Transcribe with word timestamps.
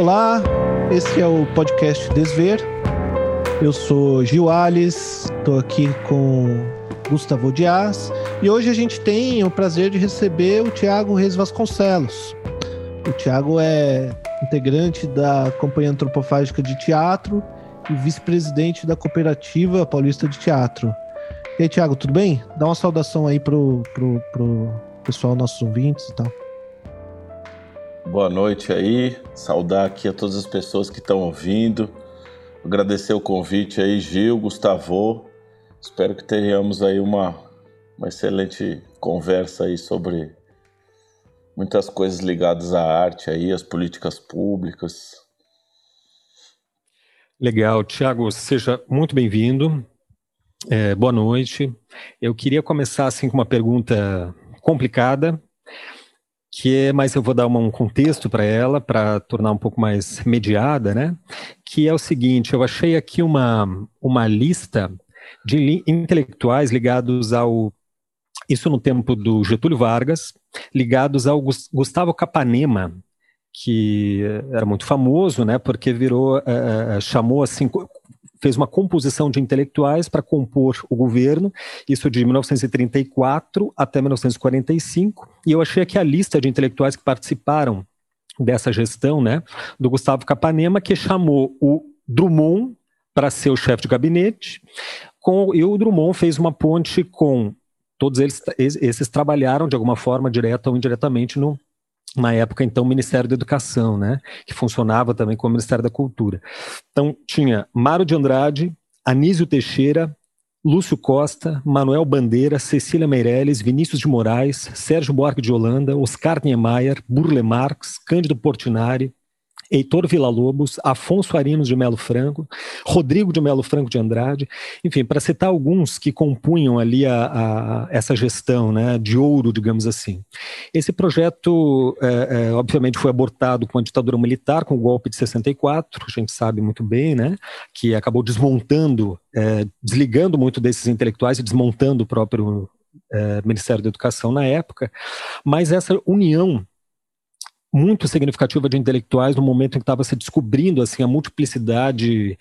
Olá, 0.00 0.42
esse 0.90 1.20
é 1.20 1.26
o 1.26 1.44
podcast 1.54 2.08
Desver. 2.14 2.58
Eu 3.60 3.70
sou 3.70 4.24
Gil 4.24 4.48
Alves, 4.48 5.26
estou 5.26 5.58
aqui 5.58 5.92
com 6.08 6.46
Gustavo 7.10 7.52
Dias 7.52 8.10
e 8.40 8.48
hoje 8.48 8.70
a 8.70 8.72
gente 8.72 8.98
tem 9.02 9.44
o 9.44 9.50
prazer 9.50 9.90
de 9.90 9.98
receber 9.98 10.62
o 10.62 10.70
Tiago 10.70 11.12
Reis 11.12 11.36
Vasconcelos. 11.36 12.34
O 13.06 13.12
Tiago 13.12 13.60
é 13.60 14.08
integrante 14.42 15.06
da 15.06 15.52
Companhia 15.60 15.90
Antropofágica 15.90 16.62
de 16.62 16.78
Teatro 16.78 17.42
e 17.90 17.92
vice-presidente 17.92 18.86
da 18.86 18.96
Cooperativa 18.96 19.84
Paulista 19.84 20.26
de 20.26 20.38
Teatro. 20.38 20.94
E 21.58 21.64
aí, 21.64 21.68
Tiago, 21.68 21.94
tudo 21.94 22.14
bem? 22.14 22.42
Dá 22.56 22.64
uma 22.64 22.74
saudação 22.74 23.26
aí 23.26 23.38
pro, 23.38 23.82
pro, 23.92 24.18
pro 24.32 24.72
pessoal, 25.04 25.34
nossos 25.34 25.60
ouvintes 25.60 26.08
e 26.08 26.14
tal. 26.14 26.39
Boa 28.10 28.28
noite 28.28 28.72
aí, 28.72 29.16
saudar 29.36 29.86
aqui 29.86 30.08
a 30.08 30.12
todas 30.12 30.34
as 30.34 30.44
pessoas 30.44 30.90
que 30.90 30.98
estão 30.98 31.20
ouvindo, 31.20 31.88
agradecer 32.64 33.12
o 33.12 33.20
convite 33.20 33.80
aí, 33.80 34.00
Gil, 34.00 34.36
Gustavo, 34.36 35.30
espero 35.80 36.16
que 36.16 36.24
tenhamos 36.24 36.82
aí 36.82 36.98
uma, 36.98 37.40
uma 37.96 38.08
excelente 38.08 38.82
conversa 38.98 39.66
aí 39.66 39.78
sobre 39.78 40.34
muitas 41.56 41.88
coisas 41.88 42.18
ligadas 42.18 42.74
à 42.74 42.82
arte 42.82 43.30
aí, 43.30 43.52
às 43.52 43.62
políticas 43.62 44.18
públicas. 44.18 45.12
Legal, 47.40 47.84
Tiago, 47.84 48.28
seja 48.32 48.82
muito 48.88 49.14
bem-vindo, 49.14 49.86
é, 50.68 50.96
boa 50.96 51.12
noite. 51.12 51.72
Eu 52.20 52.34
queria 52.34 52.60
começar 52.60 53.06
assim 53.06 53.28
com 53.28 53.38
uma 53.38 53.46
pergunta 53.46 54.34
complicada, 54.62 55.40
que 56.52 56.74
é, 56.74 56.92
mas 56.92 57.14
eu 57.14 57.22
vou 57.22 57.32
dar 57.32 57.46
um 57.46 57.70
contexto 57.70 58.28
para 58.28 58.44
ela, 58.44 58.80
para 58.80 59.20
tornar 59.20 59.52
um 59.52 59.56
pouco 59.56 59.80
mais 59.80 60.24
mediada, 60.24 60.94
né? 60.94 61.16
Que 61.64 61.88
é 61.88 61.94
o 61.94 61.98
seguinte: 61.98 62.52
eu 62.52 62.62
achei 62.62 62.96
aqui 62.96 63.22
uma, 63.22 63.86
uma 64.00 64.26
lista 64.26 64.90
de 65.44 65.56
li 65.56 65.82
intelectuais 65.86 66.72
ligados 66.72 67.32
ao. 67.32 67.72
Isso 68.48 68.68
no 68.68 68.80
tempo 68.80 69.14
do 69.14 69.44
Getúlio 69.44 69.78
Vargas, 69.78 70.32
ligados 70.74 71.26
ao 71.28 71.40
Gustavo 71.72 72.12
Capanema, 72.12 72.92
que 73.52 74.22
era 74.52 74.66
muito 74.66 74.84
famoso, 74.84 75.44
né? 75.44 75.56
Porque 75.56 75.92
virou, 75.92 76.38
uh, 76.38 77.00
chamou 77.00 77.44
assim, 77.44 77.70
fez 78.40 78.56
uma 78.56 78.66
composição 78.66 79.30
de 79.30 79.40
intelectuais 79.40 80.08
para 80.08 80.22
compor 80.22 80.84
o 80.88 80.96
governo, 80.96 81.52
isso 81.88 82.10
de 82.10 82.24
1934 82.24 83.72
até 83.76 84.00
1945, 84.00 85.28
e 85.46 85.52
eu 85.52 85.60
achei 85.60 85.82
aqui 85.82 85.98
a 85.98 86.02
lista 86.02 86.40
de 86.40 86.48
intelectuais 86.48 86.96
que 86.96 87.04
participaram 87.04 87.86
dessa 88.38 88.72
gestão, 88.72 89.20
né, 89.20 89.42
do 89.78 89.90
Gustavo 89.90 90.24
Capanema, 90.24 90.80
que 90.80 90.96
chamou 90.96 91.56
o 91.60 91.82
Drummond 92.08 92.74
para 93.12 93.30
ser 93.30 93.50
o 93.50 93.56
chefe 93.56 93.82
de 93.82 93.88
gabinete, 93.88 94.62
com, 95.20 95.54
e 95.54 95.62
o 95.62 95.76
Drummond 95.76 96.16
fez 96.16 96.38
uma 96.38 96.52
ponte 96.52 97.04
com 97.04 97.54
todos 97.98 98.18
eles, 98.18 98.40
esses 98.58 99.08
trabalharam 99.08 99.68
de 99.68 99.76
alguma 99.76 99.94
forma, 99.94 100.30
direta 100.30 100.70
ou 100.70 100.76
indiretamente, 100.76 101.38
no, 101.38 101.58
na 102.16 102.32
época, 102.32 102.64
então, 102.64 102.84
Ministério 102.84 103.28
da 103.28 103.34
Educação, 103.34 103.96
né, 103.96 104.18
que 104.46 104.54
funcionava 104.54 105.14
também 105.14 105.36
como 105.36 105.52
Ministério 105.52 105.82
da 105.82 105.90
Cultura. 105.90 106.40
Então, 106.90 107.16
tinha 107.26 107.66
Mário 107.72 108.04
de 108.04 108.14
Andrade, 108.14 108.72
Anísio 109.04 109.46
Teixeira, 109.46 110.14
Lúcio 110.64 110.96
Costa, 110.96 111.62
Manuel 111.64 112.04
Bandeira, 112.04 112.58
Cecília 112.58 113.08
Meirelles, 113.08 113.62
Vinícius 113.62 113.98
de 113.98 114.06
Moraes, 114.06 114.70
Sérgio 114.74 115.14
Buarque 115.14 115.40
de 115.40 115.50
Holanda, 115.50 115.96
Oscar 115.96 116.40
Niemeyer, 116.44 117.02
Burle 117.08 117.42
Marx, 117.42 117.98
Cândido 118.06 118.36
Portinari, 118.36 119.14
Heitor 119.70 120.06
Villa-Lobos, 120.08 120.80
Afonso 120.82 121.36
Arinos 121.36 121.68
de 121.68 121.76
Melo 121.76 121.96
Franco, 121.96 122.48
Rodrigo 122.86 123.32
de 123.32 123.40
Melo 123.40 123.62
Franco 123.62 123.88
de 123.88 123.98
Andrade, 123.98 124.48
enfim, 124.84 125.04
para 125.04 125.20
citar 125.20 125.48
alguns 125.48 125.98
que 125.98 126.10
compunham 126.10 126.78
ali 126.78 127.06
a, 127.06 127.26
a, 127.26 127.88
essa 127.90 128.16
gestão 128.16 128.72
né, 128.72 128.98
de 128.98 129.16
ouro, 129.16 129.52
digamos 129.52 129.86
assim. 129.86 130.24
Esse 130.74 130.92
projeto, 130.92 131.96
é, 132.02 132.48
é, 132.48 132.52
obviamente, 132.52 132.98
foi 132.98 133.10
abortado 133.10 133.66
com 133.66 133.78
a 133.78 133.82
ditadura 133.82 134.18
militar, 134.18 134.64
com 134.64 134.74
o 134.74 134.80
golpe 134.80 135.08
de 135.08 135.16
64, 135.16 136.04
a 136.06 136.20
gente 136.20 136.32
sabe 136.32 136.60
muito 136.60 136.82
bem, 136.82 137.14
né, 137.14 137.36
que 137.72 137.94
acabou 137.94 138.22
desmontando, 138.22 139.18
é, 139.34 139.64
desligando 139.82 140.36
muito 140.36 140.60
desses 140.60 140.86
intelectuais 140.88 141.38
e 141.38 141.42
desmontando 141.42 142.02
o 142.02 142.06
próprio 142.06 142.68
é, 143.12 143.40
Ministério 143.44 143.82
da 143.82 143.88
Educação 143.88 144.32
na 144.32 144.44
época, 144.44 144.90
mas 145.44 145.72
essa 145.72 145.98
união 146.04 146.66
muito 147.72 148.08
significativa 148.08 148.68
de 148.68 148.76
intelectuais 148.76 149.36
no 149.36 149.42
momento 149.42 149.76
em 149.76 149.80
que 149.80 149.82
estava 149.82 150.04
se 150.04 150.16
descobrindo 150.16 150.82
assim 150.82 151.02
a 151.02 151.06
multiplicidade 151.06 152.36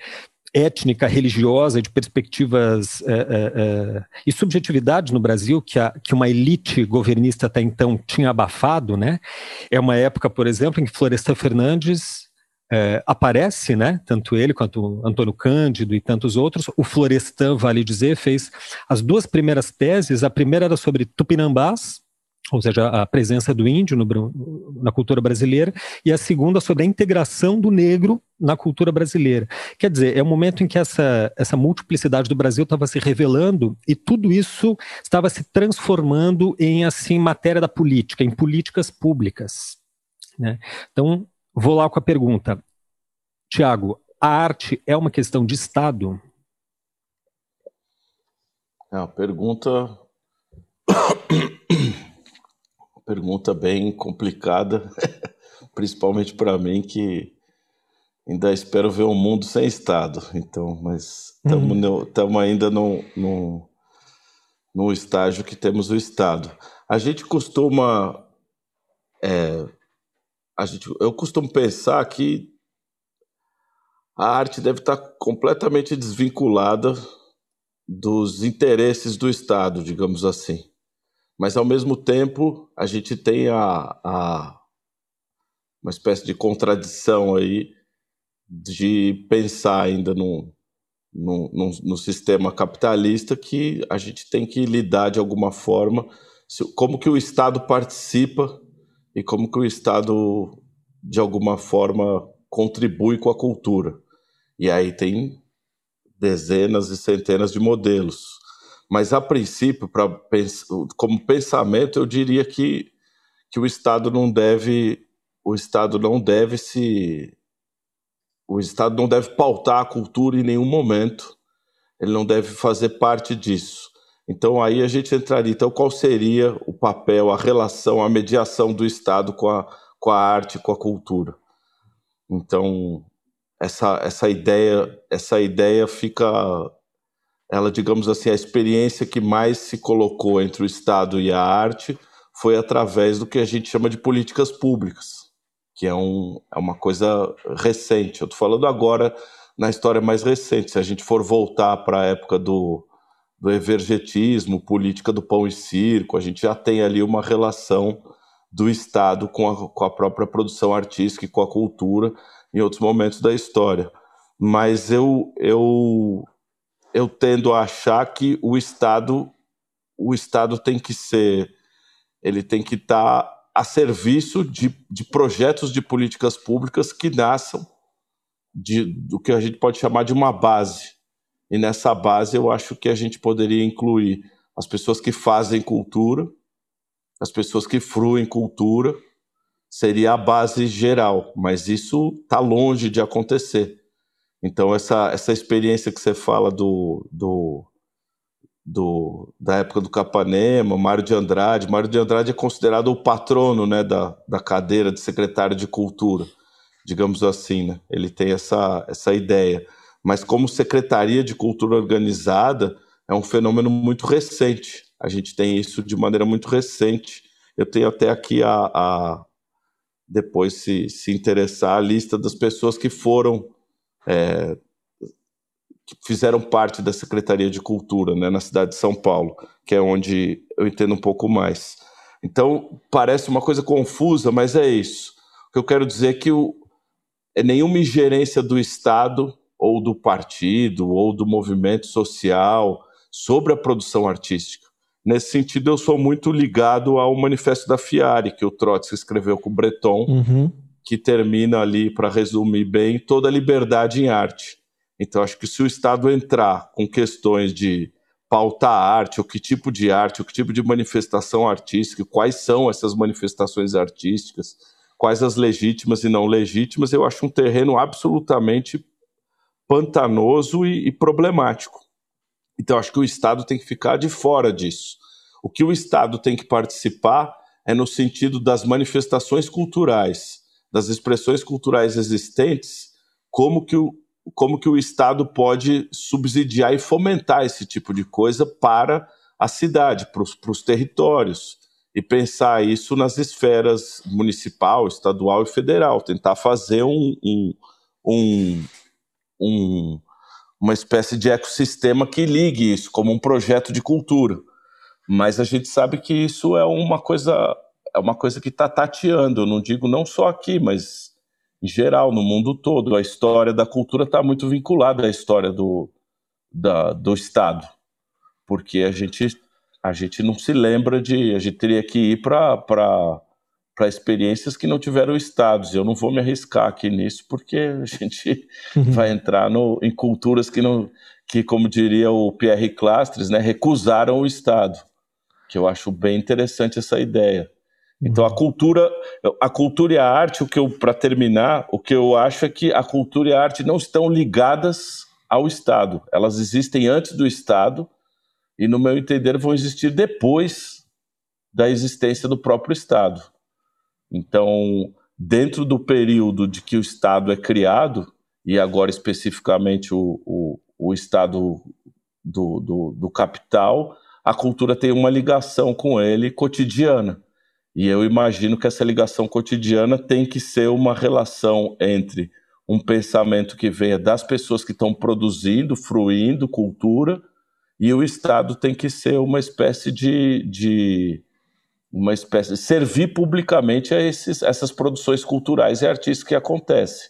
étnica, 0.53 1.07
religiosa, 1.07 1.81
de 1.81 1.89
perspectivas 1.89 3.01
é, 3.03 3.13
é, 3.13 3.17
é, 3.19 4.03
e 4.25 4.31
subjetividades 4.31 5.13
no 5.13 5.19
Brasil 5.19 5.61
que, 5.61 5.79
a, 5.79 5.93
que 6.03 6.13
uma 6.13 6.27
elite 6.27 6.83
governista 6.85 7.47
até 7.47 7.61
então 7.61 7.99
tinha 8.07 8.29
abafado, 8.29 8.97
né? 8.97 9.19
É 9.69 9.79
uma 9.79 9.95
época, 9.95 10.29
por 10.29 10.47
exemplo, 10.47 10.81
em 10.81 10.85
que 10.85 10.91
Florestan 10.91 11.35
Fernandes 11.35 12.29
é, 12.71 13.03
aparece, 13.05 13.75
né? 13.75 13.99
Tanto 14.05 14.35
ele 14.35 14.53
quanto 14.53 15.01
Antônio 15.05 15.33
Cândido 15.33 15.93
e 15.93 16.01
tantos 16.01 16.35
outros. 16.35 16.65
O 16.75 16.83
Florestan, 16.83 17.55
vale 17.55 17.83
dizer, 17.83 18.15
fez 18.15 18.51
as 18.87 19.01
duas 19.01 19.25
primeiras 19.25 19.71
teses. 19.71 20.23
A 20.23 20.29
primeira 20.29 20.65
era 20.65 20.77
sobre 20.77 21.05
Tupinambás, 21.05 22.01
ou 22.51 22.61
seja, 22.61 22.87
a 22.87 23.05
presença 23.05 23.53
do 23.53 23.67
índio 23.67 23.95
no, 23.97 24.73
na 24.81 24.91
cultura 24.91 25.21
brasileira, 25.21 25.73
e 26.05 26.11
a 26.11 26.17
segunda 26.17 26.59
sobre 26.59 26.83
a 26.83 26.85
integração 26.85 27.59
do 27.59 27.71
negro 27.71 28.21
na 28.39 28.55
cultura 28.55 28.91
brasileira. 28.91 29.47
Quer 29.77 29.89
dizer, 29.89 30.17
é 30.17 30.23
um 30.23 30.27
momento 30.27 30.63
em 30.63 30.67
que 30.67 30.77
essa, 30.77 31.31
essa 31.37 31.57
multiplicidade 31.57 32.29
do 32.29 32.35
Brasil 32.35 32.63
estava 32.63 32.87
se 32.87 32.99
revelando 32.99 33.77
e 33.87 33.95
tudo 33.95 34.31
isso 34.31 34.77
estava 35.03 35.29
se 35.29 35.43
transformando 35.43 36.55
em 36.59 36.85
assim 36.85 37.19
matéria 37.19 37.61
da 37.61 37.67
política, 37.67 38.23
em 38.23 38.31
políticas 38.31 38.89
públicas. 38.89 39.77
Né? 40.37 40.57
Então, 40.91 41.27
vou 41.53 41.75
lá 41.75 41.89
com 41.89 41.99
a 41.99 42.01
pergunta. 42.01 42.63
Tiago, 43.49 43.99
a 44.21 44.27
arte 44.27 44.81
é 44.85 44.95
uma 44.95 45.11
questão 45.11 45.45
de 45.45 45.55
Estado? 45.55 46.21
É 48.91 48.97
uma 48.97 49.07
pergunta 49.07 49.97
pergunta 53.09 53.55
bem 53.55 53.91
complicada, 53.91 54.87
principalmente 55.73 56.35
para 56.35 56.59
mim 56.59 56.83
que 56.83 57.33
ainda 58.27 58.53
espero 58.53 58.91
ver 58.91 59.01
um 59.01 59.15
mundo 59.15 59.45
sem 59.45 59.65
Estado. 59.65 60.21
Então, 60.35 60.79
mas 60.79 61.33
estamos 61.43 62.35
uhum. 62.35 62.39
ainda 62.39 62.69
no, 62.69 63.03
no, 64.75 64.93
estágio 64.93 65.43
que 65.43 65.55
temos 65.55 65.89
o 65.89 65.95
Estado. 65.95 66.55
A 66.87 66.99
gente 66.99 67.25
costuma. 67.25 68.23
É, 69.23 69.67
a 70.55 70.67
gente, 70.67 70.87
eu 71.01 71.11
costumo 71.11 71.51
pensar 71.51 72.05
que 72.05 72.47
a 74.15 74.27
arte 74.27 74.61
deve 74.61 74.81
estar 74.81 74.97
completamente 75.17 75.95
desvinculada 75.95 76.93
dos 77.87 78.43
interesses 78.43 79.17
do 79.17 79.27
Estado, 79.27 79.83
digamos 79.83 80.23
assim 80.23 80.69
mas 81.39 81.55
ao 81.55 81.63
mesmo 81.63 81.95
tempo 81.95 82.69
a 82.75 82.85
gente 82.85 83.15
tem 83.15 83.47
a, 83.47 83.97
a 84.03 84.59
uma 85.81 85.89
espécie 85.89 86.25
de 86.25 86.33
contradição 86.33 87.33
aí 87.33 87.69
de 88.49 89.25
pensar 89.29 89.81
ainda 89.81 90.13
no, 90.13 90.53
no, 91.13 91.97
sistema 91.97 92.51
capitalista 92.51 93.37
que 93.37 93.85
a 93.89 93.97
gente 93.97 94.29
tem 94.29 94.45
que 94.45 94.65
lidar 94.65 95.09
de 95.09 95.19
alguma 95.19 95.49
forma 95.49 96.05
como 96.75 96.99
que 96.99 97.09
o 97.09 97.15
Estado 97.15 97.61
participa 97.61 98.59
e 99.15 99.23
como 99.23 99.49
que 99.49 99.59
o 99.59 99.65
Estado 99.65 100.61
de 101.01 101.21
alguma 101.21 101.57
forma 101.57 102.27
contribui 102.49 103.17
com 103.17 103.29
a 103.29 103.37
cultura. 103.37 103.97
E 104.57 104.69
aí 104.69 104.91
tem 104.91 105.41
dezenas 106.19 106.89
e 106.89 106.97
centenas 106.97 107.53
de 107.53 107.59
modelos 107.59 108.38
mas 108.89 109.13
a 109.13 109.21
princípio, 109.21 109.89
como 110.97 111.25
pensamento, 111.25 111.99
eu 111.99 112.05
diria 112.05 112.43
que, 112.43 112.91
que 113.51 113.59
o 113.59 113.65
Estado 113.65 114.09
não 114.09 114.31
deve 114.31 115.05
o 115.43 115.55
Estado 115.55 115.97
não 115.97 116.19
deve 116.19 116.57
se 116.57 117.35
o 118.47 118.59
Estado 118.59 118.95
não 118.95 119.07
deve 119.07 119.29
pautar 119.31 119.81
a 119.81 119.85
cultura 119.85 120.39
em 120.39 120.43
nenhum 120.43 120.65
momento. 120.65 121.37
Ele 121.99 122.11
não 122.11 122.25
deve 122.25 122.49
fazer 122.49 122.89
parte 122.97 123.35
disso. 123.35 123.89
Então 124.27 124.61
aí 124.61 124.81
a 124.81 124.87
gente 124.87 125.13
entraria. 125.13 125.51
Então 125.51 125.71
qual 125.71 125.89
seria 125.89 126.55
o 126.65 126.73
papel, 126.73 127.31
a 127.31 127.37
relação, 127.37 128.01
a 128.01 128.09
mediação 128.09 128.73
do 128.73 128.85
Estado 128.85 129.33
com 129.33 129.49
a, 129.49 129.67
com 129.99 130.09
a 130.09 130.19
arte, 130.19 130.59
com 130.59 130.71
a 130.71 130.77
cultura? 130.77 131.35
Então 132.29 133.05
essa, 133.61 133.99
essa 134.03 134.29
ideia 134.29 134.99
essa 135.09 135.39
ideia 135.39 135.87
fica 135.87 136.25
ela, 137.51 137.71
digamos 137.71 138.07
assim, 138.07 138.29
a 138.29 138.35
experiência 138.35 139.05
que 139.05 139.19
mais 139.19 139.57
se 139.57 139.77
colocou 139.77 140.41
entre 140.41 140.63
o 140.63 140.65
Estado 140.65 141.19
e 141.19 141.31
a 141.31 141.41
arte 141.41 141.97
foi 142.39 142.55
através 142.55 143.19
do 143.19 143.25
que 143.25 143.39
a 143.39 143.45
gente 143.45 143.69
chama 143.69 143.89
de 143.89 143.97
políticas 143.97 144.51
públicas, 144.51 145.29
que 145.75 145.87
é, 145.87 145.93
um, 145.93 146.39
é 146.53 146.59
uma 146.59 146.75
coisa 146.75 147.33
recente. 147.57 148.21
Eu 148.21 148.25
estou 148.25 148.37
falando 148.37 148.67
agora 148.67 149.13
na 149.57 149.69
história 149.69 149.99
mais 149.99 150.23
recente. 150.23 150.71
Se 150.71 150.79
a 150.79 150.83
gente 150.83 151.03
for 151.03 151.23
voltar 151.23 151.75
para 151.77 152.01
a 152.01 152.05
época 152.05 152.37
do, 152.37 152.85
do 153.39 153.49
evergetismo, 153.49 154.63
política 154.63 155.11
do 155.11 155.21
pão 155.21 155.47
e 155.47 155.51
circo, 155.51 156.17
a 156.17 156.21
gente 156.21 156.41
já 156.41 156.53
tem 156.53 156.81
ali 156.81 157.01
uma 157.01 157.21
relação 157.21 158.01
do 158.51 158.69
Estado 158.69 159.27
com 159.27 159.49
a, 159.49 159.69
com 159.69 159.83
a 159.83 159.89
própria 159.89 160.27
produção 160.27 160.73
artística 160.73 161.25
e 161.25 161.29
com 161.29 161.41
a 161.41 161.49
cultura 161.49 162.13
em 162.53 162.61
outros 162.61 162.81
momentos 162.81 163.21
da 163.21 163.33
história. 163.33 163.91
Mas 164.39 164.91
eu, 164.91 165.33
eu, 165.37 166.23
eu 166.93 167.07
tendo 167.07 167.53
a 167.53 167.61
achar 167.61 168.05
que 168.13 168.39
o 168.41 168.57
Estado, 168.57 169.31
o 169.97 170.13
Estado 170.13 170.57
tem 170.57 170.79
que 170.79 170.93
ser, 170.93 171.53
ele 172.21 172.43
tem 172.43 172.63
que 172.63 172.75
estar 172.75 173.23
tá 173.23 173.39
a 173.53 173.63
serviço 173.63 174.43
de, 174.43 174.73
de 174.89 175.03
projetos 175.03 175.71
de 175.73 175.81
políticas 175.81 176.37
públicas 176.37 176.93
que 176.93 177.09
nasçam 177.09 177.65
de, 178.53 178.85
do 178.85 179.19
que 179.19 179.31
a 179.31 179.39
gente 179.39 179.57
pode 179.57 179.77
chamar 179.77 180.03
de 180.03 180.13
uma 180.13 180.31
base. 180.31 180.93
E 181.51 181.57
nessa 181.57 181.93
base 181.93 182.37
eu 182.37 182.51
acho 182.51 182.75
que 182.75 182.89
a 182.89 182.95
gente 182.95 183.19
poderia 183.19 183.63
incluir 183.63 184.23
as 184.57 184.67
pessoas 184.67 184.99
que 184.99 185.11
fazem 185.11 185.61
cultura, 185.61 186.27
as 187.19 187.31
pessoas 187.31 187.65
que 187.65 187.79
fruem 187.79 188.25
cultura, 188.25 188.95
seria 189.69 190.13
a 190.13 190.17
base 190.17 190.67
geral, 190.67 191.33
mas 191.35 191.67
isso 191.67 192.13
está 192.21 192.39
longe 192.39 192.89
de 192.89 192.99
acontecer. 192.99 193.78
Então, 194.41 194.73
essa, 194.73 195.11
essa 195.11 195.33
experiência 195.33 195.91
que 195.91 195.99
você 195.99 196.13
fala 196.13 196.49
do, 196.49 197.05
do, 197.11 197.65
do, 198.65 199.33
da 199.39 199.57
época 199.57 199.81
do 199.81 199.89
Capanema, 199.89 200.77
Mário 200.77 201.03
de 201.03 201.13
Andrade, 201.13 201.69
Mário 201.69 201.89
de 201.89 201.97
Andrade 201.97 202.31
é 202.31 202.33
considerado 202.33 202.89
o 202.89 203.03
patrono 203.03 203.67
né, 203.67 203.83
da, 203.83 204.17
da 204.27 204.39
cadeira 204.39 204.91
de 204.91 204.99
secretário 204.99 205.55
de 205.55 205.67
Cultura 205.67 206.25
digamos 206.89 207.21
assim, 207.21 207.67
né? 207.67 207.79
Ele 207.89 208.09
tem 208.09 208.31
essa, 208.31 208.83
essa 208.87 209.13
ideia. 209.13 209.65
Mas 210.03 210.23
como 210.23 210.47
secretaria 210.47 211.23
de 211.23 211.35
cultura 211.35 211.75
organizada, 211.75 212.75
é 213.07 213.13
um 213.13 213.21
fenômeno 213.21 213.69
muito 213.69 214.07
recente. 214.07 214.85
A 214.99 215.07
gente 215.07 215.35
tem 215.35 215.57
isso 215.57 215.83
de 215.83 215.95
maneira 215.95 216.25
muito 216.25 216.47
recente. 216.47 217.23
Eu 217.55 217.65
tenho 217.65 217.87
até 217.87 218.09
aqui 218.09 218.41
a, 218.41 218.71
a 218.73 219.25
depois 220.07 220.55
se, 220.55 220.89
se 220.89 221.11
interessar 221.11 221.77
a 221.77 221.81
lista 221.81 222.17
das 222.17 222.33
pessoas 222.33 222.75
que 222.75 222.89
foram 222.89 223.47
é, 224.09 224.57
que 225.85 225.95
fizeram 226.03 226.41
parte 226.41 226.81
da 226.81 226.91
Secretaria 226.91 227.49
de 227.49 227.61
Cultura 227.61 228.15
né, 228.15 228.29
na 228.29 228.39
cidade 228.39 228.71
de 228.71 228.77
São 228.77 228.95
Paulo, 228.95 229.35
que 229.65 229.75
é 229.75 229.81
onde 229.81 230.41
eu 230.57 230.65
entendo 230.67 230.95
um 230.95 230.99
pouco 230.99 231.29
mais. 231.29 231.77
Então, 232.23 232.81
parece 232.89 233.29
uma 233.29 233.39
coisa 233.39 233.61
confusa, 233.61 234.31
mas 234.31 234.55
é 234.55 234.67
isso. 234.67 235.13
O 235.49 235.53
que 235.53 235.59
eu 235.59 235.63
quero 235.63 235.85
dizer 235.85 236.07
é 236.07 236.13
que 236.13 236.31
o, 236.31 236.55
é 237.35 237.43
nenhuma 237.43 237.77
ingerência 237.77 238.41
do 238.41 238.57
Estado 238.57 239.37
ou 239.57 239.81
do 239.81 239.93
partido 239.93 240.89
ou 240.89 241.13
do 241.15 241.25
movimento 241.25 241.85
social 241.85 242.83
sobre 243.11 243.53
a 243.53 243.57
produção 243.57 244.07
artística. 244.07 244.67
Nesse 245.05 245.31
sentido, 245.31 245.71
eu 245.71 245.77
sou 245.77 245.97
muito 245.97 246.31
ligado 246.31 246.97
ao 246.97 247.15
Manifesto 247.15 247.67
da 247.67 247.77
Fiare, 247.77 248.35
que 248.35 248.45
o 248.45 248.51
Trotsky 248.51 248.95
escreveu 248.95 249.37
com 249.37 249.49
o 249.49 249.53
Breton, 249.53 250.05
uhum. 250.07 250.51
Que 250.83 250.97
termina 250.97 251.59
ali, 251.59 251.89
para 251.89 252.09
resumir 252.09 252.65
bem, 252.65 252.99
toda 252.99 253.27
a 253.27 253.31
liberdade 253.31 254.03
em 254.03 254.09
arte. 254.09 254.57
Então, 254.99 255.23
acho 255.23 255.37
que 255.37 255.47
se 255.47 255.63
o 255.63 255.67
Estado 255.67 256.09
entrar 256.09 256.71
com 256.73 256.87
questões 256.87 257.53
de 257.53 257.93
pautar 258.29 258.71
a 258.71 258.93
arte, 258.93 259.19
o 259.19 259.23
que 259.23 259.39
tipo 259.39 259.71
de 259.71 259.91
arte, 259.91 260.21
o 260.21 260.25
que 260.25 260.33
tipo 260.33 260.53
de 260.53 260.61
manifestação 260.61 261.47
artística, 261.47 262.05
quais 262.05 262.35
são 262.35 262.69
essas 262.69 262.93
manifestações 262.93 263.73
artísticas, 263.75 264.55
quais 264.97 265.23
as 265.23 265.35
legítimas 265.35 266.03
e 266.03 266.09
não 266.09 266.27
legítimas, 266.27 266.93
eu 266.93 267.05
acho 267.05 267.25
um 267.25 267.29
terreno 267.29 267.77
absolutamente 267.77 268.85
pantanoso 269.67 270.65
e, 270.65 270.87
e 270.87 270.91
problemático. 270.91 271.79
Então, 272.59 272.77
acho 272.77 272.91
que 272.91 272.99
o 272.99 273.03
Estado 273.03 273.45
tem 273.45 273.57
que 273.57 273.65
ficar 273.65 273.97
de 273.97 274.09
fora 274.09 274.51
disso. 274.51 274.97
O 275.41 275.49
que 275.49 275.63
o 275.63 275.71
Estado 275.71 276.19
tem 276.19 276.35
que 276.35 276.43
participar 276.43 277.33
é 277.65 277.73
no 277.73 277.87
sentido 277.87 278.39
das 278.39 278.65
manifestações 278.65 279.47
culturais, 279.47 280.41
das 280.71 280.87
expressões 280.87 281.43
culturais 281.43 281.97
existentes, 281.97 282.89
como 283.29 283.65
que 283.65 283.75
o, 283.75 283.93
como 284.33 284.59
que 284.59 284.69
o 284.69 284.77
Estado 284.77 285.25
pode 285.25 285.89
subsidiar 285.91 286.73
e 286.73 286.79
fomentar 286.79 287.45
esse 287.45 287.65
tipo 287.65 287.93
de 287.93 288.03
coisa 288.03 288.45
para 288.45 289.07
a 289.37 289.47
cidade, 289.47 290.07
para 290.11 290.51
os 290.51 290.61
territórios, 290.61 291.57
e 291.95 292.01
pensar 292.01 292.63
isso 292.63 292.95
nas 292.95 293.17
esferas 293.17 294.01
municipal, 294.05 294.87
estadual 294.87 295.43
e 295.43 295.47
federal, 295.47 296.01
tentar 296.01 296.35
fazer 296.35 296.83
um, 296.83 297.15
um, 297.23 297.53
um, 298.05 298.63
um, 299.41 299.99
uma 300.61 300.73
espécie 300.73 301.17
de 301.17 301.29
ecossistema 301.29 302.05
que 302.05 302.25
ligue 302.25 302.73
isso 302.73 302.91
como 302.91 303.11
um 303.11 303.19
projeto 303.19 303.73
de 303.73 303.81
cultura. 303.81 304.37
Mas 305.07 305.39
a 305.39 305.43
gente 305.43 305.67
sabe 305.67 305.97
que 305.97 306.13
isso 306.13 306.55
é 306.55 306.63
uma 306.63 307.01
coisa 307.01 307.57
é 307.95 307.99
uma 307.99 308.15
coisa 308.15 308.41
que 308.41 308.49
está 308.49 308.67
tateando. 308.67 309.41
Eu 309.41 309.45
não 309.45 309.61
digo 309.61 309.87
não 309.87 310.05
só 310.05 310.27
aqui, 310.27 310.59
mas 310.59 311.11
em 311.61 311.67
geral 311.67 312.11
no 312.11 312.21
mundo 312.21 312.55
todo. 312.55 312.95
A 312.95 313.01
história 313.01 313.53
da 313.53 313.65
cultura 313.65 314.03
está 314.03 314.23
muito 314.23 314.47
vinculada 314.47 315.05
à 315.05 315.09
história 315.09 315.51
do, 315.51 315.89
da, 316.51 316.93
do 316.93 317.13
Estado, 317.13 317.67
porque 318.45 318.79
a 318.79 318.91
gente 318.91 319.27
a 319.81 319.93
gente 319.93 320.21
não 320.21 320.33
se 320.33 320.53
lembra 320.53 321.01
de. 321.01 321.33
A 321.33 321.39
gente 321.39 321.57
teria 321.57 321.81
que 321.81 322.11
ir 322.11 322.21
para 322.21 323.23
experiências 323.81 324.57
que 324.57 324.67
não 324.67 324.77
tiveram 324.77 325.15
estados. 325.15 325.73
Eu 325.73 325.85
não 325.85 325.95
vou 325.95 326.11
me 326.11 326.19
arriscar 326.19 326.67
aqui 326.67 326.89
nisso, 326.89 327.25
porque 327.29 327.57
a 327.57 327.85
gente 327.85 328.47
uhum. 328.75 328.91
vai 328.91 329.09
entrar 329.09 329.49
no, 329.49 329.79
em 329.81 329.93
culturas 329.93 330.49
que, 330.49 330.61
não, 330.61 330.91
que, 331.27 331.43
como 331.43 331.69
diria 331.69 332.11
o 332.11 332.31
Pierre 332.31 332.69
Clastres, 332.69 333.29
né, 333.29 333.39
recusaram 333.39 334.19
o 334.19 334.25
Estado. 334.25 334.77
Que 335.47 335.57
eu 335.57 335.67
acho 335.67 335.91
bem 335.91 336.17
interessante 336.17 336.77
essa 336.77 336.99
ideia. 336.99 337.49
Então 338.01 338.25
a 338.25 338.33
cultura, 338.33 338.89
a 339.41 339.49
cultura 339.49 339.93
e 339.93 339.97
a 339.97 340.09
arte, 340.09 340.41
o 340.43 340.47
que 340.47 340.57
eu 340.57 340.69
para 340.69 340.93
terminar, 340.93 341.67
o 341.71 341.79
que 341.79 341.93
eu 341.93 342.15
acho 342.15 342.45
é 342.45 342.49
que 342.49 342.71
a 342.71 342.83
cultura 342.83 343.29
e 343.29 343.33
a 343.33 343.41
arte 343.41 343.63
não 343.63 343.75
estão 343.75 344.09
ligadas 344.09 345.05
ao 345.29 345.45
Estado. 345.45 346.01
Elas 346.11 346.39
existem 346.39 346.87
antes 346.87 347.11
do 347.11 347.27
Estado 347.27 347.87
e, 348.57 348.67
no 348.67 348.79
meu 348.79 348.97
entender, 348.97 349.37
vão 349.37 349.53
existir 349.53 349.91
depois 349.91 350.85
da 351.53 351.69
existência 351.69 352.27
do 352.27 352.37
próprio 352.37 352.73
Estado. 352.73 353.21
Então, 354.11 354.93
dentro 355.17 355.65
do 355.65 355.77
período 355.77 356.47
de 356.47 356.61
que 356.61 356.77
o 356.77 356.81
Estado 356.81 357.31
é 357.31 357.37
criado, 357.37 358.11
e 358.45 358.57
agora 358.57 358.89
especificamente 358.89 359.93
o, 359.93 360.21
o, 360.25 360.59
o 360.77 360.93
Estado 360.93 361.61
do, 362.23 362.59
do, 362.59 362.95
do 362.97 363.09
capital, 363.09 363.95
a 364.23 364.33
cultura 364.33 364.75
tem 364.75 364.91
uma 364.91 365.09
ligação 365.09 365.73
com 365.73 366.01
ele 366.01 366.31
cotidiana. 366.31 367.21
E 367.75 367.87
eu 367.87 368.03
imagino 368.03 368.57
que 368.57 368.67
essa 368.67 368.83
ligação 368.83 369.27
cotidiana 369.27 369.97
tem 369.97 370.25
que 370.25 370.39
ser 370.39 370.69
uma 370.69 370.93
relação 370.93 371.75
entre 371.79 372.31
um 372.67 372.79
pensamento 372.79 373.57
que 373.57 373.69
venha 373.69 373.97
das 373.97 374.23
pessoas 374.23 374.63
que 374.63 374.71
estão 374.71 374.93
produzindo, 374.93 375.75
fruindo 375.75 376.47
cultura, 376.47 377.21
e 377.79 377.93
o 377.93 378.03
Estado 378.03 378.55
tem 378.55 378.75
que 378.75 378.89
ser 378.89 379.17
uma 379.19 379.39
espécie 379.39 379.91
de, 379.91 380.43
de 380.49 381.23
uma 381.91 382.13
espécie 382.13 382.51
de 382.51 382.57
servir 382.57 383.13
publicamente 383.13 383.93
a 383.93 384.01
esses, 384.01 384.43
essas 384.43 384.71
produções 384.71 385.23
culturais 385.23 385.81
e 385.81 385.87
artísticas 385.87 386.27
que 386.27 386.35
acontecem. 386.35 387.09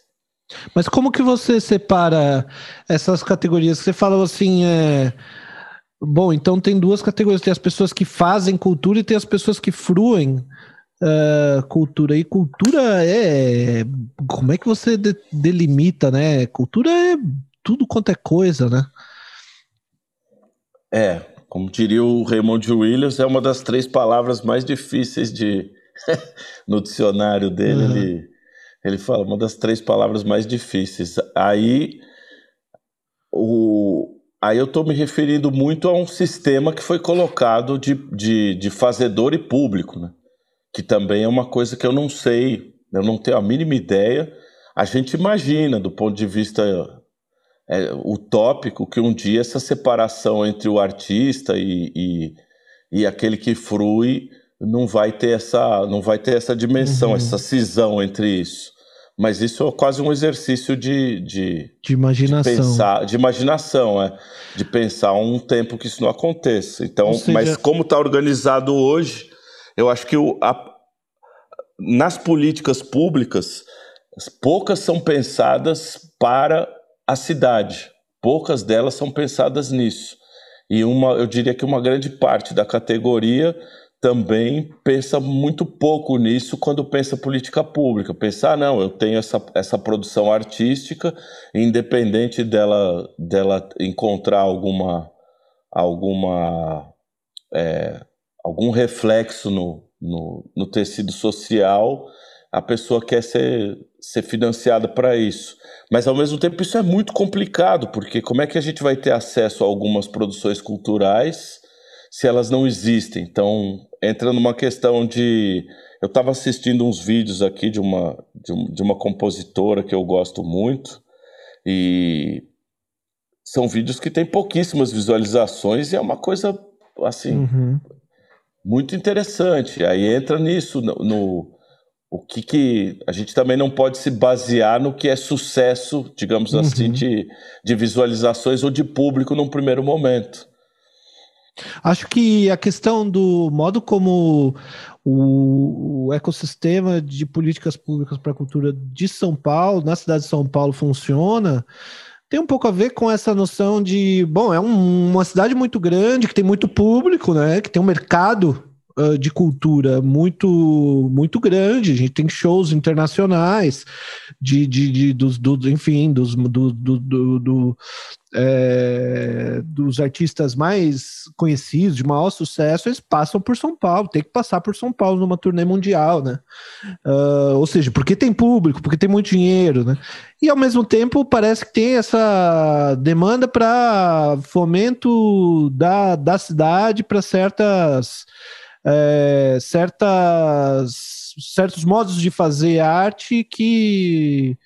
Mas 0.74 0.88
como 0.88 1.12
que 1.12 1.22
você 1.22 1.60
separa 1.60 2.46
essas 2.88 3.22
categorias? 3.22 3.78
Você 3.78 3.92
falou 3.92 4.22
assim, 4.22 4.64
é... 4.64 5.12
bom, 6.00 6.32
então 6.32 6.60
tem 6.60 6.78
duas 6.78 7.02
categorias, 7.02 7.40
tem 7.40 7.52
as 7.52 7.58
pessoas 7.58 7.92
que 7.92 8.04
fazem 8.04 8.56
cultura 8.56 8.98
e 8.98 9.04
tem 9.04 9.16
as 9.16 9.24
pessoas 9.24 9.60
que 9.60 9.70
fruem 9.70 10.44
uh, 11.02 11.66
cultura. 11.68 12.16
E 12.16 12.24
cultura 12.24 13.04
é, 13.04 13.84
como 14.26 14.52
é 14.52 14.58
que 14.58 14.66
você 14.66 14.96
de 14.96 15.16
delimita, 15.32 16.10
né? 16.10 16.46
Cultura 16.46 16.90
é 16.90 17.16
tudo 17.62 17.86
quanto 17.86 18.10
é 18.10 18.14
coisa, 18.14 18.68
né? 18.68 18.84
É, 20.92 21.20
como 21.48 21.70
diria 21.70 22.02
o 22.02 22.22
Raymond 22.22 22.72
Williams, 22.72 23.20
é 23.20 23.26
uma 23.26 23.40
das 23.40 23.60
três 23.60 23.86
palavras 23.86 24.42
mais 24.42 24.64
difíceis 24.64 25.32
de. 25.32 25.70
no 26.66 26.80
dicionário 26.80 27.50
dele, 27.50 27.84
uhum. 27.84 27.96
ele, 27.96 28.28
ele 28.84 28.98
fala 28.98 29.22
uma 29.22 29.36
das 29.36 29.54
três 29.54 29.80
palavras 29.80 30.24
mais 30.24 30.46
difíceis. 30.46 31.16
Aí, 31.36 32.00
o, 33.30 34.19
aí 34.40 34.58
eu 34.58 34.64
estou 34.64 34.84
me 34.84 34.94
referindo 34.94 35.50
muito 35.50 35.88
a 35.88 35.92
um 35.92 36.06
sistema 36.06 36.72
que 36.72 36.82
foi 36.82 36.98
colocado 36.98 37.78
de, 37.78 37.94
de, 38.12 38.54
de 38.54 38.70
fazedor 38.70 39.34
e 39.34 39.38
público, 39.38 39.98
né? 39.98 40.10
que 40.72 40.82
também 40.82 41.24
é 41.24 41.28
uma 41.28 41.46
coisa 41.46 41.76
que 41.76 41.86
eu 41.86 41.92
não 41.92 42.08
sei, 42.08 42.74
eu 42.92 43.02
não 43.02 43.18
tenho 43.18 43.36
a 43.36 43.42
mínima 43.42 43.74
ideia. 43.74 44.32
A 44.74 44.84
gente 44.84 45.14
imagina, 45.14 45.80
do 45.80 45.90
ponto 45.90 46.16
de 46.16 46.26
vista 46.26 46.62
é, 47.68 47.92
utópico 48.04 48.86
que 48.86 49.00
um 49.00 49.12
dia 49.12 49.40
essa 49.40 49.60
separação 49.60 50.46
entre 50.46 50.68
o 50.68 50.78
artista 50.78 51.56
e, 51.56 51.92
e, 51.94 52.34
e 52.90 53.06
aquele 53.06 53.36
que 53.36 53.54
frui 53.54 54.30
não 54.60 54.86
vai 54.86 55.12
ter 55.12 55.30
essa, 55.30 55.86
não 55.86 56.02
vai 56.02 56.18
ter 56.18 56.36
essa 56.36 56.54
dimensão, 56.54 57.10
uhum. 57.10 57.16
essa 57.16 57.38
cisão 57.38 58.02
entre 58.02 58.28
isso. 58.28 58.72
Mas 59.20 59.42
isso 59.42 59.68
é 59.68 59.72
quase 59.72 60.00
um 60.00 60.10
exercício 60.10 60.74
de, 60.74 61.20
de, 61.20 61.70
de 61.84 61.92
imaginação. 61.92 62.50
De, 62.50 62.58
pensar, 62.58 63.04
de 63.04 63.14
imaginação, 63.14 64.02
é. 64.02 64.18
De 64.56 64.64
pensar 64.64 65.12
um 65.12 65.38
tempo 65.38 65.76
que 65.76 65.88
isso 65.88 66.02
não 66.02 66.08
aconteça. 66.08 66.86
Então, 66.86 67.12
seja... 67.12 67.30
mas 67.30 67.54
como 67.54 67.82
está 67.82 67.98
organizado 67.98 68.74
hoje, 68.74 69.28
eu 69.76 69.90
acho 69.90 70.06
que 70.06 70.16
o, 70.16 70.38
a, 70.42 70.58
nas 71.78 72.16
políticas 72.16 72.80
públicas, 72.80 73.62
poucas 74.40 74.78
são 74.78 74.98
pensadas 74.98 75.98
para 76.18 76.66
a 77.06 77.14
cidade. 77.14 77.90
Poucas 78.22 78.62
delas 78.62 78.94
são 78.94 79.10
pensadas 79.10 79.70
nisso. 79.70 80.16
E 80.70 80.82
uma, 80.82 81.12
eu 81.12 81.26
diria 81.26 81.52
que 81.52 81.64
uma 81.66 81.82
grande 81.82 82.08
parte 82.08 82.54
da 82.54 82.64
categoria 82.64 83.54
também 84.00 84.70
pensa 84.82 85.20
muito 85.20 85.66
pouco 85.66 86.16
nisso 86.16 86.56
quando 86.56 86.84
pensa 86.84 87.16
política 87.16 87.62
pública. 87.62 88.14
Pensar, 88.14 88.54
ah, 88.54 88.56
não, 88.56 88.80
eu 88.80 88.88
tenho 88.88 89.18
essa, 89.18 89.40
essa 89.54 89.78
produção 89.78 90.32
artística, 90.32 91.14
independente 91.54 92.42
dela, 92.42 93.06
dela 93.18 93.68
encontrar 93.78 94.40
alguma, 94.40 95.10
alguma 95.70 96.90
é, 97.54 98.00
algum 98.42 98.70
reflexo 98.70 99.50
no, 99.50 99.84
no, 100.00 100.50
no, 100.56 100.70
tecido 100.70 101.12
social, 101.12 102.06
a 102.50 102.62
pessoa 102.62 103.04
quer 103.04 103.22
ser, 103.22 103.76
ser 104.00 104.22
financiada 104.22 104.88
para 104.88 105.14
isso. 105.14 105.56
Mas, 105.92 106.08
ao 106.08 106.14
mesmo 106.14 106.38
tempo, 106.38 106.62
isso 106.62 106.78
é 106.78 106.82
muito 106.82 107.12
complicado, 107.12 107.88
porque 107.88 108.22
como 108.22 108.40
é 108.40 108.46
que 108.46 108.56
a 108.56 108.62
gente 108.62 108.82
vai 108.82 108.96
ter 108.96 109.12
acesso 109.12 109.62
a 109.62 109.66
algumas 109.66 110.08
produções 110.08 110.60
culturais 110.60 111.60
se 112.10 112.26
elas 112.26 112.48
não 112.48 112.66
existem? 112.66 113.22
Então, 113.24 113.78
entra 114.02 114.32
numa 114.32 114.54
questão 114.54 115.06
de. 115.06 115.66
Eu 116.02 116.06
estava 116.06 116.30
assistindo 116.30 116.86
uns 116.86 116.98
vídeos 116.98 117.42
aqui 117.42 117.68
de 117.68 117.78
uma, 117.78 118.24
de, 118.34 118.52
um, 118.52 118.72
de 118.72 118.82
uma 118.82 118.96
compositora 118.96 119.82
que 119.82 119.94
eu 119.94 120.02
gosto 120.04 120.42
muito, 120.42 121.02
e 121.64 122.42
são 123.44 123.68
vídeos 123.68 124.00
que 124.00 124.10
têm 124.10 124.24
pouquíssimas 124.24 124.92
visualizações 124.92 125.92
e 125.92 125.96
é 125.96 126.00
uma 126.00 126.16
coisa 126.16 126.58
assim 127.04 127.36
uhum. 127.36 127.80
muito 128.64 128.94
interessante. 128.94 129.84
Aí 129.84 130.14
entra 130.14 130.38
nisso 130.38 130.80
no, 130.80 130.94
no, 130.94 131.58
o 132.10 132.18
que, 132.18 132.42
que 132.42 132.98
a 133.06 133.12
gente 133.12 133.34
também 133.34 133.56
não 133.56 133.70
pode 133.70 133.98
se 133.98 134.10
basear 134.10 134.80
no 134.80 134.94
que 134.94 135.08
é 135.08 135.16
sucesso, 135.16 136.12
digamos 136.16 136.54
assim, 136.54 136.86
uhum. 136.86 136.92
assim, 136.92 136.92
de, 136.92 137.28
de 137.64 137.74
visualizações 137.74 138.64
ou 138.64 138.70
de 138.70 138.82
público 138.82 139.34
num 139.34 139.48
primeiro 139.48 139.82
momento. 139.82 140.48
Acho 141.82 142.06
que 142.08 142.50
a 142.50 142.56
questão 142.56 143.08
do 143.08 143.50
modo 143.52 143.80
como 143.80 144.54
o, 145.04 146.06
o 146.06 146.12
ecossistema 146.12 147.00
de 147.00 147.24
políticas 147.24 147.76
públicas 147.76 148.18
para 148.18 148.32
a 148.32 148.34
cultura 148.34 148.72
de 148.72 149.08
São 149.08 149.34
Paulo, 149.34 149.84
na 149.84 149.96
cidade 149.96 150.24
de 150.24 150.28
São 150.28 150.44
Paulo, 150.46 150.72
funciona, 150.72 151.64
tem 152.30 152.38
um 152.38 152.46
pouco 152.46 152.68
a 152.68 152.70
ver 152.70 152.90
com 152.90 153.10
essa 153.10 153.34
noção 153.34 153.82
de, 153.82 154.24
bom, 154.26 154.54
é 154.54 154.60
um, 154.60 155.10
uma 155.10 155.24
cidade 155.24 155.52
muito 155.52 155.80
grande, 155.80 156.28
que 156.28 156.34
tem 156.34 156.44
muito 156.44 156.68
público, 156.68 157.34
né? 157.34 157.60
Que 157.60 157.68
tem 157.68 157.82
um 157.82 157.84
mercado 157.84 158.62
uh, 158.96 159.18
de 159.18 159.32
cultura 159.32 160.00
muito 160.00 161.08
muito 161.10 161.40
grande. 161.40 161.90
A 161.90 161.96
gente 161.96 162.12
tem 162.12 162.28
shows 162.28 162.70
internacionais 162.70 163.84
de, 164.40 164.64
de, 164.64 164.92
de 164.92 165.12
dos, 165.12 165.38
do, 165.38 165.68
enfim, 165.68 166.12
dos, 166.12 166.36
do, 166.36 166.72
do, 166.72 166.98
do, 167.40 167.76
é, 168.34 169.60
dos 169.64 169.98
artistas 169.98 170.54
mais 170.54 171.24
conhecidos, 171.36 171.96
de 171.96 172.04
maior 172.04 172.30
sucesso, 172.30 172.88
eles 172.88 173.00
passam 173.00 173.40
por 173.40 173.56
São 173.56 173.76
Paulo, 173.76 174.08
tem 174.08 174.22
que 174.22 174.30
passar 174.30 174.60
por 174.60 174.76
São 174.76 174.92
Paulo 174.92 175.18
numa 175.18 175.36
turnê 175.36 175.64
mundial, 175.64 176.22
né? 176.22 176.38
Uh, 177.04 177.56
ou 177.56 177.66
seja, 177.66 177.90
porque 177.90 178.14
tem 178.14 178.32
público, 178.32 178.80
porque 178.80 178.96
tem 178.96 179.08
muito 179.08 179.30
dinheiro, 179.30 179.84
né? 179.84 179.98
E 180.40 180.48
ao 180.48 180.56
mesmo 180.56 180.84
tempo 180.84 181.24
parece 181.24 181.64
que 181.66 181.72
tem 181.72 181.96
essa 181.96 182.94
demanda 182.96 183.48
para 183.48 184.38
fomento 184.44 185.70
da, 185.70 186.14
da 186.14 186.38
cidade 186.38 187.02
para 187.02 187.20
certas, 187.20 188.24
é, 188.84 189.58
certas 189.60 191.20
certos 191.38 191.84
modos 191.84 192.16
de 192.20 192.30
fazer 192.30 192.80
arte 192.80 193.44
que 193.44 194.56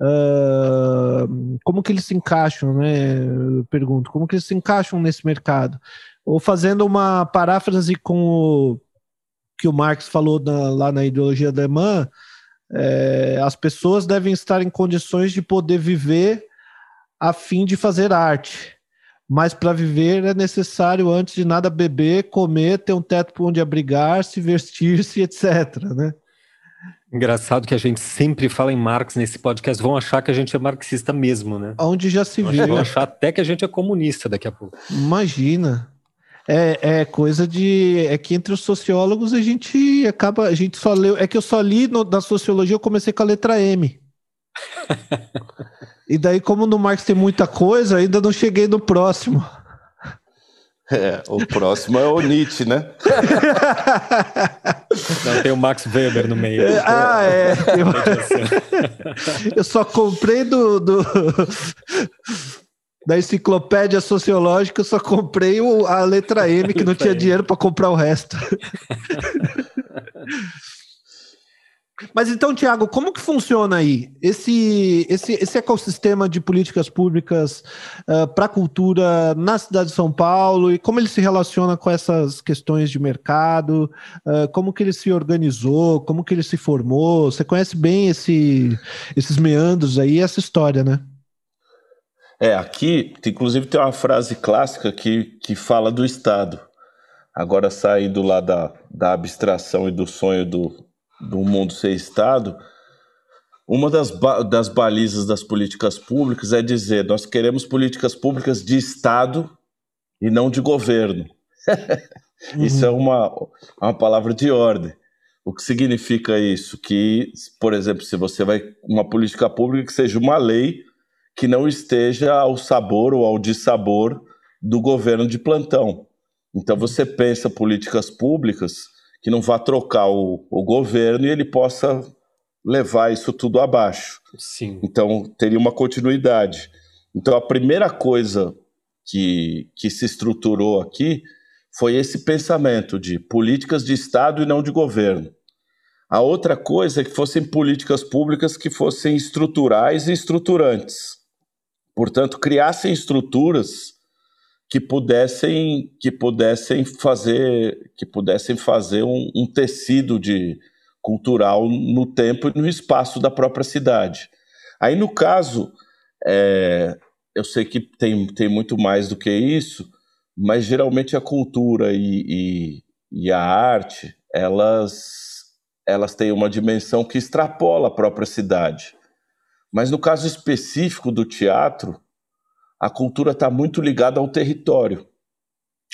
Uh, 0.00 1.58
como 1.64 1.82
que 1.82 1.92
eles 1.92 2.04
se 2.04 2.14
encaixam, 2.14 2.74
né? 2.74 3.18
Eu 3.18 3.64
pergunto, 3.70 4.10
como 4.10 4.26
que 4.26 4.34
eles 4.34 4.44
se 4.44 4.54
encaixam 4.54 5.00
nesse 5.00 5.24
mercado? 5.24 5.78
Ou 6.24 6.40
fazendo 6.40 6.84
uma 6.84 7.24
paráfrase 7.26 7.94
com 7.94 8.18
o 8.18 8.80
que 9.58 9.68
o 9.68 9.72
Marx 9.72 10.08
falou 10.08 10.40
na, 10.40 10.70
lá 10.70 10.92
na 10.92 11.04
ideologia 11.04 11.48
alemã, 11.48 12.08
é, 12.72 13.40
as 13.42 13.54
pessoas 13.54 14.06
devem 14.06 14.32
estar 14.32 14.62
em 14.62 14.70
condições 14.70 15.32
de 15.32 15.40
poder 15.40 15.78
viver 15.78 16.44
a 17.20 17.32
fim 17.32 17.64
de 17.64 17.76
fazer 17.76 18.12
arte. 18.12 18.74
Mas 19.28 19.54
para 19.54 19.72
viver 19.72 20.24
é 20.24 20.34
necessário, 20.34 21.10
antes 21.10 21.34
de 21.34 21.44
nada, 21.44 21.70
beber, 21.70 22.24
comer, 22.24 22.78
ter 22.78 22.92
um 22.92 23.00
teto 23.00 23.32
para 23.32 23.44
onde 23.44 23.60
abrigar-se, 23.60 24.40
vestir-se, 24.40 25.22
etc. 25.22 25.82
Né? 25.94 26.12
Engraçado 27.14 27.68
que 27.68 27.74
a 27.74 27.78
gente 27.78 28.00
sempre 28.00 28.48
fala 28.48 28.72
em 28.72 28.76
Marx 28.76 29.14
nesse 29.14 29.38
podcast, 29.38 29.80
vão 29.80 29.96
achar 29.96 30.20
que 30.20 30.32
a 30.32 30.34
gente 30.34 30.56
é 30.56 30.58
marxista 30.58 31.12
mesmo, 31.12 31.60
né? 31.60 31.72
Onde 31.78 32.10
já 32.10 32.24
se 32.24 32.42
viu. 32.42 32.66
Vão 32.66 32.76
achar 32.76 33.04
até 33.04 33.30
que 33.30 33.40
a 33.40 33.44
gente 33.44 33.64
é 33.64 33.68
comunista 33.68 34.28
daqui 34.28 34.48
a 34.48 34.52
pouco. 34.52 34.76
Imagina. 34.90 35.88
É, 36.48 37.00
é 37.00 37.04
coisa 37.04 37.46
de. 37.46 38.04
É 38.08 38.18
que 38.18 38.34
entre 38.34 38.52
os 38.52 38.62
sociólogos 38.62 39.32
a 39.32 39.40
gente 39.40 40.04
acaba. 40.08 40.48
A 40.48 40.54
gente 40.54 40.76
só 40.76 40.92
leu. 40.92 41.16
É 41.16 41.28
que 41.28 41.36
eu 41.36 41.42
só 41.42 41.60
li 41.60 41.86
no, 41.86 42.02
na 42.02 42.20
sociologia, 42.20 42.74
eu 42.74 42.80
comecei 42.80 43.12
com 43.12 43.22
a 43.22 43.26
letra 43.26 43.60
M. 43.60 43.96
e 46.10 46.18
daí, 46.18 46.40
como 46.40 46.66
no 46.66 46.80
Marx 46.80 47.04
tem 47.04 47.14
muita 47.14 47.46
coisa, 47.46 47.98
ainda 47.98 48.20
não 48.20 48.32
cheguei 48.32 48.66
no 48.66 48.80
próximo. 48.80 49.44
É, 50.94 51.22
o 51.28 51.44
próximo 51.46 51.98
é 51.98 52.06
o 52.06 52.20
Nietzsche, 52.20 52.64
né? 52.64 52.86
Não, 55.24 55.42
tem 55.42 55.50
o 55.50 55.56
Max 55.56 55.86
Weber 55.86 56.28
no 56.28 56.36
meio. 56.36 56.62
É, 56.62 56.80
ah, 56.86 57.24
é. 57.24 57.54
Eu, 57.76 57.88
eu 59.56 59.64
só 59.64 59.84
comprei 59.84 60.44
do, 60.44 60.78
do, 60.78 61.04
da 63.06 63.18
enciclopédia 63.18 64.00
sociológica, 64.00 64.80
eu 64.80 64.84
só 64.84 65.00
comprei 65.00 65.60
o, 65.60 65.84
a 65.86 66.04
letra 66.04 66.48
M, 66.48 66.72
que 66.72 66.84
não 66.84 66.94
tinha 66.94 67.12
dinheiro 67.14 67.42
para 67.42 67.56
comprar 67.56 67.90
o 67.90 67.96
resto. 67.96 68.36
Mas 72.12 72.28
então, 72.28 72.52
Tiago, 72.52 72.88
como 72.88 73.12
que 73.12 73.20
funciona 73.20 73.76
aí 73.76 74.10
esse, 74.20 75.06
esse, 75.08 75.34
esse 75.34 75.58
ecossistema 75.58 76.28
de 76.28 76.40
políticas 76.40 76.88
públicas 76.88 77.60
uh, 78.08 78.22
ah, 78.22 78.26
para 78.26 78.46
a 78.46 78.48
cultura 78.48 79.32
na 79.36 79.56
cidade 79.58 79.90
de 79.90 79.94
São 79.94 80.10
Paulo 80.10 80.72
e 80.72 80.78
como 80.78 80.98
ele 80.98 81.08
se 81.08 81.20
relaciona 81.20 81.76
com 81.76 81.88
essas 81.88 82.40
questões 82.40 82.90
de 82.90 82.98
mercado? 82.98 83.88
Uh, 84.26 84.48
como 84.52 84.72
que 84.72 84.82
ele 84.82 84.92
se 84.92 85.12
organizou? 85.12 86.00
Como 86.00 86.24
que 86.24 86.34
ele 86.34 86.42
se 86.42 86.56
formou? 86.56 87.30
Você 87.30 87.44
conhece 87.44 87.76
bem 87.76 88.08
esse, 88.08 88.76
esses 89.16 89.36
meandros 89.36 89.96
aí, 89.96 90.18
essa 90.18 90.40
história, 90.40 90.82
né? 90.82 91.00
É, 92.40 92.56
aqui, 92.56 93.14
inclusive, 93.24 93.66
tem 93.66 93.80
uma 93.80 93.92
frase 93.92 94.34
clássica 94.34 94.90
que, 94.90 95.38
que 95.40 95.54
fala 95.54 95.92
do 95.92 96.04
Estado. 96.04 96.58
Agora, 97.32 97.70
saindo 97.70 98.20
lá 98.20 98.40
da, 98.40 98.72
da 98.90 99.12
abstração 99.12 99.88
e 99.88 99.92
do 99.92 100.06
sonho 100.06 100.44
do, 100.44 100.84
do 101.28 101.38
mundo 101.38 101.72
ser 101.72 101.92
Estado, 101.92 102.56
uma 103.66 103.90
das, 103.90 104.10
ba 104.10 104.42
das 104.42 104.68
balizas 104.68 105.26
das 105.26 105.42
políticas 105.42 105.98
públicas 105.98 106.52
é 106.52 106.62
dizer: 106.62 107.04
nós 107.04 107.24
queremos 107.24 107.64
políticas 107.64 108.14
públicas 108.14 108.62
de 108.64 108.76
Estado 108.76 109.50
e 110.20 110.30
não 110.30 110.50
de 110.50 110.60
governo. 110.60 111.24
uhum. 112.54 112.64
Isso 112.64 112.84
é 112.84 112.90
uma, 112.90 113.32
uma 113.80 113.96
palavra 113.96 114.34
de 114.34 114.50
ordem. 114.50 114.92
O 115.44 115.52
que 115.52 115.62
significa 115.62 116.38
isso? 116.38 116.78
Que, 116.78 117.30
por 117.60 117.74
exemplo, 117.74 118.02
se 118.02 118.16
você 118.16 118.44
vai 118.44 118.62
uma 118.82 119.06
política 119.06 119.48
pública 119.50 119.88
que 119.88 119.92
seja 119.92 120.18
uma 120.18 120.38
lei 120.38 120.82
que 121.36 121.46
não 121.46 121.68
esteja 121.68 122.32
ao 122.32 122.56
sabor 122.56 123.12
ou 123.12 123.26
ao 123.26 123.38
dissabor 123.38 124.22
do 124.62 124.80
governo 124.80 125.26
de 125.26 125.38
plantão. 125.38 126.06
Então 126.54 126.76
você 126.76 127.04
pensa 127.04 127.50
políticas 127.50 128.08
públicas 128.08 128.86
que 129.24 129.30
não 129.30 129.40
vá 129.40 129.58
trocar 129.58 130.06
o, 130.06 130.46
o 130.50 130.62
governo 130.62 131.26
e 131.26 131.30
ele 131.30 131.46
possa 131.46 132.06
levar 132.62 133.10
isso 133.10 133.32
tudo 133.32 133.58
abaixo. 133.58 134.20
Sim. 134.38 134.78
Então 134.82 135.24
teria 135.38 135.58
uma 135.58 135.72
continuidade. 135.72 136.70
Então 137.16 137.34
a 137.34 137.40
primeira 137.40 137.88
coisa 137.88 138.54
que, 139.02 139.70
que 139.74 139.88
se 139.88 140.04
estruturou 140.04 140.78
aqui 140.78 141.22
foi 141.74 141.96
esse 141.96 142.22
pensamento 142.26 143.00
de 143.00 143.18
políticas 143.18 143.82
de 143.82 143.94
Estado 143.94 144.42
e 144.42 144.46
não 144.46 144.62
de 144.62 144.70
governo. 144.70 145.32
A 146.10 146.20
outra 146.20 146.54
coisa 146.54 147.00
é 147.00 147.04
que 147.04 147.10
fossem 147.10 147.42
políticas 147.42 148.04
públicas 148.04 148.58
que 148.58 148.68
fossem 148.68 149.16
estruturais 149.16 150.06
e 150.06 150.12
estruturantes. 150.12 151.16
Portanto, 151.96 152.38
criassem 152.38 152.92
estruturas 152.92 153.93
que 154.74 154.80
pudessem 154.80 155.88
que 156.00 156.10
pudessem 156.10 156.84
fazer 156.84 157.92
que 157.96 158.04
pudessem 158.04 158.56
fazer 158.56 159.04
um, 159.04 159.30
um 159.32 159.46
tecido 159.46 160.18
de 160.18 160.58
cultural 161.00 161.68
no 161.68 162.04
tempo 162.04 162.48
e 162.48 162.58
no 162.60 162.68
espaço 162.68 163.20
da 163.20 163.30
própria 163.30 163.62
cidade. 163.62 164.28
Aí 164.80 164.96
no 164.96 165.08
caso 165.08 165.72
é, 166.26 166.98
eu 167.36 167.44
sei 167.44 167.64
que 167.64 167.78
tem, 167.78 168.26
tem 168.26 168.48
muito 168.48 168.76
mais 168.76 169.08
do 169.08 169.14
que 169.14 169.30
isso, 169.30 169.88
mas 170.36 170.64
geralmente 170.64 171.16
a 171.16 171.20
cultura 171.20 171.92
e, 171.92 172.24
e, 172.26 172.82
e 173.12 173.30
a 173.30 173.40
arte 173.40 174.12
elas 174.34 175.52
elas 175.86 176.16
têm 176.16 176.32
uma 176.32 176.50
dimensão 176.50 177.04
que 177.04 177.16
extrapola 177.16 177.86
a 177.86 177.94
própria 177.94 178.26
cidade. 178.26 178.96
Mas 179.72 179.88
no 179.88 180.00
caso 180.00 180.26
específico 180.26 181.12
do 181.12 181.24
teatro, 181.24 182.00
a 182.84 182.90
cultura 182.90 183.30
está 183.30 183.48
muito 183.48 183.80
ligada 183.80 184.20
ao 184.20 184.28
território. 184.28 185.06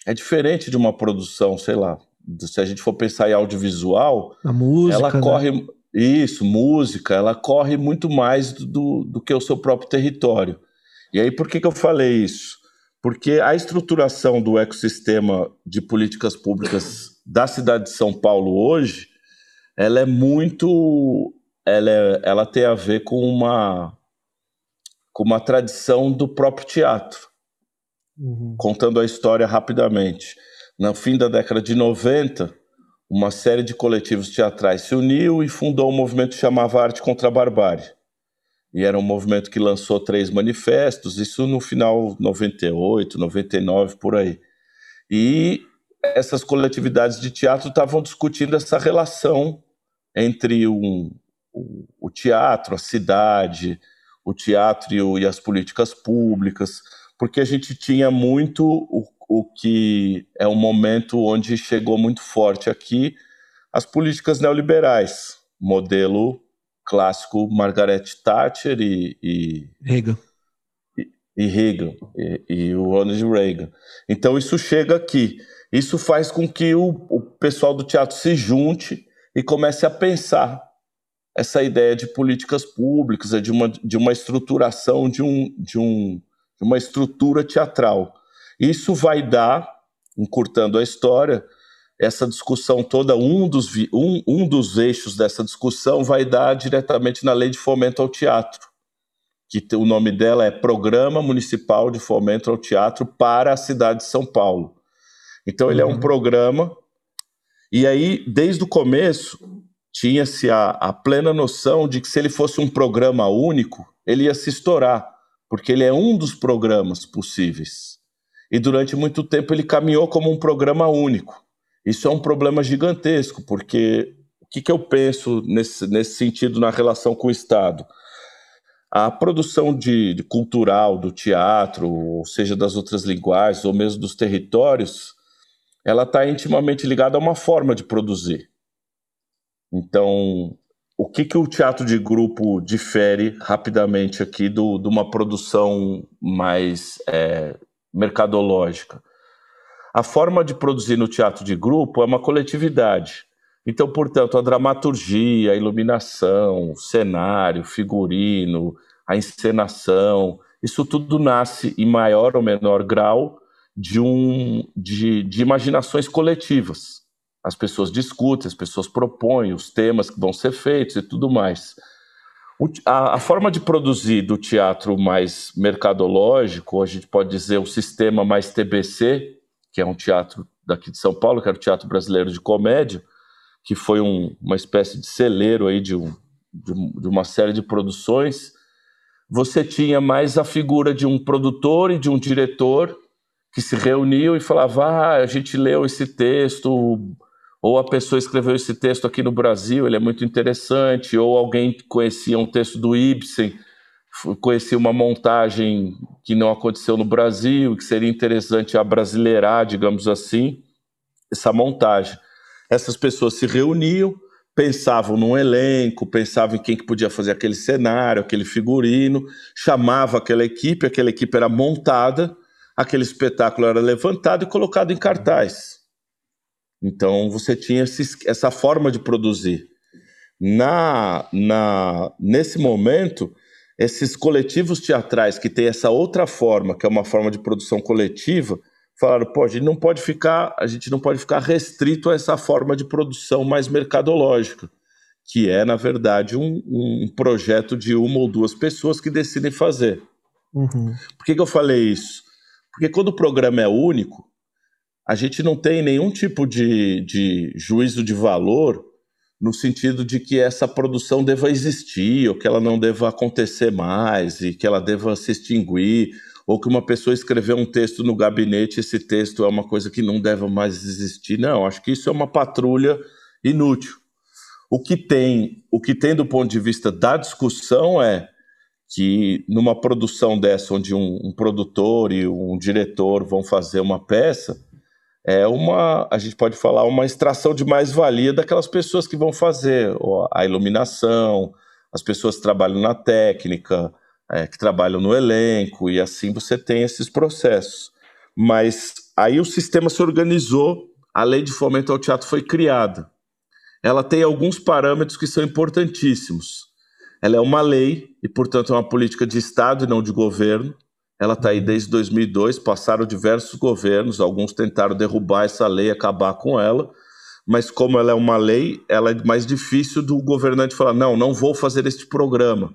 É 0.04 0.12
diferente 0.12 0.72
de 0.72 0.76
uma 0.76 0.92
produção, 0.92 1.56
sei 1.56 1.76
lá, 1.76 1.96
se 2.40 2.60
a 2.60 2.64
gente 2.64 2.82
for 2.82 2.94
pensar 2.94 3.30
em 3.30 3.32
audiovisual, 3.32 4.36
a 4.44 4.52
música, 4.52 4.96
ela 4.96 5.12
né? 5.12 5.20
corre 5.20 5.66
isso, 5.94 6.44
música, 6.44 7.14
ela 7.14 7.32
corre 7.32 7.76
muito 7.76 8.10
mais 8.10 8.52
do, 8.52 9.04
do 9.04 9.20
que 9.20 9.32
o 9.32 9.40
seu 9.40 9.56
próprio 9.56 9.88
território. 9.88 10.58
E 11.14 11.20
aí 11.20 11.30
por 11.30 11.46
que, 11.46 11.60
que 11.60 11.66
eu 11.68 11.70
falei 11.70 12.24
isso? 12.24 12.58
Porque 13.00 13.34
a 13.34 13.54
estruturação 13.54 14.42
do 14.42 14.58
ecossistema 14.58 15.48
de 15.64 15.80
políticas 15.80 16.34
públicas 16.34 17.20
da 17.24 17.46
cidade 17.46 17.84
de 17.84 17.90
São 17.90 18.12
Paulo 18.12 18.68
hoje, 18.68 19.06
ela 19.76 20.00
é 20.00 20.06
muito, 20.06 21.32
ela, 21.64 21.88
é, 21.88 22.20
ela 22.24 22.44
tem 22.44 22.64
a 22.64 22.74
ver 22.74 23.04
com 23.04 23.20
uma 23.20 23.96
com 25.12 25.24
uma 25.24 25.40
tradição 25.40 26.10
do 26.10 26.28
próprio 26.28 26.66
teatro. 26.66 27.28
Uhum. 28.18 28.54
Contando 28.58 29.00
a 29.00 29.04
história 29.04 29.46
rapidamente. 29.46 30.36
No 30.78 30.94
fim 30.94 31.16
da 31.16 31.28
década 31.28 31.60
de 31.60 31.74
90, 31.74 32.54
uma 33.10 33.30
série 33.30 33.62
de 33.62 33.74
coletivos 33.74 34.30
teatrais 34.30 34.82
se 34.82 34.94
uniu 34.94 35.42
e 35.42 35.48
fundou 35.48 35.90
um 35.90 35.96
movimento 35.96 36.30
que 36.30 36.40
chamava 36.40 36.82
Arte 36.82 37.02
contra 37.02 37.28
a 37.28 37.30
Barbárie. 37.30 37.90
E 38.72 38.84
era 38.84 38.96
um 38.96 39.02
movimento 39.02 39.50
que 39.50 39.58
lançou 39.58 39.98
três 39.98 40.30
manifestos, 40.30 41.18
isso 41.18 41.46
no 41.46 41.60
final 41.60 42.16
98, 42.20 43.18
99, 43.18 43.96
por 43.96 44.14
aí. 44.14 44.40
E 45.10 45.60
essas 46.02 46.44
coletividades 46.44 47.20
de 47.20 47.32
teatro 47.32 47.68
estavam 47.68 48.00
discutindo 48.00 48.54
essa 48.54 48.78
relação 48.78 49.62
entre 50.14 50.68
um, 50.68 51.10
o, 51.52 51.86
o 52.00 52.10
teatro, 52.10 52.76
a 52.76 52.78
cidade, 52.78 53.80
o 54.30 54.34
teatro 54.34 55.18
e, 55.18 55.26
as 55.26 55.38
políticas 55.38 55.92
públicas, 55.92 56.82
porque 57.18 57.40
a 57.40 57.44
gente 57.44 57.74
tinha 57.74 58.10
muito 58.10 58.64
o, 58.64 59.04
o 59.28 59.44
que 59.44 60.26
é 60.38 60.46
um 60.46 60.54
momento 60.54 61.24
onde 61.24 61.56
chegou 61.56 61.98
muito 61.98 62.20
forte 62.20 62.70
aqui 62.70 63.14
as 63.72 63.86
políticas 63.86 64.40
neoliberais, 64.40 65.38
modelo 65.60 66.40
clássico 66.84 67.48
Margaret 67.48 68.02
Thatcher 68.24 68.80
e, 68.80 69.16
e 69.22 69.70
Reagan. 69.80 70.18
E, 70.98 71.08
e 71.36 71.46
Reagan, 71.46 71.94
e, 72.16 72.44
e, 72.48 72.74
o 72.74 72.84
Ronald 72.84 73.22
Reagan. 73.24 73.70
Então 74.08 74.36
isso 74.36 74.58
chega 74.58 74.96
aqui. 74.96 75.38
Isso 75.72 75.98
faz 75.98 76.32
com 76.32 76.48
que 76.48 76.74
o, 76.74 77.06
o 77.08 77.20
pessoal 77.20 77.74
do 77.74 77.84
teatro 77.84 78.16
se 78.16 78.34
junte 78.34 79.06
e 79.36 79.42
comece 79.42 79.86
a 79.86 79.90
pensar 79.90 80.69
essa 81.36 81.62
ideia 81.62 81.94
de 81.94 82.06
políticas 82.06 82.64
públicas, 82.64 83.30
de 83.42 83.50
uma, 83.50 83.68
de 83.68 83.96
uma 83.96 84.12
estruturação 84.12 85.08
de, 85.08 85.22
um, 85.22 85.54
de, 85.58 85.78
um, 85.78 86.20
de 86.60 86.66
uma 86.66 86.76
estrutura 86.76 87.44
teatral. 87.44 88.14
Isso 88.58 88.94
vai 88.94 89.22
dar, 89.22 89.68
encurtando 90.18 90.78
a 90.78 90.82
história, 90.82 91.44
essa 92.00 92.26
discussão 92.26 92.82
toda, 92.82 93.14
um 93.14 93.48
dos, 93.48 93.76
um, 93.92 94.22
um 94.26 94.48
dos 94.48 94.78
eixos 94.78 95.16
dessa 95.16 95.44
discussão 95.44 96.02
vai 96.02 96.24
dar 96.24 96.54
diretamente 96.54 97.24
na 97.24 97.32
Lei 97.32 97.50
de 97.50 97.58
Fomento 97.58 98.00
ao 98.00 98.08
Teatro, 98.08 98.68
que 99.48 99.64
o 99.76 99.84
nome 99.84 100.10
dela 100.10 100.44
é 100.44 100.50
Programa 100.50 101.22
Municipal 101.22 101.90
de 101.90 101.98
Fomento 101.98 102.50
ao 102.50 102.56
Teatro 102.56 103.04
para 103.04 103.52
a 103.52 103.56
cidade 103.56 104.00
de 104.00 104.06
São 104.06 104.24
Paulo. 104.24 104.76
Então, 105.46 105.70
ele 105.70 105.82
uhum. 105.82 105.88
é 105.88 105.92
um 105.92 105.94
uhum. 105.96 106.00
programa, 106.00 106.74
e 107.70 107.86
aí, 107.86 108.24
desde 108.26 108.64
o 108.64 108.66
começo, 108.66 109.38
tinha-se 109.92 110.48
a, 110.50 110.70
a 110.70 110.92
plena 110.92 111.32
noção 111.32 111.88
de 111.88 112.00
que 112.00 112.08
se 112.08 112.18
ele 112.18 112.28
fosse 112.28 112.60
um 112.60 112.68
programa 112.68 113.28
único, 113.28 113.86
ele 114.06 114.24
ia 114.24 114.34
se 114.34 114.48
estourar, 114.48 115.08
porque 115.48 115.72
ele 115.72 115.84
é 115.84 115.92
um 115.92 116.16
dos 116.16 116.34
programas 116.34 117.04
possíveis. 117.04 117.98
E 118.50 118.58
durante 118.58 118.96
muito 118.96 119.22
tempo 119.22 119.52
ele 119.52 119.62
caminhou 119.62 120.08
como 120.08 120.30
um 120.30 120.38
programa 120.38 120.88
único. 120.88 121.44
Isso 121.84 122.08
é 122.08 122.10
um 122.10 122.18
problema 122.18 122.62
gigantesco, 122.62 123.42
porque 123.42 124.14
o 124.40 124.46
que, 124.46 124.60
que 124.60 124.72
eu 124.72 124.78
penso 124.78 125.42
nesse, 125.46 125.86
nesse 125.86 126.16
sentido 126.16 126.60
na 126.60 126.70
relação 126.70 127.14
com 127.14 127.28
o 127.28 127.30
Estado? 127.30 127.86
A 128.90 129.10
produção 129.10 129.72
de, 129.72 130.14
de 130.14 130.22
cultural 130.24 130.98
do 130.98 131.12
teatro, 131.12 131.88
ou 131.88 132.26
seja, 132.26 132.56
das 132.56 132.74
outras 132.74 133.04
linguagens, 133.04 133.64
ou 133.64 133.72
mesmo 133.72 134.00
dos 134.00 134.16
territórios, 134.16 135.14
ela 135.84 136.02
está 136.02 136.28
intimamente 136.28 136.86
ligada 136.86 137.16
a 137.16 137.20
uma 137.20 137.36
forma 137.36 137.74
de 137.74 137.84
produzir. 137.84 138.49
Então, 139.72 140.56
o 140.98 141.08
que, 141.08 141.24
que 141.24 141.38
o 141.38 141.46
teatro 141.46 141.86
de 141.86 141.98
grupo 141.98 142.60
difere 142.60 143.36
rapidamente 143.40 144.22
aqui 144.22 144.48
do, 144.48 144.78
de 144.78 144.88
uma 144.88 145.10
produção 145.10 146.06
mais 146.20 146.98
é, 147.08 147.56
mercadológica? 147.92 149.02
A 149.94 150.02
forma 150.02 150.44
de 150.44 150.54
produzir 150.54 150.96
no 150.96 151.08
teatro 151.08 151.44
de 151.44 151.56
grupo 151.56 152.02
é 152.02 152.04
uma 152.04 152.20
coletividade. 152.20 153.24
Então, 153.66 153.88
portanto, 153.90 154.36
a 154.36 154.42
dramaturgia, 154.42 155.52
a 155.52 155.56
iluminação, 155.56 156.72
o 156.72 156.76
cenário, 156.76 157.64
figurino, 157.64 158.74
a 159.06 159.16
encenação, 159.16 160.38
isso 160.62 160.84
tudo 160.84 161.18
nasce 161.18 161.74
em 161.78 161.86
maior 161.86 162.36
ou 162.36 162.42
menor 162.42 162.82
grau 162.82 163.38
de, 163.76 164.00
um, 164.00 164.64
de, 164.76 165.22
de 165.22 165.42
imaginações 165.42 166.08
coletivas 166.08 166.99
as 167.42 167.54
pessoas 167.54 167.90
discutem, 167.90 168.46
as 168.46 168.54
pessoas 168.54 168.86
propõem 168.86 169.52
os 169.52 169.70
temas 169.70 170.10
que 170.10 170.20
vão 170.20 170.32
ser 170.32 170.52
feitos 170.52 170.96
e 170.96 171.02
tudo 171.02 171.30
mais. 171.30 171.74
O, 172.58 172.68
a, 172.84 173.14
a, 173.14 173.18
forma 173.18 173.50
de 173.50 173.60
produzir 173.60 174.22
do 174.22 174.36
teatro 174.36 174.98
mais 174.98 175.52
mercadológico, 175.56 176.82
a 176.82 176.86
gente 176.86 177.06
pode 177.06 177.30
dizer 177.30 177.58
o 177.58 177.66
sistema 177.66 178.24
mais 178.24 178.52
TBC, 178.52 179.38
que 179.72 179.80
é 179.80 179.86
um 179.86 179.94
teatro 179.94 180.46
daqui 180.66 180.90
de 180.90 180.98
São 180.98 181.14
Paulo, 181.14 181.40
que 181.40 181.48
era 181.48 181.56
o 181.56 181.60
Teatro 181.60 181.88
Brasileiro 181.88 182.30
de 182.30 182.40
Comédia, 182.40 183.02
que 183.64 183.74
foi 183.74 184.00
um, 184.00 184.36
uma 184.40 184.56
espécie 184.56 185.00
de 185.00 185.06
celeiro 185.06 185.66
aí 185.66 185.80
de, 185.80 185.96
um, 185.96 186.14
de, 186.52 187.00
de 187.00 187.08
uma 187.08 187.24
série 187.24 187.52
de 187.52 187.62
produções, 187.62 188.52
você 189.28 189.62
tinha 189.62 190.00
mais 190.00 190.36
a 190.36 190.44
figura 190.44 190.92
de 190.92 191.06
um 191.06 191.22
produtor 191.22 191.92
e 191.92 191.98
de 191.98 192.10
um 192.10 192.18
diretor 192.18 192.96
que 193.54 193.62
se 193.62 193.76
reuniam 193.76 194.36
e 194.36 194.40
falavam: 194.40 194.84
ah, 194.84 195.16
a 195.16 195.26
gente 195.26 195.56
leu 195.56 195.84
esse 195.84 196.06
texto, 196.06 196.98
ou 197.62 197.78
a 197.78 197.84
pessoa 197.84 198.18
escreveu 198.18 198.54
esse 198.54 198.74
texto 198.74 199.06
aqui 199.06 199.22
no 199.22 199.32
Brasil, 199.32 199.86
ele 199.86 199.96
é 199.96 200.00
muito 200.00 200.24
interessante, 200.24 201.16
ou 201.18 201.36
alguém 201.36 201.76
conhecia 201.88 202.38
um 202.38 202.46
texto 202.46 202.78
do 202.78 202.96
Ibsen, 202.96 203.54
conhecia 204.40 204.78
uma 204.78 204.92
montagem 204.92 205.94
que 206.24 206.34
não 206.34 206.50
aconteceu 206.50 206.96
no 206.96 207.04
Brasil, 207.04 207.76
que 207.76 207.84
seria 207.84 208.08
interessante 208.08 208.78
abrasileirar, 208.78 209.66
digamos 209.66 210.08
assim, 210.08 210.62
essa 211.30 211.52
montagem. 211.52 212.18
Essas 212.70 212.96
pessoas 212.96 213.34
se 213.34 213.46
reuniam, 213.46 214.14
pensavam 214.54 215.16
num 215.16 215.36
elenco, 215.36 216.06
pensavam 216.06 216.56
em 216.56 216.62
quem 216.62 216.76
que 216.76 216.86
podia 216.86 217.10
fazer 217.10 217.32
aquele 217.32 217.54
cenário, 217.54 218.22
aquele 218.22 218.44
figurino, 218.44 219.24
chamava 219.54 220.18
aquela 220.18 220.44
equipe, 220.44 220.86
aquela 220.86 221.10
equipe 221.10 221.36
era 221.36 221.48
montada, 221.48 222.34
aquele 222.76 223.02
espetáculo 223.02 223.66
era 223.66 223.80
levantado 223.80 224.44
e 224.44 224.48
colocado 224.48 224.92
em 224.92 224.96
cartaz. 224.96 225.79
Então 226.82 227.30
você 227.30 227.54
tinha 227.54 227.84
essa 228.26 228.50
forma 228.50 228.90
de 228.90 228.98
produzir. 228.98 229.68
Na, 230.40 231.28
na, 231.32 232.10
nesse 232.18 232.58
momento, 232.58 233.34
esses 233.78 234.16
coletivos 234.16 234.80
teatrais 234.80 235.38
que 235.38 235.50
têm 235.50 235.66
essa 235.66 235.90
outra 235.90 236.26
forma, 236.26 236.76
que 236.76 236.86
é 236.86 236.88
uma 236.88 237.04
forma 237.04 237.30
de 237.30 237.38
produção 237.38 237.80
coletiva, 237.80 238.58
falaram: 238.98 239.32
pô, 239.32 239.44
a 239.44 239.48
gente 239.48 239.64
não 239.64 239.76
pode 239.76 240.00
ficar, 240.00 240.54
a 240.58 240.66
gente 240.66 240.90
não 240.90 240.98
pode 240.98 241.18
ficar 241.18 241.40
restrito 241.40 242.08
a 242.08 242.14
essa 242.14 242.36
forma 242.36 242.74
de 242.74 242.84
produção 242.84 243.44
mais 243.44 243.68
mercadológica, 243.68 244.70
que 245.24 245.48
é, 245.48 245.64
na 245.64 245.76
verdade, 245.76 246.36
um, 246.36 246.62
um 246.66 247.12
projeto 247.14 247.76
de 247.76 247.94
uma 247.94 248.18
ou 248.18 248.28
duas 248.28 248.54
pessoas 248.54 249.00
que 249.00 249.10
decidem 249.10 249.50
fazer. 249.50 250.02
Uhum. 250.54 250.94
Por 251.16 251.24
que, 251.24 251.34
que 251.34 251.40
eu 251.40 251.46
falei 251.46 251.90
isso? 251.90 252.22
Porque 252.72 252.88
quando 252.88 253.08
o 253.08 253.16
programa 253.16 253.62
é 253.62 253.68
único, 253.68 254.29
a 255.10 255.16
gente 255.16 255.42
não 255.42 255.56
tem 255.56 255.82
nenhum 255.82 256.08
tipo 256.08 256.46
de, 256.46 257.00
de 257.00 257.52
juízo 257.56 258.00
de 258.04 258.14
valor 258.14 258.80
no 259.40 259.52
sentido 259.52 260.04
de 260.04 260.20
que 260.20 260.38
essa 260.38 260.68
produção 260.68 261.24
deva 261.24 261.50
existir, 261.50 262.28
ou 262.28 262.36
que 262.36 262.46
ela 262.46 262.60
não 262.60 262.78
deva 262.78 263.08
acontecer 263.08 263.72
mais, 263.72 264.40
e 264.40 264.54
que 264.54 264.64
ela 264.64 264.78
deva 264.80 265.16
se 265.16 265.32
extinguir, 265.32 266.10
ou 266.46 266.60
que 266.60 266.68
uma 266.68 266.86
pessoa 266.86 267.12
escreveu 267.12 267.56
um 267.56 267.66
texto 267.66 268.04
no 268.04 268.14
gabinete, 268.14 268.78
esse 268.78 269.00
texto 269.00 269.42
é 269.42 269.48
uma 269.48 269.66
coisa 269.66 269.90
que 269.90 270.00
não 270.00 270.20
deve 270.20 270.46
mais 270.46 270.84
existir. 270.84 271.40
Não, 271.40 271.66
acho 271.66 271.82
que 271.82 271.90
isso 271.90 272.08
é 272.08 272.12
uma 272.12 272.28
patrulha 272.28 272.96
inútil. 273.42 273.96
O 274.70 274.80
que 274.80 274.96
tem, 274.96 275.64
o 275.72 275.80
que 275.80 275.92
tem 275.92 276.14
do 276.14 276.24
ponto 276.24 276.48
de 276.48 276.60
vista 276.60 276.92
da 276.92 277.16
discussão 277.16 278.00
é 278.00 278.28
que 278.88 279.44
numa 279.48 279.74
produção 279.80 280.38
dessa, 280.38 280.72
onde 280.72 280.94
um, 280.94 281.18
um 281.24 281.32
produtor 281.34 282.12
e 282.12 282.28
um 282.28 282.56
diretor 282.56 283.24
vão 283.24 283.42
fazer 283.42 283.80
uma 283.80 283.98
peça, 283.98 284.69
é 285.24 285.46
uma, 285.46 286.08
a 286.10 286.18
gente 286.18 286.36
pode 286.36 286.56
falar, 286.56 286.84
uma 286.84 287.04
extração 287.04 287.54
de 287.54 287.64
mais-valia 287.64 288.32
daquelas 288.32 288.66
pessoas 288.66 289.06
que 289.06 289.16
vão 289.16 289.32
fazer 289.32 289.94
a 290.32 290.44
iluminação, 290.44 291.52
as 291.92 292.02
pessoas 292.02 292.36
que 292.36 292.42
trabalham 292.42 292.80
na 292.80 292.94
técnica, 292.94 293.92
é, 294.30 294.46
que 294.46 294.56
trabalham 294.56 295.00
no 295.00 295.14
elenco, 295.14 295.90
e 295.90 296.00
assim 296.00 296.32
você 296.32 296.56
tem 296.56 296.82
esses 296.82 297.10
processos. 297.10 297.90
Mas 298.36 298.94
aí 299.16 299.40
o 299.40 299.44
sistema 299.44 299.90
se 299.90 300.00
organizou, 300.00 300.86
a 301.12 301.24
lei 301.24 301.42
de 301.42 301.52
fomento 301.52 301.92
ao 301.92 301.98
teatro 301.98 302.26
foi 302.26 302.42
criada. 302.42 303.10
Ela 303.82 304.04
tem 304.04 304.22
alguns 304.22 304.58
parâmetros 304.58 305.16
que 305.16 305.26
são 305.26 305.42
importantíssimos. 305.42 306.68
Ela 307.22 307.36
é 307.36 307.40
uma 307.40 307.60
lei 307.60 308.08
e, 308.22 308.28
portanto, 308.28 308.72
é 308.72 308.76
uma 308.76 308.88
política 308.88 309.26
de 309.26 309.36
Estado 309.38 309.84
e 309.84 309.88
não 309.88 310.02
de 310.02 310.12
governo. 310.12 310.74
Ela 311.20 311.34
está 311.34 311.50
aí 311.50 311.60
desde 311.60 311.90
2002, 311.90 312.58
passaram 312.58 313.04
diversos 313.04 313.58
governos, 313.58 314.20
alguns 314.20 314.54
tentaram 314.54 314.96
derrubar 314.96 315.44
essa 315.44 315.66
lei, 315.66 315.90
acabar 315.90 316.32
com 316.34 316.58
ela, 316.58 316.90
mas 317.46 317.70
como 317.70 317.98
ela 317.98 318.12
é 318.12 318.14
uma 318.14 318.38
lei, 318.38 318.82
ela 318.88 319.10
é 319.10 319.24
mais 319.24 319.44
difícil 319.44 320.02
do 320.02 320.16
governante 320.22 320.74
falar: 320.74 320.94
não, 320.94 321.18
não 321.18 321.34
vou 321.34 321.54
fazer 321.54 321.86
este 321.86 322.06
programa. 322.06 322.74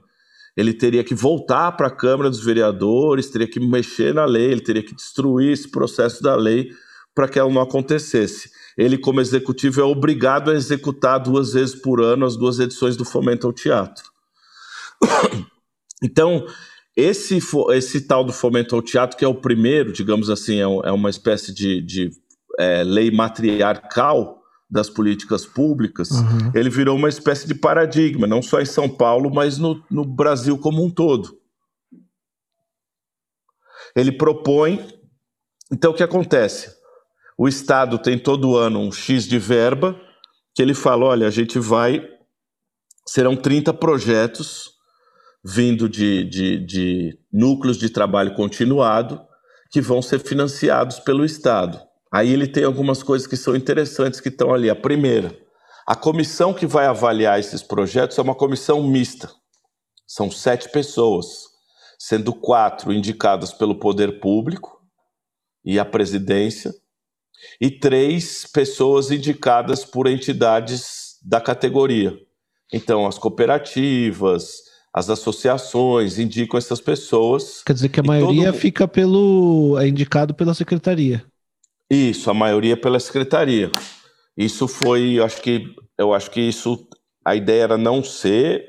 Ele 0.56 0.74
teria 0.74 1.04
que 1.04 1.16
voltar 1.16 1.72
para 1.74 1.88
a 1.88 1.92
Câmara 1.92 2.30
dos 2.30 2.44
Vereadores, 2.44 3.30
teria 3.30 3.48
que 3.48 3.60
mexer 3.60 4.14
na 4.14 4.26
lei, 4.26 4.52
ele 4.52 4.62
teria 4.62 4.84
que 4.84 4.96
destruir 4.96 5.52
esse 5.52 5.70
processo 5.70 6.22
da 6.22 6.36
lei 6.36 6.70
para 7.16 7.28
que 7.28 7.40
ela 7.40 7.52
não 7.52 7.62
acontecesse. 7.62 8.52
Ele, 8.78 8.98
como 8.98 9.22
executivo, 9.22 9.82
é 9.82 9.84
obrigado 9.84 10.52
a 10.52 10.54
executar 10.54 11.20
duas 11.20 11.54
vezes 11.54 11.74
por 11.74 12.02
ano 12.02 12.26
as 12.26 12.38
duas 12.38 12.60
edições 12.60 12.96
do 12.96 13.04
Fomento 13.04 13.48
ao 13.48 13.54
Teatro. 13.54 14.04
Então, 16.04 16.46
esse, 16.96 17.40
esse 17.74 18.02
tal 18.02 18.24
do 18.24 18.32
fomento 18.32 18.76
ao 18.76 18.82
teatro, 18.82 19.18
que 19.18 19.26
é 19.26 19.28
o 19.28 19.36
primeiro, 19.36 19.92
digamos 19.92 20.30
assim, 20.30 20.60
é, 20.60 20.88
é 20.88 20.92
uma 20.92 21.10
espécie 21.10 21.54
de, 21.54 21.82
de 21.82 22.12
é, 22.58 22.84
lei 22.84 23.12
matriarcal 23.12 24.42
das 24.70 24.90
políticas 24.90 25.46
públicas, 25.46 26.10
uhum. 26.10 26.52
ele 26.54 26.70
virou 26.70 26.98
uma 26.98 27.10
espécie 27.10 27.48
de 27.48 27.54
paradigma, 27.54 28.26
não 28.26 28.42
só 28.42 28.62
em 28.62 28.66
São 28.66 28.90
Paulo, 28.90 29.30
mas 29.34 29.58
no, 29.58 29.84
no 29.92 30.04
Brasil 30.04 30.58
como 30.58 30.84
um 30.84 30.90
todo. 30.90 31.38
Ele 33.96 34.12
propõe. 34.12 34.86
Então, 35.72 35.92
o 35.92 35.94
que 35.94 36.04
acontece? 36.04 36.76
O 37.38 37.48
Estado 37.48 37.98
tem 37.98 38.18
todo 38.18 38.58
ano 38.58 38.80
um 38.80 38.92
X 38.92 39.26
de 39.28 39.38
verba, 39.38 40.00
que 40.54 40.62
ele 40.62 40.74
fala: 40.74 41.06
olha, 41.06 41.28
a 41.28 41.32
gente 41.32 41.60
vai. 41.60 42.06
Serão 43.08 43.36
30 43.36 43.74
projetos 43.74 44.75
vindo 45.48 45.88
de, 45.88 46.24
de, 46.24 46.58
de 46.66 47.20
núcleos 47.32 47.78
de 47.78 47.92
trabalho 47.92 48.34
continuado 48.34 49.22
que 49.70 49.80
vão 49.80 50.02
ser 50.02 50.20
financiados 50.20 51.00
pelo 51.00 51.24
Estado. 51.24 51.80
Aí 52.12 52.34
ele 52.34 52.48
tem 52.48 52.64
algumas 52.64 53.04
coisas 53.04 53.28
que 53.28 53.38
são 53.38 53.56
interessantes 53.56 54.20
que 54.20 54.30
estão 54.30 54.52
ali. 54.52 54.72
A 54.72 54.76
primeira, 54.76 55.38
a 55.86 55.96
comissão 55.96 56.52
que 56.52 56.66
vai 56.66 56.88
avaliar 56.88 57.40
esses 57.40 57.62
projetos 57.62 58.18
é 58.18 58.22
uma 58.24 58.34
comissão 58.34 58.82
mista. 58.88 59.30
São 60.08 60.32
sete 60.32 60.70
pessoas, 60.72 61.44
sendo 62.00 62.34
quatro 62.34 62.92
indicadas 62.92 63.54
pelo 63.54 63.76
poder 63.76 64.20
público 64.20 64.82
e 65.64 65.78
a 65.78 65.86
presidência, 65.86 66.74
e 67.62 67.70
três 67.70 68.48
pessoas 68.52 69.12
indicadas 69.12 69.86
por 69.86 70.08
entidades 70.08 71.20
da 71.24 71.40
categoria. 71.40 72.18
Então, 72.74 73.06
as 73.06 73.18
cooperativas, 73.20 74.75
as 74.96 75.10
associações 75.10 76.18
indicam 76.18 76.58
essas 76.58 76.80
pessoas. 76.80 77.62
Quer 77.66 77.74
dizer 77.74 77.90
que 77.90 78.00
a 78.00 78.04
maioria 78.04 78.54
todo... 78.54 78.62
fica 78.62 78.88
pelo. 78.88 79.78
é 79.78 79.90
indicado 79.90 80.34
pela 80.34 80.54
secretaria. 80.54 81.22
Isso, 81.92 82.32
a 82.32 82.34
maioria 82.34 82.78
pela 82.78 82.98
secretaria. 82.98 83.74
Isso 84.38 84.70
foi, 84.70 85.16
eu 85.20 85.26
acho 85.26 85.42
que 85.42 85.76
eu 85.98 86.14
acho 86.14 86.32
que 86.32 86.40
isso 86.40 86.88
a 87.26 87.36
ideia 87.36 87.64
era 87.64 87.78
não 87.78 88.02
ser, 88.02 88.64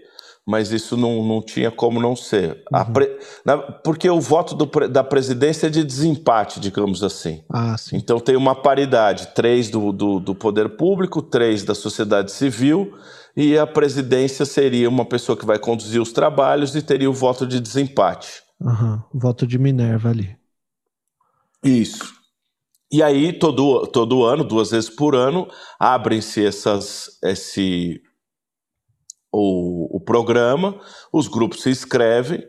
mas 0.45 0.73
isso 0.73 0.97
não, 0.97 1.23
não 1.25 1.41
tinha 1.41 1.71
como 1.71 2.01
não 2.01 2.17
ser. 2.17 2.65
Uhum. 2.73 2.93
Pre, 2.93 3.19
na, 3.45 3.59
porque 3.59 4.11
o 4.11 4.21
voto 4.21 4.57
do, 4.57 4.67
da 4.89 5.05
presidência 5.05 5.69
é 5.69 5.71
de 5.71 5.85
desempate, 5.85 6.59
digamos 6.59 7.05
assim. 7.05 7.45
Ah, 7.49 7.79
sim. 7.79 7.97
Então 7.97 8.19
tem 8.19 8.35
uma 8.35 8.55
paridade: 8.57 9.29
três 9.33 9.71
do, 9.71 9.93
do, 9.93 10.19
do 10.19 10.35
poder 10.35 10.71
público, 10.71 11.23
três 11.23 11.63
da 11.63 11.75
sociedade 11.75 12.33
civil 12.33 12.93
e 13.37 13.59
a 13.59 13.67
presidência 13.67 14.47
seria 14.47 14.89
uma 14.89 15.05
pessoa 15.05 15.37
que 15.37 15.45
vai 15.45 15.59
conduzir 15.59 16.01
os 16.01 16.13
trabalhos 16.13 16.75
e 16.75 16.81
teria 16.81 17.11
o 17.11 17.15
voto 17.15 17.47
de 17.47 17.61
desempate. 17.61 18.43
Uhum, 18.59 19.03
voto 19.13 19.47
de 19.47 19.59
Minerva 19.59 20.09
ali. 20.09 20.35
Isso. 21.63 22.15
E 22.91 23.03
aí, 23.03 23.33
todo, 23.33 23.87
todo 23.89 24.25
ano, 24.25 24.43
duas 24.43 24.71
vezes 24.71 24.89
por 24.89 25.15
ano, 25.15 25.49
abrem-se 25.79 26.47
essas, 26.47 27.19
esse, 27.23 28.01
o, 29.31 29.97
o 29.97 30.01
programa, 30.01 30.81
os 31.13 31.29
grupos 31.29 31.63
se 31.63 31.69
inscrevem, 31.69 32.43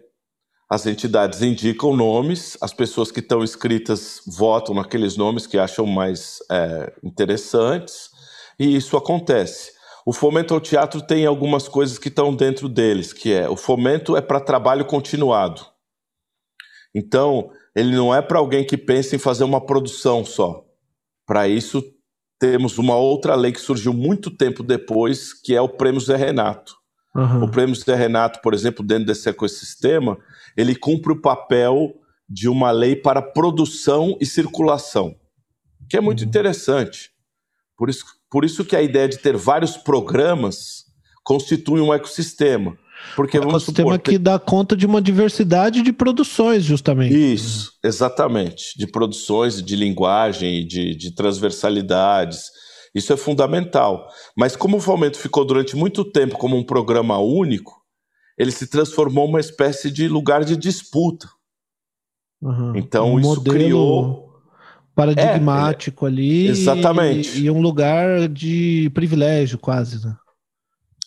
as 0.70 0.86
entidades 0.86 1.42
indicam 1.42 1.96
nomes, 1.96 2.58
as 2.62 2.74
pessoas 2.74 3.12
que 3.12 3.20
estão 3.20 3.44
inscritas 3.44 4.22
votam 4.28 4.76
naqueles 4.76 5.18
nomes 5.18 5.48
que 5.48 5.58
acham 5.58 5.86
mais 5.86 6.38
é, 6.52 6.94
interessantes, 7.04 8.10
e 8.60 8.76
isso 8.76 8.96
acontece. 8.96 9.77
O 10.08 10.14
fomento 10.14 10.54
ao 10.54 10.62
teatro 10.62 11.02
tem 11.02 11.26
algumas 11.26 11.68
coisas 11.68 12.00
que 12.00 12.08
estão 12.08 12.34
dentro 12.34 12.70
deles, 12.70 13.12
que 13.12 13.34
é 13.34 13.50
o 13.50 13.58
fomento 13.58 14.16
é 14.16 14.22
para 14.22 14.40
trabalho 14.40 14.86
continuado. 14.86 15.62
Então, 16.96 17.52
ele 17.76 17.94
não 17.94 18.16
é 18.16 18.22
para 18.22 18.40
alguém 18.40 18.66
que 18.66 18.78
pensa 18.78 19.18
em 19.18 19.20
fazer 19.20 19.44
uma 19.44 19.60
produção 19.60 20.24
só. 20.24 20.64
Para 21.26 21.50
isso, 21.50 21.84
temos 22.40 22.78
uma 22.78 22.96
outra 22.96 23.36
lei 23.36 23.52
que 23.52 23.60
surgiu 23.60 23.92
muito 23.92 24.32
tempo 24.32 24.64
depois, 24.64 25.34
que 25.34 25.54
é 25.54 25.60
o 25.60 25.68
Prêmio 25.68 26.00
Zé 26.00 26.16
Renato. 26.16 26.78
Uhum. 27.14 27.44
O 27.44 27.52
Prêmio 27.52 27.76
Zé 27.76 27.94
Renato, 27.94 28.40
por 28.42 28.54
exemplo, 28.54 28.86
dentro 28.86 29.08
desse 29.08 29.28
ecossistema, 29.28 30.18
ele 30.56 30.74
cumpre 30.74 31.12
o 31.12 31.22
papel 31.22 31.94
de 32.30 32.48
uma 32.48 32.72
lei 32.72 32.96
para 32.96 33.22
produção 33.22 34.18
e 34.22 34.26
circulação, 34.26 35.18
que 35.90 35.98
é 35.98 36.00
muito 36.00 36.22
uhum. 36.22 36.30
interessante. 36.30 37.12
Por 37.76 37.90
isso, 37.90 38.06
por 38.30 38.44
isso 38.44 38.66
que 38.66 38.76
a 38.76 38.82
ideia 38.82 39.08
de 39.08 39.18
ter 39.18 39.36
vários 39.38 39.78
programas 39.78 40.86
constitui 41.24 41.82
um 41.82 41.94
ecossistema. 41.94 42.78
Porque, 43.16 43.38
um 43.40 43.44
ecossistema 43.50 43.92
supor, 43.92 44.00
que 44.00 44.18
dá 44.18 44.40
conta 44.40 44.76
de 44.76 44.86
uma 44.86 45.02
diversidade 45.02 45.82
de 45.82 45.94
produções, 45.94 46.64
justamente. 46.64 47.16
Isso, 47.16 47.72
exatamente. 47.84 48.78
De 48.78 48.88
produções, 48.88 49.62
de 49.62 49.76
linguagem, 49.76 50.66
de, 50.66 50.96
de 50.96 51.14
transversalidades. 51.14 52.50
Isso 52.94 53.14
é 53.14 53.18
fundamental. 53.18 54.08
Mas 54.36 54.56
como 54.56 54.78
o 54.78 54.82
Fomento 54.82 55.20
ficou 55.20 55.46
durante 55.46 55.76
muito 55.76 56.04
tempo 56.04 56.38
como 56.38 56.58
um 56.58 56.64
programa 56.64 57.20
único, 57.20 57.74
ele 58.38 58.52
se 58.52 58.68
transformou 58.68 59.28
uma 59.28 59.40
espécie 59.40 59.92
de 59.92 60.08
lugar 60.08 60.44
de 60.44 60.56
disputa. 60.58 61.28
Uhum. 62.42 62.76
Então 62.76 63.14
um 63.14 63.20
isso 63.20 63.30
modelo... 63.30 63.56
criou 63.56 64.27
paradigmático 64.98 66.08
é, 66.08 66.10
ali. 66.10 66.48
Exatamente. 66.48 67.40
E, 67.40 67.46
e, 67.46 67.52
um 67.52 67.62
lugar 67.62 68.28
de 68.28 68.90
privilégio, 68.96 69.60
quase, 69.60 70.04
né? 70.04 70.16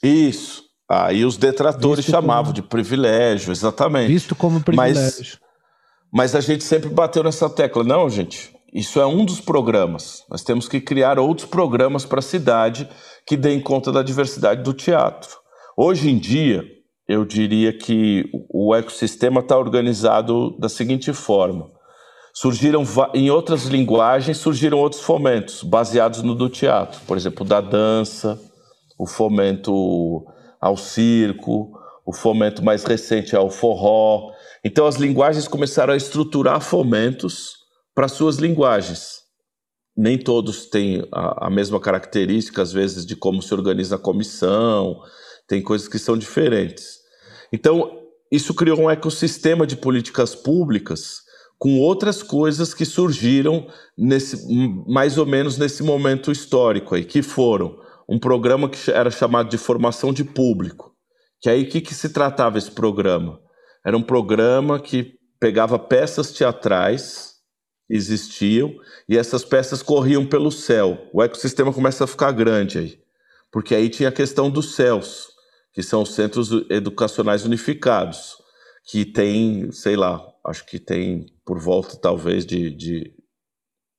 Isso. 0.00 0.62
Aí 0.88 1.24
os 1.24 1.36
detratores 1.36 2.04
Visto 2.04 2.14
chamavam 2.14 2.44
como... 2.44 2.54
de 2.54 2.62
privilégio, 2.62 3.50
exatamente. 3.50 4.06
Visto 4.06 4.36
como 4.36 4.60
privilégio. 4.60 5.38
Mas, 6.12 6.32
mas 6.32 6.34
a 6.36 6.40
gente 6.40 6.62
sempre 6.62 6.88
bateu 6.88 7.24
nessa 7.24 7.50
tecla. 7.50 7.82
Não, 7.82 8.08
gente, 8.08 8.54
isso 8.72 9.00
é 9.00 9.06
um 9.06 9.24
dos 9.24 9.40
programas. 9.40 10.22
Nós 10.30 10.44
temos 10.44 10.68
que 10.68 10.80
criar 10.80 11.18
outros 11.18 11.48
programas 11.48 12.04
para 12.04 12.20
a 12.20 12.22
cidade 12.22 12.88
que 13.26 13.36
deem 13.36 13.60
conta 13.60 13.90
da 13.90 14.02
diversidade 14.02 14.62
do 14.62 14.72
teatro. 14.72 15.30
Hoje 15.76 16.08
em 16.08 16.18
dia, 16.18 16.64
eu 17.08 17.24
diria 17.24 17.72
que 17.72 18.24
o 18.48 18.74
ecossistema 18.74 19.40
está 19.40 19.58
organizado 19.58 20.56
da 20.58 20.68
seguinte 20.68 21.12
forma 21.12 21.79
surgiram 22.32 22.84
em 23.14 23.30
outras 23.30 23.64
linguagens 23.64 24.38
surgiram 24.38 24.78
outros 24.78 25.02
fomentos 25.02 25.62
baseados 25.62 26.22
no 26.22 26.34
do 26.34 26.48
teatro, 26.48 27.00
por 27.06 27.16
exemplo, 27.16 27.44
da 27.44 27.60
dança, 27.60 28.40
o 28.98 29.06
fomento 29.06 30.26
ao 30.60 30.76
circo, 30.76 31.72
o 32.04 32.12
fomento 32.12 32.62
mais 32.64 32.84
recente 32.84 33.34
ao 33.34 33.50
forró. 33.50 34.30
Então 34.64 34.86
as 34.86 34.96
linguagens 34.96 35.48
começaram 35.48 35.94
a 35.94 35.96
estruturar 35.96 36.60
fomentos 36.60 37.56
para 37.94 38.08
suas 38.08 38.36
linguagens. 38.36 39.20
Nem 39.96 40.16
todos 40.16 40.66
têm 40.66 41.06
a, 41.12 41.46
a 41.46 41.50
mesma 41.50 41.80
característica, 41.80 42.62
às 42.62 42.72
vezes, 42.72 43.04
de 43.04 43.16
como 43.16 43.42
se 43.42 43.52
organiza 43.52 43.96
a 43.96 43.98
comissão, 43.98 45.00
tem 45.46 45.60
coisas 45.60 45.88
que 45.88 45.98
são 45.98 46.16
diferentes. 46.16 47.00
Então, 47.52 47.98
isso 48.30 48.54
criou 48.54 48.78
um 48.78 48.90
ecossistema 48.90 49.66
de 49.66 49.76
políticas 49.76 50.34
públicas 50.34 51.22
com 51.60 51.78
outras 51.78 52.22
coisas 52.22 52.72
que 52.72 52.86
surgiram 52.86 53.68
nesse, 53.96 54.46
mais 54.88 55.18
ou 55.18 55.26
menos 55.26 55.58
nesse 55.58 55.82
momento 55.82 56.32
histórico 56.32 56.94
aí, 56.94 57.04
que 57.04 57.20
foram 57.20 57.78
um 58.08 58.18
programa 58.18 58.66
que 58.66 58.90
era 58.90 59.10
chamado 59.10 59.50
de 59.50 59.58
formação 59.58 60.10
de 60.10 60.24
público. 60.24 60.96
Que 61.38 61.50
aí 61.50 61.64
o 61.64 61.68
que, 61.68 61.82
que 61.82 61.94
se 61.94 62.08
tratava 62.08 62.56
esse 62.56 62.70
programa? 62.70 63.38
Era 63.84 63.94
um 63.94 64.02
programa 64.02 64.80
que 64.80 65.12
pegava 65.38 65.78
peças 65.78 66.32
teatrais 66.32 67.34
existiam 67.90 68.74
e 69.06 69.18
essas 69.18 69.44
peças 69.44 69.82
corriam 69.82 70.24
pelo 70.24 70.50
céu. 70.50 71.10
O 71.12 71.22
ecossistema 71.22 71.74
começa 71.74 72.04
a 72.04 72.06
ficar 72.06 72.32
grande 72.32 72.78
aí, 72.78 72.98
porque 73.52 73.74
aí 73.74 73.90
tinha 73.90 74.08
a 74.08 74.12
questão 74.12 74.48
dos 74.48 74.74
céus, 74.74 75.26
que 75.74 75.82
são 75.82 76.02
os 76.02 76.14
centros 76.14 76.50
educacionais 76.70 77.44
unificados, 77.44 78.36
que 78.90 79.04
tem, 79.04 79.70
sei 79.72 79.94
lá, 79.94 80.24
acho 80.46 80.64
que 80.64 80.78
tem 80.78 81.26
por 81.50 81.58
volta 81.58 81.96
talvez 81.96 82.46
de, 82.46 82.70
de 82.70 83.12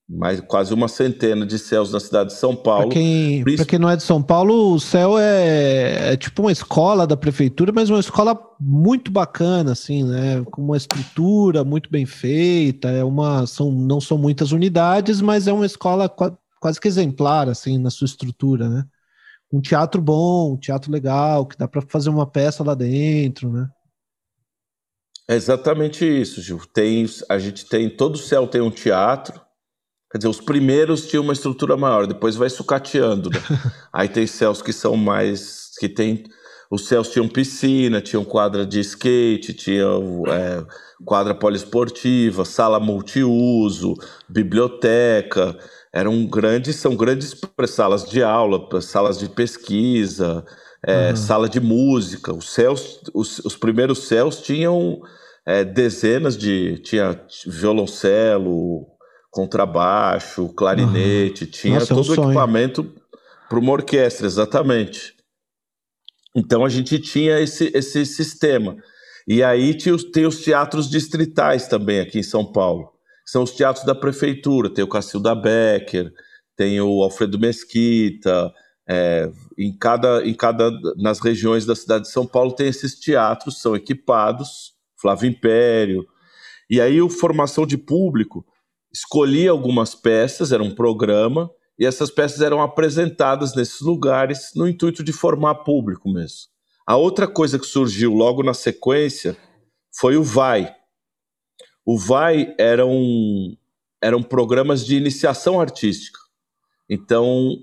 mais 0.07 0.39
quase 0.39 0.73
uma 0.73 0.87
centena 0.87 1.45
de 1.45 1.59
céus 1.59 1.91
na 1.91 1.99
cidade 1.99 2.29
de 2.29 2.37
São 2.37 2.55
Paulo. 2.55 2.87
Para 2.87 2.93
quem, 2.93 3.43
quem 3.67 3.77
não 3.77 3.89
é 3.89 3.97
de 3.97 4.03
São 4.03 4.23
Paulo, 4.23 4.73
o 4.73 4.79
céu 4.79 5.19
é, 5.19 6.13
é, 6.13 6.15
tipo 6.15 6.43
uma 6.43 6.51
escola 6.53 7.05
da 7.05 7.17
prefeitura, 7.17 7.73
mas 7.73 7.89
uma 7.89 7.99
escola 7.99 8.39
muito 8.57 9.11
bacana, 9.11 9.73
assim, 9.73 10.05
né? 10.05 10.41
Com 10.49 10.61
uma 10.61 10.77
estrutura 10.77 11.65
muito 11.65 11.91
bem 11.91 12.05
feita. 12.05 12.87
É 12.87 13.03
uma, 13.03 13.45
são, 13.45 13.69
não 13.69 13.99
são 13.99 14.17
muitas 14.17 14.53
unidades, 14.53 15.19
mas 15.19 15.45
é 15.45 15.51
uma 15.51 15.65
escola 15.65 16.07
quase 16.07 16.79
que 16.79 16.87
exemplar, 16.87 17.49
assim, 17.49 17.77
na 17.77 17.89
sua 17.89 18.05
estrutura, 18.05 18.69
né? 18.69 18.85
Um 19.51 19.59
teatro 19.59 20.01
bom, 20.01 20.53
um 20.53 20.57
teatro 20.57 20.89
legal, 20.89 21.45
que 21.45 21.57
dá 21.57 21.67
para 21.67 21.81
fazer 21.81 22.09
uma 22.09 22.25
peça 22.25 22.63
lá 22.63 22.73
dentro, 22.73 23.51
né? 23.51 23.67
É 25.29 25.35
exatamente 25.35 26.05
isso, 26.05 26.41
Gil. 26.41 26.61
Tem, 26.73 27.05
a 27.29 27.37
gente 27.37 27.65
tem 27.65 27.89
todo 27.89 28.15
o 28.15 28.19
céu 28.19 28.47
tem 28.47 28.61
um 28.61 28.71
teatro. 28.71 29.39
Quer 30.11 30.17
dizer, 30.17 30.27
os 30.27 30.41
primeiros 30.41 31.07
tinham 31.07 31.23
uma 31.23 31.31
estrutura 31.31 31.77
maior, 31.77 32.05
depois 32.05 32.35
vai 32.35 32.49
sucateando. 32.49 33.29
Né? 33.29 33.39
Aí 33.93 34.09
tem 34.09 34.27
céus 34.27 34.61
que 34.61 34.73
são 34.73 34.97
mais. 34.97 35.71
que 35.79 35.87
tem. 35.87 36.25
Os 36.69 36.87
céus 36.87 37.09
tinham 37.09 37.27
piscina, 37.27 38.01
tinham 38.01 38.23
quadra 38.23 38.65
de 38.65 38.79
skate, 38.79 39.53
tinham 39.53 40.23
é, 40.27 40.65
quadra 41.05 41.35
poliesportiva, 41.35 42.45
sala 42.45 42.79
multiuso, 42.79 43.93
biblioteca. 44.27 45.57
Eram 45.93 46.25
grandes, 46.25 46.77
são 46.77 46.95
grandes 46.95 47.35
salas 47.67 48.09
de 48.09 48.23
aula, 48.23 48.81
salas 48.81 49.19
de 49.19 49.27
pesquisa, 49.27 50.45
é, 50.85 51.09
uhum. 51.09 51.15
sala 51.15 51.49
de 51.49 51.59
música. 51.59 52.33
Os 52.33 52.49
céus, 52.51 53.01
os, 53.13 53.39
os 53.39 53.55
primeiros 53.55 54.07
céus 54.07 54.41
tinham 54.41 54.99
é, 55.45 55.63
dezenas 55.63 56.37
de. 56.37 56.79
Tinha 56.79 57.19
violoncelo, 57.45 58.87
contrabaixo, 59.31 60.49
clarinete, 60.49 61.45
uhum. 61.45 61.51
tinha 61.51 61.79
Nossa, 61.79 61.95
todo 61.95 62.13
é 62.13 62.19
um 62.19 62.25
o 62.25 62.25
equipamento 62.25 62.93
para 63.49 63.59
uma 63.59 63.71
orquestra, 63.71 64.27
exatamente. 64.27 65.13
Então 66.35 66.63
a 66.63 66.69
gente 66.69 66.99
tinha 66.99 67.39
esse, 67.39 67.71
esse 67.73 68.05
sistema. 68.05 68.75
E 69.27 69.43
aí 69.43 69.73
tinha, 69.73 69.95
tem 70.11 70.25
os 70.25 70.41
teatros 70.41 70.89
distritais 70.89 71.67
também 71.67 71.99
aqui 71.99 72.19
em 72.19 72.23
São 72.23 72.49
Paulo. 72.49 72.91
São 73.25 73.43
os 73.43 73.51
teatros 73.51 73.85
da 73.85 73.93
prefeitura, 73.93 74.69
tem 74.69 74.83
o 74.83 74.89
Cacilda 74.89 75.35
Becker, 75.35 76.11
tem 76.57 76.81
o 76.81 77.03
Alfredo 77.03 77.39
Mesquita, 77.39 78.51
é, 78.89 79.29
em 79.57 79.75
cada, 79.77 80.25
em 80.25 80.33
cada 80.33 80.71
nas 80.97 81.19
regiões 81.19 81.65
da 81.65 81.75
cidade 81.75 82.05
de 82.05 82.11
São 82.11 82.25
Paulo 82.25 82.53
tem 82.53 82.67
esses 82.67 82.99
teatros, 82.99 83.61
são 83.61 83.75
equipados 83.75 84.73
Flávio 85.01 85.29
Império. 85.29 86.05
E 86.69 86.79
aí 86.79 87.01
o 87.01 87.09
formação 87.09 87.65
de 87.65 87.77
público 87.77 88.45
escolhia 88.93 89.51
algumas 89.51 89.95
peças, 89.95 90.51
era 90.51 90.61
um 90.61 90.73
programa, 90.73 91.49
e 91.77 91.85
essas 91.85 92.11
peças 92.11 92.41
eram 92.41 92.61
apresentadas 92.61 93.55
nesses 93.55 93.81
lugares 93.81 94.51
no 94.55 94.67
intuito 94.67 95.03
de 95.03 95.11
formar 95.11 95.55
público 95.55 96.09
mesmo. 96.09 96.51
A 96.85 96.95
outra 96.95 97.27
coisa 97.27 97.57
que 97.57 97.65
surgiu 97.65 98.13
logo 98.13 98.43
na 98.43 98.53
sequência 98.53 99.35
foi 99.91 100.17
o 100.17 100.23
VAI. 100.23 100.75
O 101.85 101.97
VAI 101.97 102.53
eram, 102.59 102.91
eram 104.01 104.21
programas 104.21 104.85
de 104.85 104.95
iniciação 104.95 105.59
artística. 105.59 106.19
Então, 106.89 107.55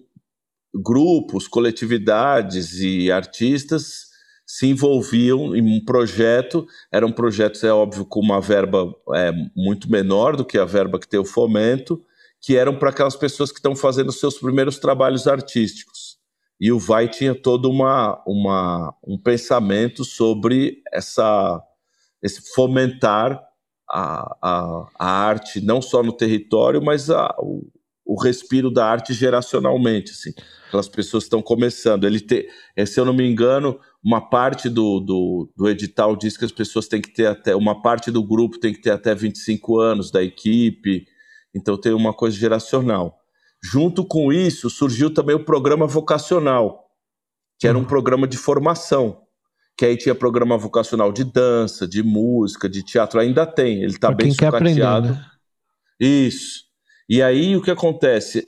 grupos, 0.74 1.48
coletividades 1.48 2.81
e 2.81 3.11
artistas 3.11 4.09
se 4.46 4.66
envolviam 4.66 5.54
em 5.54 5.62
um 5.62 5.85
projeto, 5.85 6.66
eram 6.90 7.12
projetos, 7.12 7.62
é 7.62 7.70
óbvio, 7.70 8.07
com 8.07 8.20
uma 8.20 8.40
verba 8.40 8.90
é, 9.14 9.31
muito 9.54 9.90
menor 9.90 10.37
do 10.37 10.44
que 10.44 10.57
a 10.57 10.64
verba 10.64 10.98
que 10.98 11.07
tem 11.07 11.20
o 11.20 11.24
fomento, 11.24 12.02
que 12.40 12.57
eram 12.57 12.78
para 12.78 12.88
aquelas 12.88 13.14
pessoas 13.14 13.50
que 13.50 13.59
estão 13.59 13.76
fazendo 13.76 14.11
seus 14.11 14.38
primeiros 14.38 14.78
trabalhos 14.78 15.26
artísticos. 15.26 16.16
E 16.59 16.72
o 16.72 16.78
Vai 16.78 17.09
tinha 17.09 17.35
todo 17.35 17.68
uma, 17.70 18.22
uma, 18.26 18.94
um 19.07 19.18
pensamento 19.18 20.02
sobre 20.02 20.83
essa, 20.90 21.62
esse 22.22 22.52
fomentar 22.54 23.38
a, 23.88 24.37
a, 24.42 24.87
a 24.98 25.11
arte, 25.11 25.61
não 25.61 25.83
só 25.83 26.02
no 26.02 26.12
território, 26.12 26.83
mas 26.83 27.11
a, 27.11 27.35
o 28.09 28.18
respiro 28.18 28.71
da 28.71 28.87
arte 28.87 29.12
geracionalmente. 29.12 30.12
Assim. 30.12 30.33
Aquelas 30.66 30.88
pessoas 30.88 31.25
estão 31.25 31.42
começando. 31.42 32.05
Ele 32.05 32.18
te, 32.18 32.49
é, 32.75 32.87
se 32.87 32.99
eu 32.99 33.05
não 33.05 33.12
me 33.12 33.31
engano, 33.31 33.79
uma 34.03 34.31
parte 34.31 34.71
do, 34.71 34.99
do, 34.99 35.53
do, 35.55 35.68
edital 35.68 36.16
diz 36.16 36.35
que 36.35 36.44
as 36.47 36.51
pessoas 36.51 36.88
têm 36.88 37.03
que 37.03 37.12
ter 37.12 37.27
até, 37.27 37.55
uma 37.55 37.83
parte 37.83 38.11
do 38.11 38.25
grupo 38.25 38.59
tem 38.59 38.73
que 38.73 38.81
ter 38.81 38.92
até 38.92 39.14
25 39.14 39.79
anos 39.79 40.11
da 40.11 40.23
equipe, 40.23 41.07
então 41.55 41.77
tem 41.77 41.92
uma 41.92 42.14
coisa 42.14 42.35
geracional. 42.35 43.18
Junto 43.62 44.03
com 44.07 44.33
isso, 44.33 44.71
surgiu 44.71 45.12
também 45.12 45.37
o 45.37 45.44
programa 45.44 45.87
vocacional, 45.87 46.88
que 47.59 47.68
era 47.68 47.77
um 47.77 47.83
hum. 47.83 47.85
programa 47.85 48.27
de 48.27 48.38
formação, 48.38 49.21
que 49.77 49.85
aí 49.85 49.99
tinha 49.99 50.14
programa 50.14 50.57
vocacional 50.57 51.12
de 51.12 51.25
dança, 51.25 51.87
de 51.87 52.03
música, 52.03 52.71
de 52.71 52.83
teatro, 52.83 53.21
ainda 53.21 53.44
tem, 53.44 53.83
ele 53.83 53.92
está 53.92 54.11
bem 54.11 54.31
sucateado. 54.31 55.09
Né? 55.09 55.27
Isso. 56.01 56.67
E 57.09 57.23
aí 57.23 57.57
o 57.57 57.62
que 57.62 57.71
acontece? 57.71 58.47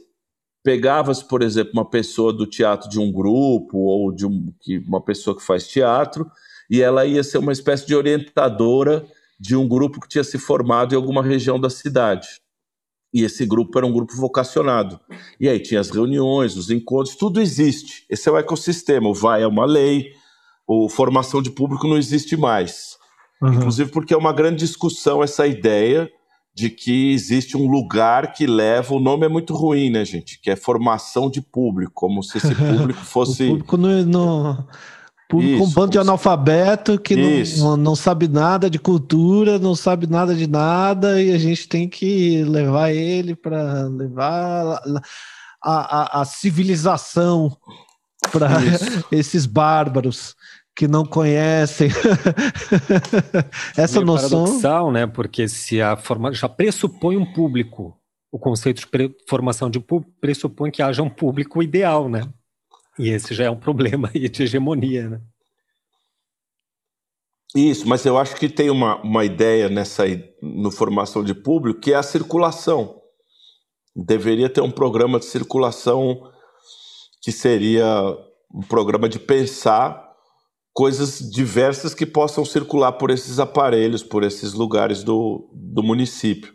pegavas, 0.62 1.22
por 1.22 1.42
exemplo, 1.42 1.72
uma 1.74 1.88
pessoa 1.88 2.32
do 2.32 2.46
teatro 2.46 2.88
de 2.88 2.98
um 2.98 3.10
grupo 3.10 3.78
ou 3.78 4.12
de 4.12 4.26
um, 4.26 4.52
que, 4.60 4.78
uma 4.78 5.00
pessoa 5.00 5.36
que 5.36 5.42
faz 5.42 5.66
teatro 5.66 6.30
e 6.70 6.82
ela 6.82 7.04
ia 7.04 7.24
ser 7.24 7.38
uma 7.38 7.52
espécie 7.52 7.86
de 7.86 7.94
orientadora 7.94 9.06
de 9.38 9.56
um 9.56 9.66
grupo 9.66 10.00
que 10.00 10.08
tinha 10.08 10.24
se 10.24 10.38
formado 10.38 10.92
em 10.92 10.96
alguma 10.96 11.22
região 11.22 11.58
da 11.58 11.70
cidade. 11.70 12.28
E 13.12 13.24
esse 13.24 13.44
grupo 13.44 13.76
era 13.76 13.86
um 13.86 13.92
grupo 13.92 14.14
vocacionado. 14.14 15.00
E 15.40 15.48
aí 15.48 15.58
tinha 15.58 15.80
as 15.80 15.90
reuniões, 15.90 16.56
os 16.56 16.70
encontros, 16.70 17.16
tudo 17.16 17.40
existe. 17.40 18.04
Esse 18.08 18.28
é 18.28 18.32
o 18.32 18.38
ecossistema. 18.38 19.08
O 19.08 19.14
VAI 19.14 19.42
é 19.42 19.46
uma 19.46 19.64
lei, 19.64 20.12
o 20.64 20.88
formação 20.88 21.42
de 21.42 21.50
público 21.50 21.88
não 21.88 21.98
existe 21.98 22.36
mais. 22.36 22.96
Uhum. 23.42 23.54
Inclusive 23.54 23.90
porque 23.90 24.14
é 24.14 24.16
uma 24.16 24.32
grande 24.32 24.58
discussão 24.64 25.24
essa 25.24 25.44
ideia 25.46 26.08
de 26.54 26.68
que 26.68 27.12
existe 27.12 27.56
um 27.56 27.66
lugar 27.68 28.32
que 28.32 28.46
leva, 28.46 28.94
o 28.94 29.00
nome 29.00 29.24
é 29.24 29.28
muito 29.28 29.54
ruim, 29.54 29.90
né, 29.90 30.04
gente? 30.04 30.40
Que 30.40 30.50
é 30.50 30.56
formação 30.56 31.30
de 31.30 31.40
público, 31.40 31.92
como 31.94 32.22
se 32.22 32.38
esse 32.38 32.54
público 32.54 33.00
fosse. 33.00 33.48
público 33.48 33.76
não. 33.76 34.04
não... 34.04 34.68
Público 35.28 35.62
Isso, 35.62 35.62
um 35.62 35.70
bando 35.70 35.92
de 35.92 35.98
analfabeto 35.98 36.98
que 36.98 37.14
não, 37.14 37.76
não 37.76 37.94
sabe 37.94 38.26
nada 38.26 38.68
de 38.68 38.80
cultura, 38.80 39.60
não 39.60 39.76
sabe 39.76 40.08
nada 40.08 40.34
de 40.34 40.48
nada, 40.48 41.22
e 41.22 41.30
a 41.30 41.38
gente 41.38 41.68
tem 41.68 41.88
que 41.88 42.42
levar 42.42 42.90
ele 42.90 43.36
para 43.36 43.84
levar 43.84 44.82
a, 45.62 46.18
a, 46.18 46.20
a 46.20 46.24
civilização 46.24 47.56
para 48.32 48.48
esses 49.12 49.46
bárbaros 49.46 50.34
que 50.80 50.88
não 50.88 51.04
conhecem 51.04 51.90
essa 53.76 54.00
Meio 54.00 54.06
noção. 54.06 54.44
paradoxal, 54.44 54.90
né? 54.90 55.06
Porque 55.06 55.46
se 55.46 55.78
a 55.78 55.94
forma 55.94 56.32
já 56.32 56.48
pressupõe 56.48 57.18
um 57.18 57.30
público, 57.34 57.94
o 58.32 58.38
conceito 58.38 58.88
de 58.90 59.14
formação 59.28 59.68
de 59.68 59.78
público 59.78 60.10
pressupõe 60.18 60.70
que 60.70 60.80
haja 60.80 61.02
um 61.02 61.10
público 61.10 61.62
ideal, 61.62 62.08
né? 62.08 62.26
E 62.98 63.10
esse 63.10 63.34
já 63.34 63.44
é 63.44 63.50
um 63.50 63.58
problema 63.60 64.08
de 64.08 64.42
hegemonia, 64.42 65.10
né? 65.10 65.20
Isso, 67.54 67.86
mas 67.86 68.06
eu 68.06 68.16
acho 68.16 68.34
que 68.36 68.48
tem 68.48 68.70
uma, 68.70 69.02
uma 69.02 69.22
ideia 69.22 69.68
nessa 69.68 70.04
no 70.40 70.70
formação 70.70 71.22
de 71.22 71.34
público 71.34 71.80
que 71.80 71.92
é 71.92 71.96
a 71.96 72.02
circulação. 72.02 73.02
Deveria 73.94 74.48
ter 74.48 74.62
um 74.62 74.70
programa 74.70 75.18
de 75.18 75.26
circulação 75.26 76.32
que 77.20 77.30
seria 77.30 77.86
um 78.50 78.62
programa 78.62 79.10
de 79.10 79.18
pensar 79.18 80.09
coisas 80.72 81.18
diversas 81.30 81.94
que 81.94 82.06
possam 82.06 82.44
circular 82.44 82.92
por 82.92 83.10
esses 83.10 83.38
aparelhos, 83.38 84.02
por 84.02 84.22
esses 84.22 84.52
lugares 84.52 85.02
do, 85.02 85.50
do 85.52 85.82
município. 85.82 86.54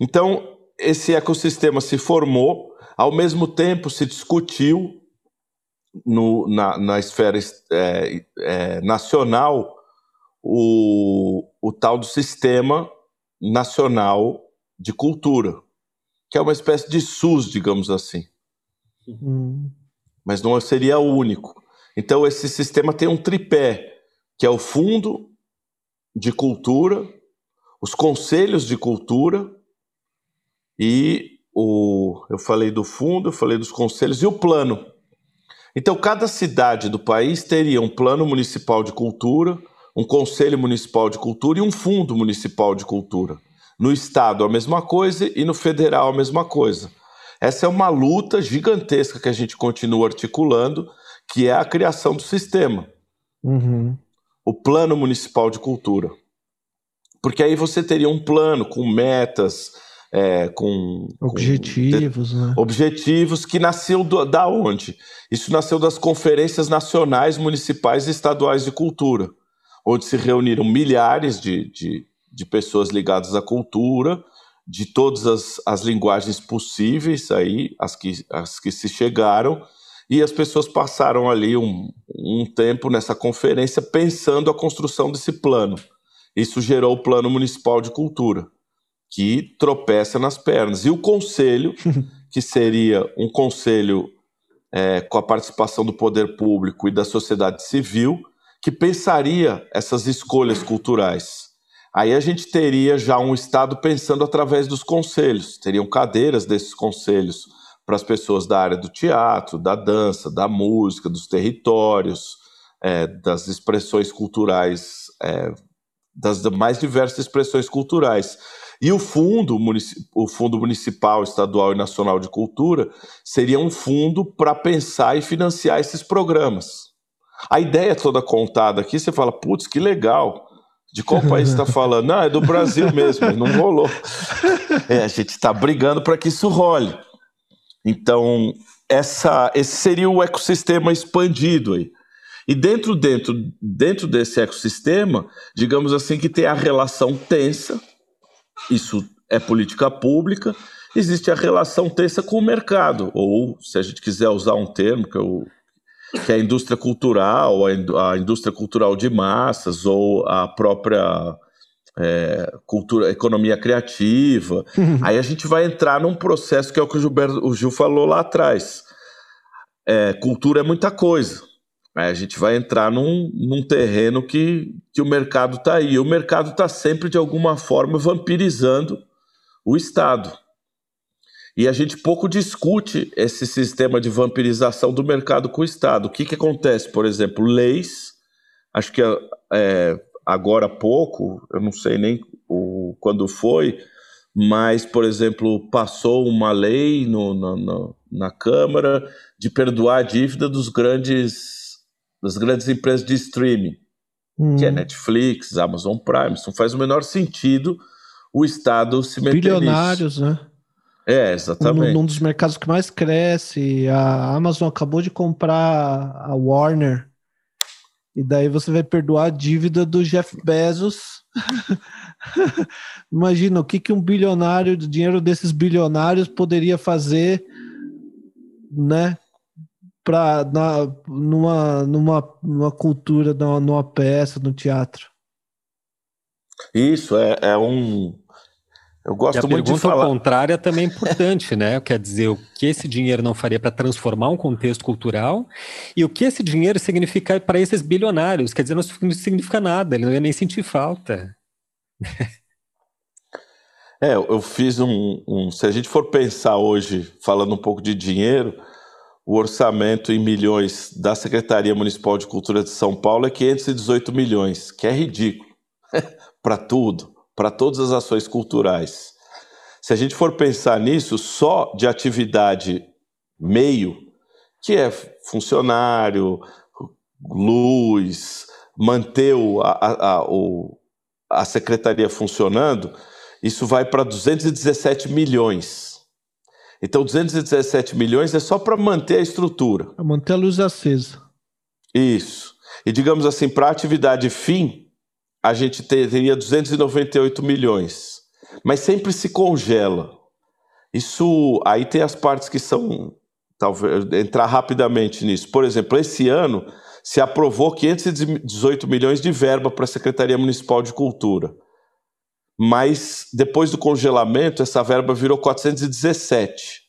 Então, 0.00 0.56
esse 0.78 1.14
ecossistema 1.14 1.80
se 1.80 1.98
formou, 1.98 2.72
ao 2.96 3.12
mesmo 3.12 3.48
tempo 3.48 3.88
se 3.88 4.06
discutiu 4.06 5.00
no, 6.04 6.48
na, 6.48 6.78
na 6.78 6.98
esfera 6.98 7.38
é, 7.72 8.24
é, 8.40 8.80
nacional 8.80 9.74
o, 10.42 11.48
o 11.62 11.72
tal 11.72 11.96
do 11.96 12.06
sistema 12.06 12.90
Nacional 13.40 14.40
de 14.78 14.92
Cultura, 14.92 15.54
que 16.30 16.36
é 16.36 16.40
uma 16.40 16.52
espécie 16.52 16.88
de 16.90 17.00
SUS, 17.00 17.50
digamos 17.50 17.90
assim. 17.90 18.24
Hum. 19.08 19.70
Mas 20.24 20.42
não 20.42 20.58
seria 20.60 20.98
o 20.98 21.16
único. 21.16 21.62
Então, 21.96 22.26
esse 22.26 22.48
sistema 22.48 22.92
tem 22.92 23.06
um 23.06 23.16
tripé, 23.16 24.02
que 24.38 24.44
é 24.44 24.50
o 24.50 24.58
Fundo 24.58 25.30
de 26.14 26.32
Cultura, 26.32 27.08
os 27.80 27.94
Conselhos 27.94 28.66
de 28.66 28.76
Cultura 28.76 29.50
e 30.78 31.38
o. 31.54 32.24
Eu 32.28 32.38
falei 32.38 32.70
do 32.70 32.82
fundo, 32.82 33.28
eu 33.28 33.32
falei 33.32 33.56
dos 33.56 33.70
conselhos 33.70 34.22
e 34.22 34.26
o 34.26 34.32
plano. 34.32 34.86
Então, 35.76 35.94
cada 35.96 36.26
cidade 36.28 36.88
do 36.88 36.98
país 36.98 37.44
teria 37.44 37.80
um 37.80 37.88
plano 37.88 38.26
municipal 38.26 38.82
de 38.82 38.92
cultura, 38.92 39.58
um 39.96 40.04
conselho 40.04 40.58
municipal 40.58 41.10
de 41.10 41.18
cultura 41.18 41.58
e 41.58 41.62
um 41.62 41.70
fundo 41.70 42.16
municipal 42.16 42.74
de 42.74 42.84
cultura. 42.84 43.38
No 43.78 43.92
estado, 43.92 44.44
a 44.44 44.48
mesma 44.48 44.82
coisa 44.82 45.30
e 45.36 45.44
no 45.44 45.54
federal, 45.54 46.08
a 46.08 46.16
mesma 46.16 46.44
coisa. 46.44 46.90
Essa 47.40 47.66
é 47.66 47.68
uma 47.68 47.88
luta 47.88 48.40
gigantesca 48.40 49.18
que 49.18 49.28
a 49.28 49.32
gente 49.32 49.56
continua 49.56 50.06
articulando, 50.06 50.88
que 51.32 51.48
é 51.48 51.52
a 51.52 51.64
criação 51.64 52.14
do 52.14 52.22
sistema. 52.22 52.88
Uhum. 53.42 53.96
O 54.44 54.54
Plano 54.54 54.96
Municipal 54.96 55.50
de 55.50 55.58
Cultura. 55.58 56.10
Porque 57.22 57.42
aí 57.42 57.56
você 57.56 57.82
teria 57.82 58.08
um 58.08 58.22
plano 58.22 58.66
com 58.66 58.86
metas, 58.86 59.72
é, 60.12 60.48
com 60.48 61.08
objetivos, 61.20 62.32
com, 62.32 62.38
né? 62.38 62.54
objetivos 62.56 63.44
que 63.44 63.58
nasceu 63.58 64.04
do, 64.04 64.24
da 64.24 64.46
onde? 64.46 64.96
Isso 65.30 65.50
nasceu 65.50 65.78
das 65.78 65.98
conferências 65.98 66.68
nacionais, 66.68 67.36
municipais 67.36 68.06
e 68.06 68.10
estaduais 68.10 68.64
de 68.64 68.70
cultura, 68.70 69.28
onde 69.84 70.04
se 70.04 70.16
reuniram 70.16 70.64
milhares 70.64 71.40
de, 71.40 71.68
de, 71.70 72.06
de 72.30 72.46
pessoas 72.46 72.90
ligadas 72.90 73.34
à 73.34 73.42
cultura, 73.42 74.22
de 74.66 74.86
todas 74.86 75.26
as, 75.26 75.60
as 75.66 75.82
linguagens 75.82 76.38
possíveis 76.38 77.30
aí, 77.30 77.74
as 77.80 77.96
que, 77.96 78.24
as 78.30 78.60
que 78.60 78.70
se 78.70 78.88
chegaram, 78.88 79.62
e 80.08 80.22
as 80.22 80.32
pessoas 80.32 80.68
passaram 80.68 81.30
ali 81.30 81.56
um, 81.56 81.88
um 82.14 82.46
tempo 82.46 82.90
nessa 82.90 83.14
conferência 83.14 83.80
pensando 83.80 84.50
a 84.50 84.54
construção 84.54 85.10
desse 85.10 85.32
plano. 85.32 85.76
Isso 86.36 86.60
gerou 86.60 86.94
o 86.94 87.02
Plano 87.02 87.30
Municipal 87.30 87.80
de 87.80 87.90
Cultura, 87.90 88.46
que 89.10 89.56
tropeça 89.58 90.18
nas 90.18 90.36
pernas. 90.36 90.84
E 90.84 90.90
o 90.90 90.98
conselho, 90.98 91.74
que 92.30 92.42
seria 92.42 93.04
um 93.16 93.30
conselho 93.30 94.08
é, 94.72 95.00
com 95.00 95.18
a 95.18 95.22
participação 95.22 95.84
do 95.84 95.92
poder 95.92 96.36
público 96.36 96.88
e 96.88 96.90
da 96.90 97.04
sociedade 97.04 97.62
civil, 97.62 98.20
que 98.60 98.72
pensaria 98.72 99.66
essas 99.72 100.06
escolhas 100.06 100.62
culturais. 100.62 101.50
Aí 101.94 102.12
a 102.12 102.18
gente 102.18 102.50
teria 102.50 102.98
já 102.98 103.18
um 103.18 103.32
Estado 103.32 103.76
pensando 103.76 104.24
através 104.24 104.66
dos 104.66 104.82
conselhos, 104.82 105.58
teriam 105.58 105.86
cadeiras 105.86 106.44
desses 106.44 106.74
conselhos 106.74 107.46
para 107.86 107.96
as 107.96 108.02
pessoas 108.02 108.46
da 108.46 108.58
área 108.58 108.76
do 108.76 108.88
teatro, 108.88 109.58
da 109.58 109.74
dança, 109.74 110.30
da 110.30 110.48
música, 110.48 111.08
dos 111.08 111.26
territórios, 111.26 112.36
é, 112.82 113.06
das 113.06 113.46
expressões 113.48 114.10
culturais, 114.10 115.04
é, 115.22 115.52
das 116.14 116.42
mais 116.44 116.78
diversas 116.78 117.18
expressões 117.20 117.68
culturais. 117.68 118.38
E 118.80 118.92
o 118.92 118.98
fundo, 118.98 119.58
o 120.14 120.28
fundo 120.28 120.58
municipal, 120.58 121.22
estadual 121.22 121.72
e 121.72 121.76
nacional 121.76 122.18
de 122.18 122.28
cultura 122.28 122.90
seria 123.24 123.58
um 123.58 123.70
fundo 123.70 124.24
para 124.24 124.54
pensar 124.54 125.16
e 125.16 125.22
financiar 125.22 125.80
esses 125.80 126.02
programas. 126.02 126.94
A 127.50 127.60
ideia 127.60 127.94
toda 127.94 128.22
contada 128.22 128.80
aqui, 128.80 128.98
você 128.98 129.12
fala, 129.12 129.32
putz, 129.32 129.66
que 129.66 129.80
legal. 129.80 130.46
De 130.92 131.02
qual 131.02 131.20
país 131.22 131.48
está 131.48 131.66
falando? 131.66 132.06
Não, 132.06 132.22
é 132.22 132.30
do 132.30 132.40
Brasil 132.40 132.92
mesmo, 132.92 133.32
não 133.32 133.58
rolou. 133.58 133.88
É, 134.88 135.04
a 135.04 135.08
gente 135.08 135.30
está 135.30 135.52
brigando 135.52 136.02
para 136.02 136.18
que 136.18 136.28
isso 136.28 136.48
role. 136.48 136.94
Então, 137.84 138.52
essa, 138.88 139.50
esse 139.54 139.76
seria 139.76 140.08
o 140.08 140.22
ecossistema 140.22 140.92
expandido 140.92 141.74
aí. 141.74 141.90
E 142.46 142.54
dentro, 142.54 142.94
dentro, 142.94 143.34
dentro 143.60 144.06
desse 144.06 144.40
ecossistema, 144.40 145.26
digamos 145.56 145.92
assim, 145.92 146.18
que 146.18 146.28
tem 146.28 146.46
a 146.46 146.52
relação 146.52 147.16
tensa, 147.16 147.80
isso 148.70 149.04
é 149.30 149.38
política 149.38 149.90
pública, 149.90 150.54
existe 150.94 151.30
a 151.30 151.34
relação 151.34 151.88
tensa 151.88 152.22
com 152.22 152.38
o 152.38 152.44
mercado, 152.44 153.10
ou 153.14 153.58
se 153.60 153.78
a 153.78 153.82
gente 153.82 154.00
quiser 154.00 154.28
usar 154.28 154.54
um 154.54 154.66
termo 154.66 155.08
que, 155.08 155.16
eu, 155.16 155.46
que 156.24 156.32
é 156.32 156.34
a 156.36 156.38
indústria 156.38 156.76
cultural, 156.76 157.66
a, 157.66 158.16
indústria 158.18 158.52
cultural 158.52 158.94
de 158.94 159.08
massas, 159.08 159.86
ou 159.86 160.26
a 160.28 160.46
própria 160.46 161.34
é, 161.98 162.52
cultura, 162.66 163.10
economia 163.10 163.56
criativa. 163.56 164.64
Uhum. 164.76 164.98
Aí 165.02 165.18
a 165.18 165.22
gente 165.22 165.46
vai 165.46 165.64
entrar 165.64 166.00
num 166.00 166.14
processo 166.14 166.72
que 166.72 166.80
é 166.80 166.82
o 166.82 166.88
que 166.88 166.96
o, 166.96 167.00
Gilberto, 167.00 167.44
o 167.44 167.54
Gil 167.54 167.70
falou 167.70 168.06
lá 168.06 168.20
atrás. 168.20 168.82
É, 169.86 170.12
cultura 170.14 170.60
é 170.60 170.62
muita 170.62 170.90
coisa. 170.90 171.42
Aí 171.96 172.10
a 172.10 172.14
gente 172.14 172.38
vai 172.38 172.56
entrar 172.56 172.90
num, 172.90 173.30
num 173.32 173.62
terreno 173.62 174.26
que, 174.26 174.74
que 174.92 175.00
o 175.00 175.06
mercado 175.06 175.58
está 175.58 175.74
aí. 175.74 175.98
O 175.98 176.04
mercado 176.04 176.50
está 176.50 176.68
sempre, 176.68 177.08
de 177.08 177.16
alguma 177.16 177.56
forma, 177.56 177.98
vampirizando 177.98 178.98
o 179.64 179.76
Estado. 179.76 180.32
E 181.56 181.68
a 181.68 181.72
gente 181.72 181.96
pouco 181.98 182.28
discute 182.28 183.12
esse 183.16 183.46
sistema 183.46 184.00
de 184.00 184.10
vampirização 184.10 184.92
do 184.92 185.04
mercado 185.04 185.48
com 185.48 185.62
o 185.62 185.64
Estado. 185.64 186.06
O 186.06 186.10
que, 186.10 186.24
que 186.24 186.34
acontece? 186.34 186.90
Por 186.90 187.06
exemplo, 187.06 187.44
leis. 187.44 188.14
Acho 188.72 188.90
que 188.90 189.00
é, 189.52 190.00
agora 190.26 190.66
há 190.66 190.68
pouco, 190.68 191.46
eu 191.52 191.60
não 191.60 191.72
sei 191.72 191.98
nem 191.98 192.20
o, 192.48 192.96
quando 193.00 193.26
foi, 193.28 193.78
mas, 194.34 194.84
por 194.84 195.04
exemplo, 195.04 195.70
passou 195.70 196.26
uma 196.26 196.50
lei 196.50 197.06
no, 197.06 197.34
no, 197.34 197.56
no, 197.56 197.96
na 198.10 198.30
Câmara 198.30 199.04
de 199.38 199.48
perdoar 199.48 199.98
a 199.98 200.02
dívida 200.02 200.48
dos 200.48 200.68
grandes, 200.68 201.78
das 202.22 202.36
grandes 202.36 202.68
empresas 202.68 203.06
de 203.06 203.14
streaming, 203.14 203.76
hum. 204.38 204.56
que 204.56 204.64
é 204.64 204.70
Netflix, 204.70 205.56
Amazon 205.56 205.96
Prime. 205.96 206.34
Isso 206.34 206.48
não 206.48 206.54
faz 206.54 206.74
o 206.74 206.78
menor 206.78 207.02
sentido 207.04 207.78
o 208.34 208.44
Estado 208.44 209.00
se 209.04 209.20
meter 209.20 209.40
Bilionários, 209.40 210.18
nisso. 210.18 210.24
né? 210.24 210.40
É, 211.06 211.32
exatamente. 211.32 211.96
Um, 211.96 212.00
um 212.00 212.06
dos 212.06 212.18
mercados 212.18 212.56
que 212.56 212.66
mais 212.66 212.90
cresce. 212.90 213.86
A 213.88 214.34
Amazon 214.34 214.68
acabou 214.68 215.00
de 215.00 215.10
comprar 215.10 216.16
a 216.16 216.34
Warner 216.34 217.08
e 218.14 218.22
daí 218.22 218.48
você 218.48 218.70
vai 218.70 218.82
perdoar 218.84 219.26
a 219.26 219.30
dívida 219.30 219.84
do 219.84 220.04
Jeff 220.04 220.36
Bezos. 220.44 221.24
Imagina 223.10 223.60
o 223.60 223.64
que, 223.64 223.80
que 223.80 223.92
um 223.92 224.00
bilionário, 224.00 224.74
o 224.74 224.76
dinheiro 224.76 225.20
desses 225.20 225.50
bilionários 225.50 226.28
poderia 226.28 226.78
fazer, 226.78 227.44
né? 228.70 229.18
Pra, 230.04 230.44
na, 230.44 230.86
numa, 231.08 231.82
numa, 231.84 232.38
numa 232.42 232.70
cultura, 232.70 233.34
numa, 233.34 233.58
numa 233.58 233.84
peça, 233.84 234.38
no 234.38 234.52
teatro. 234.52 235.08
Isso 236.74 237.16
é, 237.16 237.36
é 237.40 237.56
um 237.56 238.14
eu 239.06 239.14
gosto 239.14 239.36
e 239.36 239.38
a 239.38 239.48
muito 239.48 239.70
de 239.70 239.78
falar. 239.78 240.06
contrária 240.06 240.56
também 240.56 240.86
é 240.86 240.88
importante, 240.88 241.54
né? 241.54 241.78
Quer 241.82 241.98
dizer, 241.98 242.28
o 242.28 242.38
que 242.54 242.66
esse 242.66 242.88
dinheiro 242.88 243.22
não 243.22 243.34
faria 243.34 243.60
para 243.60 243.70
transformar 243.70 244.30
um 244.30 244.36
contexto 244.36 244.82
cultural 244.82 245.46
e 245.94 246.02
o 246.02 246.08
que 246.08 246.24
esse 246.24 246.42
dinheiro 246.42 246.78
significa 246.78 247.38
para 247.38 247.60
esses 247.60 247.82
bilionários. 247.82 248.54
Quer 248.54 248.62
dizer, 248.62 248.74
não 248.74 248.82
significa 248.82 249.60
nada, 249.60 249.94
ele 249.94 250.06
não 250.06 250.12
ia 250.12 250.20
nem 250.20 250.32
sentir 250.32 250.62
falta. 250.62 251.36
É, 254.02 254.14
eu 254.14 254.40
fiz 254.40 254.80
um, 254.80 255.22
um. 255.28 255.50
Se 255.50 255.66
a 255.66 255.70
gente 255.70 255.88
for 255.88 256.10
pensar 256.10 256.56
hoje, 256.56 257.12
falando 257.22 257.54
um 257.54 257.58
pouco 257.58 257.82
de 257.82 257.94
dinheiro, 257.94 258.54
o 259.24 259.36
orçamento 259.36 260.12
em 260.12 260.18
milhões 260.18 260.92
da 260.94 261.14
Secretaria 261.14 261.74
Municipal 261.74 262.16
de 262.16 262.26
Cultura 262.26 262.62
de 262.62 262.70
São 262.70 262.94
Paulo 262.96 263.26
é 263.26 263.30
518 263.30 264.12
milhões, 264.12 264.72
que 264.72 264.86
é 264.86 264.90
ridículo 264.90 265.48
para 266.42 266.56
tudo 266.56 267.13
para 267.34 267.50
todas 267.50 267.80
as 267.80 267.90
ações 267.92 268.28
culturais. 268.28 269.14
Se 269.82 269.92
a 269.92 269.96
gente 269.96 270.14
for 270.14 270.36
pensar 270.36 270.80
nisso, 270.80 271.18
só 271.18 271.72
de 271.76 271.86
atividade 271.86 272.86
meio, 273.38 273.96
que 274.62 274.74
é 274.74 274.90
funcionário, 274.90 276.40
luz, 277.20 278.46
manter 278.78 279.34
a, 279.62 280.08
a, 280.08 280.24
o, 280.24 280.78
a 281.30 281.44
secretaria 281.44 282.08
funcionando, 282.08 282.94
isso 283.42 283.66
vai 283.66 283.84
para 283.84 284.04
217 284.04 285.10
milhões. 285.10 286.00
Então, 286.82 287.04
217 287.04 287.96
milhões 287.96 288.34
é 288.34 288.40
só 288.40 288.58
para 288.58 288.76
manter 288.76 289.18
a 289.18 289.22
estrutura. 289.22 289.86
Para 289.86 290.04
manter 290.04 290.32
a 290.32 290.36
luz 290.36 290.60
acesa. 290.60 291.22
Isso. 291.94 292.54
E 292.84 292.92
digamos 292.92 293.24
assim, 293.24 293.48
para 293.48 293.70
atividade 293.70 294.28
fim, 294.28 294.83
a 295.44 295.52
gente 295.52 295.82
teria 295.82 296.34
298 296.34 297.42
milhões, 297.42 298.22
mas 298.64 298.80
sempre 298.80 299.12
se 299.12 299.28
congela. 299.28 300.10
Isso 300.92 301.60
aí 301.66 301.84
tem 301.84 302.00
as 302.00 302.14
partes 302.14 302.48
que 302.48 302.58
são 302.58 303.14
talvez 303.58 304.06
entrar 304.12 304.46
rapidamente 304.46 305.22
nisso. 305.22 305.50
Por 305.50 305.62
exemplo, 305.64 305.98
esse 305.98 306.30
ano 306.30 306.64
se 307.02 307.20
aprovou 307.20 307.74
518 307.74 308.88
milhões 308.88 309.20
de 309.20 309.30
verba 309.30 309.70
para 309.70 309.84
a 309.84 309.88
Secretaria 309.88 310.38
Municipal 310.38 310.80
de 310.80 310.94
Cultura. 310.94 311.54
mas 312.58 313.26
depois 313.32 313.70
do 313.70 313.78
congelamento, 313.78 314.62
essa 314.62 314.82
verba 314.82 315.12
virou 315.14 315.36
417. 315.38 316.82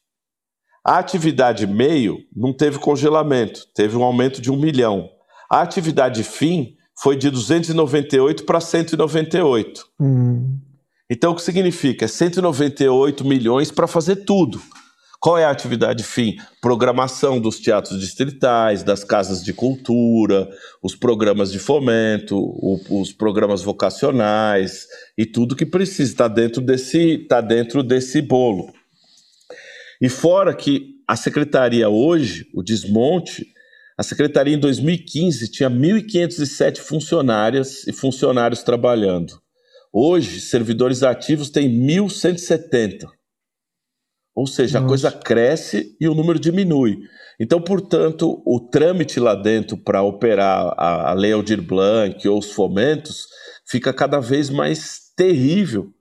A 0.86 0.99
atividade 0.99 1.66
meio 1.66 2.20
não 2.36 2.53
teve 2.53 2.78
congelamento, 2.78 3.66
teve 3.74 3.97
um 3.97 4.03
aumento 4.03 4.39
de 4.39 4.51
um 4.51 4.58
milhão. 4.58 5.10
A 5.49 5.62
atividade 5.62 6.24
fim 6.24 6.76
foi 6.98 7.16
de 7.16 7.30
298 7.30 8.43
para 8.46 8.60
198. 8.60 9.86
Hum. 10.00 10.60
Então, 11.10 11.34
o 11.34 11.36
que 11.36 11.41
significa? 11.41 12.08
198 12.08 13.26
milhões 13.26 13.72
para 13.72 13.88
fazer 13.88 14.18
tudo. 14.18 14.62
Qual 15.20 15.38
é 15.38 15.46
a 15.46 15.50
atividade 15.50 16.04
fim? 16.04 16.36
Programação 16.62 17.39
dos 17.39 17.60
teatros 17.60 18.00
distritais, 18.00 18.84
das 18.84 19.04
casas 19.04 19.43
de 19.43 19.54
cultura, 19.54 20.48
os 20.84 20.96
programas 20.96 21.52
de 21.52 21.58
fomento, 21.58 22.38
o, 22.38 23.02
os 23.02 23.12
programas 23.12 23.64
vocacionais 23.64 24.86
e 25.18 25.26
tudo 25.26 25.56
que 25.56 25.66
precisa 25.66 26.12
está 26.12 26.28
dentro 26.28 26.62
desse 26.62 27.20
tá 27.28 27.41
dentro 27.41 27.82
desse 27.82 28.22
bolo. 28.22 28.72
E 30.00 30.10
fora 30.10 30.54
que 30.54 30.96
a 31.08 31.16
secretaria 31.16 31.89
hoje, 31.89 32.48
o 32.54 32.62
desmonte, 32.62 33.48
a 33.98 34.04
secretaria 34.04 34.56
em 34.56 34.60
2015 34.60 35.50
tinha 35.50 35.70
1.507 35.70 36.80
funcionárias 36.80 37.88
e 37.88 37.93
funcionários 37.93 38.62
trabalhando. 38.62 39.41
Hoje, 39.91 40.41
servidores 40.41 41.04
ativos 41.04 41.50
têm 41.50 41.70
1.170. 41.70 43.08
Ou 44.36 44.46
seja, 44.46 44.82
Nossa. 44.82 44.86
a 44.86 44.89
coisa 44.89 45.12
cresce 45.12 45.96
e 46.00 46.10
o 46.10 46.14
número 46.14 46.38
diminui. 46.38 47.00
Então, 47.39 47.62
portanto, 47.62 48.43
o 48.46 48.60
trâmite 48.60 49.18
lá 49.18 49.34
dentro 49.34 49.78
para 49.78 50.04
operar 50.04 50.74
a, 50.78 51.12
a 51.12 51.14
Lei 51.14 51.32
Aldir 51.32 51.62
Blanc 51.62 52.28
ou 52.28 52.39
os 52.39 52.52
fomentos 52.52 53.28
fica 53.66 53.93
cada 53.93 54.20
vez 54.20 54.50
mais 54.50 55.14
terrível, 55.16 55.93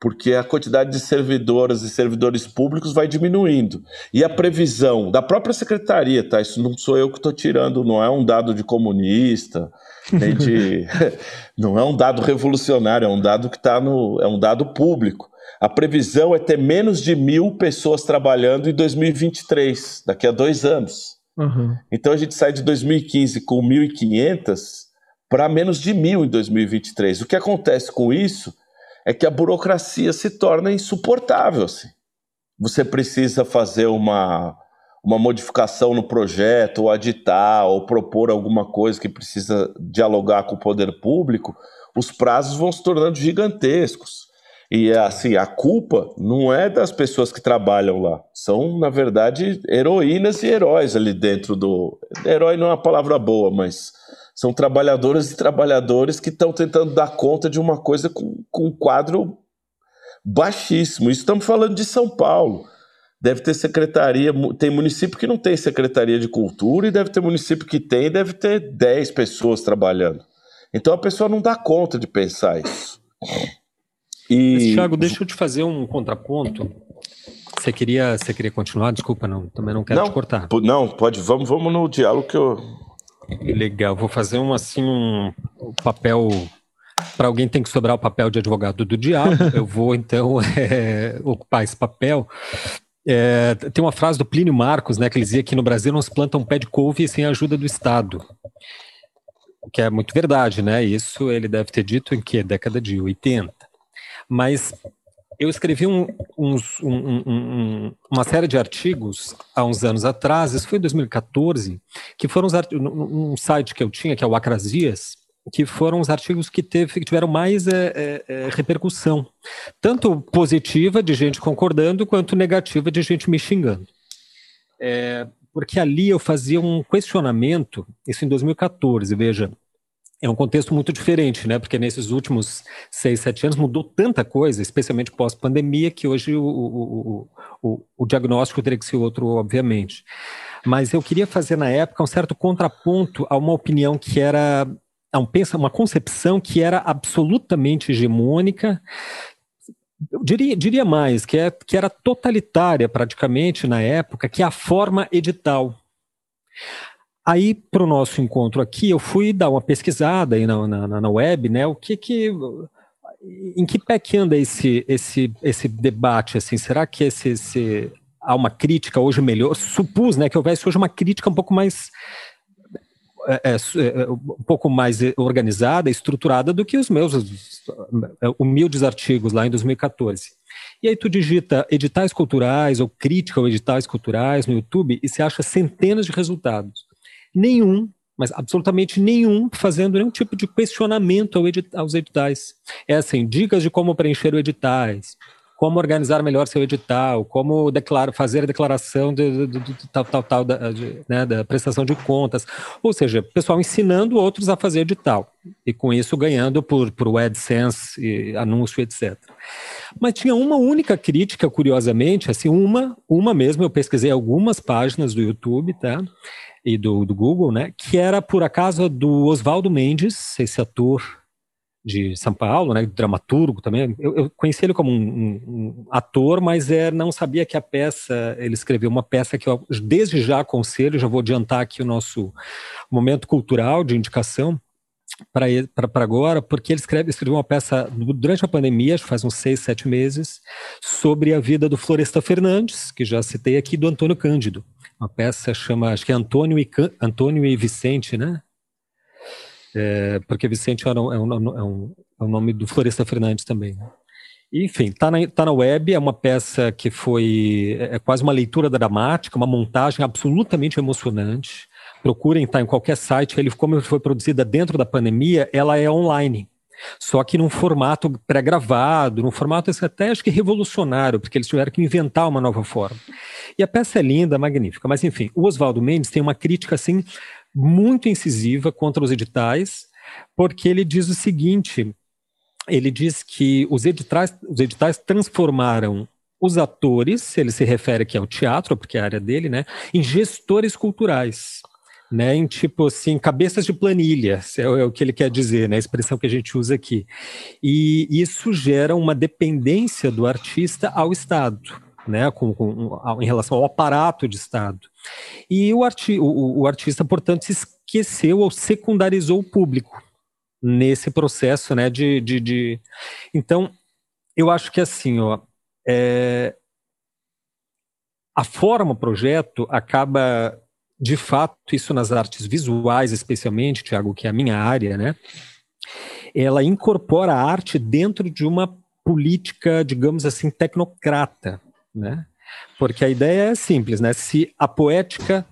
porque 0.00 0.34
a 0.34 0.44
quantidade 0.44 0.90
de 0.90 1.00
servidoras 1.00 1.82
e 1.82 1.90
servidores 1.90 2.46
públicos 2.46 2.92
vai 2.92 3.08
diminuindo. 3.08 3.82
E 4.12 4.22
a 4.22 4.28
previsão 4.28 5.10
da 5.10 5.20
própria 5.20 5.52
secretaria, 5.52 6.26
tá? 6.26 6.40
Isso 6.40 6.62
não 6.62 6.76
sou 6.76 6.96
eu 6.96 7.10
que 7.10 7.18
estou 7.18 7.32
tirando, 7.32 7.84
não 7.84 8.02
é 8.02 8.08
um 8.08 8.24
dado 8.24 8.54
de 8.54 8.62
comunista, 8.62 9.70
nem 10.12 10.34
de. 10.34 10.86
não 11.58 11.78
é 11.78 11.84
um 11.84 11.96
dado 11.96 12.22
revolucionário, 12.22 13.06
é 13.06 13.08
um 13.08 13.20
dado 13.20 13.50
que 13.50 13.56
está 13.56 13.80
no. 13.80 14.20
é 14.22 14.26
um 14.28 14.38
dado 14.38 14.66
público. 14.66 15.28
A 15.60 15.68
previsão 15.68 16.34
é 16.34 16.38
ter 16.38 16.58
menos 16.58 17.02
de 17.02 17.16
mil 17.16 17.56
pessoas 17.56 18.04
trabalhando 18.04 18.70
em 18.70 18.74
2023, 18.74 20.04
daqui 20.06 20.26
a 20.26 20.30
dois 20.30 20.64
anos. 20.64 21.16
Uhum. 21.36 21.76
Então 21.90 22.12
a 22.12 22.16
gente 22.16 22.34
sai 22.34 22.52
de 22.52 22.62
2015 22.62 23.40
com 23.44 23.60
1.500 23.62 24.88
para 25.28 25.48
menos 25.48 25.80
de 25.80 25.92
mil 25.92 26.24
em 26.24 26.28
2023. 26.28 27.20
O 27.20 27.26
que 27.26 27.36
acontece 27.36 27.90
com 27.90 28.12
isso 28.12 28.54
é 29.08 29.14
que 29.14 29.24
a 29.24 29.30
burocracia 29.30 30.12
se 30.12 30.28
torna 30.28 30.70
insuportável. 30.70 31.64
Assim. 31.64 31.88
Você 32.60 32.84
precisa 32.84 33.42
fazer 33.42 33.86
uma, 33.86 34.54
uma 35.02 35.18
modificação 35.18 35.94
no 35.94 36.02
projeto, 36.02 36.82
ou 36.82 36.90
aditar, 36.90 37.66
ou 37.66 37.86
propor 37.86 38.30
alguma 38.30 38.70
coisa 38.70 39.00
que 39.00 39.08
precisa 39.08 39.72
dialogar 39.80 40.42
com 40.42 40.56
o 40.56 40.60
poder 40.60 41.00
público, 41.00 41.56
os 41.96 42.12
prazos 42.12 42.58
vão 42.58 42.70
se 42.70 42.82
tornando 42.82 43.16
gigantescos. 43.16 44.28
E 44.70 44.92
assim, 44.92 45.36
a 45.36 45.46
culpa 45.46 46.10
não 46.18 46.52
é 46.52 46.68
das 46.68 46.92
pessoas 46.92 47.32
que 47.32 47.40
trabalham 47.40 48.02
lá. 48.02 48.22
São, 48.34 48.78
na 48.78 48.90
verdade, 48.90 49.58
heroínas 49.70 50.42
e 50.42 50.48
heróis 50.48 50.94
ali 50.94 51.14
dentro 51.14 51.56
do. 51.56 51.98
Herói 52.26 52.58
não 52.58 52.66
é 52.66 52.70
uma 52.72 52.82
palavra 52.82 53.18
boa, 53.18 53.50
mas 53.50 53.90
são 54.38 54.52
trabalhadoras 54.52 55.32
e 55.32 55.36
trabalhadores 55.36 56.20
que 56.20 56.28
estão 56.28 56.52
tentando 56.52 56.94
dar 56.94 57.16
conta 57.16 57.50
de 57.50 57.58
uma 57.58 57.76
coisa 57.76 58.08
com, 58.08 58.44
com 58.52 58.68
um 58.68 58.70
quadro 58.70 59.36
baixíssimo. 60.24 61.10
Isso 61.10 61.22
estamos 61.22 61.44
falando 61.44 61.74
de 61.74 61.84
São 61.84 62.08
Paulo. 62.08 62.64
Deve 63.20 63.40
ter 63.40 63.52
secretaria, 63.52 64.32
tem 64.56 64.70
município 64.70 65.18
que 65.18 65.26
não 65.26 65.36
tem 65.36 65.56
secretaria 65.56 66.20
de 66.20 66.28
cultura, 66.28 66.86
e 66.86 66.92
deve 66.92 67.10
ter 67.10 67.20
município 67.20 67.66
que 67.66 67.80
tem, 67.80 68.04
e 68.04 68.10
deve 68.10 68.32
ter 68.32 68.60
10 68.60 69.10
pessoas 69.10 69.62
trabalhando. 69.62 70.24
Então 70.72 70.94
a 70.94 70.98
pessoa 70.98 71.28
não 71.28 71.40
dá 71.40 71.56
conta 71.56 71.98
de 71.98 72.06
pensar 72.06 72.60
isso. 72.60 73.00
E... 74.30 74.54
Mas, 74.54 74.62
Thiago, 74.74 74.96
deixa 74.96 75.20
eu 75.20 75.26
te 75.26 75.34
fazer 75.34 75.64
um 75.64 75.84
contraponto. 75.84 76.70
Você 77.58 77.72
queria, 77.72 78.16
você 78.16 78.32
queria 78.32 78.52
continuar? 78.52 78.92
Desculpa, 78.92 79.26
não. 79.26 79.48
Também 79.48 79.74
não 79.74 79.82
quero 79.82 79.98
não, 79.98 80.06
te 80.06 80.12
cortar. 80.12 80.46
Não, 80.62 80.86
pode. 80.86 81.20
Vamos, 81.20 81.48
vamos 81.48 81.72
no 81.72 81.88
diálogo 81.88 82.28
que 82.28 82.36
eu. 82.36 82.86
Legal. 83.28 83.94
Vou 83.94 84.08
fazer 84.08 84.38
um 84.38 84.52
assim 84.52 84.82
um, 84.82 85.32
papel. 85.82 86.28
Para 87.16 87.28
alguém 87.28 87.48
tem 87.48 87.62
que 87.62 87.68
sobrar 87.68 87.94
o 87.94 87.98
papel 87.98 88.30
de 88.30 88.38
advogado 88.38 88.84
do 88.84 88.96
diabo. 88.96 89.36
eu 89.54 89.64
vou 89.64 89.94
então 89.94 90.40
é, 90.56 91.20
ocupar 91.22 91.62
esse 91.62 91.76
papel. 91.76 92.28
É, 93.06 93.54
tem 93.54 93.82
uma 93.82 93.92
frase 93.92 94.18
do 94.18 94.24
Plínio 94.24 94.52
Marcos, 94.52 94.98
né, 94.98 95.08
que 95.08 95.16
ele 95.16 95.24
dizia 95.24 95.42
que 95.42 95.56
no 95.56 95.62
Brasil 95.62 95.92
não 95.92 96.02
se 96.02 96.10
planta 96.10 96.36
um 96.36 96.44
pé 96.44 96.58
de 96.58 96.66
couve 96.66 97.08
sem 97.08 97.24
a 97.24 97.30
ajuda 97.30 97.56
do 97.56 97.64
Estado. 97.64 98.22
O 99.62 99.70
que 99.70 99.80
é 99.80 99.88
muito 99.88 100.12
verdade, 100.12 100.62
né? 100.62 100.82
Isso 100.82 101.30
ele 101.30 101.48
deve 101.48 101.70
ter 101.70 101.82
dito 101.82 102.14
em 102.14 102.20
que 102.20 102.42
década 102.42 102.80
de 102.80 103.00
80. 103.00 103.52
Mas 104.28 104.74
eu 105.38 105.48
escrevi 105.48 105.86
um, 105.86 106.06
uns, 106.36 106.80
um, 106.82 107.22
um, 107.26 107.94
uma 108.10 108.24
série 108.24 108.48
de 108.48 108.58
artigos 108.58 109.36
há 109.54 109.64
uns 109.64 109.84
anos 109.84 110.04
atrás, 110.04 110.52
isso 110.52 110.66
foi 110.66 110.78
em 110.78 110.82
2014, 110.82 111.80
que 112.16 112.26
foram 112.26 112.48
um 112.72 113.36
site 113.36 113.74
que 113.74 113.82
eu 113.82 113.88
tinha, 113.88 114.16
que 114.16 114.24
é 114.24 114.26
o 114.26 114.34
Acrasias, 114.34 115.16
que 115.52 115.64
foram 115.64 116.00
os 116.00 116.10
artigos 116.10 116.50
que, 116.50 116.62
teve, 116.62 116.92
que 116.92 117.04
tiveram 117.04 117.28
mais 117.28 117.68
é, 117.68 117.92
é, 117.94 118.24
é, 118.28 118.48
repercussão, 118.50 119.26
tanto 119.80 120.20
positiva 120.20 121.02
de 121.02 121.14
gente 121.14 121.40
concordando, 121.40 122.04
quanto 122.04 122.36
negativa 122.36 122.90
de 122.90 123.00
gente 123.02 123.30
me 123.30 123.38
xingando. 123.38 123.86
É, 124.80 125.26
porque 125.52 125.78
ali 125.78 126.08
eu 126.08 126.18
fazia 126.18 126.60
um 126.60 126.82
questionamento, 126.82 127.86
isso 128.06 128.24
em 128.24 128.28
2014, 128.28 129.14
veja, 129.14 129.50
é 130.20 130.28
um 130.28 130.34
contexto 130.34 130.74
muito 130.74 130.92
diferente, 130.92 131.46
né? 131.46 131.58
Porque 131.58 131.78
nesses 131.78 132.10
últimos 132.10 132.64
seis, 132.90 133.20
sete 133.20 133.46
anos 133.46 133.56
mudou 133.56 133.84
tanta 133.84 134.24
coisa, 134.24 134.60
especialmente 134.60 135.12
pós-pandemia, 135.12 135.90
que 135.90 136.08
hoje 136.08 136.34
o, 136.34 136.42
o, 136.42 137.28
o, 137.62 137.84
o, 137.96 138.06
diagnóstico 138.06 138.60
teria 138.60 138.78
que 138.78 138.84
ser 138.84 138.96
outro, 138.96 139.26
obviamente. 139.26 140.04
Mas 140.66 140.92
eu 140.92 141.00
queria 141.00 141.26
fazer 141.26 141.56
na 141.56 141.70
época 141.70 142.02
um 142.02 142.06
certo 142.06 142.34
contraponto 142.34 143.26
a 143.30 143.36
uma 143.36 143.52
opinião 143.52 143.96
que 143.96 144.18
era 144.18 144.66
a 145.12 145.18
um 145.18 145.26
pensa, 145.26 145.56
uma 145.56 145.70
concepção 145.70 146.40
que 146.40 146.62
era 146.62 146.78
absolutamente 146.78 147.92
hegemônica. 147.92 148.82
Diria, 150.22 150.56
diria 150.56 150.84
mais, 150.84 151.24
que, 151.24 151.38
é, 151.38 151.50
que 151.50 151.76
era 151.76 151.88
totalitária 151.88 152.88
praticamente 152.88 153.66
na 153.66 153.80
época, 153.80 154.28
que 154.28 154.42
é 154.42 154.44
a 154.44 154.50
forma 154.50 155.08
edital. 155.10 155.74
Aí, 157.28 157.52
para 157.52 157.82
o 157.82 157.86
nosso 157.86 158.22
encontro 158.22 158.62
aqui, 158.62 158.88
eu 158.88 158.98
fui 158.98 159.34
dar 159.34 159.50
uma 159.50 159.60
pesquisada 159.60 160.36
aí 160.36 160.46
na, 160.46 160.66
na, 160.66 160.98
na 160.98 161.10
web, 161.10 161.50
né? 161.50 161.66
O 161.66 161.74
que 161.74 161.94
que. 161.94 162.32
Em 163.54 163.66
que 163.66 163.78
pé 163.78 163.98
que 163.98 164.16
anda 164.16 164.34
esse, 164.34 164.82
esse, 164.88 165.30
esse 165.42 165.68
debate? 165.68 166.38
Assim, 166.38 166.56
será 166.56 166.86
que 166.86 167.04
esse, 167.04 167.28
esse, 167.28 167.92
há 168.18 168.34
uma 168.34 168.48
crítica 168.48 168.98
hoje 168.98 169.20
melhor? 169.20 169.54
Supus 169.54 170.16
né, 170.16 170.30
que 170.30 170.38
houvesse 170.38 170.66
hoje 170.66 170.78
uma 170.78 170.88
crítica 170.88 171.28
um 171.28 171.34
pouco 171.34 171.52
mais. 171.52 171.90
É, 173.26 173.50
é, 173.50 173.56
é 174.00 174.10
um 174.10 174.42
pouco 174.46 174.70
mais 174.70 175.00
organizada, 175.18 175.90
estruturada 175.90 176.50
do 176.50 176.64
que 176.64 176.78
os 176.78 176.88
meus 176.88 177.12
humildes 178.38 178.82
artigos 178.82 179.34
lá 179.34 179.46
em 179.46 179.50
2014. 179.50 180.30
E 180.82 180.88
aí 180.88 180.96
tu 180.96 181.10
digita 181.10 181.66
editais 181.70 182.10
culturais 182.10 182.80
ou 182.80 182.88
crítica 182.88 183.38
ou 183.38 183.46
editais 183.46 183.86
culturais 183.86 184.46
no 184.46 184.54
YouTube 184.54 184.98
e 185.02 185.06
você 185.06 185.22
acha 185.22 185.42
centenas 185.42 186.06
de 186.06 186.12
resultados 186.12 186.87
nenhum, 187.38 187.88
mas 188.16 188.32
absolutamente 188.32 189.00
nenhum, 189.00 189.48
fazendo 189.52 189.96
nenhum 189.96 190.10
tipo 190.10 190.34
de 190.34 190.46
questionamento 190.46 191.40
aos 191.74 191.94
editais. 191.94 192.54
É 192.86 192.96
assim, 192.96 193.26
dicas 193.26 193.62
de 193.62 193.70
como 193.70 193.94
preencher 193.94 194.34
o 194.34 194.38
editais, 194.38 195.16
como 195.58 195.76
organizar 195.80 196.22
melhor 196.22 196.46
seu 196.46 196.62
edital, 196.62 197.24
como 197.24 197.72
declara, 197.72 198.12
fazer 198.12 198.44
a 198.44 198.46
declaração 198.46 199.12
de, 199.12 199.44
de, 199.44 199.58
de, 199.58 199.72
de 199.74 199.88
tal, 199.88 200.04
tal, 200.04 200.22
tal, 200.22 200.44
da, 200.44 200.56
né, 201.08 201.26
da, 201.26 201.44
prestação 201.44 201.84
de 201.84 201.96
contas. 201.96 202.46
Ou 202.80 202.92
seja, 202.92 203.24
pessoal 203.24 203.58
ensinando 203.58 204.16
outros 204.18 204.48
a 204.48 204.56
fazer 204.56 204.82
edital. 204.82 205.34
E 205.66 205.72
com 205.72 205.92
isso 205.92 206.16
ganhando 206.16 206.62
por, 206.62 206.92
por 206.92 207.18
AdSense, 207.18 208.00
e 208.00 208.36
anúncio, 208.36 208.80
etc. 208.80 209.18
Mas 210.00 210.14
tinha 210.14 210.32
uma 210.32 210.54
única 210.54 210.96
crítica, 210.96 211.50
curiosamente, 211.50 212.30
assim, 212.30 212.48
uma, 212.48 212.96
uma 213.08 213.34
mesmo, 213.34 213.64
eu 213.64 213.70
pesquisei 213.70 214.12
algumas 214.12 214.60
páginas 214.60 215.12
do 215.12 215.20
YouTube, 215.20 215.74
tá? 215.80 216.00
e 216.64 216.78
do, 216.78 217.04
do 217.04 217.16
Google, 217.16 217.50
né? 217.50 217.72
Que 217.76 217.96
era 217.96 218.22
por 218.22 218.44
acaso 218.44 218.88
do 218.88 219.24
Oswaldo 219.24 219.68
Mendes, 219.68 220.38
esse 220.38 220.60
ator 220.60 221.17
de 221.84 222.16
São 222.16 222.34
Paulo, 222.34 222.74
né? 222.74 222.84
Dramaturgo 222.86 223.60
também. 223.60 223.94
Eu, 223.98 224.16
eu 224.16 224.30
conheci 224.36 224.64
ele 224.64 224.74
como 224.74 224.90
um, 224.90 224.94
um, 224.94 225.42
um, 225.46 225.86
ator, 225.90 226.40
mas 226.40 226.70
é, 226.70 226.90
não 226.90 227.10
sabia 227.10 227.46
que 227.46 227.56
a 227.56 227.62
peça, 227.62 228.36
ele 228.38 228.54
escreveu 228.54 228.90
uma 228.90 229.02
peça 229.02 229.38
que 229.38 229.48
eu 229.48 229.64
desde 229.82 230.20
já 230.20 230.40
aconselho, 230.40 230.98
já 230.98 231.06
vou 231.06 231.20
adiantar 231.20 231.60
aqui 231.60 231.82
o 231.82 231.86
nosso 231.86 232.32
momento 232.90 233.26
cultural 233.26 233.82
de 233.84 233.96
indicação, 233.96 234.60
para 235.32 236.04
agora, 236.04 236.42
porque 236.42 236.72
ele 236.72 236.80
escreve, 236.80 237.10
escreveu 237.10 237.34
uma 237.34 237.44
peça 237.44 237.90
durante 238.14 238.44
a 238.44 238.48
pandemia, 238.48 238.98
faz 238.98 239.24
uns 239.24 239.34
seis, 239.34 239.60
sete 239.60 239.88
meses, 239.88 240.40
sobre 240.82 241.32
a 241.32 241.40
vida 241.40 241.68
do 241.68 241.76
Floresta 241.76 242.20
Fernandes, 242.20 242.90
que 242.92 243.04
já 243.04 243.22
citei 243.22 243.56
aqui, 243.56 243.76
do 243.76 243.88
Antônio 243.88 244.16
Cândido. 244.16 244.64
Uma 245.00 245.08
peça 245.08 245.54
chama, 245.54 245.92
acho 245.92 246.04
que 246.04 246.12
é 246.12 246.14
Antônio 246.14 246.58
e, 246.58 246.68
Antônio 247.00 247.44
e 247.44 247.56
Vicente, 247.56 248.16
né? 248.16 248.42
É, 249.78 250.20
porque 250.26 250.48
Vicente 250.48 250.86
é, 250.86 250.90
um, 250.92 251.12
é, 251.12 251.18
um, 251.18 251.32
é, 251.32 251.62
um, 251.62 251.94
é 252.20 252.24
o 252.24 252.28
nome 252.28 252.52
do 252.52 252.66
Floresta 252.66 253.04
Fernandes 253.04 253.44
também. 253.44 253.74
Né? 253.74 253.86
Enfim, 254.52 254.90
tá 254.90 255.10
na, 255.10 255.26
tá 255.26 255.44
na 255.44 255.52
web, 255.52 255.92
é 255.92 255.98
uma 255.98 256.12
peça 256.12 256.72
que 256.72 256.90
foi 256.90 257.76
é, 257.78 257.96
é 257.96 257.98
quase 257.98 258.22
uma 258.22 258.32
leitura 258.32 258.70
dramática, 258.70 259.36
uma 259.36 259.46
montagem 259.46 260.04
absolutamente 260.04 260.78
emocionante. 260.78 261.68
Procurem, 262.02 262.46
tá 262.46 262.60
em 262.60 262.66
qualquer 262.66 262.96
site. 262.96 263.38
Ele, 263.38 263.50
como 263.50 263.80
foi 263.80 264.00
produzida 264.00 264.44
dentro 264.44 264.78
da 264.78 264.86
pandemia, 264.86 265.48
ela 265.52 265.76
é 265.76 265.90
online. 265.90 266.48
Só 266.98 267.22
que 267.24 267.38
num 267.38 267.50
formato 267.50 268.10
pré-gravado, 268.26 269.22
num 269.22 269.30
formato 269.30 269.70
até 269.82 270.10
acho 270.10 270.22
que 270.22 270.30
revolucionário, 270.30 271.18
porque 271.18 271.38
eles 271.38 271.48
tiveram 271.48 271.72
que 271.72 271.82
inventar 271.82 272.28
uma 272.28 272.40
nova 272.40 272.62
forma. 272.62 272.96
E 273.58 273.62
a 273.62 273.68
peça 273.68 273.98
é 273.98 274.02
linda, 274.02 274.38
magnífica. 274.38 274.86
Mas 274.86 275.02
enfim, 275.02 275.30
o 275.34 275.46
Oswaldo 275.46 275.82
Mendes 275.82 276.10
tem 276.10 276.22
uma 276.22 276.34
crítica 276.34 276.74
assim 276.74 277.04
muito 277.58 278.08
incisiva 278.08 278.70
contra 278.70 279.02
os 279.02 279.10
editais, 279.10 279.86
porque 280.36 280.68
ele 280.68 280.84
diz 280.84 281.08
o 281.08 281.14
seguinte: 281.14 281.92
ele 282.68 282.90
diz 282.90 283.22
que 283.24 283.66
os 283.68 283.84
editais, 283.84 284.32
os 284.48 284.60
editais 284.60 284.96
transformaram 284.96 286.06
os 286.40 286.56
atores, 286.56 287.36
ele 287.36 287.50
se 287.50 287.64
refere 287.64 288.04
aqui 288.04 288.16
ao 288.16 288.28
teatro, 288.28 288.76
porque 288.76 288.96
é 288.96 289.00
a 289.00 289.04
área 289.04 289.18
dele, 289.18 289.48
né, 289.48 289.64
em 289.92 290.02
gestores 290.02 290.76
culturais. 290.76 291.60
Né, 292.10 292.34
em 292.34 292.46
tipo 292.46 292.86
assim, 292.86 293.18
cabeças 293.18 293.66
de 293.66 293.72
planilha, 293.74 294.40
é, 294.56 294.62
é 294.62 294.82
o 294.82 294.90
que 294.90 295.04
ele 295.04 295.12
quer 295.12 295.28
dizer, 295.30 295.68
né, 295.68 295.76
a 295.76 295.78
expressão 295.78 296.16
que 296.16 296.26
a 296.26 296.30
gente 296.30 296.56
usa 296.56 296.74
aqui. 296.74 297.06
E 297.62 298.08
isso 298.10 298.50
gera 298.50 298.96
uma 298.96 299.14
dependência 299.14 300.10
do 300.10 300.26
artista 300.26 300.88
ao 300.88 301.12
Estado, 301.12 301.60
né, 302.08 302.30
com, 302.30 302.54
com, 302.54 303.00
em 303.20 303.26
relação 303.26 303.58
ao 303.58 303.64
aparato 303.64 304.26
de 304.26 304.36
Estado. 304.36 304.88
E 305.48 305.72
o, 305.74 305.84
arti 305.84 306.18
o, 306.18 306.60
o 306.60 306.66
artista, 306.66 307.04
portanto, 307.04 307.44
se 307.44 307.52
esqueceu 307.52 308.40
ou 308.40 308.50
secundarizou 308.50 309.40
o 309.40 309.44
público 309.44 310.02
nesse 310.62 311.10
processo, 311.10 311.74
né, 311.74 311.88
de, 311.88 312.20
de, 312.20 312.40
de... 312.40 312.80
Então, 313.32 313.70
eu 314.36 314.50
acho 314.50 314.72
que 314.72 314.80
assim, 314.80 315.20
ó, 315.20 315.40
é... 315.86 316.56
a 318.36 318.44
forma 318.44 318.94
projeto 318.94 319.66
acaba, 319.70 320.60
de 320.98 321.16
fato, 321.16 321.56
isso 321.72 321.94
nas 321.94 322.10
artes 322.10 322.46
visuais 322.46 323.12
especialmente, 323.12 323.84
Tiago, 323.84 324.14
que 324.14 324.26
é 324.26 324.30
a 324.30 324.32
minha 324.32 324.56
área, 324.56 324.96
né, 324.96 325.14
ela 326.34 326.62
incorpora 326.62 327.32
a 327.32 327.42
arte 327.42 327.78
dentro 327.78 328.28
de 328.28 328.44
uma 328.44 328.76
política, 329.04 329.82
digamos 329.82 330.26
assim, 330.26 330.50
tecnocrata, 330.50 331.60
né, 331.98 332.26
porque 332.78 333.04
a 333.04 333.08
ideia 333.08 333.50
é 333.50 333.54
simples, 333.54 334.00
né, 334.00 334.12
se 334.12 334.52
a 334.58 334.66
poética 334.66 335.46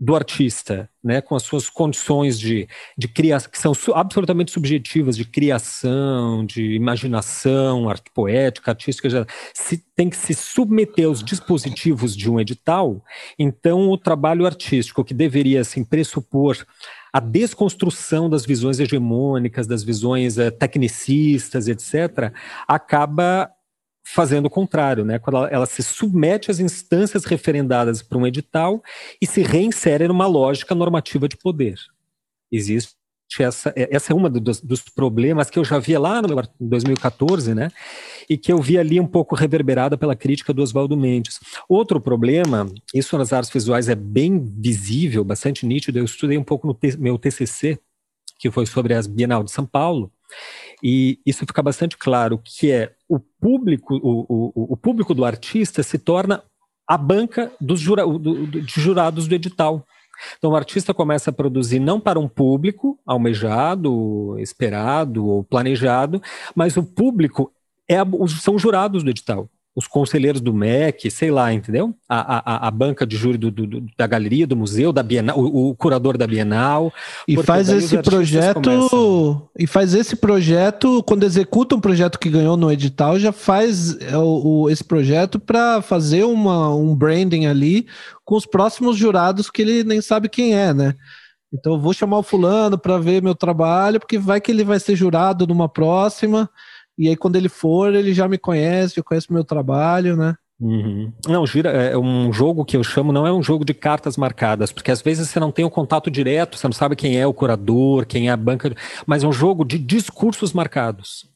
do 0.00 0.16
artista, 0.16 0.88
né, 1.04 1.20
com 1.20 1.34
as 1.36 1.42
suas 1.42 1.68
condições 1.68 2.40
de, 2.40 2.66
de 2.96 3.06
criação, 3.06 3.50
que 3.50 3.58
são 3.58 3.74
su 3.74 3.92
absolutamente 3.92 4.50
subjetivas, 4.50 5.14
de 5.14 5.26
criação, 5.26 6.46
de 6.46 6.72
imaginação 6.74 7.86
art 7.86 8.06
poética, 8.14 8.70
artística, 8.70 9.10
já, 9.10 9.26
se, 9.52 9.76
tem 9.94 10.08
que 10.08 10.16
se 10.16 10.32
submeter 10.32 11.06
aos 11.06 11.22
dispositivos 11.22 12.16
de 12.16 12.30
um 12.30 12.40
edital, 12.40 13.04
então 13.38 13.90
o 13.90 13.98
trabalho 13.98 14.46
artístico, 14.46 15.04
que 15.04 15.12
deveria 15.12 15.60
assim, 15.60 15.84
pressupor 15.84 16.56
a 17.12 17.20
desconstrução 17.20 18.30
das 18.30 18.46
visões 18.46 18.80
hegemônicas, 18.80 19.66
das 19.66 19.84
visões 19.84 20.38
é, 20.38 20.50
tecnicistas, 20.50 21.68
etc., 21.68 22.32
acaba 22.66 23.50
fazendo 24.04 24.46
o 24.46 24.50
contrário, 24.50 25.04
né? 25.04 25.18
Quando 25.18 25.36
ela, 25.36 25.48
ela 25.48 25.66
se 25.66 25.82
submete 25.82 26.50
às 26.50 26.58
instâncias 26.58 27.24
referendadas 27.24 28.02
para 28.02 28.18
um 28.18 28.26
edital 28.26 28.82
e 29.20 29.26
se 29.26 29.42
reinsere 29.42 30.08
numa 30.08 30.26
lógica 30.26 30.74
normativa 30.74 31.28
de 31.28 31.36
poder. 31.36 31.76
Existe 32.50 32.94
essa, 33.38 33.72
é, 33.76 33.88
essa 33.94 34.12
é 34.12 34.16
uma 34.16 34.28
dos, 34.28 34.60
dos, 34.60 34.80
problemas 34.80 35.48
que 35.48 35.58
eu 35.58 35.64
já 35.64 35.78
via 35.78 36.00
lá 36.00 36.20
no 36.20 36.42
2014, 36.58 37.54
né? 37.54 37.70
E 38.28 38.36
que 38.36 38.52
eu 38.52 38.60
vi 38.60 38.76
ali 38.76 38.98
um 38.98 39.06
pouco 39.06 39.36
reverberada 39.36 39.96
pela 39.96 40.16
crítica 40.16 40.52
do 40.52 40.62
Oswaldo 40.62 40.96
Mendes. 40.96 41.38
Outro 41.68 42.00
problema, 42.00 42.66
isso 42.92 43.16
nas 43.16 43.32
artes 43.32 43.52
visuais 43.52 43.88
é 43.88 43.94
bem 43.94 44.42
visível, 44.42 45.22
bastante 45.22 45.64
nítido. 45.64 45.98
Eu 45.98 46.04
estudei 46.04 46.36
um 46.36 46.44
pouco 46.44 46.66
no 46.66 46.76
meu 46.98 47.16
TCC, 47.18 47.78
que 48.38 48.50
foi 48.50 48.66
sobre 48.66 48.94
as 48.94 49.06
Bienal 49.06 49.44
de 49.44 49.52
São 49.52 49.66
Paulo, 49.66 50.10
e 50.82 51.20
isso 51.24 51.40
fica 51.40 51.62
bastante 51.62 51.96
claro, 51.96 52.40
que 52.42 52.70
é 52.70 52.92
o 53.10 53.18
público, 53.18 53.96
o, 53.96 54.24
o, 54.28 54.72
o 54.74 54.76
público 54.76 55.12
do 55.12 55.24
artista 55.24 55.82
se 55.82 55.98
torna 55.98 56.44
a 56.86 56.96
banca 56.96 57.50
dos 57.60 57.80
jura, 57.80 58.06
do, 58.06 58.46
de 58.46 58.80
jurados 58.80 59.26
do 59.26 59.34
edital. 59.34 59.84
Então 60.38 60.52
o 60.52 60.56
artista 60.56 60.94
começa 60.94 61.30
a 61.30 61.32
produzir 61.32 61.80
não 61.80 61.98
para 61.98 62.20
um 62.20 62.28
público 62.28 62.98
almejado, 63.04 64.38
esperado 64.38 65.26
ou 65.26 65.42
planejado, 65.42 66.22
mas 66.54 66.76
o 66.76 66.84
público 66.84 67.52
é, 67.88 67.96
são 68.40 68.56
jurados 68.56 69.02
do 69.02 69.10
edital 69.10 69.48
os 69.74 69.86
conselheiros 69.86 70.40
do 70.40 70.52
MEC, 70.52 71.10
sei 71.10 71.30
lá, 71.30 71.52
entendeu? 71.52 71.94
A, 72.08 72.66
a, 72.66 72.68
a 72.68 72.70
banca 72.70 73.06
de 73.06 73.16
júri 73.16 73.38
do, 73.38 73.50
do, 73.50 73.86
da 73.96 74.06
galeria, 74.06 74.46
do 74.46 74.56
museu, 74.56 74.92
da 74.92 75.02
Bienal, 75.02 75.38
o, 75.38 75.70
o 75.70 75.76
curador 75.76 76.18
da 76.18 76.26
Bienal. 76.26 76.92
E 77.26 77.40
faz 77.42 77.68
esse 77.68 77.96
projeto, 77.98 78.62
começam... 78.62 79.48
e 79.56 79.66
faz 79.66 79.94
esse 79.94 80.16
projeto, 80.16 81.02
quando 81.04 81.24
executa 81.24 81.76
um 81.76 81.80
projeto 81.80 82.18
que 82.18 82.28
ganhou 82.28 82.56
no 82.56 82.70
edital, 82.70 83.18
já 83.18 83.30
faz 83.30 83.96
é, 84.00 84.16
o, 84.16 84.62
o 84.62 84.70
esse 84.70 84.82
projeto 84.82 85.38
para 85.38 85.80
fazer 85.80 86.24
uma, 86.24 86.74
um 86.74 86.94
branding 86.94 87.46
ali 87.46 87.86
com 88.24 88.34
os 88.34 88.46
próximos 88.46 88.96
jurados 88.96 89.50
que 89.50 89.62
ele 89.62 89.84
nem 89.84 90.00
sabe 90.00 90.28
quem 90.28 90.54
é, 90.54 90.74
né? 90.74 90.94
Então 91.52 91.74
eu 91.74 91.80
vou 91.80 91.92
chamar 91.92 92.18
o 92.18 92.22
fulano 92.22 92.78
para 92.78 92.98
ver 92.98 93.22
meu 93.22 93.34
trabalho, 93.34 93.98
porque 94.00 94.18
vai 94.18 94.40
que 94.40 94.50
ele 94.50 94.64
vai 94.64 94.78
ser 94.78 94.94
jurado 94.96 95.46
numa 95.46 95.68
próxima. 95.68 96.48
E 97.00 97.08
aí, 97.08 97.16
quando 97.16 97.36
ele 97.36 97.48
for, 97.48 97.94
ele 97.94 98.12
já 98.12 98.28
me 98.28 98.36
conhece, 98.36 98.96
já 98.96 99.02
conhece 99.02 99.30
o 99.30 99.32
meu 99.32 99.42
trabalho, 99.42 100.16
né? 100.16 100.36
Uhum. 100.60 101.10
Não, 101.26 101.46
gira, 101.46 101.70
é 101.70 101.96
um 101.96 102.30
jogo 102.30 102.66
que 102.66 102.76
eu 102.76 102.84
chamo, 102.84 103.10
não 103.10 103.26
é 103.26 103.32
um 103.32 103.42
jogo 103.42 103.64
de 103.64 103.72
cartas 103.72 104.18
marcadas, 104.18 104.70
porque 104.70 104.90
às 104.90 105.00
vezes 105.00 105.30
você 105.30 105.40
não 105.40 105.50
tem 105.50 105.64
o 105.64 105.70
contato 105.70 106.10
direto, 106.10 106.58
você 106.58 106.66
não 106.66 106.74
sabe 106.74 106.94
quem 106.94 107.18
é 107.18 107.26
o 107.26 107.32
curador, 107.32 108.04
quem 108.04 108.28
é 108.28 108.30
a 108.30 108.36
banca, 108.36 108.70
mas 109.06 109.24
é 109.24 109.26
um 109.26 109.32
jogo 109.32 109.64
de 109.64 109.78
discursos 109.78 110.52
marcados. 110.52 111.30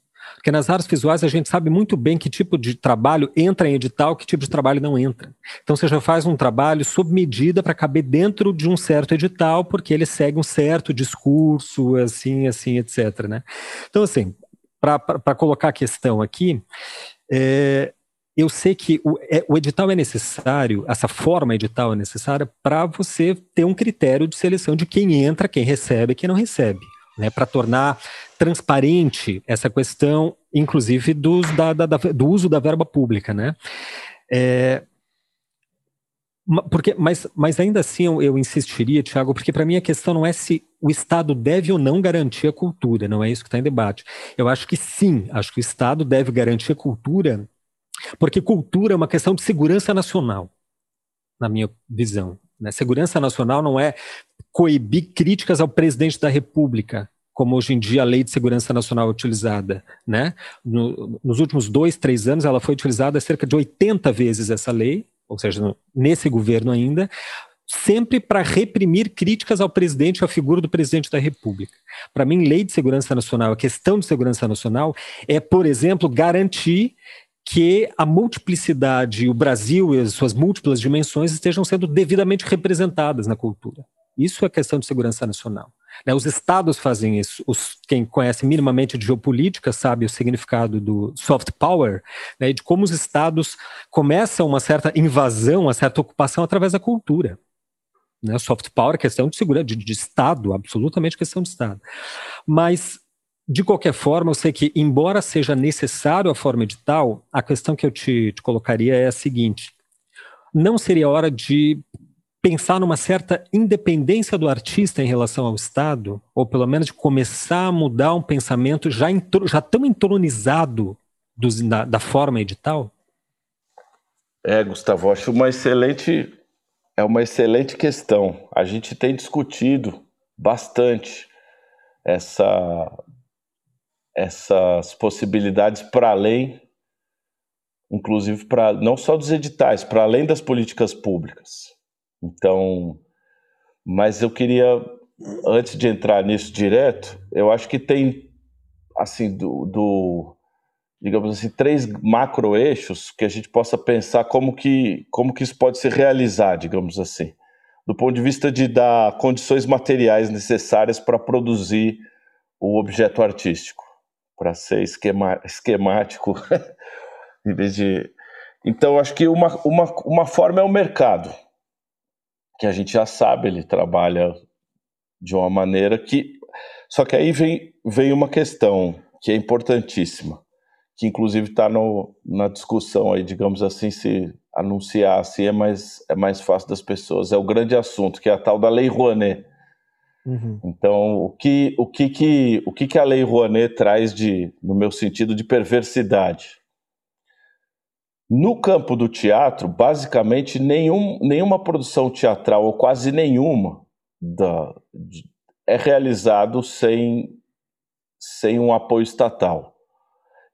Porque 0.44 0.52
nas 0.52 0.68
artes 0.68 0.86
visuais 0.86 1.24
a 1.24 1.28
gente 1.28 1.48
sabe 1.48 1.70
muito 1.70 1.96
bem 1.96 2.18
que 2.18 2.28
tipo 2.28 2.58
de 2.58 2.74
trabalho 2.74 3.32
entra 3.34 3.66
em 3.66 3.76
edital, 3.76 4.14
que 4.14 4.26
tipo 4.26 4.44
de 4.44 4.50
trabalho 4.50 4.78
não 4.78 4.98
entra. 4.98 5.34
Então 5.62 5.74
você 5.74 5.88
já 5.88 6.02
faz 6.02 6.26
um 6.26 6.36
trabalho 6.36 6.84
sob 6.84 7.10
medida 7.10 7.62
para 7.62 7.72
caber 7.72 8.02
dentro 8.02 8.52
de 8.52 8.68
um 8.68 8.76
certo 8.76 9.14
edital, 9.14 9.64
porque 9.64 9.94
ele 9.94 10.04
segue 10.04 10.38
um 10.38 10.42
certo 10.42 10.92
discurso, 10.92 11.96
assim, 11.96 12.46
assim, 12.46 12.76
etc. 12.76 13.26
Né? 13.26 13.42
Então, 13.88 14.02
assim, 14.02 14.34
para 14.84 15.34
colocar 15.34 15.68
a 15.68 15.72
questão 15.72 16.20
aqui, 16.20 16.62
é, 17.30 17.92
eu 18.36 18.48
sei 18.48 18.74
que 18.74 19.00
o, 19.04 19.16
é, 19.30 19.44
o, 19.48 19.56
edital 19.56 19.90
é 19.90 19.94
necessário, 19.94 20.84
essa 20.88 21.06
forma 21.06 21.54
edital 21.54 21.92
é 21.92 21.96
necessária 21.96 22.50
para 22.62 22.84
você 22.86 23.36
ter 23.54 23.64
um 23.64 23.74
critério 23.74 24.26
de 24.26 24.36
seleção 24.36 24.74
de 24.74 24.84
quem 24.84 25.24
entra, 25.24 25.48
quem 25.48 25.64
recebe 25.64 26.12
e 26.12 26.16
quem 26.16 26.28
não 26.28 26.34
recebe. 26.34 26.80
Né, 27.16 27.30
para 27.30 27.46
tornar 27.46 27.96
transparente 28.36 29.40
essa 29.46 29.70
questão, 29.70 30.36
inclusive 30.52 31.14
dos, 31.14 31.48
da, 31.52 31.72
da, 31.72 31.86
da, 31.86 31.96
do 31.96 32.26
uso 32.26 32.48
da 32.48 32.58
verba 32.58 32.84
pública. 32.84 33.32
Né? 33.32 33.54
É, 34.32 34.82
porque, 36.70 36.94
mas, 36.98 37.26
mas 37.34 37.58
ainda 37.58 37.80
assim 37.80 38.04
eu, 38.04 38.20
eu 38.20 38.36
insistiria, 38.36 39.02
Tiago, 39.02 39.32
porque 39.32 39.52
para 39.52 39.64
mim 39.64 39.76
a 39.76 39.80
questão 39.80 40.12
não 40.12 40.26
é 40.26 40.32
se 40.32 40.62
o 40.80 40.90
Estado 40.90 41.34
deve 41.34 41.72
ou 41.72 41.78
não 41.78 42.02
garantir 42.02 42.48
a 42.48 42.52
cultura, 42.52 43.08
não 43.08 43.24
é 43.24 43.30
isso 43.30 43.42
que 43.42 43.48
está 43.48 43.58
em 43.58 43.62
debate. 43.62 44.04
Eu 44.36 44.48
acho 44.48 44.68
que 44.68 44.76
sim, 44.76 45.26
acho 45.30 45.52
que 45.52 45.58
o 45.58 45.62
Estado 45.62 46.04
deve 46.04 46.30
garantir 46.30 46.72
a 46.72 46.76
cultura, 46.76 47.48
porque 48.18 48.42
cultura 48.42 48.92
é 48.92 48.96
uma 48.96 49.08
questão 49.08 49.34
de 49.34 49.42
segurança 49.42 49.94
nacional, 49.94 50.50
na 51.40 51.48
minha 51.48 51.70
visão. 51.88 52.38
Né? 52.60 52.70
Segurança 52.70 53.18
nacional 53.18 53.62
não 53.62 53.80
é 53.80 53.94
coibir 54.52 55.12
críticas 55.14 55.60
ao 55.60 55.68
presidente 55.68 56.20
da 56.20 56.28
República, 56.28 57.08
como 57.32 57.56
hoje 57.56 57.72
em 57.72 57.78
dia 57.78 58.02
a 58.02 58.04
Lei 58.04 58.22
de 58.22 58.30
Segurança 58.30 58.72
Nacional 58.72 59.08
é 59.08 59.10
utilizada. 59.10 59.82
Né? 60.06 60.34
No, 60.64 61.18
nos 61.24 61.40
últimos 61.40 61.70
dois, 61.70 61.96
três 61.96 62.28
anos, 62.28 62.44
ela 62.44 62.60
foi 62.60 62.74
utilizada 62.74 63.18
cerca 63.18 63.46
de 63.46 63.56
80 63.56 64.12
vezes 64.12 64.50
essa 64.50 64.70
lei, 64.70 65.06
ou 65.28 65.38
seja, 65.38 65.74
nesse 65.94 66.28
governo 66.28 66.70
ainda, 66.70 67.08
sempre 67.66 68.20
para 68.20 68.42
reprimir 68.42 69.10
críticas 69.14 69.60
ao 69.60 69.68
presidente 69.68 70.24
à 70.24 70.28
figura 70.28 70.60
do 70.60 70.68
presidente 70.68 71.10
da 71.10 71.18
República. 71.18 71.72
Para 72.12 72.24
mim, 72.24 72.46
lei 72.46 72.62
de 72.62 72.72
segurança 72.72 73.14
nacional, 73.14 73.52
a 73.52 73.56
questão 73.56 73.98
de 73.98 74.06
segurança 74.06 74.46
nacional 74.46 74.94
é, 75.26 75.40
por 75.40 75.66
exemplo, 75.66 76.08
garantir 76.08 76.94
que 77.46 77.90
a 77.98 78.06
multiplicidade, 78.06 79.28
o 79.28 79.34
Brasil 79.34 79.94
e 79.94 80.00
as 80.00 80.14
suas 80.14 80.32
múltiplas 80.32 80.80
dimensões 80.80 81.32
estejam 81.32 81.64
sendo 81.64 81.86
devidamente 81.86 82.44
representadas 82.44 83.26
na 83.26 83.36
cultura. 83.36 83.84
Isso 84.16 84.44
é 84.44 84.48
questão 84.48 84.78
de 84.78 84.86
segurança 84.86 85.26
nacional. 85.26 85.72
Né? 86.06 86.14
Os 86.14 86.26
estados 86.26 86.78
fazem 86.78 87.18
isso. 87.18 87.42
Os, 87.46 87.78
quem 87.86 88.04
conhece 88.04 88.46
minimamente 88.46 88.98
de 88.98 89.06
geopolítica 89.06 89.72
sabe 89.72 90.04
o 90.04 90.08
significado 90.08 90.80
do 90.80 91.12
soft 91.16 91.50
power, 91.58 92.02
né? 92.38 92.52
de 92.52 92.62
como 92.62 92.84
os 92.84 92.90
estados 92.90 93.56
começam 93.90 94.46
uma 94.46 94.60
certa 94.60 94.92
invasão, 94.94 95.62
uma 95.62 95.74
certa 95.74 96.00
ocupação 96.00 96.44
através 96.44 96.72
da 96.72 96.80
cultura. 96.80 97.38
Né? 98.22 98.38
Soft 98.38 98.70
power 98.74 98.94
é 98.94 98.98
questão 98.98 99.28
de 99.28 99.36
segurança, 99.36 99.64
de, 99.64 99.76
de 99.76 99.92
Estado, 99.92 100.52
absolutamente 100.52 101.18
questão 101.18 101.42
de 101.42 101.48
Estado. 101.48 101.80
Mas 102.46 102.98
de 103.46 103.62
qualquer 103.62 103.92
forma, 103.92 104.30
eu 104.30 104.34
sei 104.34 104.52
que, 104.52 104.72
embora 104.74 105.20
seja 105.20 105.54
necessário 105.54 106.30
a 106.30 106.34
forma 106.34 106.62
edital, 106.62 107.26
a 107.30 107.42
questão 107.42 107.76
que 107.76 107.84
eu 107.84 107.90
te, 107.90 108.32
te, 108.32 108.42
colocaria 108.42 108.94
é 108.94 109.06
a 109.06 109.12
seguinte: 109.12 109.74
não 110.52 110.78
seria 110.78 111.08
hora 111.08 111.30
de 111.30 111.78
pensar 112.44 112.78
numa 112.78 112.98
certa 112.98 113.42
independência 113.50 114.36
do 114.36 114.50
artista 114.50 115.02
em 115.02 115.06
relação 115.06 115.46
ao 115.46 115.54
Estado, 115.54 116.20
ou 116.34 116.44
pelo 116.44 116.66
menos 116.66 116.88
de 116.88 116.92
começar 116.92 117.68
a 117.68 117.72
mudar 117.72 118.12
um 118.12 118.20
pensamento 118.20 118.90
já, 118.90 119.06
já 119.46 119.62
tão 119.62 119.86
entronizado 119.86 120.94
dos, 121.34 121.62
da, 121.62 121.86
da, 121.86 121.98
forma 121.98 122.42
edital? 122.42 122.92
É, 124.44 124.62
Gustavo, 124.62 125.10
acho 125.10 125.30
uma 125.30 125.48
excelente, 125.48 126.38
é 126.94 127.02
uma 127.02 127.22
excelente 127.22 127.78
questão. 127.78 128.46
A 128.54 128.62
gente 128.62 128.94
tem 128.94 129.16
discutido 129.16 130.04
bastante 130.36 131.26
essa, 132.04 133.04
essas 134.14 134.94
possibilidades 134.94 135.80
para 135.80 136.10
além, 136.10 136.60
inclusive 137.90 138.44
para 138.44 138.74
não 138.74 138.98
só 138.98 139.16
dos 139.16 139.30
editais, 139.30 139.82
para 139.82 140.02
além 140.02 140.26
das 140.26 140.42
políticas 140.42 140.92
públicas. 140.92 141.72
Então, 142.24 142.98
mas 143.84 144.22
eu 144.22 144.30
queria, 144.30 144.82
antes 145.46 145.76
de 145.76 145.86
entrar 145.88 146.24
nisso 146.24 146.50
direto, 146.50 147.18
eu 147.30 147.52
acho 147.52 147.68
que 147.68 147.78
tem, 147.78 148.30
assim, 148.98 149.36
do, 149.36 149.66
do 149.66 150.36
digamos 151.02 151.36
assim, 151.36 151.50
três 151.50 151.86
macro 151.86 152.56
eixos 152.56 153.10
que 153.10 153.26
a 153.26 153.28
gente 153.28 153.50
possa 153.50 153.76
pensar 153.76 154.24
como 154.24 154.54
que, 154.54 155.06
como 155.10 155.34
que 155.34 155.42
isso 155.42 155.56
pode 155.58 155.76
se 155.76 155.88
realizar, 155.90 156.56
digamos 156.56 156.98
assim, 156.98 157.34
do 157.86 157.94
ponto 157.94 158.14
de 158.14 158.22
vista 158.22 158.50
de 158.50 158.66
dar 158.66 159.18
condições 159.18 159.66
materiais 159.66 160.30
necessárias 160.30 160.98
para 160.98 161.18
produzir 161.18 161.98
o 162.58 162.78
objeto 162.78 163.22
artístico, 163.22 163.84
para 164.38 164.54
ser 164.54 164.82
esquema, 164.82 165.38
esquemático, 165.44 166.34
em 167.46 167.54
vez 167.54 167.74
de. 167.74 168.10
Então, 168.64 168.98
acho 168.98 169.14
que 169.14 169.28
uma, 169.28 169.54
uma, 169.62 169.84
uma 170.06 170.24
forma 170.24 170.60
é 170.60 170.64
o 170.64 170.68
mercado 170.70 171.30
que 172.58 172.66
a 172.66 172.72
gente 172.72 172.92
já 172.92 173.06
sabe, 173.06 173.48
ele 173.48 173.62
trabalha 173.62 174.32
de 175.20 175.34
uma 175.34 175.50
maneira 175.50 175.98
que. 175.98 176.32
Só 176.88 177.04
que 177.04 177.16
aí 177.16 177.32
vem, 177.32 177.72
vem 177.84 178.12
uma 178.12 178.28
questão 178.28 178.94
que 179.20 179.32
é 179.32 179.34
importantíssima, 179.34 180.40
que 180.96 181.06
inclusive 181.06 181.50
está 181.50 181.68
na 182.24 182.48
discussão 182.48 183.12
aí, 183.12 183.22
digamos 183.22 183.62
assim, 183.62 183.90
se 183.90 184.32
anunciar 184.54 185.18
assim 185.18 185.46
é 185.46 185.52
mais, 185.52 186.04
é 186.08 186.14
mais 186.14 186.40
fácil 186.40 186.68
das 186.68 186.82
pessoas. 186.82 187.32
É 187.32 187.36
o 187.36 187.42
grande 187.42 187.74
assunto, 187.74 188.20
que 188.20 188.28
é 188.28 188.32
a 188.32 188.38
tal 188.38 188.58
da 188.58 188.68
Lei 188.68 188.86
Rouanet. 188.86 189.44
Uhum. 190.24 190.60
Então, 190.64 191.16
o 191.16 191.30
que, 191.30 191.74
o, 191.78 191.86
que, 191.86 192.08
que, 192.08 192.62
o 192.66 192.72
que, 192.72 192.86
que 192.86 192.98
a 192.98 193.04
Lei 193.04 193.22
Rouanet 193.22 193.74
traz 193.74 194.14
de, 194.14 194.52
no 194.62 194.74
meu 194.74 194.90
sentido, 194.90 195.34
de 195.34 195.44
perversidade? 195.44 196.58
No 198.28 198.60
campo 198.60 198.96
do 198.96 199.08
teatro, 199.08 199.68
basicamente 199.68 200.58
nenhum, 200.58 201.18
nenhuma 201.20 201.62
produção 201.62 202.10
teatral, 202.10 202.64
ou 202.64 202.72
quase 202.72 203.12
nenhuma, 203.12 203.84
da, 204.20 204.74
de, 204.92 205.24
é 205.66 205.76
realizado 205.76 206.62
sem, 206.62 207.28
sem 208.18 208.58
um 208.58 208.72
apoio 208.72 209.02
estatal. 209.02 209.74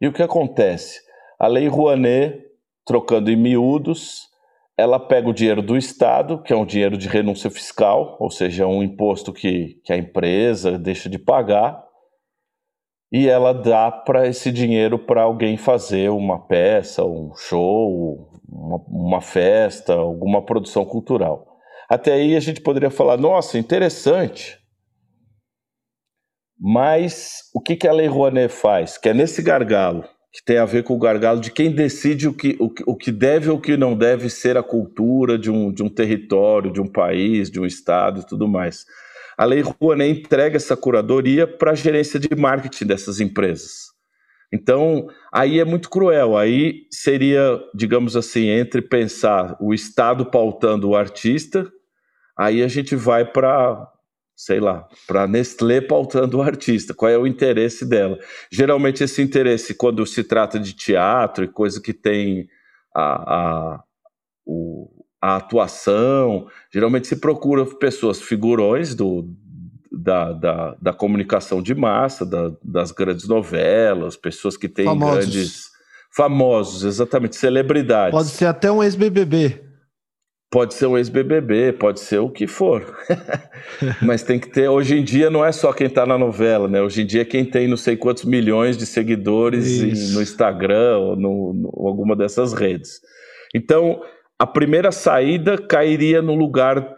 E 0.01 0.09
o 0.09 0.13
que 0.13 0.23
acontece? 0.23 1.01
A 1.39 1.47
Lei 1.47 1.69
Rouanet, 1.69 2.43
trocando 2.85 3.31
em 3.31 3.37
miúdos, 3.37 4.29
ela 4.77 4.99
pega 4.99 5.29
o 5.29 5.35
dinheiro 5.35 5.63
do 5.63 5.77
Estado, 5.77 6.43
que 6.43 6.53
é 6.53 6.57
um 6.57 6.65
dinheiro 6.65 6.97
de 6.97 7.07
renúncia 7.07 7.51
fiscal, 7.51 8.17
ou 8.19 8.31
seja, 8.31 8.67
um 8.67 8.83
imposto 8.83 9.33
que, 9.33 9.81
que 9.85 9.93
a 9.93 9.97
empresa 9.97 10.79
deixa 10.79 11.09
de 11.09 11.19
pagar, 11.19 11.85
e 13.13 13.29
ela 13.29 13.53
dá 13.53 13.91
para 13.91 14.29
esse 14.29 14.53
dinheiro 14.53 14.99
para 14.99 15.23
alguém 15.23 15.57
fazer 15.57 16.11
uma 16.11 16.39
peça, 16.47 17.05
um 17.05 17.35
show, 17.35 18.31
uma, 18.49 18.77
uma, 18.87 19.21
festa, 19.21 19.95
alguma 19.95 20.45
produção 20.45 20.85
cultural. 20.85 21.59
Até 21.89 22.13
aí 22.13 22.37
a 22.37 22.41
gente 22.41 22.61
poderia 22.61 22.91
falar, 22.91 23.17
nossa, 23.17 23.59
interessante. 23.59 24.59
Mas 26.57 27.51
o 27.53 27.61
que, 27.61 27.75
que 27.75 27.89
a 27.89 27.93
Lei 27.93 28.07
Rouanet 28.07 28.53
faz? 28.53 28.97
Que 28.97 29.09
é 29.09 29.15
nesse 29.15 29.43
gargalo, 29.43 30.05
que 30.33 30.45
tem 30.45 30.59
a 30.59 30.65
ver 30.65 30.85
com 30.85 30.95
o 30.95 30.99
gargalo 30.99 31.41
de 31.41 31.51
quem 31.51 31.75
decide 31.75 32.29
o 32.29 32.35
que, 32.35 32.57
o, 32.61 32.71
o 32.93 32.97
que 32.97 33.11
deve 33.11 33.51
ou 33.51 33.57
o 33.57 33.61
que 33.61 33.77
não 33.77 33.97
deve 33.97 34.31
ser 34.31 34.57
a 34.57 34.63
cultura 34.63 35.37
de 35.37 35.51
um, 35.51 35.73
de 35.73 35.83
um 35.83 35.89
território, 35.89 36.73
de 36.73 36.81
um 36.81 36.87
país, 36.87 37.51
de 37.51 37.59
um 37.59 37.67
estado 37.67 38.21
e 38.21 38.27
tudo 38.27 38.47
mais 38.47 38.85
a 39.37 39.45
Lei 39.45 39.63
Rouanet 39.63 40.21
entrega 40.21 40.57
essa 40.57 40.77
curadoria 40.77 41.47
para 41.47 41.73
a 41.73 41.75
gerência 41.75 42.19
de 42.19 42.35
marketing 42.35 42.87
dessas 42.87 43.21
empresas. 43.21 43.91
Então, 44.53 45.09
aí 45.33 45.61
é 45.61 45.65
muito 45.65 45.89
cruel. 45.89 46.37
Aí 46.37 46.87
seria, 46.91 47.61
digamos 47.75 48.17
assim, 48.17 48.49
entre 48.49 48.83
pensar 48.83 49.57
o 49.61 49.73
Estado 49.73 50.27
pautando 50.27 50.89
o 50.89 50.97
artista, 50.97 51.71
aí 52.37 52.63
a 52.63 52.69
gente 52.69 52.97
vai 52.97 53.25
para, 53.25 53.89
sei 54.37 54.59
lá, 54.59 54.89
para 55.07 55.29
Nestlé 55.29 55.81
pautando 55.81 56.39
o 56.39 56.43
artista. 56.43 56.93
Qual 56.93 57.11
é 57.11 57.17
o 57.17 57.27
interesse 57.27 57.89
dela? 57.89 58.19
Geralmente, 58.51 59.05
esse 59.05 59.23
interesse, 59.23 59.75
quando 59.75 60.05
se 60.05 60.25
trata 60.25 60.59
de 60.59 60.73
teatro 60.73 61.45
e 61.45 61.49
coisa 61.49 61.81
que 61.81 61.93
tem 61.93 62.49
a, 62.95 63.35
a, 63.35 63.85
o, 64.45 65.00
a 65.21 65.37
atuação. 65.37 66.47
Geralmente 66.73 67.07
se 67.07 67.17
procura 67.17 67.67
pessoas 67.67 68.21
figurões 68.21 68.95
do, 68.95 69.29
da, 69.91 70.33
da, 70.33 70.77
da 70.81 70.93
comunicação 70.93 71.63
de 71.63 71.75
massa, 71.75 72.25
da, 72.25 72.53
das 72.63 72.91
grandes 72.93 73.29
novelas, 73.29 74.17
pessoas 74.17 74.57
que 74.57 74.69
têm 74.69 74.87
famosos. 74.87 75.25
grandes. 75.27 75.71
Famosos, 76.13 76.85
exatamente, 76.85 77.37
celebridades. 77.37 78.11
Pode 78.11 78.31
ser 78.31 78.47
até 78.47 78.71
um 78.71 78.83
ex-BBB. 78.83 79.71
Pode 80.51 80.75
ser 80.75 80.87
um 80.87 80.99
ex-BBB, 80.99 81.75
pode 81.75 82.01
ser 82.01 82.19
o 82.19 82.29
que 82.29 82.49
for. 82.49 82.99
Mas 84.03 84.25
tem 84.25 84.37
que 84.37 84.49
ter. 84.49 84.69
Hoje 84.69 84.99
em 84.99 85.05
dia 85.05 85.31
não 85.31 85.45
é 85.45 85.53
só 85.53 85.73
quem 85.73 85.87
está 85.87 86.05
na 86.05 86.19
novela, 86.19 86.67
né? 86.67 86.83
Hoje 86.83 87.03
em 87.03 87.07
dia 87.07 87.23
é 87.23 87.25
quem 87.25 87.45
tem 87.45 87.69
não 87.69 87.77
sei 87.77 87.97
quantos 87.97 88.25
milhões 88.25 88.77
de 88.77 88.85
seguidores 88.85 89.81
em, 89.81 90.13
no 90.13 90.21
Instagram 90.21 90.99
ou 90.99 91.17
no, 91.17 91.53
no, 91.53 91.87
alguma 91.87 92.17
dessas 92.17 92.53
redes. 92.53 93.01
Então, 93.55 94.03
a 94.41 94.47
primeira 94.47 94.91
saída 94.91 95.59
cairia 95.59 96.23
no 96.23 96.35
lugar 96.35 96.97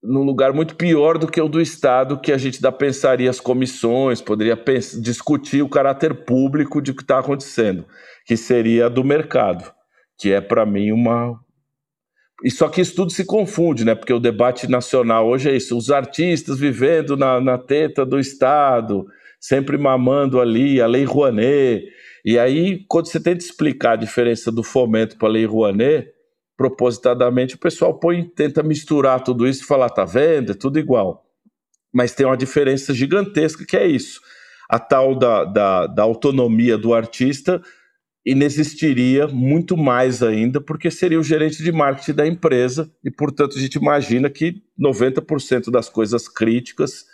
num 0.00 0.22
lugar 0.22 0.52
muito 0.52 0.76
pior 0.76 1.18
do 1.18 1.26
que 1.26 1.40
o 1.40 1.48
do 1.48 1.60
Estado, 1.60 2.20
que 2.20 2.30
a 2.30 2.38
gente 2.38 2.62
dá 2.62 2.70
pensaria 2.70 3.28
as 3.28 3.40
comissões, 3.40 4.20
poderia 4.20 4.56
discutir 5.00 5.62
o 5.62 5.68
caráter 5.68 6.24
público 6.24 6.80
de 6.80 6.94
que 6.94 7.02
está 7.02 7.18
acontecendo, 7.18 7.84
que 8.24 8.36
seria 8.36 8.88
do 8.88 9.02
mercado, 9.02 9.68
que 10.16 10.32
é 10.32 10.40
para 10.40 10.64
mim 10.64 10.92
uma. 10.92 11.36
E 12.44 12.50
só 12.52 12.68
que 12.68 12.80
isso 12.80 12.94
tudo 12.94 13.10
se 13.10 13.24
confunde, 13.24 13.84
né? 13.84 13.96
Porque 13.96 14.12
o 14.12 14.20
debate 14.20 14.70
nacional 14.70 15.26
hoje 15.26 15.50
é 15.50 15.56
isso: 15.56 15.76
os 15.76 15.90
artistas 15.90 16.60
vivendo 16.60 17.16
na, 17.16 17.40
na 17.40 17.58
teta 17.58 18.06
do 18.06 18.20
Estado, 18.20 19.04
sempre 19.40 19.76
mamando 19.76 20.40
ali, 20.40 20.80
a 20.80 20.86
Lei 20.86 21.02
Rouanet. 21.02 21.88
E 22.26 22.40
aí, 22.40 22.84
quando 22.88 23.06
você 23.06 23.20
tenta 23.20 23.44
explicar 23.44 23.92
a 23.92 23.96
diferença 23.96 24.50
do 24.50 24.64
fomento 24.64 25.16
para 25.16 25.28
a 25.28 25.30
Lei 25.30 25.46
Rouanet, 25.46 26.12
propositadamente 26.56 27.54
o 27.54 27.58
pessoal 27.58 27.94
põe, 28.00 28.24
tenta 28.24 28.64
misturar 28.64 29.22
tudo 29.22 29.46
isso 29.46 29.62
e 29.62 29.66
falar, 29.66 29.90
tá 29.90 30.04
vendo? 30.04 30.50
É 30.50 30.54
tudo 30.54 30.76
igual. 30.76 31.24
Mas 31.94 32.16
tem 32.16 32.26
uma 32.26 32.36
diferença 32.36 32.92
gigantesca 32.92 33.64
que 33.64 33.76
é 33.76 33.86
isso. 33.86 34.20
A 34.68 34.80
tal 34.80 35.14
da, 35.14 35.44
da, 35.44 35.86
da 35.86 36.02
autonomia 36.02 36.76
do 36.76 36.92
artista 36.92 37.62
inexistiria 38.24 39.28
muito 39.28 39.76
mais 39.76 40.20
ainda, 40.20 40.60
porque 40.60 40.90
seria 40.90 41.20
o 41.20 41.22
gerente 41.22 41.62
de 41.62 41.70
marketing 41.70 42.12
da 42.12 42.26
empresa, 42.26 42.90
e 43.04 43.10
portanto 43.10 43.56
a 43.56 43.60
gente 43.60 43.76
imagina 43.76 44.28
que 44.28 44.64
90% 44.76 45.70
das 45.70 45.88
coisas 45.88 46.26
críticas 46.28 47.04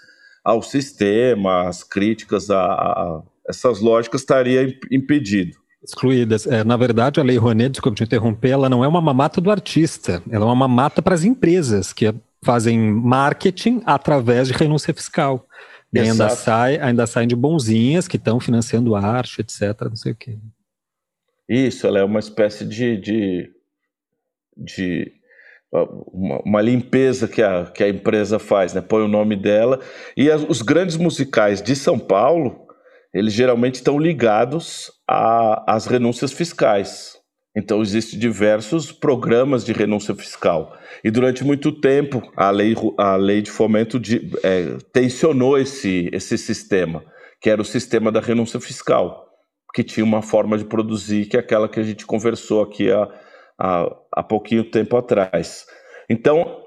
ao 0.42 0.62
sistema, 0.62 1.68
as 1.68 1.84
críticas 1.84 2.50
a, 2.50 2.62
a 2.62 3.22
essas 3.48 3.80
lógicas 3.80 4.20
estaria 4.20 4.76
impedido 4.90 5.62
excluídas. 5.82 6.46
É, 6.46 6.62
na 6.62 6.76
verdade, 6.76 7.18
a 7.18 7.24
Lei 7.24 7.36
Rouanet, 7.36 7.72
desculpe 7.72 7.96
te 7.96 8.04
interromper, 8.04 8.50
ela 8.50 8.68
não 8.68 8.84
é 8.84 8.88
uma 8.88 9.00
mamata 9.00 9.40
do 9.40 9.50
artista, 9.50 10.22
ela 10.30 10.44
é 10.44 10.46
uma 10.46 10.54
mamata 10.54 11.02
para 11.02 11.14
as 11.14 11.24
empresas 11.24 11.92
que 11.92 12.14
fazem 12.44 12.78
marketing 12.78 13.82
através 13.84 14.48
de 14.48 14.54
renúncia 14.54 14.94
fiscal. 14.94 15.46
E 15.92 16.00
ainda, 16.00 16.30
sai, 16.30 16.78
ainda 16.78 17.06
saem 17.06 17.28
de 17.28 17.36
bonzinhas 17.36 18.08
que 18.08 18.16
estão 18.16 18.40
financiando 18.40 18.94
arte, 18.94 19.42
etc. 19.42 19.60
Não 19.82 19.96
sei 19.96 20.12
o 20.12 20.16
quê. 20.16 20.38
Isso, 21.48 21.86
ela 21.86 21.98
é 21.98 22.04
uma 22.04 22.18
espécie 22.18 22.64
de, 22.64 22.96
de, 22.96 23.50
de 24.56 25.12
uma, 25.70 26.40
uma, 26.44 26.62
limpeza 26.62 27.28
que 27.28 27.42
a, 27.42 27.66
que 27.66 27.84
a 27.84 27.88
empresa 27.90 28.38
faz, 28.38 28.72
né? 28.72 28.80
põe 28.80 29.02
o 29.02 29.08
nome 29.08 29.36
dela. 29.36 29.80
E 30.16 30.30
as, 30.30 30.42
os 30.42 30.62
grandes 30.62 30.96
musicais 30.96 31.60
de 31.60 31.76
São 31.76 31.98
Paulo, 31.98 32.61
eles 33.12 33.32
geralmente 33.32 33.76
estão 33.76 33.98
ligados 33.98 34.90
às 35.06 35.86
renúncias 35.86 36.32
fiscais. 36.32 37.20
Então, 37.54 37.82
existem 37.82 38.18
diversos 38.18 38.90
programas 38.90 39.62
de 39.62 39.74
renúncia 39.74 40.14
fiscal. 40.14 40.74
E 41.04 41.10
durante 41.10 41.44
muito 41.44 41.70
tempo, 41.70 42.22
a 42.34 42.50
lei, 42.50 42.74
a 42.96 43.16
lei 43.16 43.42
de 43.42 43.50
fomento 43.50 44.00
de, 44.00 44.30
é, 44.42 44.78
tensionou 44.90 45.58
esse, 45.58 46.08
esse 46.12 46.38
sistema, 46.38 47.04
que 47.42 47.50
era 47.50 47.60
o 47.60 47.64
sistema 47.64 48.10
da 48.10 48.20
renúncia 48.20 48.58
fiscal, 48.58 49.28
que 49.74 49.84
tinha 49.84 50.04
uma 50.04 50.22
forma 50.22 50.56
de 50.56 50.64
produzir, 50.64 51.26
que 51.26 51.36
é 51.36 51.40
aquela 51.40 51.68
que 51.68 51.78
a 51.78 51.82
gente 51.82 52.06
conversou 52.06 52.62
aqui 52.62 52.90
há, 52.90 53.08
há, 53.58 53.96
há 54.12 54.22
pouquinho 54.22 54.70
tempo 54.70 54.96
atrás. 54.96 55.66
Então, 56.08 56.64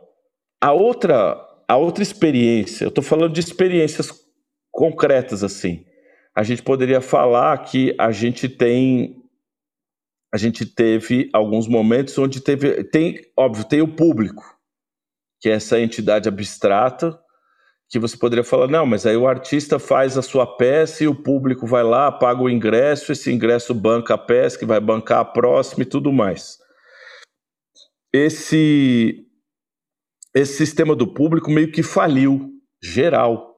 a 0.61 0.71
outra, 0.71 1.35
a 1.67 1.77
outra 1.77 2.03
experiência, 2.03 2.85
eu 2.85 2.89
estou 2.89 3.03
falando 3.03 3.33
de 3.33 3.39
experiências 3.39 4.11
concretas 4.71 5.43
assim. 5.43 5.83
A 6.35 6.43
gente 6.43 6.61
poderia 6.61 6.99
falar 6.99 7.57
que 7.59 7.95
a 7.97 8.11
gente 8.11 8.49
tem 8.49 9.21
a 10.33 10.37
gente 10.37 10.65
teve 10.65 11.29
alguns 11.31 11.65
momentos 11.65 12.17
onde 12.17 12.41
teve 12.41 12.83
tem 12.83 13.21
óbvio 13.37 13.63
tem 13.63 13.81
o 13.81 13.87
público 13.87 14.43
que 15.39 15.47
é 15.47 15.53
essa 15.53 15.79
entidade 15.79 16.27
abstrata 16.27 17.17
que 17.89 17.97
você 17.97 18.17
poderia 18.17 18.43
falar 18.43 18.67
não 18.67 18.85
mas 18.85 19.05
aí 19.05 19.15
o 19.15 19.27
artista 19.27 19.79
faz 19.79 20.17
a 20.17 20.21
sua 20.21 20.45
peça 20.57 21.05
e 21.05 21.07
o 21.07 21.15
público 21.15 21.65
vai 21.65 21.83
lá 21.83 22.11
paga 22.11 22.41
o 22.41 22.49
ingresso 22.49 23.13
esse 23.13 23.31
ingresso 23.31 23.73
banca 23.73 24.15
a 24.15 24.17
peça 24.17 24.59
que 24.59 24.65
vai 24.65 24.81
bancar 24.81 25.19
a 25.19 25.25
próxima 25.25 25.83
e 25.83 25.85
tudo 25.85 26.11
mais. 26.11 26.57
Esse 28.13 29.25
esse 30.33 30.57
sistema 30.57 30.95
do 30.95 31.07
público 31.07 31.49
meio 31.49 31.71
que 31.71 31.81
faliu 31.81 32.51
geral 32.83 33.54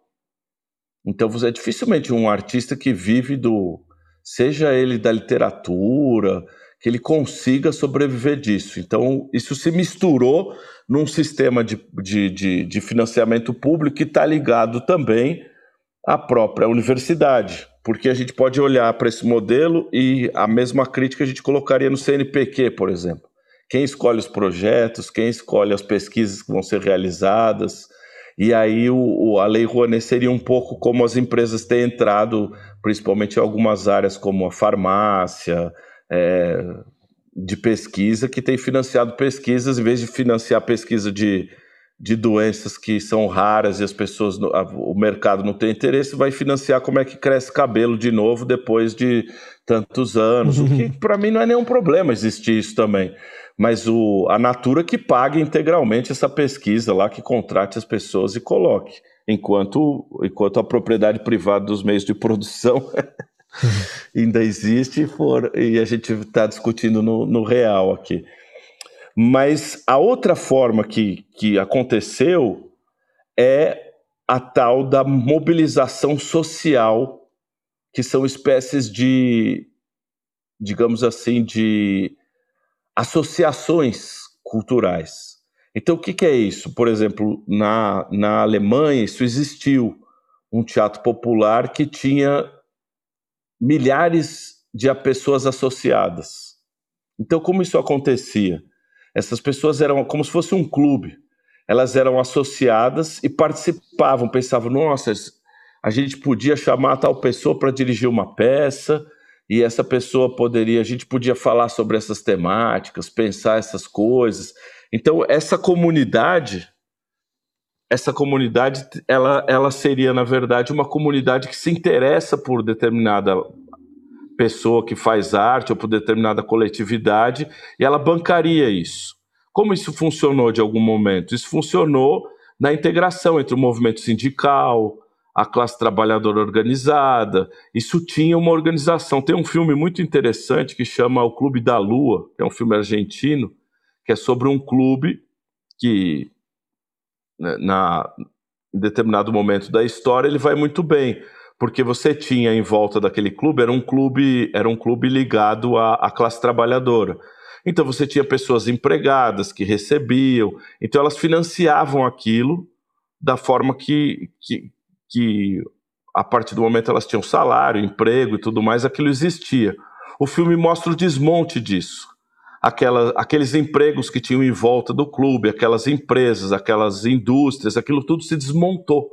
então 1.07 1.29
você 1.29 1.47
é 1.47 1.51
dificilmente 1.51 2.13
um 2.13 2.29
artista 2.29 2.75
que 2.75 2.91
vive 2.93 3.37
do 3.37 3.79
seja 4.21 4.73
ele 4.73 4.97
da 4.97 5.11
literatura 5.11 6.43
que 6.79 6.89
ele 6.89 6.99
consiga 6.99 7.71
sobreviver 7.71 8.39
disso. 8.39 8.79
Então, 8.79 9.29
isso 9.33 9.55
se 9.55 9.71
misturou 9.71 10.53
num 10.87 11.07
sistema 11.07 11.63
de, 11.63 11.79
de, 12.01 12.29
de, 12.29 12.63
de 12.65 12.81
financiamento 12.81 13.53
público 13.53 13.95
que 13.95 14.03
está 14.03 14.25
ligado 14.25 14.81
também 14.81 15.43
à 16.05 16.17
própria 16.17 16.67
universidade, 16.67 17.67
porque 17.83 18.09
a 18.09 18.13
gente 18.13 18.31
pode 18.31 18.61
olhar 18.61 18.93
para 18.93 19.09
esse 19.09 19.25
modelo 19.25 19.89
e 19.91 20.29
a 20.33 20.47
mesma 20.47 20.85
crítica 20.85 21.23
a 21.23 21.27
gente 21.27 21.41
colocaria 21.41 21.89
no 21.89 21.97
CNPq, 21.97 22.71
por 22.71 22.89
exemplo. 22.89 23.27
Quem 23.69 23.83
escolhe 23.83 24.19
os 24.19 24.27
projetos, 24.27 25.09
quem 25.09 25.27
escolhe 25.27 25.73
as 25.73 25.81
pesquisas 25.81 26.41
que 26.41 26.51
vão 26.51 26.63
ser 26.63 26.79
realizadas, 26.79 27.87
e 28.37 28.53
aí 28.53 28.89
o, 28.89 28.97
o, 28.97 29.39
a 29.39 29.47
Lei 29.47 29.65
Rouanet 29.65 30.03
seria 30.03 30.29
um 30.29 30.37
pouco 30.37 30.77
como 30.77 31.03
as 31.03 31.17
empresas 31.17 31.65
têm 31.65 31.85
entrado, 31.85 32.51
principalmente 32.83 33.37
em 33.37 33.41
algumas 33.41 33.87
áreas 33.87 34.15
como 34.15 34.45
a 34.45 34.51
farmácia, 34.51 35.73
é, 36.11 36.63
de 37.35 37.57
pesquisa, 37.57 38.29
que 38.29 38.41
tem 38.41 38.57
financiado 38.57 39.13
pesquisas, 39.13 39.79
em 39.79 39.83
vez 39.83 39.99
de 39.99 40.05
financiar 40.05 40.61
pesquisa 40.61 41.11
de, 41.11 41.49
de 41.99 42.15
doenças 42.15 42.77
que 42.77 42.99
são 42.99 43.25
raras 43.25 43.79
e 43.79 43.83
as 43.83 43.93
pessoas, 43.93 44.37
o 44.37 44.93
mercado 44.93 45.43
não 45.43 45.53
tem 45.53 45.71
interesse, 45.71 46.15
vai 46.15 46.29
financiar 46.29 46.81
como 46.81 46.99
é 46.99 47.05
que 47.05 47.17
cresce 47.17 47.51
cabelo 47.51 47.97
de 47.97 48.11
novo 48.11 48.45
depois 48.45 48.93
de 48.93 49.25
tantos 49.65 50.15
anos, 50.15 50.59
uhum. 50.59 50.65
o 50.65 50.77
que 50.77 50.99
para 50.99 51.17
mim 51.17 51.31
não 51.31 51.41
é 51.41 51.45
nenhum 51.47 51.65
problema 51.65 52.13
existir 52.13 52.57
isso 52.59 52.75
também. 52.75 53.15
Mas 53.57 53.87
o, 53.87 54.27
a 54.29 54.37
Natura 54.37 54.83
que 54.83 54.97
pague 54.97 55.41
integralmente 55.41 56.11
essa 56.11 56.29
pesquisa 56.29 56.93
lá, 56.93 57.09
que 57.09 57.23
contrate 57.23 57.77
as 57.77 57.83
pessoas 57.83 58.35
e 58.35 58.39
coloque. 58.39 59.01
Enquanto, 59.27 60.05
enquanto 60.23 60.59
a 60.59 60.63
propriedade 60.63 61.19
privada 61.23 61.65
dos 61.65 61.81
meios 61.83 62.05
de 62.05 62.13
produção 62.13 62.91
ainda 64.15 64.43
existe 64.43 65.01
e, 65.01 65.07
for, 65.07 65.51
e 65.57 65.79
a 65.79 65.85
gente 65.85 66.13
está 66.13 66.45
discutindo 66.45 67.01
no, 67.01 67.25
no 67.25 67.43
real 67.43 67.91
aqui. 67.91 68.23
Mas 69.15 69.83
a 69.87 69.97
outra 69.97 70.35
forma 70.35 70.83
que, 70.83 71.25
que 71.35 71.57
aconteceu 71.57 72.71
é 73.37 73.87
a 74.27 74.39
tal 74.39 74.83
da 74.83 75.03
mobilização 75.03 76.19
social, 76.19 77.27
que 77.91 78.03
são 78.03 78.23
espécies 78.25 78.91
de, 78.91 79.67
digamos 80.59 81.03
assim, 81.03 81.43
de 81.43 82.15
associações 82.97 84.23
culturais. 84.43 85.37
Então, 85.75 85.93
o 85.93 85.99
que, 85.99 86.15
que 86.15 86.25
é 86.25 86.35
isso? 86.35 86.73
Por 86.73 86.87
exemplo, 86.87 87.43
na, 87.47 88.07
na 88.11 88.41
Alemanha, 88.41 89.03
isso 89.03 89.23
existiu 89.23 89.95
um 90.51 90.63
teatro 90.63 91.03
popular 91.03 91.71
que 91.71 91.85
tinha 91.85 92.51
milhares 93.61 94.63
de 94.73 94.91
pessoas 94.95 95.45
associadas. 95.45 96.55
Então, 97.19 97.39
como 97.39 97.61
isso 97.61 97.77
acontecia? 97.77 98.63
Essas 99.13 99.39
pessoas 99.39 99.79
eram 99.79 100.03
como 100.03 100.25
se 100.25 100.31
fosse 100.31 100.55
um 100.55 100.67
clube. 100.67 101.19
Elas 101.67 101.95
eram 101.95 102.19
associadas 102.19 103.23
e 103.23 103.29
participavam, 103.29 104.27
pensavam, 104.27 104.71
nossa, 104.71 105.13
a 105.83 105.91
gente 105.91 106.17
podia 106.17 106.55
chamar 106.55 106.97
tal 106.97 107.21
pessoa 107.21 107.59
para 107.59 107.69
dirigir 107.69 108.09
uma 108.09 108.33
peça, 108.33 109.05
e 109.49 109.63
essa 109.63 109.83
pessoa 109.83 110.35
poderia, 110.35 110.81
a 110.81 110.83
gente 110.83 111.05
podia 111.05 111.35
falar 111.35 111.69
sobre 111.69 111.97
essas 111.97 112.21
temáticas, 112.21 113.09
pensar 113.09 113.57
essas 113.57 113.87
coisas. 113.87 114.53
Então, 114.91 115.23
essa 115.27 115.57
comunidade 115.57 116.67
essa 117.89 118.11
comunidade 118.11 118.85
ela, 119.07 119.45
ela 119.47 119.71
seria, 119.71 120.13
na 120.13 120.23
verdade, 120.23 120.73
uma 120.73 120.83
comunidade 120.83 121.47
que 121.47 121.55
se 121.55 121.71
interessa 121.71 122.37
por 122.37 122.61
determinada 122.61 123.33
pessoa 124.37 124.85
que 124.85 124.95
faz 124.95 125.33
arte 125.33 125.71
ou 125.71 125.75
por 125.75 125.87
determinada 125.87 126.43
coletividade 126.43 127.47
e 127.79 127.85
ela 127.85 127.97
bancaria 127.97 128.69
isso. 128.69 129.15
Como 129.51 129.73
isso 129.73 129.91
funcionou 129.91 130.51
de 130.51 130.61
algum 130.61 130.79
momento? 130.79 131.33
Isso 131.33 131.49
funcionou 131.49 132.27
na 132.59 132.73
integração 132.73 133.39
entre 133.39 133.55
o 133.55 133.57
movimento 133.57 134.01
sindical, 134.01 134.99
a 135.37 135.45
classe 135.45 135.77
trabalhadora 135.77 136.39
organizada. 136.39 137.47
Isso 137.71 138.03
tinha 138.03 138.35
uma 138.35 138.49
organização. 138.49 139.21
Tem 139.21 139.35
um 139.35 139.45
filme 139.45 139.75
muito 139.75 140.01
interessante 140.01 140.75
que 140.75 140.83
chama 140.83 141.23
O 141.23 141.35
Clube 141.35 141.61
da 141.61 141.77
Lua, 141.77 142.27
que 142.35 142.41
é 142.41 142.45
um 142.45 142.49
filme 142.49 142.75
argentino, 142.75 143.53
que 144.03 144.11
é 144.11 144.15
sobre 144.15 144.47
um 144.47 144.57
clube 144.57 145.21
que 145.77 146.31
né, 147.39 147.55
na, 147.59 148.09
em 148.73 148.79
determinado 148.79 149.31
momento 149.31 149.71
da 149.71 149.83
história 149.83 150.27
ele 150.27 150.39
vai 150.39 150.55
muito 150.55 150.81
bem, 150.81 151.21
porque 151.59 151.83
você 151.83 152.15
tinha 152.15 152.51
em 152.51 152.63
volta 152.63 152.99
daquele 152.99 153.29
clube 153.29 153.61
era 153.61 153.71
um 153.71 153.79
clube 153.79 154.49
era 154.55 154.67
um 154.67 154.75
clube 154.75 155.07
ligado 155.07 155.77
à, 155.77 155.93
à 155.95 156.09
classe 156.09 156.41
trabalhadora. 156.41 157.15
Então 157.63 157.85
você 157.85 158.07
tinha 158.07 158.23
pessoas 158.23 158.67
empregadas 158.67 159.53
que 159.53 159.63
recebiam, 159.63 160.51
então 160.81 160.99
elas 160.99 161.15
financiavam 161.15 162.03
aquilo 162.03 162.67
da 163.21 163.37
forma 163.37 163.75
que, 163.75 164.31
que, 164.41 164.71
que 165.09 165.61
a 166.15 166.23
partir 166.23 166.55
do 166.55 166.61
momento 166.61 166.89
elas 166.89 167.05
tinham 167.05 167.21
salário, 167.21 167.83
emprego 167.83 168.35
e 168.35 168.41
tudo 168.41 168.61
mais, 168.61 168.85
aquilo 168.85 169.09
existia. 169.09 169.75
O 170.19 170.25
filme 170.25 170.55
mostra 170.55 170.91
o 170.91 170.95
desmonte 170.95 171.59
disso 171.59 172.07
aquela, 172.61 173.13
aqueles 173.15 173.53
empregos 173.53 174.09
que 174.09 174.19
tinham 174.19 174.43
em 174.43 174.51
volta 174.51 174.93
do 174.93 175.09
clube, 175.09 175.49
aquelas 175.49 175.87
empresas, 175.87 176.51
aquelas 176.51 177.05
indústrias, 177.05 177.77
aquilo 177.77 178.03
tudo 178.03 178.23
se 178.23 178.35
desmontou. 178.35 179.09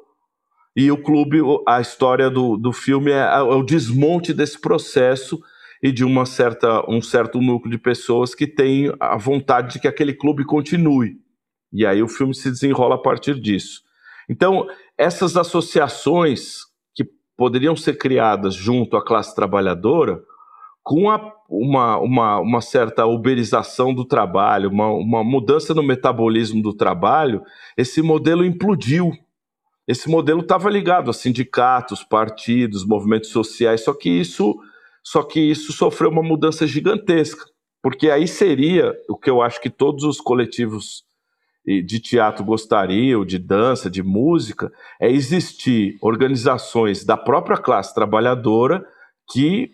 E 0.76 0.90
o 0.90 1.00
clube, 1.00 1.38
a 1.68 1.80
história 1.80 2.28
do, 2.28 2.56
do 2.56 2.72
filme 2.72 3.12
é, 3.12 3.18
é 3.18 3.40
o 3.40 3.62
desmonte 3.62 4.32
desse 4.32 4.60
processo 4.60 5.40
e 5.82 5.92
de 5.92 6.04
uma 6.04 6.26
certa, 6.26 6.84
um 6.90 7.00
certo 7.00 7.40
núcleo 7.40 7.70
de 7.70 7.78
pessoas 7.78 8.34
que 8.34 8.46
tem 8.46 8.92
a 8.98 9.16
vontade 9.16 9.74
de 9.74 9.80
que 9.80 9.86
aquele 9.86 10.14
clube 10.14 10.44
continue. 10.44 11.16
E 11.72 11.86
aí 11.86 12.02
o 12.02 12.08
filme 12.08 12.34
se 12.34 12.50
desenrola 12.50 12.96
a 12.96 13.02
partir 13.02 13.38
disso. 13.38 13.82
Então, 14.28 14.66
essas 14.98 15.36
associações 15.36 16.64
que 16.94 17.04
poderiam 17.36 17.76
ser 17.76 17.98
criadas 17.98 18.54
junto 18.54 18.96
à 18.96 19.04
classe 19.04 19.34
trabalhadora, 19.34 20.22
com 20.82 21.10
a, 21.10 21.32
uma, 21.48 21.98
uma, 21.98 22.40
uma, 22.40 22.60
certa 22.60 23.06
uberização 23.06 23.94
do 23.94 24.04
trabalho, 24.04 24.68
uma, 24.68 24.88
uma 24.88 25.24
mudança 25.24 25.72
no 25.72 25.82
metabolismo 25.82 26.62
do 26.62 26.74
trabalho, 26.74 27.42
esse 27.76 28.02
modelo 28.02 28.44
implodiu. 28.44 29.12
Esse 29.88 30.08
modelo 30.08 30.40
estava 30.40 30.70
ligado 30.70 31.10
a 31.10 31.14
sindicatos, 31.14 32.02
partidos, 32.02 32.86
movimentos 32.86 33.30
sociais, 33.30 33.84
só 33.84 33.92
que 33.94 34.08
isso 34.08 34.58
só 35.06 35.22
que 35.22 35.38
isso 35.38 35.70
sofreu 35.70 36.10
uma 36.10 36.22
mudança 36.22 36.66
gigantesca, 36.66 37.44
porque 37.82 38.10
aí 38.10 38.26
seria 38.26 38.96
o 39.06 39.18
que 39.18 39.28
eu 39.28 39.42
acho 39.42 39.60
que 39.60 39.68
todos 39.68 40.02
os 40.02 40.18
coletivos 40.18 41.04
de 41.66 41.98
teatro 41.98 42.44
gostariam, 42.44 43.24
de 43.24 43.38
dança, 43.38 43.90
de 43.90 44.02
música, 44.02 44.70
é 45.00 45.10
existir 45.10 45.96
organizações 46.02 47.04
da 47.04 47.16
própria 47.16 47.56
classe 47.56 47.94
trabalhadora 47.94 48.84
que 49.30 49.70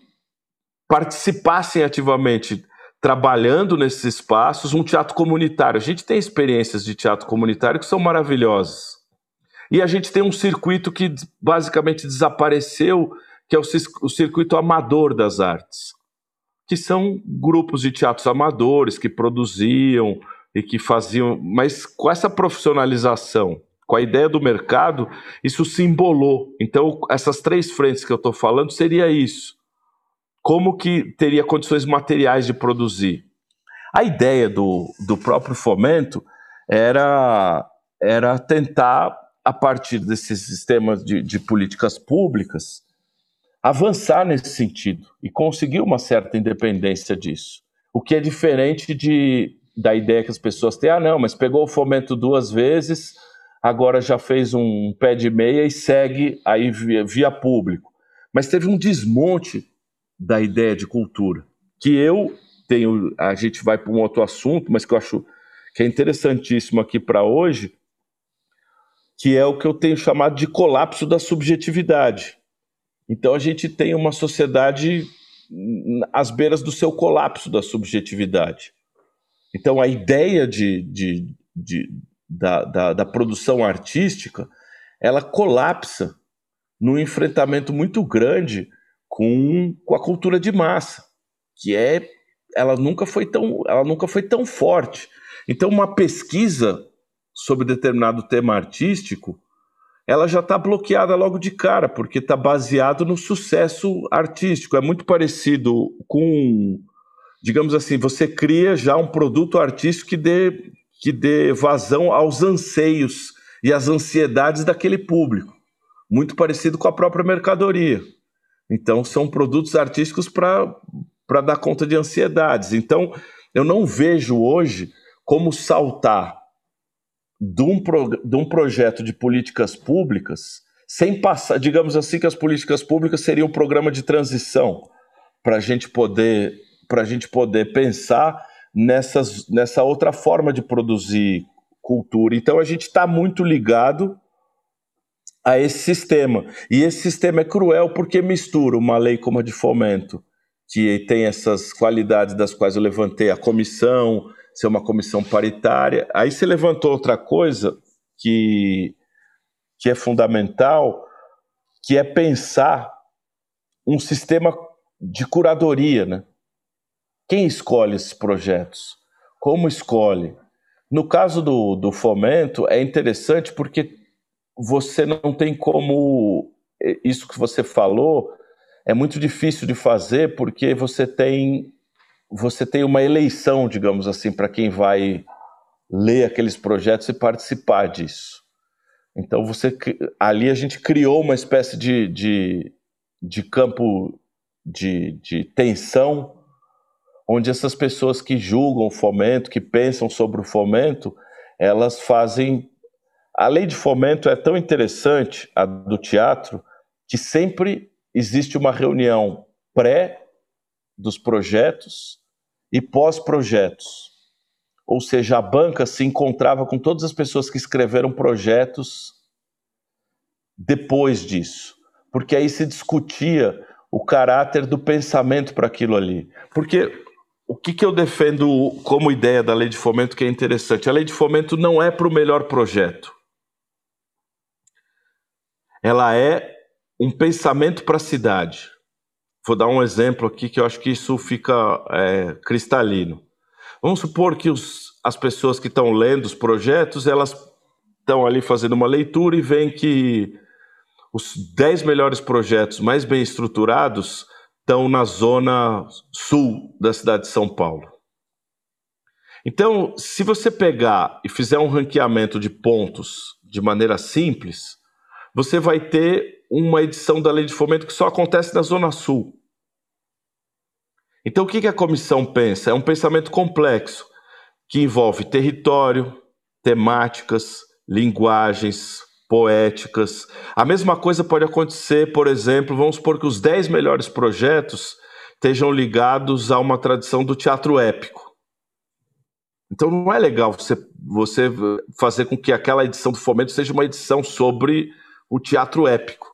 participassem 0.87 1.83
ativamente 1.83 2.65
trabalhando 3.01 3.75
nesses 3.75 4.03
espaços, 4.03 4.73
um 4.73 4.83
teatro 4.83 5.15
comunitário. 5.15 5.77
A 5.77 5.83
gente 5.83 6.05
tem 6.05 6.17
experiências 6.17 6.85
de 6.85 6.93
teatro 6.93 7.27
comunitário 7.27 7.79
que 7.79 7.85
são 7.85 7.99
maravilhosas. 7.99 9.01
E 9.71 9.81
a 9.81 9.87
gente 9.87 10.11
tem 10.11 10.21
um 10.21 10.31
circuito 10.31 10.91
que 10.91 11.13
basicamente 11.41 12.05
desapareceu, 12.05 13.11
que 13.49 13.55
é 13.55 13.59
o 13.59 14.09
circuito 14.09 14.55
amador 14.55 15.15
das 15.15 15.39
artes, 15.39 15.93
que 16.67 16.77
são 16.77 17.19
grupos 17.25 17.81
de 17.81 17.91
teatros 17.91 18.27
amadores 18.27 18.97
que 18.97 19.09
produziam 19.09 20.19
e 20.53 20.61
que 20.61 20.77
faziam, 20.77 21.39
mas 21.41 21.85
com 21.85 22.11
essa 22.11 22.29
profissionalização, 22.29 23.61
com 23.87 23.95
a 23.95 24.01
ideia 24.01 24.27
do 24.27 24.41
mercado, 24.41 25.07
isso 25.43 25.63
se 25.65 25.83
embolou. 25.83 26.55
Então, 26.59 26.99
essas 27.09 27.41
três 27.41 27.71
frentes 27.71 28.05
que 28.05 28.11
eu 28.11 28.17
estou 28.17 28.33
falando 28.33 28.71
seria 28.71 29.09
isso 29.09 29.59
como 30.41 30.75
que 30.75 31.13
teria 31.17 31.43
condições 31.43 31.85
materiais 31.85 32.45
de 32.45 32.53
produzir. 32.53 33.25
A 33.93 34.03
ideia 34.03 34.49
do, 34.49 34.91
do 35.05 35.17
próprio 35.17 35.53
fomento 35.53 36.23
era, 36.69 37.65
era 38.01 38.39
tentar, 38.39 39.15
a 39.43 39.53
partir 39.53 39.99
desses 39.99 40.45
sistemas 40.45 41.03
de, 41.03 41.21
de 41.21 41.39
políticas 41.39 41.99
públicas, 41.99 42.81
avançar 43.61 44.25
nesse 44.25 44.49
sentido 44.49 45.05
e 45.21 45.29
conseguir 45.29 45.81
uma 45.81 45.99
certa 45.99 46.37
independência 46.37 47.15
disso. 47.15 47.61
O 47.93 48.01
que 48.01 48.15
é 48.15 48.19
diferente 48.19 48.95
de, 48.95 49.57
da 49.75 49.95
ideia 49.95 50.23
que 50.23 50.31
as 50.31 50.37
pessoas 50.37 50.77
têm, 50.77 50.89
ah, 50.89 50.99
não, 50.99 51.17
mas 51.17 51.33
pegou 51.33 51.63
o 51.63 51.67
fomento 51.67 52.15
duas 52.15 52.51
vezes, 52.51 53.15
agora 53.61 54.01
já 54.01 54.17
fez 54.17 54.53
um 54.53 54.93
pé 54.99 55.15
de 55.15 55.29
meia 55.29 55.65
e 55.65 55.71
segue 55.71 56.41
aí 56.45 56.71
via, 56.71 57.05
via 57.05 57.31
público. 57.31 57.91
Mas 58.33 58.47
teve 58.47 58.67
um 58.67 58.77
desmonte 58.77 59.69
da 60.19 60.41
ideia 60.41 60.75
de 60.75 60.85
cultura, 60.85 61.45
que 61.79 61.95
eu 61.95 62.37
tenho, 62.67 63.13
a 63.17 63.33
gente 63.33 63.63
vai 63.63 63.77
para 63.77 63.91
um 63.91 63.99
outro 63.99 64.21
assunto, 64.21 64.71
mas 64.71 64.85
que 64.85 64.93
eu 64.93 64.97
acho 64.97 65.25
que 65.73 65.83
é 65.83 65.85
interessantíssimo 65.85 66.79
aqui 66.79 66.99
para 66.99 67.23
hoje, 67.23 67.73
que 69.17 69.35
é 69.35 69.45
o 69.45 69.57
que 69.57 69.65
eu 69.65 69.73
tenho 69.73 69.97
chamado 69.97 70.35
de 70.35 70.47
colapso 70.47 71.05
da 71.05 71.19
subjetividade. 71.19 72.37
Então 73.09 73.33
a 73.33 73.39
gente 73.39 73.67
tem 73.67 73.93
uma 73.93 74.11
sociedade 74.11 75.05
às 76.13 76.31
beiras 76.31 76.61
do 76.61 76.71
seu 76.71 76.91
colapso 76.91 77.49
da 77.49 77.61
subjetividade. 77.61 78.73
Então 79.55 79.81
a 79.81 79.87
ideia 79.87 80.47
de, 80.47 80.81
de, 80.83 81.35
de 81.55 81.89
da, 82.29 82.63
da, 82.63 82.93
da 82.93 83.05
produção 83.05 83.63
artística 83.63 84.47
ela 85.01 85.21
colapsa 85.21 86.15
num 86.79 86.97
enfrentamento 86.97 87.73
muito 87.73 88.03
grande 88.03 88.69
com, 89.07 89.75
com 89.85 89.95
a 89.95 90.03
cultura 90.03 90.39
de 90.39 90.51
massa, 90.51 91.03
que 91.57 91.75
é 91.75 92.09
ela 92.55 92.75
nunca 92.75 93.05
foi 93.05 93.25
tão 93.25 93.61
ela 93.67 93.83
nunca 93.83 94.07
foi 94.07 94.23
tão 94.23 94.45
forte. 94.45 95.09
Então 95.47 95.69
uma 95.69 95.95
pesquisa 95.95 96.87
sobre 97.33 97.65
determinado 97.65 98.27
tema 98.27 98.55
artístico, 98.55 99.39
ela 100.07 100.27
já 100.27 100.39
está 100.39 100.57
bloqueada 100.57 101.15
logo 101.15 101.39
de 101.39 101.51
cara, 101.51 101.87
porque 101.87 102.19
está 102.19 102.35
baseado 102.35 103.05
no 103.05 103.15
sucesso 103.15 104.07
artístico. 104.11 104.75
É 104.75 104.81
muito 104.81 105.05
parecido 105.05 105.89
com, 106.07 106.79
digamos 107.41 107.73
assim, 107.73 107.97
você 107.97 108.27
cria 108.27 108.75
já 108.75 108.95
um 108.95 109.07
produto 109.07 109.57
artístico 109.57 110.09
que 110.09 110.17
dê, 110.17 110.71
que 111.01 111.11
dê 111.11 111.51
vazão 111.53 112.11
aos 112.11 112.43
anseios 112.43 113.33
e 113.63 113.73
às 113.73 113.87
ansiedades 113.87 114.63
daquele 114.63 114.97
público. 114.97 115.53
Muito 116.09 116.35
parecido 116.35 116.77
com 116.77 116.87
a 116.87 116.93
própria 116.93 117.23
mercadoria. 117.23 118.01
Então, 118.69 119.03
são 119.03 119.27
produtos 119.27 119.75
artísticos 119.75 120.29
para 120.29 121.41
dar 121.41 121.57
conta 121.57 121.85
de 121.85 121.95
ansiedades. 121.95 122.73
Então, 122.73 123.13
eu 123.53 123.63
não 123.63 123.85
vejo 123.85 124.39
hoje 124.41 124.91
como 125.25 125.51
saltar 125.51 126.37
de 127.39 127.63
um, 127.63 127.81
pro, 127.81 128.09
de 128.09 128.35
um 128.35 128.47
projeto 128.47 129.03
de 129.03 129.13
políticas 129.13 129.75
públicas 129.75 130.61
sem 130.87 131.19
passar, 131.19 131.57
digamos 131.57 131.95
assim, 131.95 132.19
que 132.19 132.27
as 132.27 132.35
políticas 132.35 132.83
públicas 132.83 133.21
seriam 133.21 133.47
um 133.47 133.51
programa 133.51 133.89
de 133.89 134.03
transição 134.03 134.81
para 135.41 135.55
a 135.55 135.59
gente 135.59 135.89
poder 135.89 136.53
para 136.91 137.03
a 137.03 137.05
gente 137.05 137.29
poder 137.29 137.71
pensar 137.71 138.45
nessas, 138.75 139.47
nessa 139.47 139.81
outra 139.81 140.11
forma 140.11 140.51
de 140.51 140.61
produzir 140.61 141.45
cultura. 141.81 142.35
Então 142.35 142.59
a 142.59 142.65
gente 142.65 142.81
está 142.81 143.07
muito 143.07 143.45
ligado 143.45 144.19
a 145.41 145.57
esse 145.57 145.79
sistema. 145.79 146.43
E 146.69 146.83
esse 146.83 147.01
sistema 147.01 147.39
é 147.39 147.45
cruel 147.45 147.93
porque 147.93 148.21
mistura 148.21 148.77
uma 148.77 148.97
lei 148.97 149.17
como 149.17 149.39
a 149.39 149.41
de 149.41 149.53
fomento, 149.53 150.21
que 150.67 151.05
tem 151.07 151.23
essas 151.23 151.71
qualidades 151.71 152.35
das 152.35 152.53
quais 152.53 152.75
eu 152.75 152.81
levantei, 152.81 153.31
a 153.31 153.37
comissão, 153.37 154.29
ser 154.53 154.67
uma 154.67 154.83
comissão 154.83 155.23
paritária. 155.23 156.09
Aí 156.13 156.29
você 156.29 156.45
levantou 156.45 156.91
outra 156.91 157.17
coisa 157.17 157.77
que, 158.17 158.93
que 159.79 159.89
é 159.89 159.95
fundamental, 159.95 161.07
que 161.85 161.97
é 161.97 162.03
pensar 162.03 162.91
um 163.87 163.97
sistema 163.97 164.53
de 164.99 165.25
curadoria, 165.25 166.05
né? 166.05 166.23
Quem 167.31 167.45
escolhe 167.45 167.95
esses 167.95 168.11
projetos? 168.11 168.97
Como 169.39 169.65
escolhe? 169.65 170.35
No 170.91 171.07
caso 171.07 171.41
do, 171.41 171.77
do 171.77 171.89
fomento, 171.89 172.67
é 172.67 172.81
interessante 172.81 173.53
porque 173.53 173.95
você 174.53 175.05
não 175.05 175.33
tem 175.33 175.55
como. 175.55 176.51
Isso 177.05 177.25
que 177.25 177.39
você 177.39 177.63
falou 177.63 178.33
é 178.85 178.93
muito 178.93 179.17
difícil 179.17 179.65
de 179.65 179.73
fazer 179.73 180.35
porque 180.35 180.75
você 180.75 181.07
tem 181.07 181.73
você 182.29 182.65
tem 182.65 182.83
uma 182.83 183.01
eleição, 183.01 183.69
digamos 183.69 184.09
assim, 184.09 184.29
para 184.29 184.49
quem 184.49 184.69
vai 184.69 185.23
ler 185.89 186.25
aqueles 186.25 186.57
projetos 186.57 187.07
e 187.07 187.13
participar 187.13 187.87
disso. 187.87 188.43
Então 189.15 189.45
você 189.45 189.73
ali 190.19 190.49
a 190.49 190.53
gente 190.53 190.81
criou 190.81 191.21
uma 191.21 191.33
espécie 191.33 191.77
de, 191.77 192.09
de, 192.09 192.73
de 193.21 193.41
campo 193.41 194.19
de, 194.65 195.13
de 195.23 195.45
tensão 195.45 196.40
onde 197.33 197.49
essas 197.49 197.73
pessoas 197.73 198.21
que 198.21 198.37
julgam 198.37 198.87
o 198.87 198.91
fomento, 198.91 199.49
que 199.49 199.61
pensam 199.61 200.09
sobre 200.09 200.41
o 200.41 200.43
fomento, 200.43 201.15
elas 201.57 202.01
fazem 202.01 202.69
a 203.37 203.47
lei 203.47 203.65
de 203.65 203.73
fomento 203.73 204.27
é 204.27 204.35
tão 204.35 204.57
interessante, 204.57 205.49
a 205.55 205.65
do 205.65 205.97
teatro, 205.97 206.61
que 207.07 207.17
sempre 207.17 207.89
existe 208.13 208.57
uma 208.57 208.73
reunião 208.73 209.45
pré 209.73 210.25
dos 210.97 211.17
projetos 211.17 212.19
e 212.69 212.81
pós-projetos. 212.81 214.11
Ou 214.85 214.99
seja, 214.99 215.37
a 215.37 215.41
banca 215.41 215.85
se 215.85 216.03
encontrava 216.03 216.65
com 216.65 216.77
todas 216.77 217.05
as 217.05 217.13
pessoas 217.13 217.49
que 217.49 217.57
escreveram 217.57 218.11
projetos 218.11 219.13
depois 220.57 221.25
disso, 221.25 221.77
porque 222.11 222.35
aí 222.35 222.49
se 222.49 222.65
discutia 222.65 223.65
o 223.89 224.03
caráter 224.03 224.65
do 224.65 224.77
pensamento 224.77 225.53
para 225.53 225.67
aquilo 225.67 225.95
ali. 225.95 226.29
Porque 226.53 226.91
o 227.51 227.55
que, 227.55 227.73
que 227.73 227.85
eu 227.85 227.91
defendo 227.91 228.47
como 228.83 229.11
ideia 229.11 229.43
da 229.43 229.53
lei 229.53 229.69
de 229.69 229.77
fomento 229.77 230.15
que 230.15 230.23
é 230.23 230.27
interessante? 230.27 230.89
A 230.89 230.93
lei 230.93 231.03
de 231.03 231.13
fomento 231.13 231.57
não 231.57 231.81
é 231.81 231.91
para 231.91 232.07
o 232.07 232.13
melhor 232.13 232.45
projeto 232.45 233.11
ela 235.81 236.15
é 236.15 236.55
um 236.99 237.09
pensamento 237.09 237.83
para 237.83 237.97
a 237.97 237.99
cidade. 237.99 238.69
Vou 239.45 239.55
dar 239.55 239.67
um 239.67 239.81
exemplo 239.81 240.27
aqui 240.27 240.47
que 240.47 240.59
eu 240.59 240.65
acho 240.65 240.79
que 240.79 240.91
isso 240.91 241.17
fica 241.17 241.83
é, 241.89 242.35
cristalino. 242.45 243.21
Vamos 243.81 243.99
supor 243.99 244.35
que 244.35 244.49
os, 244.49 244.91
as 245.03 245.17
pessoas 245.17 245.59
que 245.59 245.67
estão 245.67 245.91
lendo 245.91 246.25
os 246.25 246.35
projetos, 246.35 247.07
elas 247.07 247.35
estão 247.99 248.25
ali 248.25 248.41
fazendo 248.41 248.73
uma 248.73 248.85
leitura 248.85 249.35
e 249.35 249.41
veem 249.41 249.71
que 249.71 250.39
os 251.11 251.33
10 251.55 251.83
melhores 251.83 252.19
projetos 252.19 252.79
mais 252.79 253.03
bem 253.03 253.21
estruturados 253.21 254.27
estão 254.61 254.87
na 254.87 255.03
zona 255.03 255.85
sul 256.11 256.75
da 256.79 256.93
cidade 256.93 257.23
de 257.23 257.29
São 257.29 257.47
Paulo. 257.47 257.89
Então, 259.45 259.97
se 259.97 260.23
você 260.23 260.51
pegar 260.51 261.19
e 261.25 261.29
fizer 261.29 261.57
um 261.57 261.67
ranqueamento 261.67 262.39
de 262.39 262.49
pontos 262.49 263.39
de 263.43 263.59
maneira 263.59 263.97
simples, 263.97 264.77
você 265.33 265.59
vai 265.59 265.79
ter 265.89 266.41
uma 266.49 266.81
edição 266.83 267.21
da 267.21 267.31
Lei 267.31 267.45
de 267.45 267.53
Fomento 267.53 267.87
que 267.87 267.93
só 267.93 268.07
acontece 268.07 268.53
na 268.53 268.61
Zona 268.61 268.91
Sul. 268.91 269.33
Então, 271.25 271.43
o 271.43 271.47
que 271.47 271.67
a 271.67 271.73
comissão 271.73 272.25
pensa? 272.25 272.71
É 272.71 272.73
um 272.73 272.81
pensamento 272.81 273.31
complexo, 273.31 274.05
que 274.69 274.81
envolve 274.81 275.23
território, 275.25 276.21
temáticas, 276.63 277.61
linguagens, 277.87 279.01
poéticas. 279.31 280.27
A 280.53 280.65
mesma 280.65 280.97
coisa 280.97 281.23
pode 281.23 281.45
acontecer, 281.45 282.11
por 282.11 282.27
exemplo, 282.27 282.75
vamos 282.75 282.97
supor 282.97 283.17
que 283.17 283.25
os 283.25 283.39
10 283.39 283.69
melhores 283.69 284.09
projetos 284.09 284.97
estejam 285.35 285.71
ligados 285.71 286.51
a 286.51 286.59
uma 286.59 286.77
tradição 286.77 287.23
do 287.23 287.33
teatro 287.33 287.79
épico. 287.79 288.33
Então 289.71 289.89
não 289.89 290.11
é 290.11 290.19
legal 290.19 290.51
você, 290.51 290.75
você 291.07 291.49
fazer 291.97 292.25
com 292.25 292.37
que 292.37 292.51
aquela 292.51 292.83
edição 292.83 293.09
do 293.09 293.17
Fomento 293.17 293.53
seja 293.53 293.71
uma 293.71 293.85
edição 293.85 294.21
sobre 294.21 294.89
o 295.29 295.39
teatro 295.39 295.87
épico. 295.87 296.27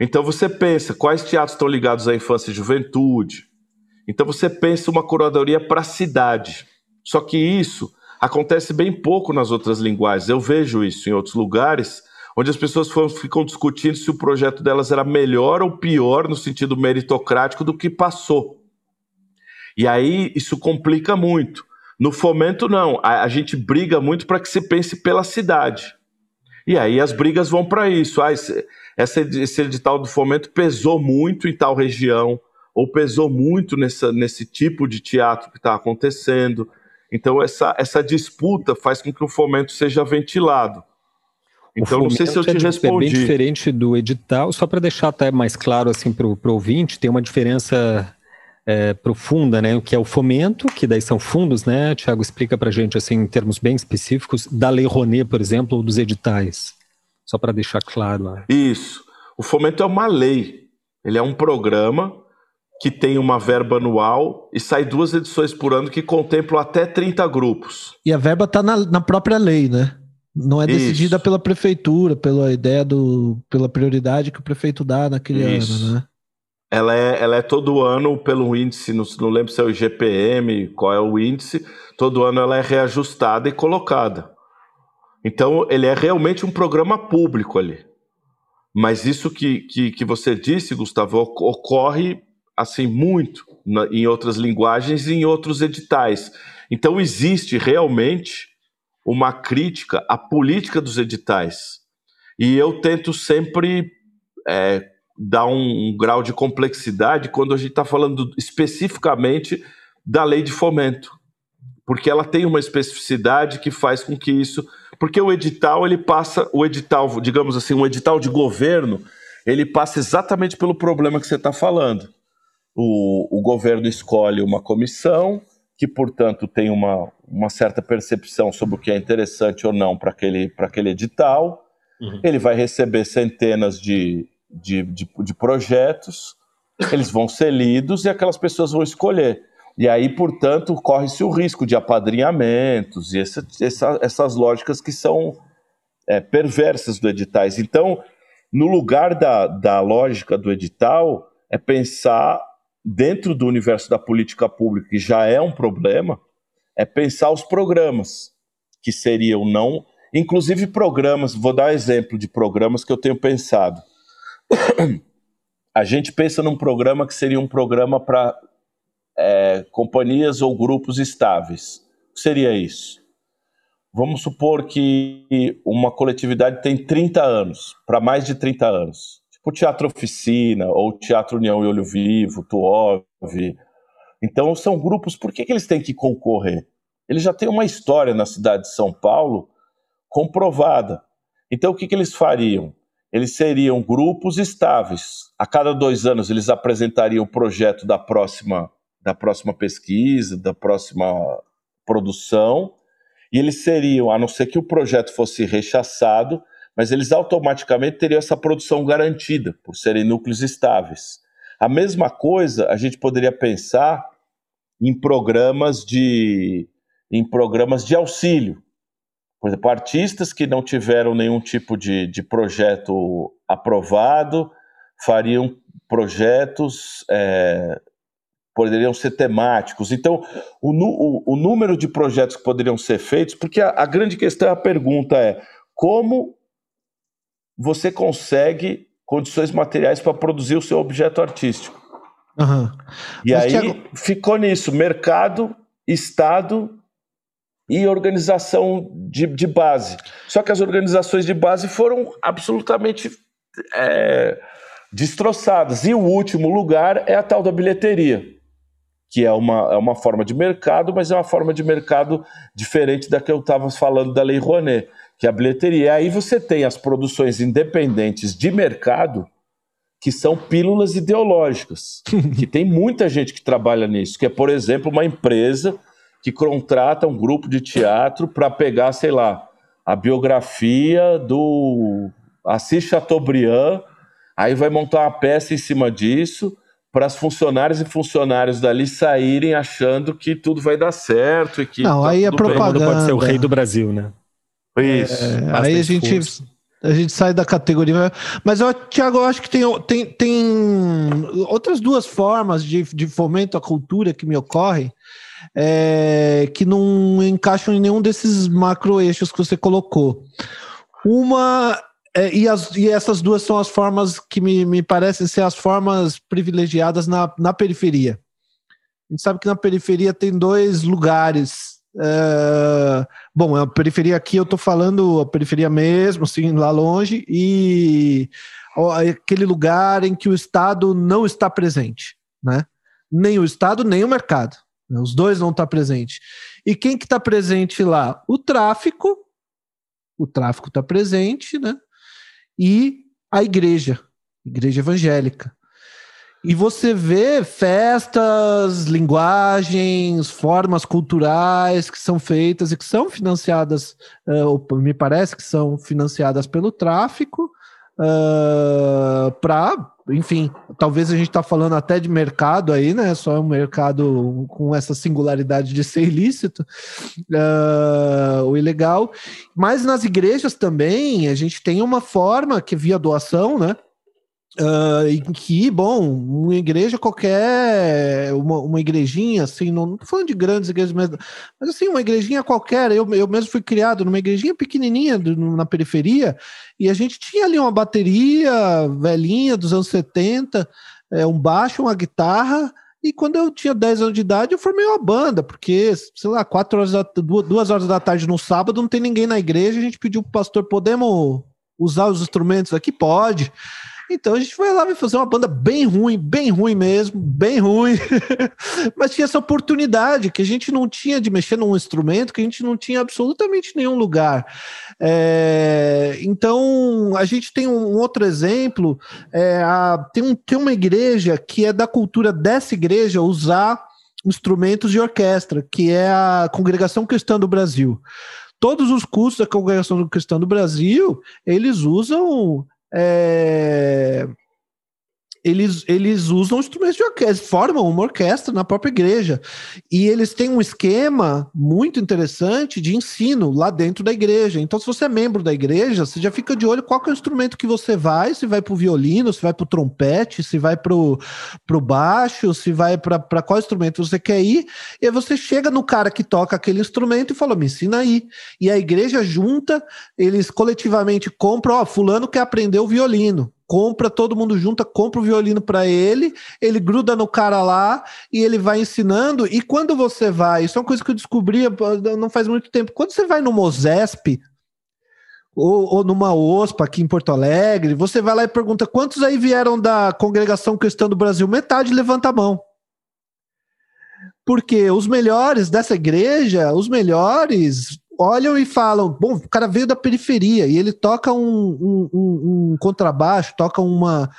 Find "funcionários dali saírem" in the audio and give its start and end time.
287.84-289.54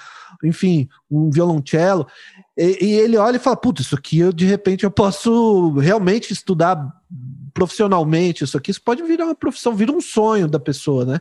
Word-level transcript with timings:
enfim, 0.44 0.88
um 1.10 1.32
violoncelo. 1.32 2.06
E, 2.56 2.78
e, 2.86 2.92
ele 3.00 3.18
olha 3.18 3.38
e 3.38 3.40
fala: 3.40 3.58
putz, 3.58 3.82
isso 3.82 3.96
aqui 3.96 4.20
eu 4.20 4.32
de 4.32 4.46
repente 4.46 4.84
eu 4.84 4.92
posso 4.92 5.72
realmente 5.80 6.32
estudar 6.32 6.96
profissionalmente. 7.54 8.44
Isso 8.44 8.58
aqui 8.58 8.72
isso 8.72 8.82
pode 8.82 9.04
virar 9.04 9.26
uma 9.26 9.36
profissão, 9.36 9.76
vira 9.76 9.92
um 9.92 10.02
sonho 10.02 10.48
da 10.48 10.60
pessoa, 10.60 11.06
né? 11.06 11.20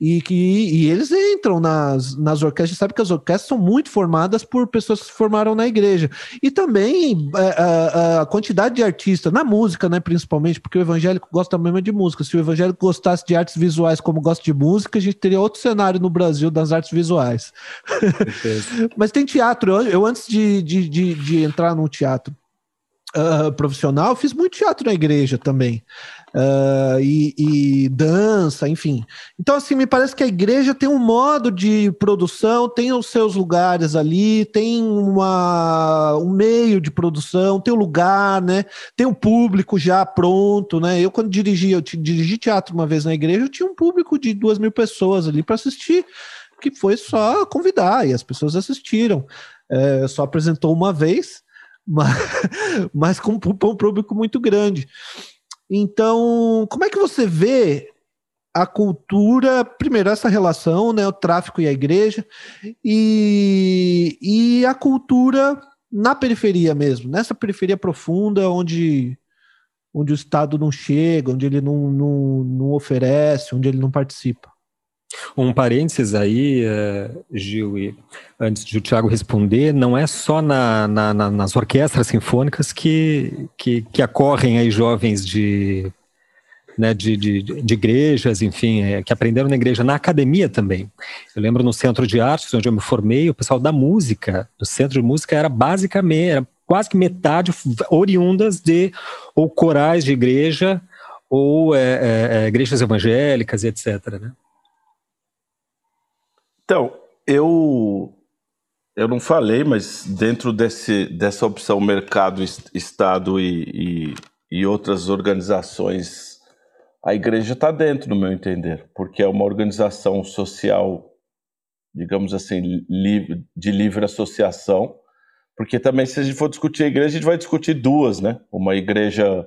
e 0.00 0.20
que 0.20 0.34
e 0.34 0.90
eles 0.90 1.10
entram 1.10 1.58
nas, 1.58 2.16
nas 2.16 2.42
orquestras, 2.42 2.78
sabe 2.78 2.92
que 2.92 3.00
as 3.00 3.10
orquestras 3.10 3.48
são 3.48 3.58
muito 3.58 3.88
formadas 3.88 4.44
por 4.44 4.66
pessoas 4.66 5.00
que 5.00 5.06
se 5.06 5.12
formaram 5.12 5.54
na 5.54 5.66
igreja. 5.66 6.10
E 6.42 6.50
também 6.50 7.30
a, 7.34 7.40
é, 7.40 7.54
a, 7.58 8.20
a 8.22 8.26
quantidade 8.26 8.74
de 8.74 8.82
artistas, 8.82 9.32
na 9.32 9.42
música, 9.42 9.88
né, 9.88 9.98
principalmente, 9.98 10.60
porque 10.60 10.78
o 10.78 10.80
evangélico 10.82 11.28
gosta 11.32 11.56
mesmo 11.56 11.80
de 11.80 11.92
música. 11.92 12.24
Se 12.24 12.36
o 12.36 12.40
evangélico 12.40 12.78
gostasse 12.78 13.24
de 13.26 13.34
artes 13.34 13.56
visuais 13.56 14.00
como 14.00 14.20
gosta 14.20 14.44
de 14.44 14.52
música, 14.52 14.98
a 14.98 15.02
gente 15.02 15.16
teria 15.16 15.40
outro 15.40 15.60
cenário 15.60 15.98
no 15.98 16.10
Brasil 16.10 16.50
das 16.50 16.72
artes 16.72 16.90
visuais. 16.90 17.52
Mas 18.96 19.10
tem 19.10 19.24
teatro. 19.24 19.72
Eu, 19.72 19.82
eu 19.88 20.06
antes 20.06 20.26
de, 20.26 20.60
de, 20.62 20.88
de, 20.88 21.14
de 21.14 21.42
entrar 21.42 21.74
num 21.74 21.88
teatro 21.88 22.34
uh, 23.14 23.52
profissional, 23.52 24.16
fiz 24.16 24.32
muito 24.32 24.56
teatro 24.56 24.86
na 24.86 24.94
igreja 24.94 25.38
também 25.38 25.82
uh, 26.36 27.00
e, 27.00 27.34
e, 27.38 27.88
dança, 27.88 28.68
enfim. 28.68 29.04
Então, 29.38 29.56
assim, 29.56 29.74
me 29.74 29.86
parece 29.86 30.14
que 30.14 30.22
a 30.22 30.26
igreja 30.26 30.74
tem 30.74 30.88
um 30.88 30.98
modo 30.98 31.50
de 31.50 31.90
produção, 31.92 32.68
tem 32.68 32.92
os 32.92 33.06
seus 33.06 33.34
lugares 33.34 33.96
ali, 33.96 34.44
tem 34.46 34.82
uma, 34.82 36.16
um 36.18 36.30
meio 36.30 36.80
de 36.80 36.90
produção, 36.90 37.60
tem 37.60 37.72
o 37.72 37.76
um 37.76 37.80
lugar, 37.80 38.42
né? 38.42 38.64
Tem 38.94 39.06
o 39.06 39.10
um 39.10 39.14
público 39.14 39.78
já 39.78 40.04
pronto, 40.04 40.78
né? 40.78 41.00
Eu, 41.00 41.10
quando 41.10 41.30
dirigi, 41.30 41.70
eu 41.70 41.80
dirigi 41.80 42.36
teatro 42.36 42.74
uma 42.74 42.86
vez 42.86 43.04
na 43.04 43.14
igreja, 43.14 43.44
eu 43.44 43.48
tinha 43.48 43.68
um 43.68 43.74
público 43.74 44.18
de 44.18 44.34
duas 44.34 44.58
mil 44.58 44.70
pessoas 44.70 45.26
ali 45.26 45.42
para 45.42 45.54
assistir, 45.54 46.04
que 46.60 46.70
foi 46.70 46.96
só 46.96 47.46
convidar, 47.46 48.06
e 48.06 48.12
as 48.12 48.22
pessoas 48.22 48.56
assistiram. 48.56 49.26
É, 49.68 50.06
só 50.06 50.22
apresentou 50.22 50.72
uma 50.72 50.92
vez, 50.92 51.42
mas, 51.86 52.16
mas 52.92 53.20
com 53.20 53.32
um 53.32 53.38
público 53.38 54.14
muito 54.14 54.40
grande. 54.40 54.88
Então, 55.70 56.66
como 56.70 56.84
é 56.84 56.90
que 56.90 56.98
você 56.98 57.26
vê 57.26 57.90
a 58.54 58.66
cultura, 58.66 59.64
primeiro, 59.64 60.08
essa 60.08 60.28
relação, 60.28 60.92
né, 60.92 61.06
o 61.06 61.12
tráfico 61.12 61.60
e 61.60 61.68
a 61.68 61.72
igreja, 61.72 62.26
e, 62.82 64.18
e 64.22 64.64
a 64.64 64.74
cultura 64.74 65.60
na 65.92 66.14
periferia 66.14 66.74
mesmo, 66.74 67.10
nessa 67.10 67.34
periferia 67.34 67.76
profunda, 67.76 68.48
onde, 68.48 69.18
onde 69.92 70.12
o 70.12 70.14
Estado 70.14 70.58
não 70.58 70.72
chega, 70.72 71.32
onde 71.32 71.44
ele 71.44 71.60
não, 71.60 71.90
não, 71.90 72.44
não 72.44 72.70
oferece, 72.72 73.54
onde 73.54 73.68
ele 73.68 73.78
não 73.78 73.90
participa? 73.90 74.55
Um 75.36 75.52
parênteses 75.52 76.14
aí, 76.14 76.64
uh, 76.66 77.24
Gil, 77.32 77.78
e 77.78 77.94
antes 78.40 78.64
de 78.64 78.78
o 78.78 78.80
Tiago 78.80 79.08
responder, 79.08 79.72
não 79.72 79.96
é 79.96 80.06
só 80.06 80.42
na, 80.42 80.88
na, 80.88 81.14
na, 81.14 81.30
nas 81.30 81.54
orquestras 81.54 82.06
sinfônicas 82.08 82.72
que, 82.72 83.48
que, 83.56 83.82
que, 83.92 84.02
acorrem 84.02 84.58
aí 84.58 84.70
jovens 84.70 85.24
de, 85.24 85.92
né, 86.76 86.92
de, 86.92 87.16
de, 87.16 87.42
de 87.42 87.74
igrejas, 87.74 88.42
enfim, 88.42 88.82
é, 88.82 89.02
que 89.02 89.12
aprenderam 89.12 89.48
na 89.48 89.56
igreja, 89.56 89.84
na 89.84 89.94
academia 89.94 90.48
também. 90.48 90.90
Eu 91.34 91.42
lembro 91.42 91.62
no 91.62 91.72
Centro 91.72 92.06
de 92.06 92.20
Artes, 92.20 92.52
onde 92.52 92.68
eu 92.68 92.72
me 92.72 92.80
formei, 92.80 93.30
o 93.30 93.34
pessoal 93.34 93.60
da 93.60 93.72
música, 93.72 94.48
do 94.58 94.66
Centro 94.66 95.00
de 95.00 95.06
Música, 95.06 95.36
era 95.36 95.48
basicamente, 95.48 96.30
era 96.30 96.48
quase 96.66 96.90
que 96.90 96.96
metade 96.96 97.52
oriundas 97.90 98.60
de 98.60 98.92
ou 99.34 99.48
corais 99.48 100.04
de 100.04 100.12
igreja 100.12 100.80
ou 101.30 101.74
é, 101.74 102.44
é, 102.44 102.48
igrejas 102.48 102.80
evangélicas 102.80 103.64
etc. 103.64 104.20
Né? 104.20 104.32
Então, 106.66 106.92
eu 107.24 108.12
eu 108.96 109.06
não 109.06 109.20
falei, 109.20 109.62
mas 109.62 110.04
dentro 110.06 110.52
desse, 110.52 111.06
dessa 111.06 111.46
opção 111.46 111.78
mercado, 111.78 112.42
Estado 112.42 113.38
e, 113.38 114.14
e, 114.50 114.58
e 114.60 114.66
outras 114.66 115.10
organizações, 115.10 116.40
a 117.04 117.14
igreja 117.14 117.52
está 117.52 117.70
dentro, 117.70 118.08
no 118.08 118.16
meu 118.16 118.32
entender, 118.32 118.90
porque 118.96 119.22
é 119.22 119.28
uma 119.28 119.44
organização 119.44 120.24
social, 120.24 121.14
digamos 121.94 122.32
assim, 122.32 122.84
livre, 122.88 123.44
de 123.54 123.70
livre 123.70 124.04
associação, 124.04 124.98
porque 125.56 125.78
também 125.78 126.06
se 126.06 126.18
a 126.18 126.22
gente 126.22 126.36
for 126.36 126.48
discutir 126.48 126.84
a 126.84 126.88
igreja, 126.88 127.08
a 127.08 127.20
gente 127.20 127.26
vai 127.26 127.38
discutir 127.38 127.74
duas, 127.74 128.18
né? 128.18 128.40
Uma 128.50 128.74
igreja, 128.74 129.46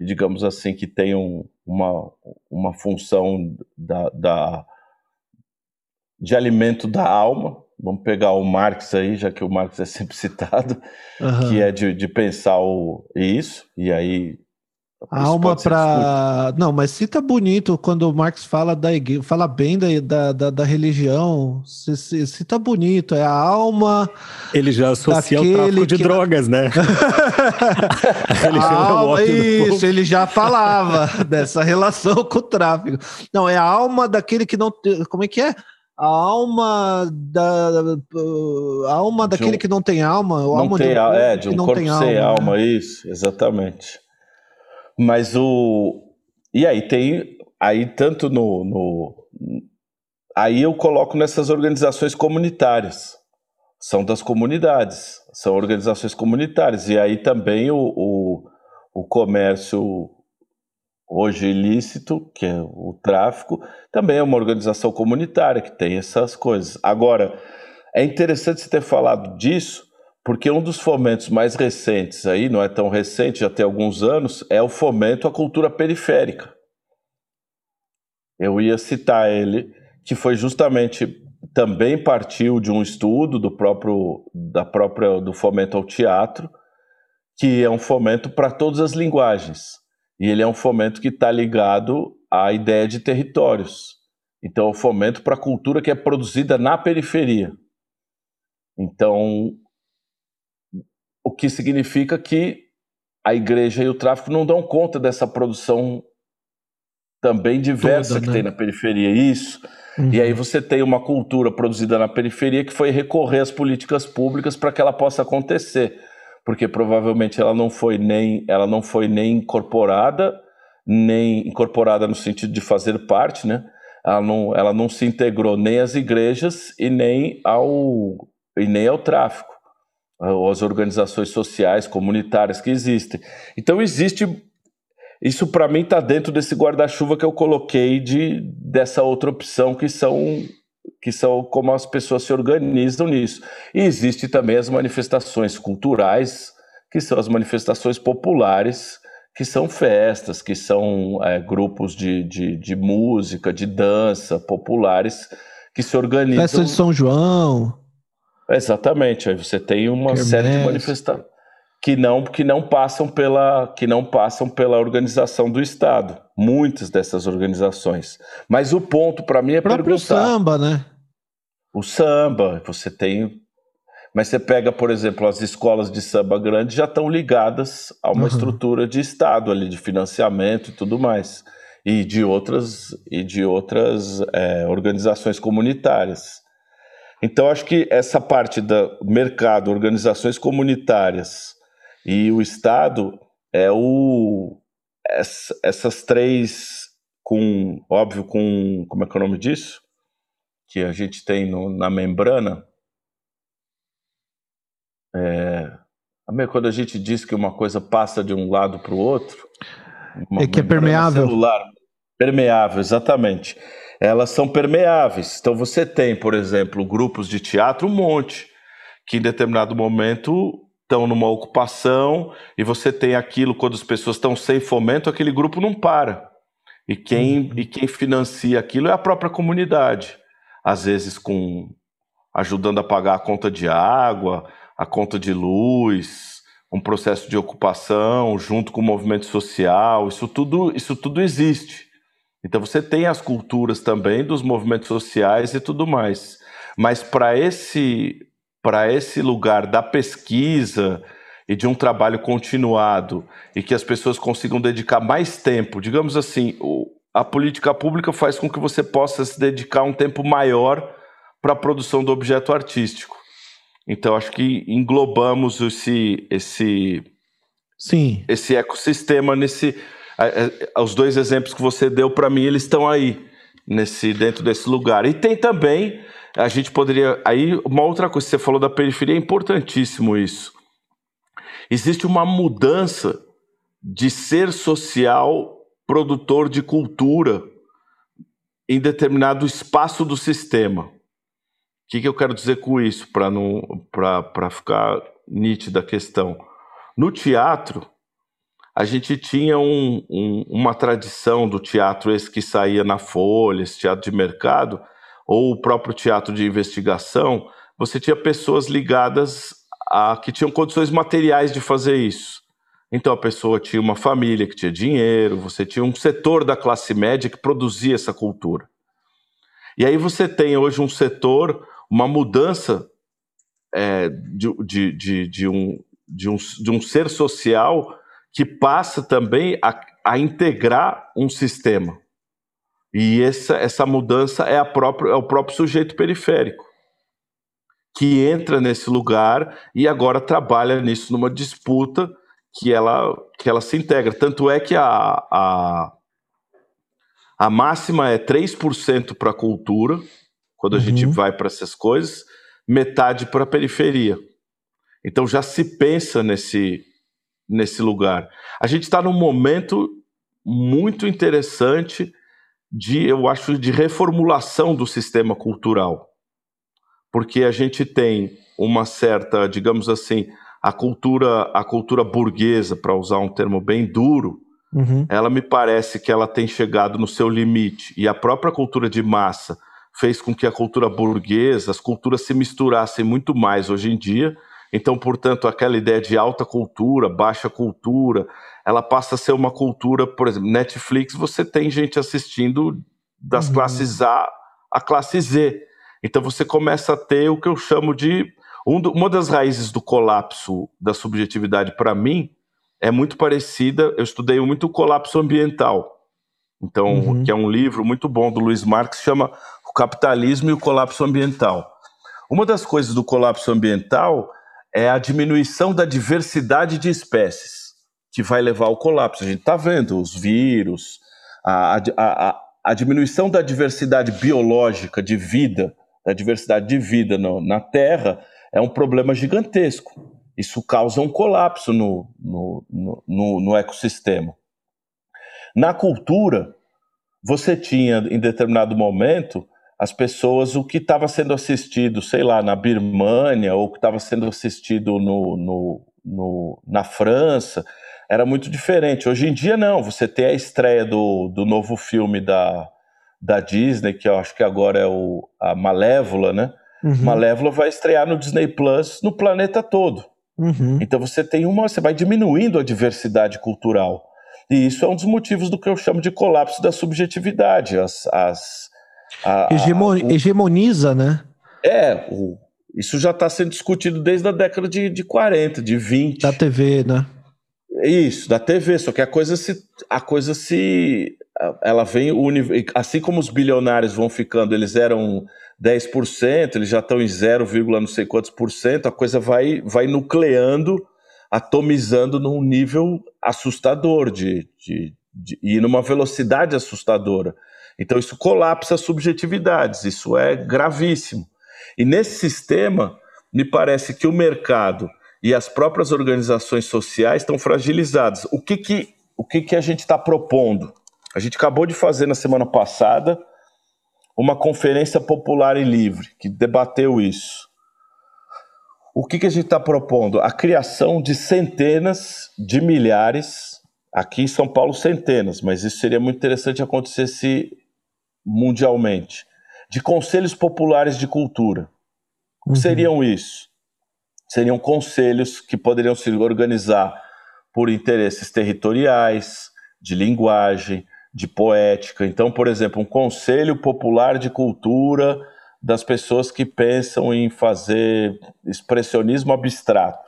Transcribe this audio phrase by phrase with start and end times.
[0.00, 2.12] digamos assim, que tem um, uma,
[2.48, 4.66] uma função da, da,
[6.20, 10.16] de alimento da alma, vamos pegar o Marx aí, já que o Marx é sempre
[10.16, 10.80] citado,
[11.20, 11.48] uhum.
[11.48, 14.38] que é de, de pensar o, isso, e aí.
[15.10, 16.54] Alma para.
[16.56, 20.64] Não, mas cita bonito quando o Marx fala da igreja, fala bem da, da, da
[20.64, 24.08] religião, cita bonito, é a alma.
[24.54, 26.02] Ele já associa o tráfico de que...
[26.02, 26.70] drogas, né?
[28.28, 32.96] a religião a alma, é o isso, ele já falava dessa relação com o tráfico.
[33.30, 34.72] Não, é a alma daquele que não.
[35.10, 35.54] Como é que é?
[35.96, 37.68] A alma da
[38.88, 41.36] a alma daquele um, que não tem alma, o não alma tem, de um é,
[41.36, 42.62] de um corpo sem alma, alma né?
[42.62, 44.00] isso, exatamente.
[44.98, 46.02] Mas o
[46.52, 49.14] e aí tem aí tanto no, no
[50.36, 53.16] aí eu coloco nessas organizações comunitárias,
[53.78, 58.44] são das comunidades, são organizações comunitárias e aí também o, o,
[58.92, 60.10] o comércio
[61.08, 63.60] hoje ilícito, que é o tráfico,
[63.92, 66.78] também é uma organização comunitária que tem essas coisas.
[66.82, 67.38] Agora,
[67.94, 69.84] é interessante você ter falado disso,
[70.24, 74.44] porque um dos fomentos mais recentes aí, não é tão recente, já tem alguns anos,
[74.50, 76.52] é o fomento à cultura periférica.
[78.38, 79.72] Eu ia citar ele,
[80.04, 81.22] que foi justamente
[81.52, 86.50] também partiu de um estudo do próprio da própria do fomento ao teatro,
[87.36, 89.83] que é um fomento para todas as linguagens.
[90.18, 93.96] E ele é um fomento que está ligado à ideia de territórios.
[94.42, 97.52] Então, é um fomento para a cultura que é produzida na periferia.
[98.78, 99.52] Então,
[101.24, 102.64] o que significa que
[103.24, 106.02] a igreja e o tráfico não dão conta dessa produção
[107.22, 108.32] também diversa Toda, que né?
[108.34, 109.10] tem na periferia.
[109.10, 109.58] Isso.
[109.98, 110.12] Uhum.
[110.12, 114.56] E aí você tem uma cultura produzida na periferia que foi recorrer às políticas públicas
[114.56, 115.98] para que ela possa acontecer
[116.44, 120.34] porque provavelmente ela não foi nem ela não foi nem incorporada,
[120.86, 123.64] nem incorporada no sentido de fazer parte, né?
[124.04, 128.98] Ela não, ela não se integrou nem às igrejas e nem ao e nem ao
[128.98, 129.52] tráfico,
[130.50, 133.20] às organizações sociais, comunitárias que existem.
[133.56, 134.26] Então existe
[135.22, 139.88] isso para mim está dentro desse guarda-chuva que eu coloquei de dessa outra opção que
[139.88, 140.44] são
[141.00, 143.42] que são como as pessoas se organizam nisso.
[143.74, 146.52] E existe também as manifestações culturais,
[146.90, 148.98] que são as manifestações populares,
[149.36, 155.28] que são festas, que são é, grupos de, de, de, música, de dança populares
[155.74, 156.42] que se organizam.
[156.42, 157.78] Festa de São João.
[158.48, 161.34] Exatamente, aí você tem uma série de manifestações
[161.84, 166.18] que não que não passam pela que não passam pela organização do Estado.
[166.36, 168.18] Muitas dessas organizações.
[168.48, 170.24] Mas o ponto para mim é o próprio perguntar.
[170.24, 170.84] samba, né?
[171.72, 173.44] O samba, você tem
[174.14, 178.22] mas você pega, por exemplo, as escolas de samba grande já estão ligadas a uma
[178.22, 178.26] uhum.
[178.28, 181.42] estrutura de Estado ali, de financiamento e tudo mais,
[181.84, 186.40] e de outras, e de outras é, organizações comunitárias.
[187.20, 191.54] Então, acho que essa parte do mercado, organizações comunitárias
[192.06, 193.18] e o Estado
[193.52, 194.60] é o
[195.62, 196.84] essas três
[197.22, 199.80] com óbvio com como é que é o nome disso?
[200.68, 202.66] Que a gente tem no, na membrana?
[205.16, 205.78] É,
[206.50, 209.48] quando a gente diz que uma coisa passa de um lado para o outro
[210.40, 211.26] é que é permeável.
[211.26, 211.64] celular,
[212.18, 213.56] permeável exatamente.
[214.00, 215.38] Elas são permeáveis.
[215.40, 218.48] Então você tem por exemplo grupos de teatro um monte
[219.06, 220.63] que em determinado momento
[220.94, 225.60] estão numa ocupação e você tem aquilo quando as pessoas estão sem fomento, aquele grupo
[225.60, 226.30] não para.
[226.86, 227.52] E quem, uhum.
[227.56, 230.16] e quem financia aquilo é a própria comunidade.
[230.62, 231.70] Às vezes com
[232.32, 236.42] ajudando a pagar a conta de água, a conta de luz,
[236.72, 241.86] um processo de ocupação junto com o movimento social, isso tudo, isso tudo existe.
[242.44, 246.38] Então você tem as culturas também dos movimentos sociais e tudo mais.
[246.76, 248.26] Mas para esse
[248.64, 251.02] para esse lugar da pesquisa
[251.46, 253.22] e de um trabalho continuado
[253.54, 256.58] e que as pessoas consigam dedicar mais tempo, digamos assim,
[257.12, 260.96] a política pública faz com que você possa se dedicar um tempo maior
[261.42, 263.14] para a produção do objeto artístico.
[263.86, 267.04] Então acho que englobamos esse esse
[267.78, 268.24] Sim.
[268.26, 269.78] esse ecossistema nesse
[270.78, 273.26] os dois exemplos que você deu para mim eles estão aí
[273.68, 275.04] nesse dentro desse lugar.
[275.04, 276.00] E tem também
[276.36, 280.52] a gente poderia aí uma outra coisa você falou da periferia é importantíssimo isso.
[281.70, 283.24] Existe uma mudança
[283.82, 287.42] de ser social produtor de cultura
[288.68, 290.84] em determinado espaço do sistema.
[290.84, 290.90] O
[291.88, 296.36] que, que eu quero dizer com isso, para ficar nítida a questão?
[296.96, 297.86] No teatro,
[298.74, 303.78] a gente tinha um, um, uma tradição do teatro, esse que saía na Folha, esse
[303.78, 304.80] teatro de mercado,
[305.26, 307.48] ou o próprio teatro de investigação,
[307.78, 309.54] você tinha pessoas ligadas
[309.90, 312.42] a que tinham condições materiais de fazer isso.
[312.92, 316.94] Então a pessoa tinha uma família que tinha dinheiro, você tinha um setor da classe
[316.94, 318.68] média que produzia essa cultura.
[319.76, 322.88] E aí você tem hoje um setor, uma mudança
[323.74, 327.98] é, de, de, de, de, um, de, um, de um ser social
[328.32, 331.98] que passa também a, a integrar um sistema.
[332.94, 336.64] E essa, essa mudança é, a própria, é o próprio sujeito periférico,
[337.96, 342.08] que entra nesse lugar e agora trabalha nisso numa disputa
[342.56, 344.14] que ela, que ela se integra.
[344.14, 345.92] Tanto é que a, a,
[347.36, 349.98] a máxima é 3% para a cultura,
[350.56, 350.84] quando a uhum.
[350.84, 352.24] gente vai para essas coisas,
[352.66, 354.16] metade para a periferia.
[355.04, 356.84] Então já se pensa nesse,
[357.48, 358.28] nesse lugar.
[358.60, 359.90] A gente está num momento
[360.46, 362.12] muito interessante
[362.76, 366.08] de, eu acho, de reformulação do sistema cultural.
[367.12, 370.26] Porque a gente tem uma certa, digamos assim,
[370.60, 374.40] a cultura, a cultura burguesa, para usar um termo bem duro,
[374.72, 375.06] uhum.
[375.08, 377.94] ela me parece que ela tem chegado no seu limite.
[377.96, 379.56] E a própria cultura de massa
[379.96, 384.36] fez com que a cultura burguesa, as culturas se misturassem muito mais hoje em dia.
[384.72, 388.26] Então, portanto, aquela ideia de alta cultura, baixa cultura,
[388.66, 392.82] ela passa a ser uma cultura, por exemplo, Netflix, você tem gente assistindo
[393.20, 393.54] das uhum.
[393.54, 394.30] classes A
[394.74, 395.62] a classe Z.
[396.02, 398.26] Então você começa a ter o que eu chamo de
[398.66, 402.30] um do, uma das raízes do colapso da subjetividade para mim
[402.80, 403.94] é muito parecida.
[403.96, 405.92] Eu estudei muito o colapso ambiental.
[406.60, 407.24] Então, uhum.
[407.24, 409.30] que é um livro muito bom do Luiz Marx, chama
[409.68, 411.70] O Capitalismo e o Colapso Ambiental.
[412.30, 414.30] Uma das coisas do colapso ambiental
[414.74, 417.63] é a diminuição da diversidade de espécies
[418.14, 419.24] que vai levar ao colapso.
[419.24, 421.00] A gente está vendo os vírus,
[421.44, 425.74] a, a, a, a, diminuição da diversidade biológica de vida,
[426.06, 430.14] da diversidade de vida no, na Terra, é um problema gigantesco.
[430.38, 432.64] Isso causa um colapso no, no,
[433.06, 434.32] no, no ecossistema.
[435.56, 436.54] Na cultura,
[437.22, 439.44] você tinha, em determinado momento,
[439.76, 444.28] as pessoas, o que estava sendo assistido, sei lá, na Birmânia, ou que estava sendo
[444.28, 447.64] assistido no, no, no, na França,
[448.14, 449.08] era muito diferente.
[449.08, 449.82] Hoje em dia, não.
[449.82, 452.68] Você tem a estreia do, do novo filme da,
[453.20, 456.52] da Disney, que eu acho que agora é o, a Malévola, né?
[456.82, 456.96] Uhum.
[457.02, 460.04] Malévola vai estrear no Disney Plus no planeta todo.
[460.38, 460.78] Uhum.
[460.80, 464.04] Então você tem uma, você vai diminuindo a diversidade cultural.
[464.48, 467.78] E isso é um dos motivos do que eu chamo de colapso da subjetividade.
[467.78, 468.70] As, as,
[469.24, 471.20] a, Hegemon, o, hegemoniza, né?
[471.64, 472.36] É, o,
[472.76, 476.20] isso já está sendo discutido desde a década de, de 40, de 20.
[476.20, 477.06] Da TV, né?
[477.82, 479.64] Isso, da TV, só que a coisa se.
[479.90, 481.16] A coisa se.
[481.62, 482.12] Ela vem.
[482.74, 485.26] Assim como os bilionários vão ficando, eles eram
[485.62, 487.46] 10%, eles já estão em 0,
[487.80, 490.76] não sei quantos por cento, a coisa vai, vai nucleando,
[491.30, 497.34] atomizando num nível assustador de, de, de, e numa velocidade assustadora.
[497.78, 501.26] Então isso colapsa subjetividades, isso é gravíssimo.
[501.76, 502.96] E nesse sistema,
[503.32, 504.88] me parece que o mercado
[505.24, 508.26] e as próprias organizações sociais estão fragilizadas.
[508.30, 510.70] O que, que, o que, que a gente está propondo?
[511.16, 513.18] A gente acabou de fazer na semana passada
[514.14, 517.48] uma conferência popular e livre que debateu isso.
[518.94, 520.20] O que, que a gente está propondo?
[520.20, 523.62] A criação de centenas de milhares,
[523.94, 527.50] aqui em São Paulo, centenas, mas isso seria muito interessante acontecesse
[528.24, 529.24] mundialmente,
[529.70, 531.70] de conselhos populares de cultura.
[532.46, 532.62] O que uhum.
[532.62, 533.53] seriam isso?
[534.34, 537.00] Seriam conselhos que poderiam se organizar
[537.52, 539.48] por interesses territoriais,
[539.80, 540.84] de linguagem,
[541.14, 542.04] de poética.
[542.04, 545.20] Então, por exemplo, um conselho popular de cultura
[545.62, 550.02] das pessoas que pensam em fazer expressionismo abstrato.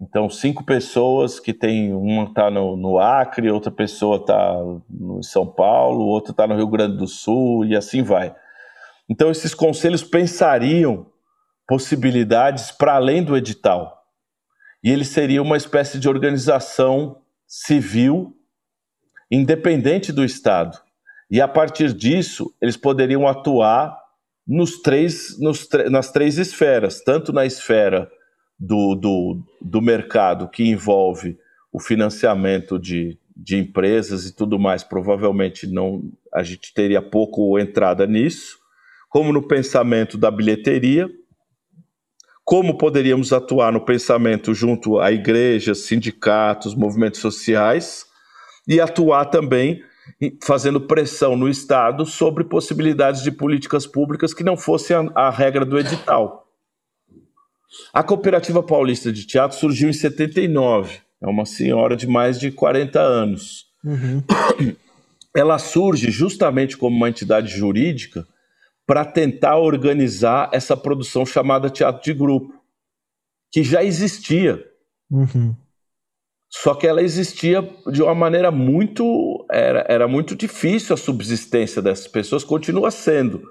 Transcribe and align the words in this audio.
Então, 0.00 0.30
cinco 0.30 0.64
pessoas 0.64 1.38
que 1.38 1.52
tem, 1.52 1.92
uma 1.92 2.24
está 2.24 2.50
no, 2.50 2.74
no, 2.74 2.98
Acre, 2.98 3.50
outra 3.50 3.70
pessoa 3.70 4.16
está 4.16 4.56
em 5.18 5.22
São 5.22 5.46
Paulo, 5.46 6.06
outra 6.06 6.30
está 6.30 6.46
no 6.46 6.56
Rio 6.56 6.68
Grande 6.68 6.96
do 6.96 7.06
Sul, 7.06 7.66
e 7.66 7.76
assim 7.76 8.02
vai. 8.02 8.34
Então, 9.06 9.30
esses 9.30 9.54
conselhos 9.54 10.02
pensariam 10.02 11.06
possibilidades 11.66 12.70
para 12.70 12.94
além 12.94 13.22
do 13.22 13.36
edital. 13.36 14.04
E 14.82 14.90
ele 14.90 15.04
seria 15.04 15.42
uma 15.42 15.56
espécie 15.56 15.98
de 15.98 16.08
organização 16.08 17.20
civil 17.46 18.36
independente 19.30 20.12
do 20.12 20.24
Estado. 20.24 20.78
E 21.30 21.40
a 21.40 21.48
partir 21.48 21.92
disso, 21.92 22.54
eles 22.60 22.76
poderiam 22.76 23.26
atuar 23.26 23.98
nos 24.46 24.80
três, 24.80 25.38
nos, 25.40 25.68
nas 25.90 26.12
três 26.12 26.38
esferas, 26.38 27.02
tanto 27.02 27.32
na 27.32 27.44
esfera 27.44 28.08
do, 28.58 28.94
do, 28.94 29.42
do 29.60 29.82
mercado 29.82 30.48
que 30.48 30.62
envolve 30.62 31.36
o 31.72 31.80
financiamento 31.80 32.78
de, 32.78 33.18
de 33.36 33.56
empresas 33.56 34.24
e 34.24 34.34
tudo 34.34 34.58
mais, 34.58 34.84
provavelmente 34.84 35.66
não 35.66 36.10
a 36.32 36.42
gente 36.42 36.72
teria 36.72 37.02
pouco 37.02 37.58
entrada 37.58 38.06
nisso, 38.06 38.58
como 39.08 39.32
no 39.32 39.46
pensamento 39.46 40.16
da 40.16 40.30
bilheteria, 40.30 41.08
como 42.46 42.78
poderíamos 42.78 43.32
atuar 43.32 43.72
no 43.72 43.80
pensamento 43.80 44.54
junto 44.54 45.00
a 45.00 45.10
igrejas, 45.10 45.78
sindicatos, 45.78 46.76
movimentos 46.76 47.18
sociais 47.18 48.06
e 48.68 48.80
atuar 48.80 49.24
também 49.24 49.82
fazendo 50.40 50.80
pressão 50.80 51.36
no 51.36 51.48
Estado 51.48 52.06
sobre 52.06 52.44
possibilidades 52.44 53.24
de 53.24 53.32
políticas 53.32 53.84
públicas 53.84 54.32
que 54.32 54.44
não 54.44 54.56
fossem 54.56 54.96
a, 54.96 55.26
a 55.26 55.30
regra 55.30 55.64
do 55.64 55.76
edital. 55.76 56.46
A 57.92 58.04
Cooperativa 58.04 58.62
Paulista 58.62 59.12
de 59.12 59.26
Teatro 59.26 59.58
surgiu 59.58 59.90
em 59.90 59.92
79. 59.92 61.00
É 61.20 61.26
uma 61.26 61.44
senhora 61.44 61.96
de 61.96 62.06
mais 62.06 62.38
de 62.38 62.52
40 62.52 63.00
anos. 63.00 63.66
Uhum. 63.84 64.22
Ela 65.34 65.58
surge 65.58 66.12
justamente 66.12 66.76
como 66.76 66.96
uma 66.96 67.08
entidade 67.08 67.48
jurídica 67.48 68.24
para 68.86 69.04
tentar 69.04 69.56
organizar 69.56 70.50
essa 70.52 70.76
produção 70.76 71.26
chamada 71.26 71.68
teatro 71.68 72.02
de 72.02 72.14
grupo, 72.14 72.54
que 73.52 73.62
já 73.62 73.82
existia. 73.82 74.64
Uhum. 75.10 75.54
Só 76.48 76.74
que 76.74 76.86
ela 76.86 77.02
existia 77.02 77.68
de 77.90 78.02
uma 78.02 78.14
maneira 78.14 78.50
muito. 78.50 79.44
Era, 79.50 79.84
era 79.88 80.08
muito 80.08 80.36
difícil 80.36 80.94
a 80.94 80.96
subsistência 80.96 81.82
dessas 81.82 82.06
pessoas, 82.06 82.44
continua 82.44 82.90
sendo 82.90 83.42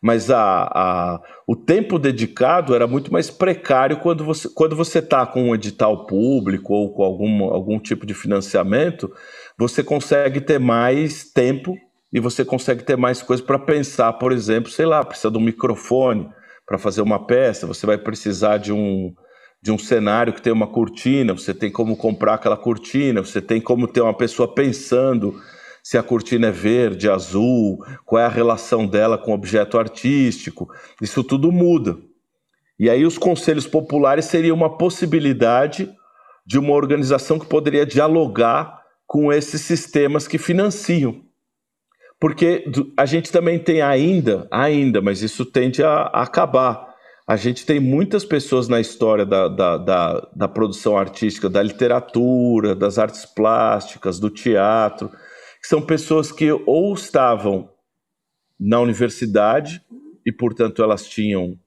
mas 0.00 0.30
a, 0.30 0.62
a, 0.64 1.20
o 1.46 1.54
tempo 1.54 1.98
dedicado 1.98 2.74
era 2.74 2.86
muito 2.86 3.12
mais 3.12 3.30
precário 3.30 3.98
quando 3.98 4.24
você 4.24 4.48
quando 4.48 4.74
você 4.74 4.98
está 5.00 5.26
com 5.26 5.50
um 5.50 5.54
edital 5.54 6.06
público 6.06 6.72
ou 6.72 6.94
com 6.94 7.02
algum, 7.02 7.44
algum 7.44 7.78
tipo 7.78 8.06
de 8.06 8.14
financiamento, 8.14 9.12
você 9.58 9.84
consegue 9.84 10.40
ter 10.40 10.58
mais 10.58 11.30
tempo 11.30 11.76
e 12.12 12.18
você 12.20 12.44
consegue 12.44 12.82
ter 12.82 12.96
mais 12.96 13.22
coisas 13.22 13.44
para 13.44 13.58
pensar, 13.58 14.12
por 14.14 14.32
exemplo, 14.32 14.70
sei 14.70 14.86
lá, 14.86 15.04
precisa 15.04 15.30
de 15.30 15.38
um 15.38 15.42
microfone 15.42 16.28
para 16.66 16.78
fazer 16.78 17.02
uma 17.02 17.24
peça, 17.26 17.66
você 17.66 17.86
vai 17.86 17.98
precisar 17.98 18.58
de 18.58 18.72
um 18.72 19.14
de 19.62 19.70
um 19.70 19.76
cenário 19.76 20.32
que 20.32 20.40
tem 20.40 20.52
uma 20.52 20.66
cortina, 20.66 21.34
você 21.34 21.52
tem 21.52 21.70
como 21.70 21.94
comprar 21.94 22.34
aquela 22.34 22.56
cortina, 22.56 23.20
você 23.20 23.42
tem 23.42 23.60
como 23.60 23.86
ter 23.86 24.00
uma 24.00 24.16
pessoa 24.16 24.54
pensando 24.54 25.38
se 25.82 25.98
a 25.98 26.02
cortina 26.02 26.48
é 26.48 26.50
verde, 26.50 27.10
azul, 27.10 27.78
qual 28.06 28.22
é 28.22 28.24
a 28.24 28.28
relação 28.28 28.86
dela 28.86 29.18
com 29.18 29.32
o 29.32 29.34
objeto 29.34 29.78
artístico. 29.78 30.68
Isso 31.00 31.22
tudo 31.22 31.52
muda. 31.52 31.98
E 32.78 32.88
aí 32.88 33.04
os 33.04 33.18
conselhos 33.18 33.66
populares 33.66 34.24
seriam 34.24 34.56
uma 34.56 34.78
possibilidade 34.78 35.90
de 36.46 36.58
uma 36.58 36.72
organização 36.72 37.38
que 37.38 37.46
poderia 37.46 37.84
dialogar 37.84 38.80
com 39.06 39.30
esses 39.30 39.60
sistemas 39.60 40.26
que 40.26 40.38
financiam. 40.38 41.22
Porque 42.20 42.70
a 42.98 43.06
gente 43.06 43.32
também 43.32 43.58
tem 43.58 43.80
ainda, 43.80 44.46
ainda, 44.50 45.00
mas 45.00 45.22
isso 45.22 45.46
tende 45.46 45.82
a, 45.82 46.02
a 46.02 46.22
acabar. 46.22 46.94
A 47.26 47.34
gente 47.34 47.64
tem 47.64 47.80
muitas 47.80 48.26
pessoas 48.26 48.68
na 48.68 48.78
história 48.78 49.24
da, 49.24 49.48
da, 49.48 49.78
da, 49.78 50.28
da 50.36 50.48
produção 50.48 50.98
artística, 50.98 51.48
da 51.48 51.62
literatura, 51.62 52.74
das 52.74 52.98
artes 52.98 53.24
plásticas, 53.24 54.20
do 54.20 54.28
teatro, 54.28 55.08
que 55.08 55.66
são 55.66 55.80
pessoas 55.80 56.30
que 56.30 56.52
ou 56.66 56.92
estavam 56.92 57.70
na 58.58 58.80
universidade 58.80 59.80
e, 60.26 60.30
portanto, 60.30 60.82
elas 60.82 61.08
tinham, 61.08 61.58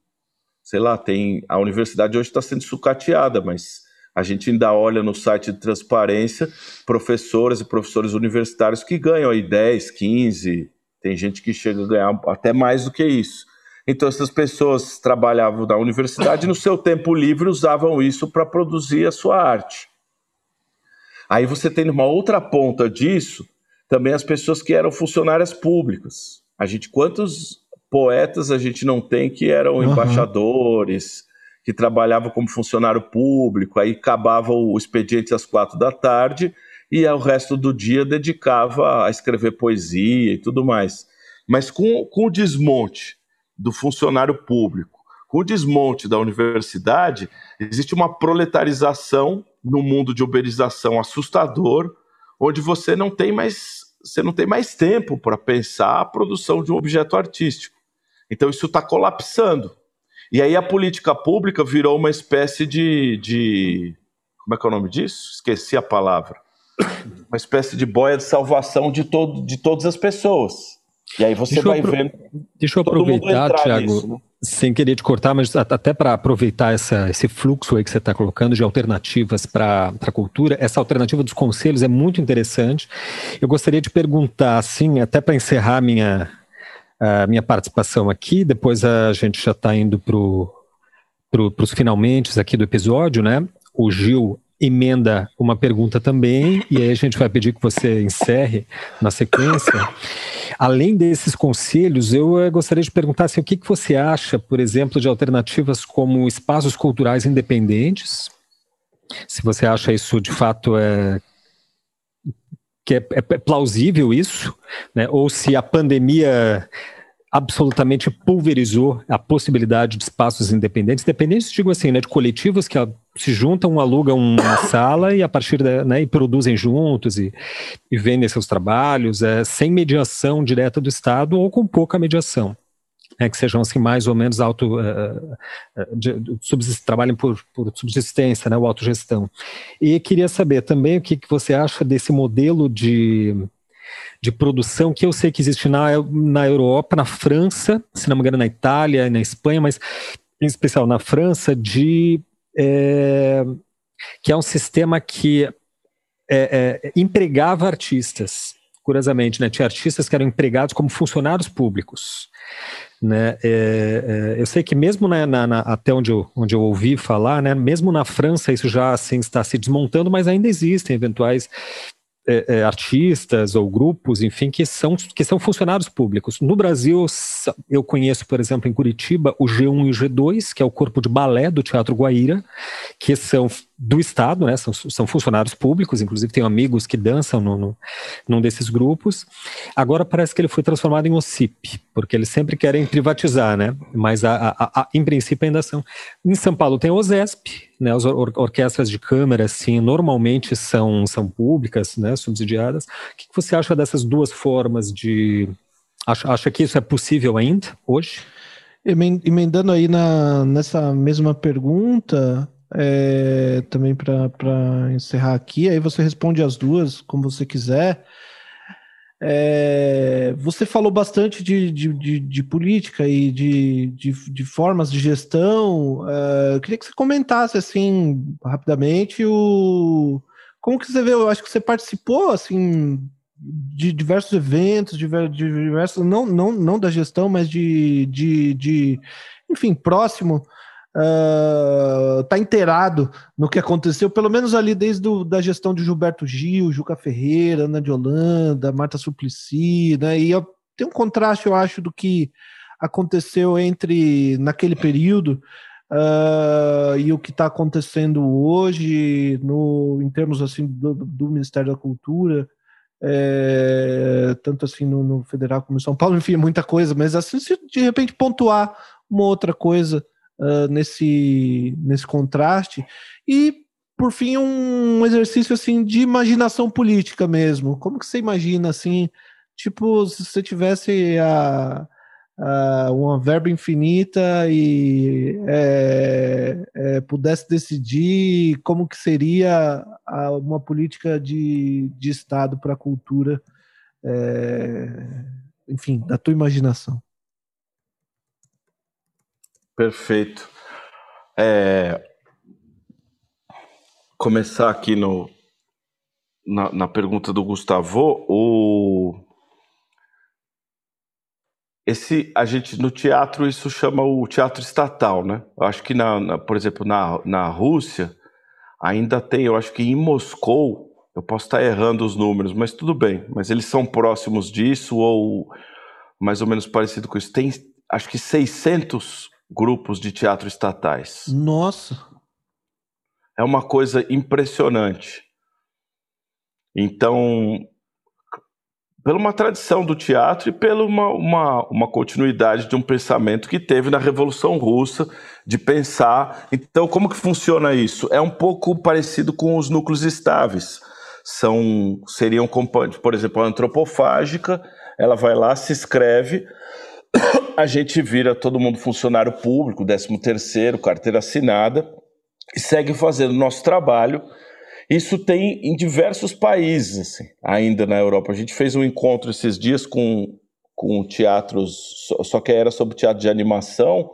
sei 0.62 0.78
lá, 0.78 0.96
tem 0.96 1.42
a 1.48 1.58
universidade 1.58 2.16
hoje 2.16 2.28
está 2.28 2.40
sendo 2.40 2.62
sucateada, 2.62 3.40
mas 3.40 3.83
a 4.14 4.22
gente 4.22 4.50
ainda 4.50 4.72
olha 4.72 5.02
no 5.02 5.14
site 5.14 5.50
de 5.50 5.58
transparência 5.58 6.48
professoras 6.86 7.60
e 7.60 7.64
professores 7.64 8.12
universitários 8.12 8.84
que 8.84 8.98
ganham 8.98 9.30
aí 9.30 9.42
10, 9.42 9.90
15, 9.90 10.70
tem 11.02 11.16
gente 11.16 11.42
que 11.42 11.52
chega 11.52 11.82
a 11.82 11.86
ganhar 11.86 12.20
até 12.28 12.52
mais 12.52 12.84
do 12.84 12.92
que 12.92 13.04
isso. 13.04 13.46
Então, 13.86 14.08
essas 14.08 14.30
pessoas 14.30 14.98
trabalhavam 14.98 15.66
na 15.66 15.76
universidade 15.76 16.44
e 16.44 16.48
no 16.48 16.54
seu 16.54 16.78
tempo 16.78 17.14
livre 17.14 17.48
usavam 17.48 18.00
isso 18.00 18.30
para 18.30 18.46
produzir 18.46 19.06
a 19.06 19.12
sua 19.12 19.42
arte. 19.42 19.88
Aí 21.28 21.44
você 21.44 21.68
tem 21.68 21.90
uma 21.90 22.06
outra 22.06 22.40
ponta 22.40 22.88
disso 22.88 23.46
também 23.88 24.14
as 24.14 24.24
pessoas 24.24 24.62
que 24.62 24.72
eram 24.72 24.90
funcionárias 24.90 25.52
públicas. 25.52 26.42
A 26.58 26.64
gente, 26.64 26.88
quantos 26.88 27.60
poetas 27.90 28.50
a 28.50 28.58
gente 28.58 28.86
não 28.86 29.00
tem 29.00 29.28
que 29.28 29.50
eram 29.50 29.76
uhum. 29.76 29.84
embaixadores, 29.84 31.24
que 31.64 31.72
trabalhavam 31.72 32.30
como 32.30 32.48
funcionário 32.48 33.00
público, 33.00 33.80
aí 33.80 33.92
acabava 33.92 34.52
o 34.52 34.76
expediente 34.76 35.34
às 35.34 35.46
quatro 35.46 35.78
da 35.78 35.90
tarde 35.90 36.54
e 36.92 37.06
o 37.06 37.18
resto 37.18 37.56
do 37.56 37.72
dia 37.72 38.04
dedicava 38.04 39.06
a 39.06 39.10
escrever 39.10 39.52
poesia 39.52 40.34
e 40.34 40.38
tudo 40.38 40.64
mais. 40.64 41.06
Mas 41.48 41.70
com, 41.70 42.04
com 42.06 42.26
o 42.26 42.30
desmonte 42.30 43.16
do 43.56 43.72
funcionário 43.72 44.34
público, 44.44 45.00
com 45.26 45.38
o 45.38 45.44
desmonte 45.44 46.06
da 46.06 46.18
universidade, 46.18 47.28
existe 47.58 47.94
uma 47.94 48.18
proletarização 48.18 49.44
no 49.64 49.82
mundo 49.82 50.14
de 50.14 50.22
uberização 50.22 51.00
assustador, 51.00 51.96
onde 52.38 52.60
você 52.60 52.94
não 52.94 53.10
tem 53.10 53.32
mais 53.32 53.82
você 54.04 54.22
não 54.22 54.34
tem 54.34 54.46
mais 54.46 54.74
tempo 54.74 55.18
para 55.18 55.38
pensar 55.38 55.98
a 55.98 56.04
produção 56.04 56.62
de 56.62 56.70
um 56.70 56.76
objeto 56.76 57.16
artístico. 57.16 57.74
Então 58.30 58.50
isso 58.50 58.66
está 58.66 58.82
colapsando. 58.82 59.74
E 60.34 60.42
aí 60.42 60.56
a 60.56 60.62
política 60.62 61.14
pública 61.14 61.62
virou 61.62 61.96
uma 61.96 62.10
espécie 62.10 62.66
de, 62.66 63.16
de. 63.18 63.94
Como 64.42 64.56
é 64.56 64.58
que 64.58 64.66
é 64.66 64.68
o 64.68 64.70
nome 64.72 64.90
disso? 64.90 65.30
Esqueci 65.32 65.76
a 65.76 65.82
palavra. 65.82 66.34
Uma 67.28 67.36
espécie 67.36 67.76
de 67.76 67.86
boia 67.86 68.16
de 68.16 68.24
salvação 68.24 68.90
de, 68.90 69.04
todo, 69.04 69.46
de 69.46 69.56
todas 69.56 69.86
as 69.86 69.96
pessoas. 69.96 70.54
E 71.20 71.24
aí 71.24 71.36
você 71.36 71.54
deixa 71.54 71.68
vai 71.68 71.80
vendo. 71.80 72.10
Deixa 72.58 72.80
eu 72.80 72.80
aproveitar, 72.80 73.52
Tiago, 73.62 74.08
né? 74.08 74.16
sem 74.42 74.74
querer 74.74 74.96
te 74.96 75.04
cortar, 75.04 75.34
mas 75.34 75.54
até 75.54 75.94
para 75.94 76.14
aproveitar 76.14 76.74
essa, 76.74 77.08
esse 77.08 77.28
fluxo 77.28 77.76
aí 77.76 77.84
que 77.84 77.90
você 77.90 77.98
está 77.98 78.12
colocando 78.12 78.56
de 78.56 78.62
alternativas 78.64 79.46
para 79.46 79.94
a 80.00 80.10
cultura, 80.10 80.56
essa 80.58 80.80
alternativa 80.80 81.22
dos 81.22 81.32
conselhos 81.32 81.80
é 81.80 81.88
muito 81.88 82.20
interessante. 82.20 82.88
Eu 83.40 83.46
gostaria 83.46 83.80
de 83.80 83.88
perguntar, 83.88 84.58
assim, 84.58 84.98
até 84.98 85.20
para 85.20 85.36
encerrar 85.36 85.80
minha, 85.80 86.28
a 87.00 87.26
minha 87.26 87.42
participação 87.42 88.08
aqui, 88.08 88.44
depois 88.44 88.84
a 88.84 89.12
gente 89.12 89.42
já 89.42 89.50
está 89.50 89.74
indo 89.74 89.98
para 89.98 90.16
pro, 91.30 91.54
os 91.58 91.72
finalmente 91.72 92.38
aqui 92.38 92.56
do 92.56 92.64
episódio, 92.64 93.22
né? 93.22 93.46
O 93.72 93.90
Gil 93.90 94.40
emenda 94.60 95.28
uma 95.38 95.56
pergunta 95.56 96.00
também, 96.00 96.64
e 96.70 96.78
aí 96.78 96.90
a 96.90 96.94
gente 96.94 97.18
vai 97.18 97.28
pedir 97.28 97.52
que 97.52 97.60
você 97.60 98.02
encerre 98.02 98.66
na 99.02 99.10
sequência. 99.10 99.72
Além 100.58 100.96
desses 100.96 101.34
conselhos, 101.34 102.14
eu 102.14 102.38
eh, 102.40 102.50
gostaria 102.50 102.82
de 102.82 102.90
perguntar 102.90 103.24
assim, 103.24 103.40
o 103.40 103.44
que, 103.44 103.56
que 103.56 103.68
você 103.68 103.96
acha, 103.96 104.38
por 104.38 104.60
exemplo, 104.60 105.00
de 105.00 105.08
alternativas 105.08 105.84
como 105.84 106.28
espaços 106.28 106.76
culturais 106.76 107.26
independentes? 107.26 108.30
Se 109.28 109.42
você 109.42 109.66
acha 109.66 109.92
isso 109.92 110.20
de 110.20 110.30
fato 110.30 110.76
é 110.76 111.20
que 112.84 112.94
é, 112.94 113.06
é 113.12 113.38
plausível 113.38 114.12
isso, 114.12 114.54
né? 114.94 115.08
ou 115.08 115.30
se 115.30 115.56
a 115.56 115.62
pandemia 115.62 116.68
absolutamente 117.34 118.08
pulverizou 118.12 119.02
a 119.08 119.18
possibilidade 119.18 119.96
de 119.96 120.04
espaços 120.04 120.52
independentes, 120.52 121.02
independentes, 121.02 121.50
digo 121.50 121.68
assim, 121.68 121.90
né, 121.90 122.00
de 122.00 122.06
coletivos 122.06 122.68
que 122.68 122.78
se 123.16 123.32
juntam, 123.32 123.80
alugam 123.80 124.16
uma 124.16 124.56
sala 124.68 125.16
e 125.16 125.20
a 125.20 125.28
partir 125.28 125.60
da, 125.60 125.84
né, 125.84 126.02
e 126.02 126.06
produzem 126.06 126.56
juntos 126.56 127.18
e, 127.18 127.34
e 127.90 127.98
vendem 127.98 128.28
seus 128.28 128.46
trabalhos, 128.46 129.20
é, 129.20 129.42
sem 129.42 129.68
mediação 129.68 130.44
direta 130.44 130.80
do 130.80 130.88
Estado 130.88 131.36
ou 131.36 131.50
com 131.50 131.66
pouca 131.66 131.98
mediação. 131.98 132.56
É, 133.18 133.28
que 133.28 133.36
sejam 133.36 133.60
assim 133.60 133.78
mais 133.78 134.06
ou 134.08 134.14
menos 134.14 134.40
auto 134.40 134.80
uh, 134.80 135.38
trabalhem 136.84 137.14
por, 137.14 137.40
por 137.54 137.72
subsistência, 137.74 138.50
né, 138.50 138.56
ou 138.56 138.66
autogestão. 138.66 139.30
E 139.80 140.00
queria 140.00 140.26
saber 140.26 140.62
também 140.62 140.98
o 140.98 141.00
que, 141.00 141.16
que 141.16 141.30
você 141.30 141.54
acha 141.54 141.84
desse 141.84 142.12
modelo 142.12 142.68
de 142.68 143.36
de 144.20 144.32
produção 144.32 144.94
que 144.94 145.04
eu 145.04 145.12
sei 145.12 145.30
que 145.30 145.42
existe 145.42 145.68
na, 145.68 146.02
na 146.10 146.46
Europa, 146.46 146.96
na 146.96 147.04
França, 147.04 147.84
se 147.92 148.08
não 148.08 148.16
me 148.16 148.20
engano 148.20 148.38
na 148.38 148.46
Itália 148.46 149.10
na 149.10 149.20
Espanha, 149.20 149.60
mas 149.60 149.78
em 150.40 150.46
especial 150.46 150.86
na 150.86 150.98
França, 150.98 151.54
de 151.54 152.20
é, 152.56 153.44
que 154.22 154.32
é 154.32 154.36
um 154.36 154.42
sistema 154.42 155.00
que 155.00 155.44
é, 156.30 156.80
é, 156.84 156.92
empregava 156.96 157.66
artistas. 157.66 158.54
Curiosamente, 158.82 159.40
né, 159.40 159.48
tinha 159.48 159.66
artistas 159.66 160.08
que 160.08 160.14
eram 160.14 160.26
empregados 160.26 160.74
como 160.74 160.88
funcionários 160.88 161.48
públicos. 161.48 162.28
Né? 163.02 163.36
É, 163.42 164.34
é, 164.36 164.40
eu 164.40 164.46
sei 164.46 164.62
que 164.62 164.74
mesmo 164.74 165.06
na, 165.06 165.26
na, 165.26 165.46
na, 165.46 165.60
até 165.60 165.92
onde 165.92 166.10
eu, 166.10 166.30
onde 166.34 166.54
eu 166.54 166.60
ouvi 166.60 166.96
falar, 166.96 167.42
né, 167.42 167.54
mesmo 167.54 167.92
na 167.92 168.04
França 168.04 168.52
isso 168.52 168.68
já 168.68 168.92
assim 168.92 169.18
está 169.18 169.44
se 169.44 169.58
desmontando, 169.58 170.10
mas 170.10 170.26
ainda 170.26 170.48
existem 170.48 170.96
eventuais 170.96 171.48
é, 172.26 172.56
é, 172.56 172.64
artistas 172.64 173.54
ou 173.54 173.68
grupos, 173.68 174.22
enfim, 174.22 174.50
que 174.50 174.64
são, 174.64 174.96
que 174.96 175.24
são 175.24 175.38
funcionários 175.38 175.88
públicos. 175.88 176.40
No 176.40 176.56
Brasil, 176.56 177.04
eu 177.68 177.84
conheço, 177.84 178.26
por 178.26 178.40
exemplo, 178.40 178.68
em 178.68 178.72
Curitiba, 178.72 179.34
o 179.38 179.46
G1 179.46 179.86
e 179.86 179.90
o 179.90 179.92
G2, 179.92 180.54
que 180.54 180.62
é 180.62 180.66
o 180.66 180.70
corpo 180.70 181.00
de 181.00 181.08
balé 181.08 181.50
do 181.50 181.62
Teatro 181.62 181.94
Guaíra, 181.94 182.42
que 182.98 183.14
são 183.14 183.48
do 183.76 183.98
Estado, 183.98 184.46
né? 184.46 184.56
São, 184.56 184.72
são 184.72 185.06
funcionários 185.06 185.52
públicos, 185.52 186.00
inclusive 186.00 186.32
tenho 186.32 186.46
amigos 186.46 186.86
que 186.86 186.96
dançam 186.96 187.40
no, 187.40 187.58
no, 187.58 187.76
num 188.26 188.40
desses 188.40 188.70
grupos. 188.70 189.26
Agora 189.74 190.04
parece 190.04 190.34
que 190.34 190.40
ele 190.40 190.48
foi 190.48 190.62
transformado 190.62 191.06
em 191.06 191.12
OCIP, 191.12 191.80
porque 191.92 192.14
eles 192.16 192.28
sempre 192.28 192.56
querem 192.56 192.86
privatizar, 192.86 193.56
né? 193.56 193.76
Mas 193.92 194.24
a, 194.24 194.54
a, 194.58 194.80
a, 194.80 194.88
em 194.94 195.04
princípio 195.04 195.46
ainda 195.46 195.60
são. 195.60 195.84
Em 196.24 196.34
São 196.34 196.54
Paulo 196.54 196.78
tem 196.78 196.90
o 196.90 196.94
OSESP, 196.94 197.68
né? 197.84 197.94
As 197.94 198.04
or, 198.04 198.32
orquestras 198.34 198.90
de 198.90 198.98
câmara, 198.98 199.44
assim, 199.44 199.80
normalmente 199.80 200.56
são, 200.56 201.06
são 201.06 201.28
públicas, 201.28 201.96
né? 201.96 202.16
Subsidiadas. 202.16 202.84
O 202.84 202.88
que, 203.16 203.26
você 203.34 203.54
acha 203.54 203.76
dessas 203.76 204.02
duas 204.02 204.32
formas 204.32 204.92
de. 204.92 205.48
Acha, 206.06 206.32
acha 206.32 206.50
que 206.50 206.64
isso 206.64 206.76
é 206.76 206.80
possível 206.80 207.36
ainda, 207.36 207.68
hoje? 207.86 208.20
Emendando 208.84 209.72
aí 209.72 209.88
na, 209.88 210.44
nessa 210.44 210.92
mesma 210.92 211.34
pergunta, 211.34 212.48
é, 212.74 213.62
também 213.70 213.94
para 213.94 214.92
encerrar 214.92 215.34
aqui, 215.34 215.68
aí 215.68 215.78
você 215.78 216.02
responde 216.02 216.42
as 216.42 216.56
duas, 216.56 217.00
como 217.00 217.30
você 217.30 217.46
quiser. 217.46 218.04
É, 219.26 220.34
você 220.36 220.66
falou 220.66 220.90
bastante 220.90 221.42
de, 221.42 221.72
de, 221.72 221.92
de, 221.94 222.20
de 222.20 222.42
política 222.42 223.08
e 223.08 223.32
de, 223.32 224.44
formas 224.44 224.92
de 224.92 224.98
gestão. 224.98 226.06
É, 226.06 226.56
eu 226.56 226.60
queria 226.60 226.76
que 226.76 226.84
você 226.84 226.92
comentasse 226.94 227.56
assim 227.56 228.22
rapidamente 228.44 229.24
o 229.24 230.20
como 230.60 230.78
que 230.78 230.92
você 230.92 231.02
vê. 231.02 231.14
Eu 231.14 231.30
acho 231.30 231.42
que 231.42 231.48
você 231.48 231.58
participou 231.58 232.32
assim 232.32 233.00
de 233.38 233.94
diversos 233.94 234.34
eventos, 234.34 234.98
de 234.98 235.08
diversos 235.08 236.04
não 236.04 236.26
não 236.26 236.52
não 236.52 236.78
da 236.78 236.90
gestão, 236.90 237.26
mas 237.26 237.48
de, 237.48 238.04
de, 238.04 238.52
de 238.52 239.00
enfim 239.50 239.72
próximo 239.72 240.46
está 240.96 242.36
uh, 242.36 242.40
inteirado 242.40 243.10
no 243.36 243.48
que 243.48 243.58
aconteceu, 243.58 244.08
pelo 244.08 244.30
menos 244.30 244.54
ali 244.54 244.74
desde 244.74 245.08
a 245.08 245.24
da 245.24 245.40
gestão 245.40 245.74
de 245.74 245.82
Gilberto 245.82 246.24
Gil, 246.24 246.70
Juca 246.70 246.94
Ferreira, 246.94 247.64
Ana 247.64 247.80
de 247.80 247.90
Holanda, 247.90 248.70
Marta 248.70 248.96
Suplicy, 248.96 249.98
né? 250.00 250.18
E 250.18 250.30
eu, 250.30 250.46
tem 250.76 250.86
um 250.86 250.90
contraste, 250.90 251.46
eu 251.46 251.54
acho, 251.54 251.82
do 251.82 251.92
que 251.92 252.30
aconteceu 252.80 253.58
entre 253.58 254.38
naquele 254.38 254.76
período 254.76 255.42
uh, 255.90 256.96
e 256.96 257.12
o 257.12 257.18
que 257.18 257.30
está 257.30 257.46
acontecendo 257.46 258.24
hoje, 258.24 259.40
no, 259.42 259.98
em 260.00 260.10
termos 260.10 260.40
assim 260.40 260.64
do, 260.64 260.94
do 260.94 261.28
Ministério 261.28 261.72
da 261.72 261.78
Cultura. 261.78 262.48
É, 263.06 264.34
tanto 264.42 264.64
assim 264.64 264.86
no, 264.86 265.04
no, 265.04 265.24
federal 265.24 265.60
como 265.60 265.76
em 265.76 265.82
São 265.82 265.94
Paulo, 265.94 266.16
enfim, 266.16 266.34
é 266.34 266.36
muita 266.38 266.62
coisa, 266.62 266.94
mas 266.94 267.14
assim, 267.14 267.38
se 267.38 267.58
de 267.66 267.80
repente 267.80 268.14
pontuar 268.14 268.74
uma 269.10 269.24
outra 269.24 269.52
coisa 269.52 270.02
uh, 270.38 270.68
nesse, 270.68 271.74
nesse 271.78 272.06
contraste. 272.06 272.84
E, 273.26 273.64
por 273.96 274.12
fim, 274.12 274.36
um 274.36 275.04
exercício 275.06 275.54
assim 275.54 275.84
de 275.84 276.00
imaginação 276.00 276.70
política 276.70 277.26
mesmo. 277.28 277.76
Como 277.78 277.98
que 277.98 278.06
você 278.06 278.18
imagina 278.18 278.70
assim, 278.70 279.08
tipo, 279.56 280.06
se 280.06 280.24
você 280.24 280.42
tivesse 280.42 281.16
a, 281.18 281.86
a 282.38 282.90
uma 282.92 283.20
verba 283.20 283.48
infinita 283.48 284.48
e 284.48 285.38
é, 285.46 286.66
é, 286.74 287.00
pudesse 287.02 287.48
decidir 287.48 288.58
como 288.64 288.88
que 288.88 288.96
seria 288.96 289.84
a, 290.06 290.30
uma 290.32 290.60
política 290.60 291.20
de, 291.20 291.88
de 291.96 292.10
Estado 292.10 292.58
para 292.58 292.74
a 292.74 292.76
cultura, 292.76 293.40
é, 294.04 294.88
enfim, 295.68 296.00
da 296.06 296.18
tua 296.18 296.32
imaginação. 296.32 297.00
Perfeito. 299.76 300.48
É, 301.36 302.00
começar 304.16 304.70
aqui 304.70 304.94
no, 304.94 305.28
na, 306.46 306.72
na, 306.72 306.88
pergunta 306.88 307.32
do 307.32 307.42
Gustavo, 307.42 308.24
o 308.28 309.14
esse 311.84 312.32
a 312.36 312.44
gente 312.44 312.80
no 312.80 312.90
teatro 312.90 313.48
isso 313.48 313.68
chama 313.68 314.02
o 314.02 314.26
teatro 314.28 314.62
estatal, 314.62 315.24
né? 315.24 315.44
Eu 315.58 315.66
acho 315.66 315.82
que 315.82 315.92
na, 315.92 316.20
na, 316.20 316.38
por 316.38 316.56
exemplo 316.56 316.86
na, 316.86 317.20
na 317.24 317.48
Rússia 317.48 318.16
ainda 318.80 319.20
tem, 319.20 319.46
eu 319.46 319.56
acho 319.56 319.72
que 319.72 319.82
em 319.82 319.96
Moscou, 319.96 320.88
eu 321.16 321.22
posso 321.22 321.46
estar 321.46 321.62
errando 321.62 322.06
os 322.06 322.14
números, 322.14 322.52
mas 322.52 322.72
tudo 322.72 322.94
bem, 322.94 323.26
mas 323.28 323.50
eles 323.50 323.64
são 323.64 323.84
próximos 323.84 324.52
disso 324.52 324.96
ou 324.96 325.48
mais 326.20 326.40
ou 326.40 326.46
menos 326.46 326.64
parecido 326.64 327.08
com 327.08 327.18
isso. 327.18 327.32
Tem 327.32 327.50
acho 327.90 328.08
que 328.08 328.18
600 328.18 329.33
grupos 329.50 330.00
de 330.00 330.12
teatro 330.12 330.48
estatais. 330.48 331.24
Nossa! 331.28 331.96
É 333.38 333.42
uma 333.42 333.62
coisa 333.62 334.06
impressionante. 334.12 335.22
Então, 336.76 337.58
pela 339.04 339.18
uma 339.18 339.32
tradição 339.32 339.84
do 339.84 339.94
teatro 339.94 340.48
e 340.48 340.52
pela 340.52 340.82
uma, 340.82 341.08
uma, 341.08 341.68
uma, 341.68 341.88
continuidade 341.90 342.68
de 342.68 342.74
um 342.74 342.80
pensamento 342.80 343.48
que 343.48 343.60
teve 343.60 343.90
na 343.90 343.98
Revolução 343.98 344.56
Russa, 344.56 345.06
de 345.46 345.58
pensar. 345.58 346.48
Então, 346.50 346.88
como 346.88 347.08
que 347.08 347.16
funciona 347.16 347.74
isso? 347.74 348.08
É 348.10 348.20
um 348.20 348.30
pouco 348.30 348.80
parecido 348.80 349.32
com 349.32 349.58
os 349.58 349.68
núcleos 349.68 350.02
estáveis. 350.02 350.80
São, 351.22 352.00
seriam, 352.06 352.48
por 352.48 353.14
exemplo, 353.14 353.42
a 353.42 353.46
antropofágica, 353.46 354.62
ela 354.98 355.14
vai 355.14 355.34
lá, 355.34 355.54
se 355.54 355.72
inscreve, 355.72 356.46
a 357.56 357.66
gente 357.66 358.00
vira 358.02 358.34
todo 358.34 358.60
mundo 358.60 358.78
funcionário 358.78 359.32
público, 359.32 359.84
13 359.84 360.18
terceiro, 360.18 360.78
carteira 360.78 361.18
assinada, 361.18 361.88
e 362.54 362.60
segue 362.60 362.94
fazendo 362.94 363.30
o 363.30 363.38
nosso 363.38 363.62
trabalho. 363.62 364.22
Isso 364.88 365.18
tem 365.18 365.60
em 365.62 365.74
diversos 365.74 366.32
países, 366.32 366.98
assim, 366.98 367.24
ainda 367.42 367.86
na 367.86 367.98
Europa. 367.98 368.32
A 368.32 368.34
gente 368.34 368.52
fez 368.52 368.76
um 368.76 368.84
encontro 368.84 369.30
esses 369.30 369.58
dias 369.58 369.86
com, 369.86 370.38
com 370.74 371.06
teatros, 371.06 372.06
só 372.22 372.40
que 372.40 372.52
era 372.52 372.70
sobre 372.70 372.94
teatro 372.94 373.20
de 373.20 373.28
animação, 373.28 374.10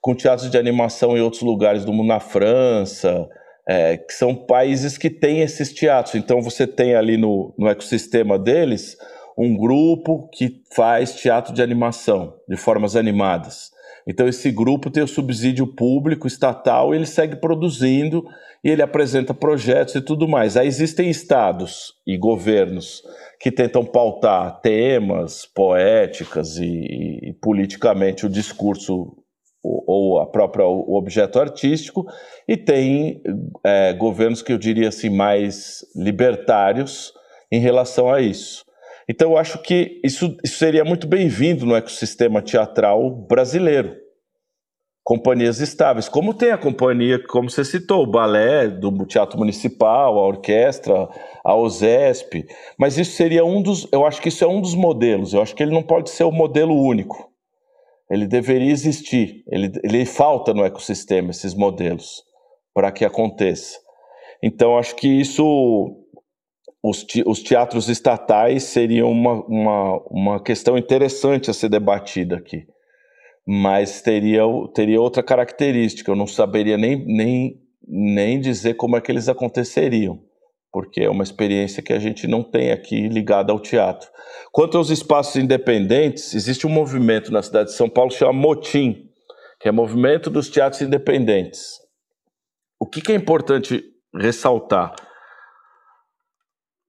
com 0.00 0.14
teatros 0.14 0.50
de 0.50 0.58
animação 0.58 1.16
em 1.16 1.20
outros 1.20 1.42
lugares 1.42 1.84
do 1.84 1.92
mundo, 1.92 2.08
na 2.08 2.20
França, 2.20 3.28
é, 3.68 3.96
que 3.98 4.12
são 4.12 4.34
países 4.34 4.98
que 4.98 5.10
têm 5.10 5.42
esses 5.42 5.72
teatros. 5.72 6.16
Então 6.16 6.42
você 6.42 6.66
tem 6.66 6.94
ali 6.94 7.16
no, 7.16 7.54
no 7.56 7.68
ecossistema 7.68 8.38
deles 8.38 8.96
um 9.40 9.56
grupo 9.56 10.28
que 10.34 10.60
faz 10.74 11.14
teatro 11.14 11.54
de 11.54 11.62
animação, 11.62 12.34
de 12.46 12.58
formas 12.58 12.94
animadas. 12.94 13.70
Então, 14.06 14.28
esse 14.28 14.50
grupo 14.50 14.90
tem 14.90 15.02
o 15.02 15.08
subsídio 15.08 15.66
público, 15.66 16.26
estatal, 16.26 16.94
ele 16.94 17.06
segue 17.06 17.36
produzindo 17.36 18.22
e 18.62 18.68
ele 18.68 18.82
apresenta 18.82 19.32
projetos 19.32 19.94
e 19.94 20.02
tudo 20.02 20.28
mais. 20.28 20.58
Aí 20.58 20.66
existem 20.66 21.08
estados 21.08 21.94
e 22.06 22.18
governos 22.18 23.02
que 23.40 23.50
tentam 23.50 23.82
pautar 23.82 24.60
temas, 24.60 25.46
poéticas 25.46 26.58
e, 26.58 26.66
e 27.22 27.32
politicamente 27.40 28.26
o 28.26 28.28
discurso 28.28 29.16
ou, 29.62 29.84
ou 29.86 30.20
a 30.20 30.26
própria 30.26 30.66
o 30.66 30.94
objeto 30.96 31.38
artístico, 31.38 32.04
e 32.46 32.58
tem 32.58 33.22
é, 33.64 33.94
governos 33.94 34.42
que 34.42 34.52
eu 34.52 34.58
diria 34.58 34.88
assim 34.88 35.08
mais 35.08 35.78
libertários 35.96 37.14
em 37.50 37.58
relação 37.58 38.12
a 38.12 38.20
isso. 38.20 38.68
Então, 39.10 39.32
eu 39.32 39.36
acho 39.36 39.60
que 39.60 40.00
isso, 40.04 40.36
isso 40.44 40.56
seria 40.56 40.84
muito 40.84 41.04
bem-vindo 41.04 41.66
no 41.66 41.74
ecossistema 41.74 42.40
teatral 42.40 43.10
brasileiro. 43.10 43.96
Companhias 45.02 45.58
estáveis, 45.58 46.08
como 46.08 46.32
tem 46.32 46.52
a 46.52 46.56
companhia, 46.56 47.20
como 47.26 47.50
você 47.50 47.64
citou, 47.64 48.04
o 48.04 48.06
balé 48.06 48.68
do 48.68 49.04
Teatro 49.04 49.36
Municipal, 49.36 50.16
a 50.16 50.24
orquestra, 50.24 51.08
a 51.44 51.56
OSESP, 51.56 52.46
mas 52.78 52.98
isso 52.98 53.16
seria 53.16 53.44
um 53.44 53.60
dos, 53.60 53.88
eu 53.90 54.06
acho 54.06 54.22
que 54.22 54.28
isso 54.28 54.44
é 54.44 54.46
um 54.46 54.60
dos 54.60 54.76
modelos, 54.76 55.34
eu 55.34 55.42
acho 55.42 55.56
que 55.56 55.62
ele 55.64 55.74
não 55.74 55.82
pode 55.82 56.08
ser 56.10 56.22
o 56.22 56.30
modelo 56.30 56.80
único. 56.80 57.32
Ele 58.08 58.28
deveria 58.28 58.70
existir, 58.70 59.42
ele, 59.48 59.72
ele 59.82 60.06
falta 60.06 60.54
no 60.54 60.64
ecossistema 60.64 61.32
esses 61.32 61.52
modelos 61.52 62.22
para 62.72 62.92
que 62.92 63.04
aconteça. 63.04 63.76
Então, 64.40 64.78
acho 64.78 64.94
que 64.94 65.08
isso 65.08 65.99
os, 66.82 67.06
os 67.26 67.42
teatros 67.42 67.88
estatais 67.88 68.64
seriam 68.64 69.10
uma, 69.10 69.44
uma, 69.44 69.96
uma 70.10 70.42
questão 70.42 70.78
interessante 70.78 71.50
a 71.50 71.54
ser 71.54 71.68
debatida 71.68 72.36
aqui. 72.36 72.66
Mas 73.46 74.00
teria, 74.02 74.42
teria 74.74 75.00
outra 75.00 75.22
característica, 75.22 76.10
eu 76.10 76.16
não 76.16 76.26
saberia 76.26 76.76
nem, 76.76 77.04
nem 77.04 77.60
nem 77.90 78.40
dizer 78.40 78.74
como 78.74 78.96
é 78.96 79.00
que 79.00 79.10
eles 79.10 79.28
aconteceriam, 79.28 80.22
porque 80.72 81.02
é 81.02 81.10
uma 81.10 81.24
experiência 81.24 81.82
que 81.82 81.92
a 81.92 81.98
gente 81.98 82.28
não 82.28 82.42
tem 82.42 82.70
aqui 82.70 83.08
ligada 83.08 83.52
ao 83.52 83.58
teatro. 83.58 84.08
Quanto 84.52 84.78
aos 84.78 84.90
espaços 84.90 85.36
independentes, 85.36 86.34
existe 86.34 86.66
um 86.66 86.70
movimento 86.70 87.32
na 87.32 87.42
cidade 87.42 87.70
de 87.70 87.76
São 87.76 87.88
Paulo 87.88 88.10
que 88.10 88.18
chama 88.18 88.32
Motim, 88.32 89.08
que 89.60 89.68
é 89.68 89.72
Movimento 89.72 90.30
dos 90.30 90.48
Teatros 90.48 90.80
Independentes. 90.80 91.72
O 92.78 92.86
que, 92.86 93.00
que 93.00 93.12
é 93.12 93.14
importante 93.16 93.82
ressaltar? 94.14 94.94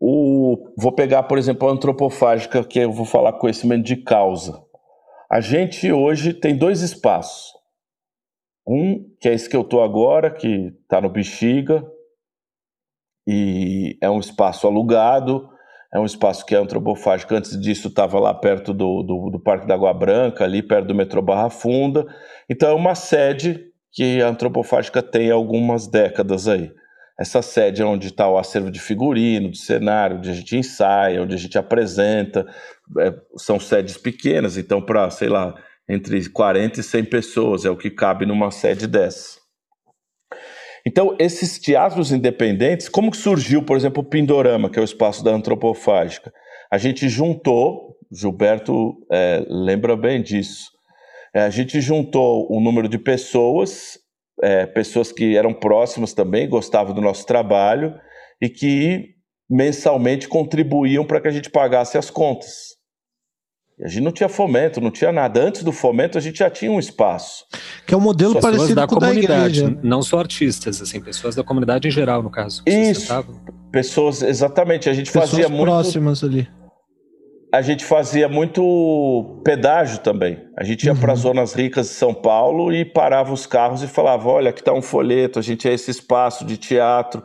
O, 0.03 0.73
vou 0.75 0.91
pegar, 0.91 1.21
por 1.23 1.37
exemplo, 1.37 1.69
a 1.69 1.71
antropofágica, 1.71 2.63
que 2.63 2.79
eu 2.79 2.91
vou 2.91 3.05
falar 3.05 3.33
conhecimento 3.33 3.85
de 3.85 3.97
causa. 3.97 4.59
A 5.31 5.39
gente 5.39 5.91
hoje 5.91 6.33
tem 6.33 6.57
dois 6.57 6.81
espaços. 6.81 7.53
Um, 8.67 9.07
que 9.19 9.29
é 9.29 9.33
esse 9.33 9.47
que 9.47 9.55
eu 9.55 9.61
estou 9.61 9.83
agora, 9.83 10.31
que 10.31 10.73
está 10.81 10.99
no 10.99 11.09
Bexiga, 11.09 11.85
e 13.27 13.95
é 14.01 14.09
um 14.09 14.19
espaço 14.19 14.65
alugado, 14.65 15.47
é 15.93 15.99
um 15.99 16.05
espaço 16.05 16.47
que 16.47 16.55
é 16.55 16.57
antropofágico. 16.57 17.35
Antes 17.35 17.59
disso, 17.59 17.89
estava 17.89 18.19
lá 18.19 18.33
perto 18.33 18.73
do, 18.73 19.03
do, 19.03 19.29
do, 19.29 19.39
Parque 19.39 19.67
da 19.67 19.75
Água 19.75 19.93
Branca, 19.93 20.43
ali 20.43 20.63
perto 20.63 20.87
do 20.87 20.95
metrô 20.95 21.21
Barra 21.21 21.51
Funda. 21.51 22.07
Então, 22.49 22.71
é 22.71 22.73
uma 22.73 22.95
sede 22.95 23.67
que 23.91 24.19
a 24.19 24.29
antropofágica 24.29 25.03
tem 25.03 25.29
algumas 25.29 25.85
décadas 25.85 26.47
aí. 26.47 26.71
Essa 27.19 27.41
sede 27.41 27.81
é 27.81 27.85
onde 27.85 28.07
está 28.07 28.27
o 28.27 28.37
acervo 28.37 28.71
de 28.71 28.79
figurino, 28.79 29.51
de 29.51 29.59
cenário, 29.59 30.17
onde 30.17 30.29
a 30.29 30.33
gente 30.33 30.57
ensaia, 30.57 31.21
onde 31.21 31.35
a 31.35 31.37
gente 31.37 31.57
apresenta. 31.57 32.45
É, 32.99 33.13
são 33.37 33.59
sedes 33.59 33.97
pequenas, 33.97 34.57
então, 34.57 34.81
para, 34.81 35.09
sei 35.09 35.29
lá, 35.29 35.53
entre 35.87 36.29
40 36.29 36.79
e 36.79 36.83
100 36.83 37.05
pessoas, 37.05 37.65
é 37.65 37.69
o 37.69 37.77
que 37.77 37.89
cabe 37.89 38.25
numa 38.25 38.49
sede 38.49 38.87
dessa. 38.87 39.39
Então, 40.85 41.15
esses 41.19 41.59
teatros 41.59 42.11
independentes, 42.11 42.89
como 42.89 43.11
que 43.11 43.17
surgiu, 43.17 43.63
por 43.63 43.77
exemplo, 43.77 44.01
o 44.01 44.05
Pindorama, 44.05 44.69
que 44.69 44.79
é 44.79 44.81
o 44.81 44.85
espaço 44.85 45.23
da 45.23 45.31
antropofágica? 45.31 46.33
A 46.71 46.77
gente 46.77 47.07
juntou, 47.07 47.97
Gilberto 48.11 48.95
é, 49.11 49.45
lembra 49.47 49.95
bem 49.95 50.21
disso, 50.21 50.71
é, 51.33 51.41
a 51.41 51.49
gente 51.49 51.79
juntou 51.79 52.47
um 52.51 52.59
número 52.59 52.89
de 52.89 52.97
pessoas, 52.97 53.99
é, 54.41 54.65
pessoas 54.65 55.11
que 55.11 55.35
eram 55.35 55.53
próximas 55.53 56.13
também, 56.13 56.47
gostavam 56.47 56.93
do 56.93 57.01
nosso 57.01 57.25
trabalho 57.25 57.93
e 58.41 58.49
que 58.49 59.15
mensalmente 59.49 60.27
contribuíam 60.27 61.05
para 61.05 61.19
que 61.19 61.27
a 61.27 61.31
gente 61.31 61.49
pagasse 61.49 61.97
as 61.97 62.09
contas. 62.09 62.71
A 63.83 63.87
gente 63.87 64.03
não 64.03 64.11
tinha 64.11 64.29
fomento, 64.29 64.79
não 64.79 64.91
tinha 64.91 65.11
nada. 65.11 65.41
Antes 65.41 65.63
do 65.63 65.71
fomento, 65.71 66.15
a 66.17 66.21
gente 66.21 66.37
já 66.37 66.51
tinha 66.51 66.71
um 66.71 66.79
espaço. 66.79 67.45
Que 67.87 67.95
é 67.95 67.97
um 67.97 68.01
modelo 68.01 68.35
pessoas 68.35 68.55
parecido 68.55 68.75
da 68.75 68.87
com 68.87 68.95
comunidade, 68.95 69.61
da 69.61 69.67
igreja. 69.67 69.79
não 69.83 70.03
só 70.03 70.19
artistas, 70.19 70.81
assim, 70.81 71.01
pessoas 71.01 71.33
da 71.33 71.43
comunidade 71.43 71.87
em 71.87 71.91
geral, 71.91 72.21
no 72.21 72.29
caso. 72.29 72.61
Isso. 72.67 73.11
Pessoas, 73.71 74.21
exatamente. 74.21 74.87
A 74.87 74.93
gente 74.93 75.11
Pessoas 75.11 75.31
fazia 75.31 75.49
muito. 75.49 75.63
próximas 75.63 76.23
ali. 76.23 76.47
A 77.53 77.61
gente 77.61 77.83
fazia 77.83 78.29
muito 78.29 79.41
pedágio 79.43 79.99
também. 79.99 80.39
A 80.57 80.63
gente 80.63 80.85
ia 80.85 80.93
Uhum. 80.93 80.99
para 80.99 81.11
as 81.13 81.19
zonas 81.19 81.53
ricas 81.53 81.87
de 81.87 81.93
São 81.95 82.13
Paulo 82.13 82.73
e 82.73 82.85
parava 82.85 83.33
os 83.33 83.45
carros 83.45 83.83
e 83.83 83.87
falava: 83.87 84.29
olha, 84.29 84.51
aqui 84.51 84.61
está 84.61 84.73
um 84.73 84.81
folheto, 84.81 85.37
a 85.37 85.41
gente 85.41 85.67
é 85.67 85.73
esse 85.73 85.91
espaço 85.91 86.45
de 86.45 86.55
teatro. 86.55 87.21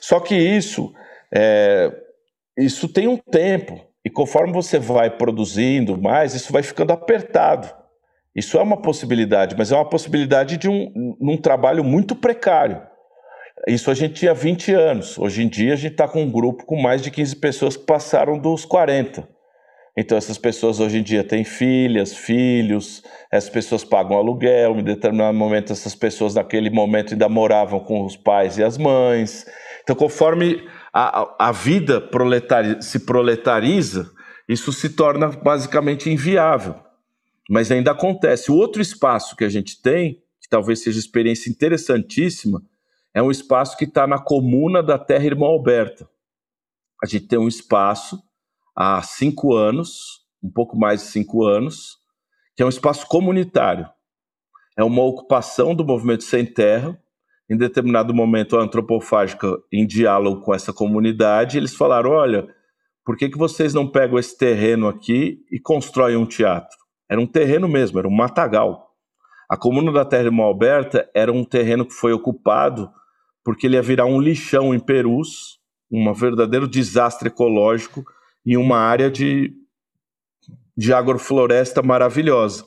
Só 0.00 0.18
que 0.18 0.34
isso, 0.34 0.92
é, 1.34 1.92
isso 2.56 2.88
tem 2.88 3.06
um 3.06 3.18
tempo. 3.18 3.78
E 4.02 4.08
conforme 4.08 4.52
você 4.52 4.78
vai 4.78 5.10
produzindo 5.10 6.00
mais, 6.00 6.34
isso 6.34 6.52
vai 6.52 6.62
ficando 6.62 6.92
apertado. 6.92 7.68
Isso 8.34 8.56
é 8.56 8.62
uma 8.62 8.76
possibilidade, 8.80 9.56
mas 9.58 9.72
é 9.72 9.74
uma 9.74 9.88
possibilidade 9.88 10.56
de 10.56 10.68
um, 10.68 11.16
num 11.20 11.36
trabalho 11.36 11.82
muito 11.82 12.14
precário. 12.14 12.80
Isso 13.66 13.90
a 13.90 13.94
gente 13.94 14.14
tinha 14.14 14.32
20 14.32 14.72
anos. 14.72 15.18
Hoje 15.18 15.42
em 15.42 15.48
dia 15.48 15.72
a 15.72 15.76
gente 15.76 15.92
está 15.92 16.06
com 16.06 16.22
um 16.22 16.30
grupo 16.30 16.64
com 16.64 16.80
mais 16.80 17.02
de 17.02 17.10
15 17.10 17.36
pessoas 17.36 17.76
que 17.76 17.84
passaram 17.84 18.38
dos 18.38 18.64
40. 18.64 19.35
Então 19.96 20.18
essas 20.18 20.36
pessoas 20.36 20.78
hoje 20.78 20.98
em 20.98 21.02
dia 21.02 21.24
têm 21.24 21.42
filhas, 21.42 22.14
filhos, 22.14 23.02
essas 23.32 23.48
pessoas 23.48 23.82
pagam 23.82 24.18
aluguel, 24.18 24.78
em 24.78 24.84
determinado 24.84 25.36
momento 25.36 25.72
essas 25.72 25.94
pessoas 25.94 26.34
naquele 26.34 26.68
momento 26.68 27.12
ainda 27.12 27.28
moravam 27.28 27.80
com 27.80 28.04
os 28.04 28.14
pais 28.14 28.58
e 28.58 28.62
as 28.62 28.76
mães. 28.76 29.46
Então 29.82 29.96
conforme 29.96 30.62
a, 30.92 31.48
a, 31.48 31.52
vida 31.52 31.98
proletari 31.98 32.82
se 32.82 33.00
proletariza, 33.00 34.10
isso 34.46 34.70
se 34.70 34.90
torna 34.90 35.28
basicamente 35.28 36.10
inviável. 36.10 36.74
Mas 37.48 37.70
ainda 37.70 37.92
acontece. 37.92 38.50
O 38.50 38.56
outro 38.56 38.82
espaço 38.82 39.34
que 39.34 39.44
a 39.44 39.48
gente 39.48 39.80
tem, 39.80 40.22
que 40.40 40.48
talvez 40.48 40.82
seja 40.82 40.98
experiência 40.98 41.48
interessantíssima, 41.48 42.62
é 43.14 43.22
um 43.22 43.30
espaço 43.30 43.76
que 43.78 43.84
está 43.84 44.06
na 44.06 44.18
comuna 44.18 44.82
da 44.82 44.98
Terra 44.98 45.24
Irmã 45.24 45.46
Alberta. 45.46 46.06
A 47.02 47.06
gente 47.06 47.26
tem 47.28 47.38
um 47.38 47.48
espaço 47.48 48.20
há 48.76 49.00
cinco 49.02 49.54
anos, 49.54 50.26
um 50.42 50.50
pouco 50.50 50.76
mais 50.78 51.00
de 51.00 51.06
cinco 51.06 51.44
anos, 51.44 51.96
que 52.54 52.62
é 52.62 52.66
um 52.66 52.68
espaço 52.68 53.06
comunitário. 53.06 53.88
É 54.76 54.84
uma 54.84 55.02
ocupação 55.02 55.74
do 55.74 55.84
movimento 55.84 56.24
Sem 56.24 56.44
Terra. 56.44 57.00
Em 57.48 57.56
determinado 57.56 58.12
momento, 58.12 58.56
a 58.56 58.62
antropofágica, 58.62 59.56
em 59.72 59.86
diálogo 59.86 60.42
com 60.42 60.54
essa 60.54 60.72
comunidade, 60.72 61.56
eles 61.56 61.74
falaram: 61.74 62.10
olha, 62.10 62.46
por 63.04 63.16
que, 63.16 63.30
que 63.30 63.38
vocês 63.38 63.72
não 63.72 63.88
pegam 63.88 64.18
esse 64.18 64.36
terreno 64.36 64.88
aqui 64.88 65.38
e 65.50 65.58
constroem 65.58 66.16
um 66.16 66.26
teatro? 66.26 66.76
Era 67.08 67.20
um 67.20 67.26
terreno 67.26 67.68
mesmo, 67.68 67.98
era 67.98 68.08
um 68.08 68.14
matagal. 68.14 68.90
A 69.48 69.56
comuna 69.56 69.92
da 69.92 70.04
Terra 70.04 70.24
Irmã 70.24 70.42
Alberta 70.42 71.08
era 71.14 71.32
um 71.32 71.44
terreno 71.44 71.86
que 71.86 71.94
foi 71.94 72.12
ocupado 72.12 72.90
porque 73.44 73.68
ele 73.68 73.76
ia 73.76 73.82
virar 73.82 74.06
um 74.06 74.20
lixão 74.20 74.74
em 74.74 74.80
Perus, 74.80 75.60
um 75.88 76.12
verdadeiro 76.12 76.66
desastre 76.66 77.28
ecológico 77.28 78.04
em 78.46 78.56
uma 78.56 78.78
área 78.78 79.10
de, 79.10 79.52
de 80.76 80.92
agrofloresta 80.92 81.82
maravilhosa. 81.82 82.64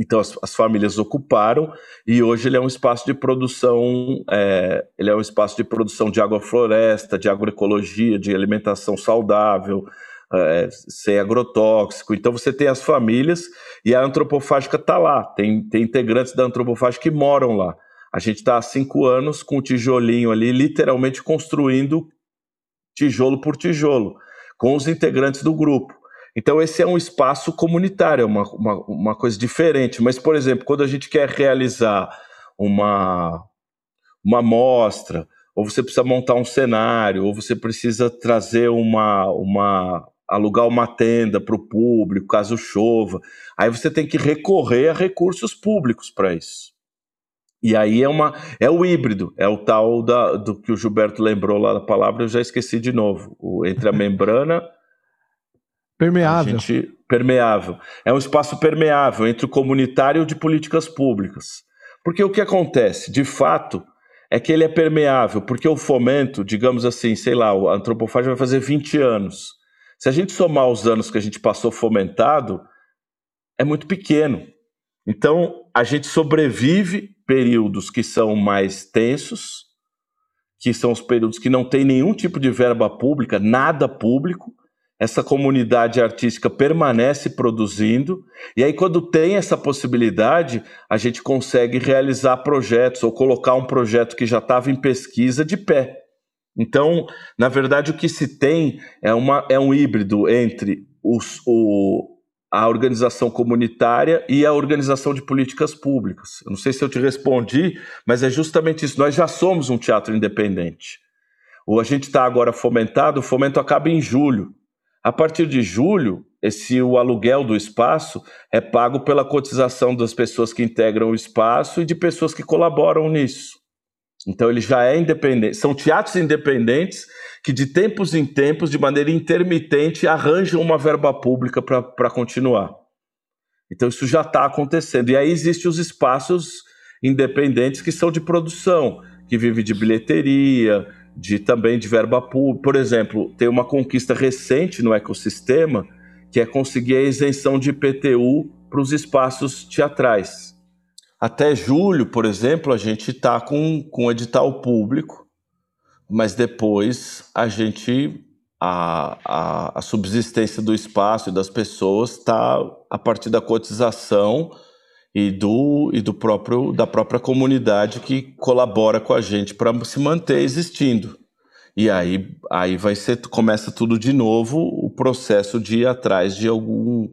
Então 0.00 0.20
as, 0.20 0.36
as, 0.42 0.54
famílias 0.54 0.96
ocuparam 0.98 1.72
e 2.06 2.22
hoje 2.22 2.48
ele 2.48 2.56
é 2.56 2.60
um 2.60 2.66
espaço 2.66 3.04
de 3.04 3.12
produção, 3.12 4.24
é, 4.30 4.84
ele 4.96 5.10
é 5.10 5.14
um 5.14 5.20
espaço 5.20 5.56
de 5.56 5.64
produção 5.64 6.10
de 6.10 6.20
agrofloresta, 6.20 7.18
de 7.18 7.28
agroecologia, 7.28 8.18
de 8.18 8.32
alimentação 8.32 8.96
saudável, 8.96 9.84
é, 10.32 10.68
sem 10.70 11.18
agrotóxico. 11.18 12.14
Então 12.14 12.30
você 12.30 12.52
tem 12.52 12.68
as 12.68 12.82
famílias 12.82 13.44
e 13.84 13.94
a 13.94 14.02
antropofágica 14.02 14.76
está 14.76 14.98
lá. 14.98 15.24
Tem, 15.24 15.68
tem 15.68 15.82
integrantes 15.82 16.34
da 16.34 16.44
antropofágica 16.44 17.02
que 17.02 17.10
moram 17.10 17.56
lá. 17.56 17.74
A 18.12 18.20
gente 18.20 18.36
está 18.36 18.56
há 18.56 18.62
cinco 18.62 19.04
anos 19.04 19.42
com 19.42 19.58
o 19.58 19.62
tijolinho 19.62 20.30
ali, 20.30 20.52
literalmente 20.52 21.22
construindo 21.22 22.08
tijolo 22.96 23.40
por 23.40 23.56
tijolo, 23.56 24.16
com 24.58 24.74
os 24.74 24.88
integrantes 24.88 25.42
do 25.42 25.54
grupo. 25.54 25.94
Então, 26.36 26.60
esse 26.60 26.82
é 26.82 26.86
um 26.86 26.96
espaço 26.96 27.52
comunitário, 27.52 28.22
é 28.22 28.26
uma, 28.26 28.42
uma, 28.52 28.74
uma 28.86 29.16
coisa 29.16 29.38
diferente. 29.38 30.02
Mas, 30.02 30.18
por 30.18 30.36
exemplo, 30.36 30.64
quando 30.64 30.82
a 30.82 30.86
gente 30.86 31.08
quer 31.08 31.28
realizar 31.28 32.10
uma, 32.58 33.44
uma 34.24 34.42
mostra, 34.42 35.26
ou 35.54 35.68
você 35.68 35.82
precisa 35.82 36.04
montar 36.04 36.34
um 36.34 36.44
cenário, 36.44 37.24
ou 37.24 37.34
você 37.34 37.56
precisa 37.56 38.10
trazer 38.10 38.68
uma, 38.68 39.28
uma 39.32 40.06
alugar 40.28 40.68
uma 40.68 40.86
tenda 40.86 41.40
para 41.40 41.56
o 41.56 41.66
público, 41.66 42.26
caso 42.26 42.56
chova, 42.56 43.20
aí 43.56 43.70
você 43.70 43.90
tem 43.90 44.06
que 44.06 44.18
recorrer 44.18 44.90
a 44.90 44.92
recursos 44.92 45.54
públicos 45.54 46.10
para 46.10 46.34
isso. 46.34 46.77
E 47.62 47.76
aí 47.76 48.02
é 48.02 48.08
uma 48.08 48.34
é 48.60 48.70
o 48.70 48.84
híbrido, 48.84 49.34
é 49.36 49.48
o 49.48 49.58
tal 49.58 50.02
da, 50.02 50.36
do 50.36 50.60
que 50.60 50.70
o 50.70 50.76
Gilberto 50.76 51.22
lembrou 51.22 51.58
lá 51.58 51.74
da 51.74 51.80
palavra, 51.80 52.24
eu 52.24 52.28
já 52.28 52.40
esqueci 52.40 52.78
de 52.78 52.92
novo. 52.92 53.36
O, 53.38 53.66
entre 53.66 53.88
a 53.88 53.92
membrana 53.92 54.62
permeável. 55.98 56.58
Gente, 56.58 56.88
permeável. 57.08 57.76
É 58.04 58.12
um 58.12 58.18
espaço 58.18 58.58
permeável 58.60 59.26
entre 59.26 59.46
o 59.46 59.48
comunitário 59.48 60.20
e 60.20 60.22
o 60.22 60.26
de 60.26 60.36
políticas 60.36 60.88
públicas. 60.88 61.64
Porque 62.04 62.22
o 62.22 62.30
que 62.30 62.40
acontece, 62.40 63.10
de 63.10 63.24
fato, 63.24 63.84
é 64.30 64.38
que 64.38 64.52
ele 64.52 64.62
é 64.62 64.68
permeável, 64.68 65.42
porque 65.42 65.66
o 65.66 65.76
fomento, 65.76 66.44
digamos 66.44 66.84
assim, 66.84 67.16
sei 67.16 67.34
lá, 67.34 67.48
a 67.48 67.74
antropofágica 67.74 68.30
vai 68.30 68.38
fazer 68.38 68.60
20 68.60 68.98
anos. 68.98 69.54
Se 69.98 70.08
a 70.08 70.12
gente 70.12 70.32
somar 70.32 70.68
os 70.68 70.86
anos 70.86 71.10
que 71.10 71.18
a 71.18 71.20
gente 71.20 71.40
passou 71.40 71.72
fomentado, 71.72 72.60
é 73.58 73.64
muito 73.64 73.86
pequeno. 73.86 74.46
Então, 75.06 75.64
a 75.74 75.82
gente 75.82 76.06
sobrevive 76.06 77.10
períodos 77.28 77.90
que 77.90 78.02
são 78.02 78.34
mais 78.34 78.86
tensos, 78.86 79.66
que 80.58 80.72
são 80.72 80.90
os 80.90 81.02
períodos 81.02 81.38
que 81.38 81.50
não 81.50 81.62
tem 81.62 81.84
nenhum 81.84 82.14
tipo 82.14 82.40
de 82.40 82.50
verba 82.50 82.88
pública, 82.88 83.38
nada 83.38 83.86
público. 83.86 84.54
Essa 84.98 85.22
comunidade 85.22 86.00
artística 86.00 86.50
permanece 86.50 87.30
produzindo, 87.30 88.24
e 88.56 88.64
aí, 88.64 88.72
quando 88.72 89.00
tem 89.00 89.36
essa 89.36 89.56
possibilidade, 89.56 90.60
a 90.90 90.96
gente 90.96 91.22
consegue 91.22 91.78
realizar 91.78 92.38
projetos 92.38 93.04
ou 93.04 93.12
colocar 93.12 93.54
um 93.54 93.64
projeto 93.64 94.16
que 94.16 94.26
já 94.26 94.38
estava 94.38 94.72
em 94.72 94.80
pesquisa 94.80 95.44
de 95.44 95.56
pé. 95.56 95.98
Então, 96.56 97.06
na 97.38 97.48
verdade, 97.48 97.92
o 97.92 97.96
que 97.96 98.08
se 98.08 98.40
tem 98.40 98.80
é, 99.00 99.14
uma, 99.14 99.46
é 99.48 99.60
um 99.60 99.72
híbrido 99.72 100.28
entre 100.28 100.88
os, 101.04 101.40
o, 101.46 102.17
a 102.50 102.66
organização 102.66 103.30
comunitária 103.30 104.24
e 104.28 104.44
a 104.46 104.52
organização 104.52 105.12
de 105.12 105.22
políticas 105.22 105.74
públicas. 105.74 106.40
Eu 106.44 106.50
não 106.50 106.56
sei 106.56 106.72
se 106.72 106.82
eu 106.82 106.88
te 106.88 106.98
respondi, 106.98 107.78
mas 108.06 108.22
é 108.22 108.30
justamente 108.30 108.84
isso. 108.84 108.98
Nós 108.98 109.14
já 109.14 109.28
somos 109.28 109.68
um 109.68 109.76
teatro 109.76 110.14
independente. 110.16 110.98
Ou 111.66 111.78
a 111.80 111.84
gente 111.84 112.04
está 112.04 112.24
agora 112.24 112.52
fomentado, 112.52 113.20
o 113.20 113.22
fomento 113.22 113.60
acaba 113.60 113.90
em 113.90 114.00
julho. 114.00 114.54
A 115.04 115.12
partir 115.12 115.46
de 115.46 115.62
julho, 115.62 116.24
esse 116.42 116.80
o 116.80 116.96
aluguel 116.96 117.44
do 117.44 117.54
espaço 117.54 118.22
é 118.50 118.60
pago 118.60 119.00
pela 119.00 119.24
cotização 119.24 119.94
das 119.94 120.14
pessoas 120.14 120.52
que 120.52 120.62
integram 120.62 121.10
o 121.10 121.14
espaço 121.14 121.82
e 121.82 121.84
de 121.84 121.94
pessoas 121.94 122.32
que 122.32 122.42
colaboram 122.42 123.08
nisso. 123.10 123.58
Então 124.26 124.50
ele 124.50 124.60
já 124.60 124.84
é 124.84 124.98
independente. 124.98 125.56
São 125.56 125.74
teatros 125.74 126.16
independentes 126.16 127.06
que 127.42 127.52
de 127.52 127.66
tempos 127.66 128.14
em 128.14 128.26
tempos, 128.26 128.70
de 128.70 128.78
maneira 128.78 129.10
intermitente, 129.10 130.06
arranjam 130.06 130.60
uma 130.60 130.76
verba 130.76 131.12
pública 131.12 131.62
para 131.62 132.10
continuar. 132.10 132.74
Então 133.70 133.88
isso 133.88 134.06
já 134.06 134.22
está 134.22 134.44
acontecendo. 134.44 135.10
E 135.10 135.16
aí 135.16 135.30
existem 135.30 135.68
os 135.68 135.78
espaços 135.78 136.62
independentes 137.02 137.80
que 137.80 137.92
são 137.92 138.10
de 138.10 138.20
produção, 138.20 139.00
que 139.28 139.38
vivem 139.38 139.62
de 139.62 139.74
bilheteria, 139.74 140.86
de 141.16 141.38
também 141.38 141.78
de 141.78 141.86
verba 141.86 142.20
pública. 142.20 142.62
Por 142.62 142.76
exemplo, 142.76 143.34
tem 143.36 143.48
uma 143.48 143.64
conquista 143.64 144.14
recente 144.14 144.82
no 144.82 144.94
ecossistema 144.94 145.86
que 146.30 146.40
é 146.40 146.46
conseguir 146.46 146.96
a 146.96 147.02
isenção 147.02 147.58
de 147.58 147.70
IPTU 147.70 148.50
para 148.68 148.80
os 148.80 148.92
espaços 148.92 149.64
teatrais. 149.64 150.54
Até 151.20 151.54
julho, 151.54 152.06
por 152.06 152.24
exemplo, 152.24 152.72
a 152.72 152.76
gente 152.76 153.10
está 153.10 153.40
com, 153.40 153.82
com 153.90 154.10
edital 154.10 154.60
público 154.60 155.27
mas 156.08 156.34
depois 156.34 157.24
a 157.34 157.48
gente 157.48 158.24
a, 158.60 159.18
a, 159.24 159.78
a, 159.78 159.82
subsistência 159.82 160.60
do 160.60 160.74
espaço 160.74 161.28
e 161.28 161.32
das 161.32 161.48
pessoas 161.48 162.12
está 162.12 162.58
a 162.90 162.98
partir 162.98 163.30
da 163.30 163.40
cotização 163.40 164.50
e 165.14 165.30
do, 165.30 165.90
e 165.92 166.00
do 166.00 166.12
próprio 166.12 166.72
da 166.72 166.86
própria 166.86 167.20
comunidade 167.20 168.00
que 168.00 168.34
colabora 168.36 168.98
com 168.98 169.14
a 169.14 169.20
gente 169.20 169.54
para 169.54 169.72
se 169.84 170.00
manter 170.00 170.40
existindo. 170.40 171.16
E 171.76 171.88
aí, 171.88 172.36
aí 172.50 172.76
vai 172.76 172.96
ser 172.96 173.18
começa 173.28 173.70
tudo 173.70 173.98
de 173.98 174.12
novo 174.12 174.58
o 174.58 174.90
processo 174.90 175.60
de 175.60 175.80
ir 175.80 175.86
atrás 175.86 176.34
de 176.36 176.48
algum 176.48 177.08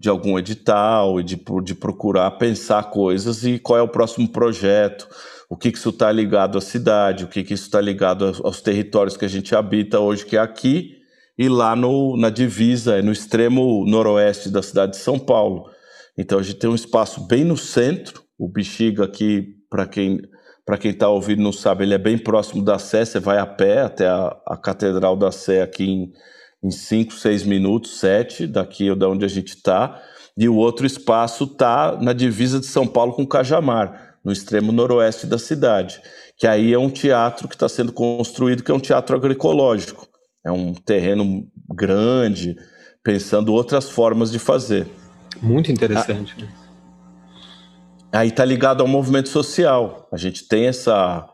de 0.00 0.08
algum 0.08 0.38
edital 0.38 1.20
e 1.20 1.24
de, 1.24 1.40
de 1.64 1.74
procurar 1.74 2.30
pensar 2.32 2.84
coisas 2.90 3.44
e 3.44 3.58
qual 3.58 3.78
é 3.78 3.82
o 3.82 3.88
próximo 3.88 4.28
projeto 4.28 5.08
o 5.48 5.56
que, 5.56 5.72
que 5.72 5.78
isso 5.78 5.88
está 5.88 6.12
ligado 6.12 6.58
à 6.58 6.60
cidade, 6.60 7.24
o 7.24 7.28
que, 7.28 7.42
que 7.42 7.54
isso 7.54 7.64
está 7.64 7.80
ligado 7.80 8.26
aos, 8.26 8.40
aos, 8.44 8.60
territórios 8.60 9.16
que 9.16 9.24
a 9.24 9.28
gente 9.28 9.54
habita 9.54 9.98
hoje, 9.98 10.26
que 10.26 10.36
é 10.36 10.40
aqui, 10.40 10.96
e 11.38 11.48
lá 11.48 11.74
no, 11.74 12.16
na 12.16 12.28
divisa, 12.28 13.00
no 13.00 13.12
extremo 13.12 13.84
noroeste 13.86 14.50
da 14.50 14.62
cidade 14.62 14.92
de 14.92 14.98
São 14.98 15.18
Paulo. 15.18 15.70
Então 16.18 16.38
a 16.38 16.42
gente 16.42 16.58
tem 16.58 16.68
um 16.68 16.74
espaço 16.74 17.26
bem 17.26 17.44
no 17.44 17.56
centro, 17.56 18.22
o 18.38 18.48
Bexiga 18.48 19.04
aqui, 19.04 19.54
para 19.70 19.86
quem 19.86 20.20
para 20.66 20.76
quem 20.76 20.90
está 20.90 21.08
ouvindo 21.08 21.42
não 21.42 21.50
sabe, 21.50 21.84
ele 21.84 21.94
é 21.94 21.98
bem 21.98 22.18
próximo 22.18 22.62
da 22.62 22.78
Sé, 22.78 23.02
você 23.02 23.18
vai 23.18 23.38
a 23.38 23.46
pé 23.46 23.80
até 23.80 24.06
a, 24.06 24.36
a 24.46 24.54
Catedral 24.54 25.16
da 25.16 25.32
Sé 25.32 25.62
aqui 25.62 26.12
em 26.62 26.70
5, 26.70 27.14
6 27.14 27.44
minutos, 27.44 27.98
7, 27.98 28.46
daqui 28.46 28.94
da 28.94 29.08
onde 29.08 29.24
a 29.24 29.28
gente 29.28 29.48
está, 29.48 29.98
e 30.36 30.46
o 30.46 30.56
outro 30.56 30.84
espaço 30.84 31.44
está 31.44 31.96
na 31.98 32.12
divisa 32.12 32.60
de 32.60 32.66
São 32.66 32.86
Paulo 32.86 33.14
com 33.14 33.26
Cajamar 33.26 34.07
no 34.28 34.32
extremo 34.32 34.72
noroeste 34.72 35.26
da 35.26 35.38
cidade, 35.38 36.02
que 36.36 36.46
aí 36.46 36.74
é 36.74 36.78
um 36.78 36.90
teatro 36.90 37.48
que 37.48 37.54
está 37.54 37.66
sendo 37.66 37.92
construído, 37.92 38.62
que 38.62 38.70
é 38.70 38.74
um 38.74 38.78
teatro 38.78 39.16
agroecológico. 39.16 40.06
É 40.44 40.52
um 40.52 40.74
terreno 40.74 41.48
grande, 41.74 42.54
pensando 43.02 43.54
outras 43.54 43.88
formas 43.88 44.30
de 44.30 44.38
fazer. 44.38 44.86
Muito 45.40 45.72
interessante. 45.72 46.46
Aí 48.12 48.28
está 48.28 48.44
ligado 48.44 48.82
ao 48.82 48.86
movimento 48.86 49.30
social. 49.30 50.06
A 50.12 50.18
gente 50.18 50.46
tem 50.46 50.66
essa 50.66 51.26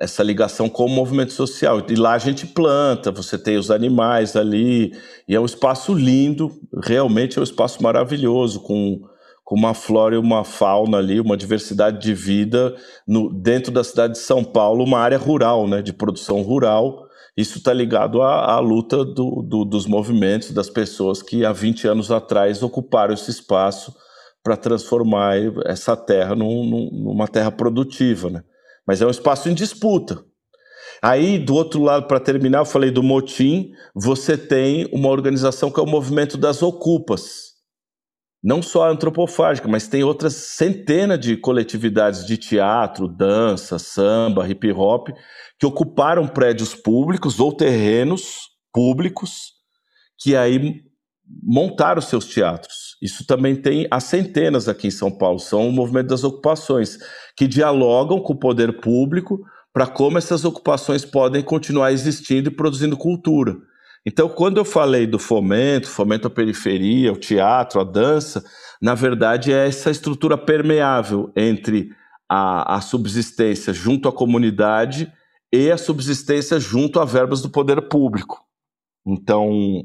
essa 0.00 0.22
ligação 0.22 0.66
com 0.68 0.86
o 0.86 0.88
movimento 0.88 1.32
social. 1.32 1.84
E 1.88 1.94
lá 1.94 2.12
a 2.12 2.18
gente 2.18 2.46
planta, 2.46 3.10
você 3.10 3.36
tem 3.36 3.58
os 3.58 3.70
animais 3.70 4.34
ali, 4.34 4.92
e 5.28 5.34
é 5.34 5.40
um 5.40 5.44
espaço 5.44 5.92
lindo, 5.92 6.50
realmente 6.82 7.36
é 7.36 7.40
um 7.40 7.44
espaço 7.44 7.82
maravilhoso, 7.82 8.60
com 8.60 9.02
com 9.50 9.56
uma 9.56 9.74
flora 9.74 10.14
e 10.14 10.18
uma 10.18 10.44
fauna 10.44 10.98
ali, 10.98 11.20
uma 11.20 11.36
diversidade 11.36 12.00
de 12.00 12.14
vida 12.14 12.72
no, 13.04 13.32
dentro 13.32 13.72
da 13.72 13.82
cidade 13.82 14.12
de 14.12 14.20
São 14.20 14.44
Paulo, 14.44 14.84
uma 14.84 15.00
área 15.00 15.18
rural, 15.18 15.66
né, 15.66 15.82
de 15.82 15.92
produção 15.92 16.40
rural. 16.42 17.08
Isso 17.36 17.58
está 17.58 17.72
ligado 17.72 18.22
à, 18.22 18.52
à 18.52 18.60
luta 18.60 19.04
do, 19.04 19.42
do, 19.42 19.64
dos 19.64 19.86
movimentos, 19.86 20.52
das 20.52 20.70
pessoas 20.70 21.20
que 21.20 21.44
há 21.44 21.50
20 21.50 21.88
anos 21.88 22.12
atrás 22.12 22.62
ocuparam 22.62 23.12
esse 23.12 23.28
espaço 23.28 23.92
para 24.40 24.56
transformar 24.56 25.34
essa 25.66 25.96
terra 25.96 26.36
num, 26.36 26.88
numa 26.92 27.26
terra 27.26 27.50
produtiva. 27.50 28.30
Né? 28.30 28.44
Mas 28.86 29.02
é 29.02 29.06
um 29.06 29.10
espaço 29.10 29.48
em 29.48 29.54
disputa. 29.54 30.24
Aí, 31.02 31.40
do 31.40 31.56
outro 31.56 31.82
lado, 31.82 32.06
para 32.06 32.20
terminar, 32.20 32.60
eu 32.60 32.64
falei 32.64 32.92
do 32.92 33.02
motim, 33.02 33.72
você 33.96 34.38
tem 34.38 34.88
uma 34.92 35.08
organização 35.08 35.72
que 35.72 35.80
é 35.80 35.82
o 35.82 35.86
Movimento 35.86 36.38
das 36.38 36.62
Ocupas, 36.62 37.49
não 38.42 38.62
só 38.62 38.90
antropofágica, 38.90 39.68
mas 39.68 39.86
tem 39.86 40.02
outras 40.02 40.34
centenas 40.34 41.20
de 41.20 41.36
coletividades 41.36 42.24
de 42.24 42.38
teatro, 42.38 43.06
dança, 43.06 43.78
samba, 43.78 44.48
hip 44.48 44.72
hop, 44.72 45.08
que 45.58 45.66
ocuparam 45.66 46.26
prédios 46.26 46.74
públicos 46.74 47.38
ou 47.38 47.52
terrenos 47.52 48.48
públicos, 48.72 49.52
que 50.18 50.34
aí 50.34 50.82
montaram 51.42 52.00
seus 52.00 52.24
teatros. 52.24 52.96
Isso 53.02 53.26
também 53.26 53.54
tem 53.54 53.86
há 53.90 54.00
centenas 54.00 54.68
aqui 54.68 54.88
em 54.88 54.90
São 54.90 55.10
Paulo, 55.10 55.38
são 55.38 55.68
o 55.68 55.72
movimento 55.72 56.08
das 56.08 56.24
ocupações, 56.24 56.98
que 57.36 57.46
dialogam 57.46 58.20
com 58.20 58.32
o 58.32 58.38
poder 58.38 58.80
público 58.80 59.38
para 59.72 59.86
como 59.86 60.18
essas 60.18 60.44
ocupações 60.44 61.04
podem 61.04 61.42
continuar 61.42 61.92
existindo 61.92 62.48
e 62.48 62.54
produzindo 62.54 62.96
cultura. 62.96 63.56
Então, 64.06 64.28
quando 64.28 64.58
eu 64.58 64.64
falei 64.64 65.06
do 65.06 65.18
fomento, 65.18 65.88
fomento 65.88 66.26
à 66.26 66.30
periferia, 66.30 67.12
o 67.12 67.18
teatro, 67.18 67.80
a 67.80 67.84
dança, 67.84 68.42
na 68.80 68.94
verdade 68.94 69.52
é 69.52 69.66
essa 69.66 69.90
estrutura 69.90 70.38
permeável 70.38 71.30
entre 71.36 71.90
a, 72.28 72.76
a 72.76 72.80
subsistência 72.80 73.72
junto 73.72 74.08
à 74.08 74.12
comunidade 74.12 75.12
e 75.52 75.70
a 75.70 75.76
subsistência 75.76 76.58
junto 76.58 76.98
a 76.98 77.04
verbas 77.04 77.42
do 77.42 77.50
poder 77.50 77.88
público. 77.88 78.42
Então, 79.06 79.84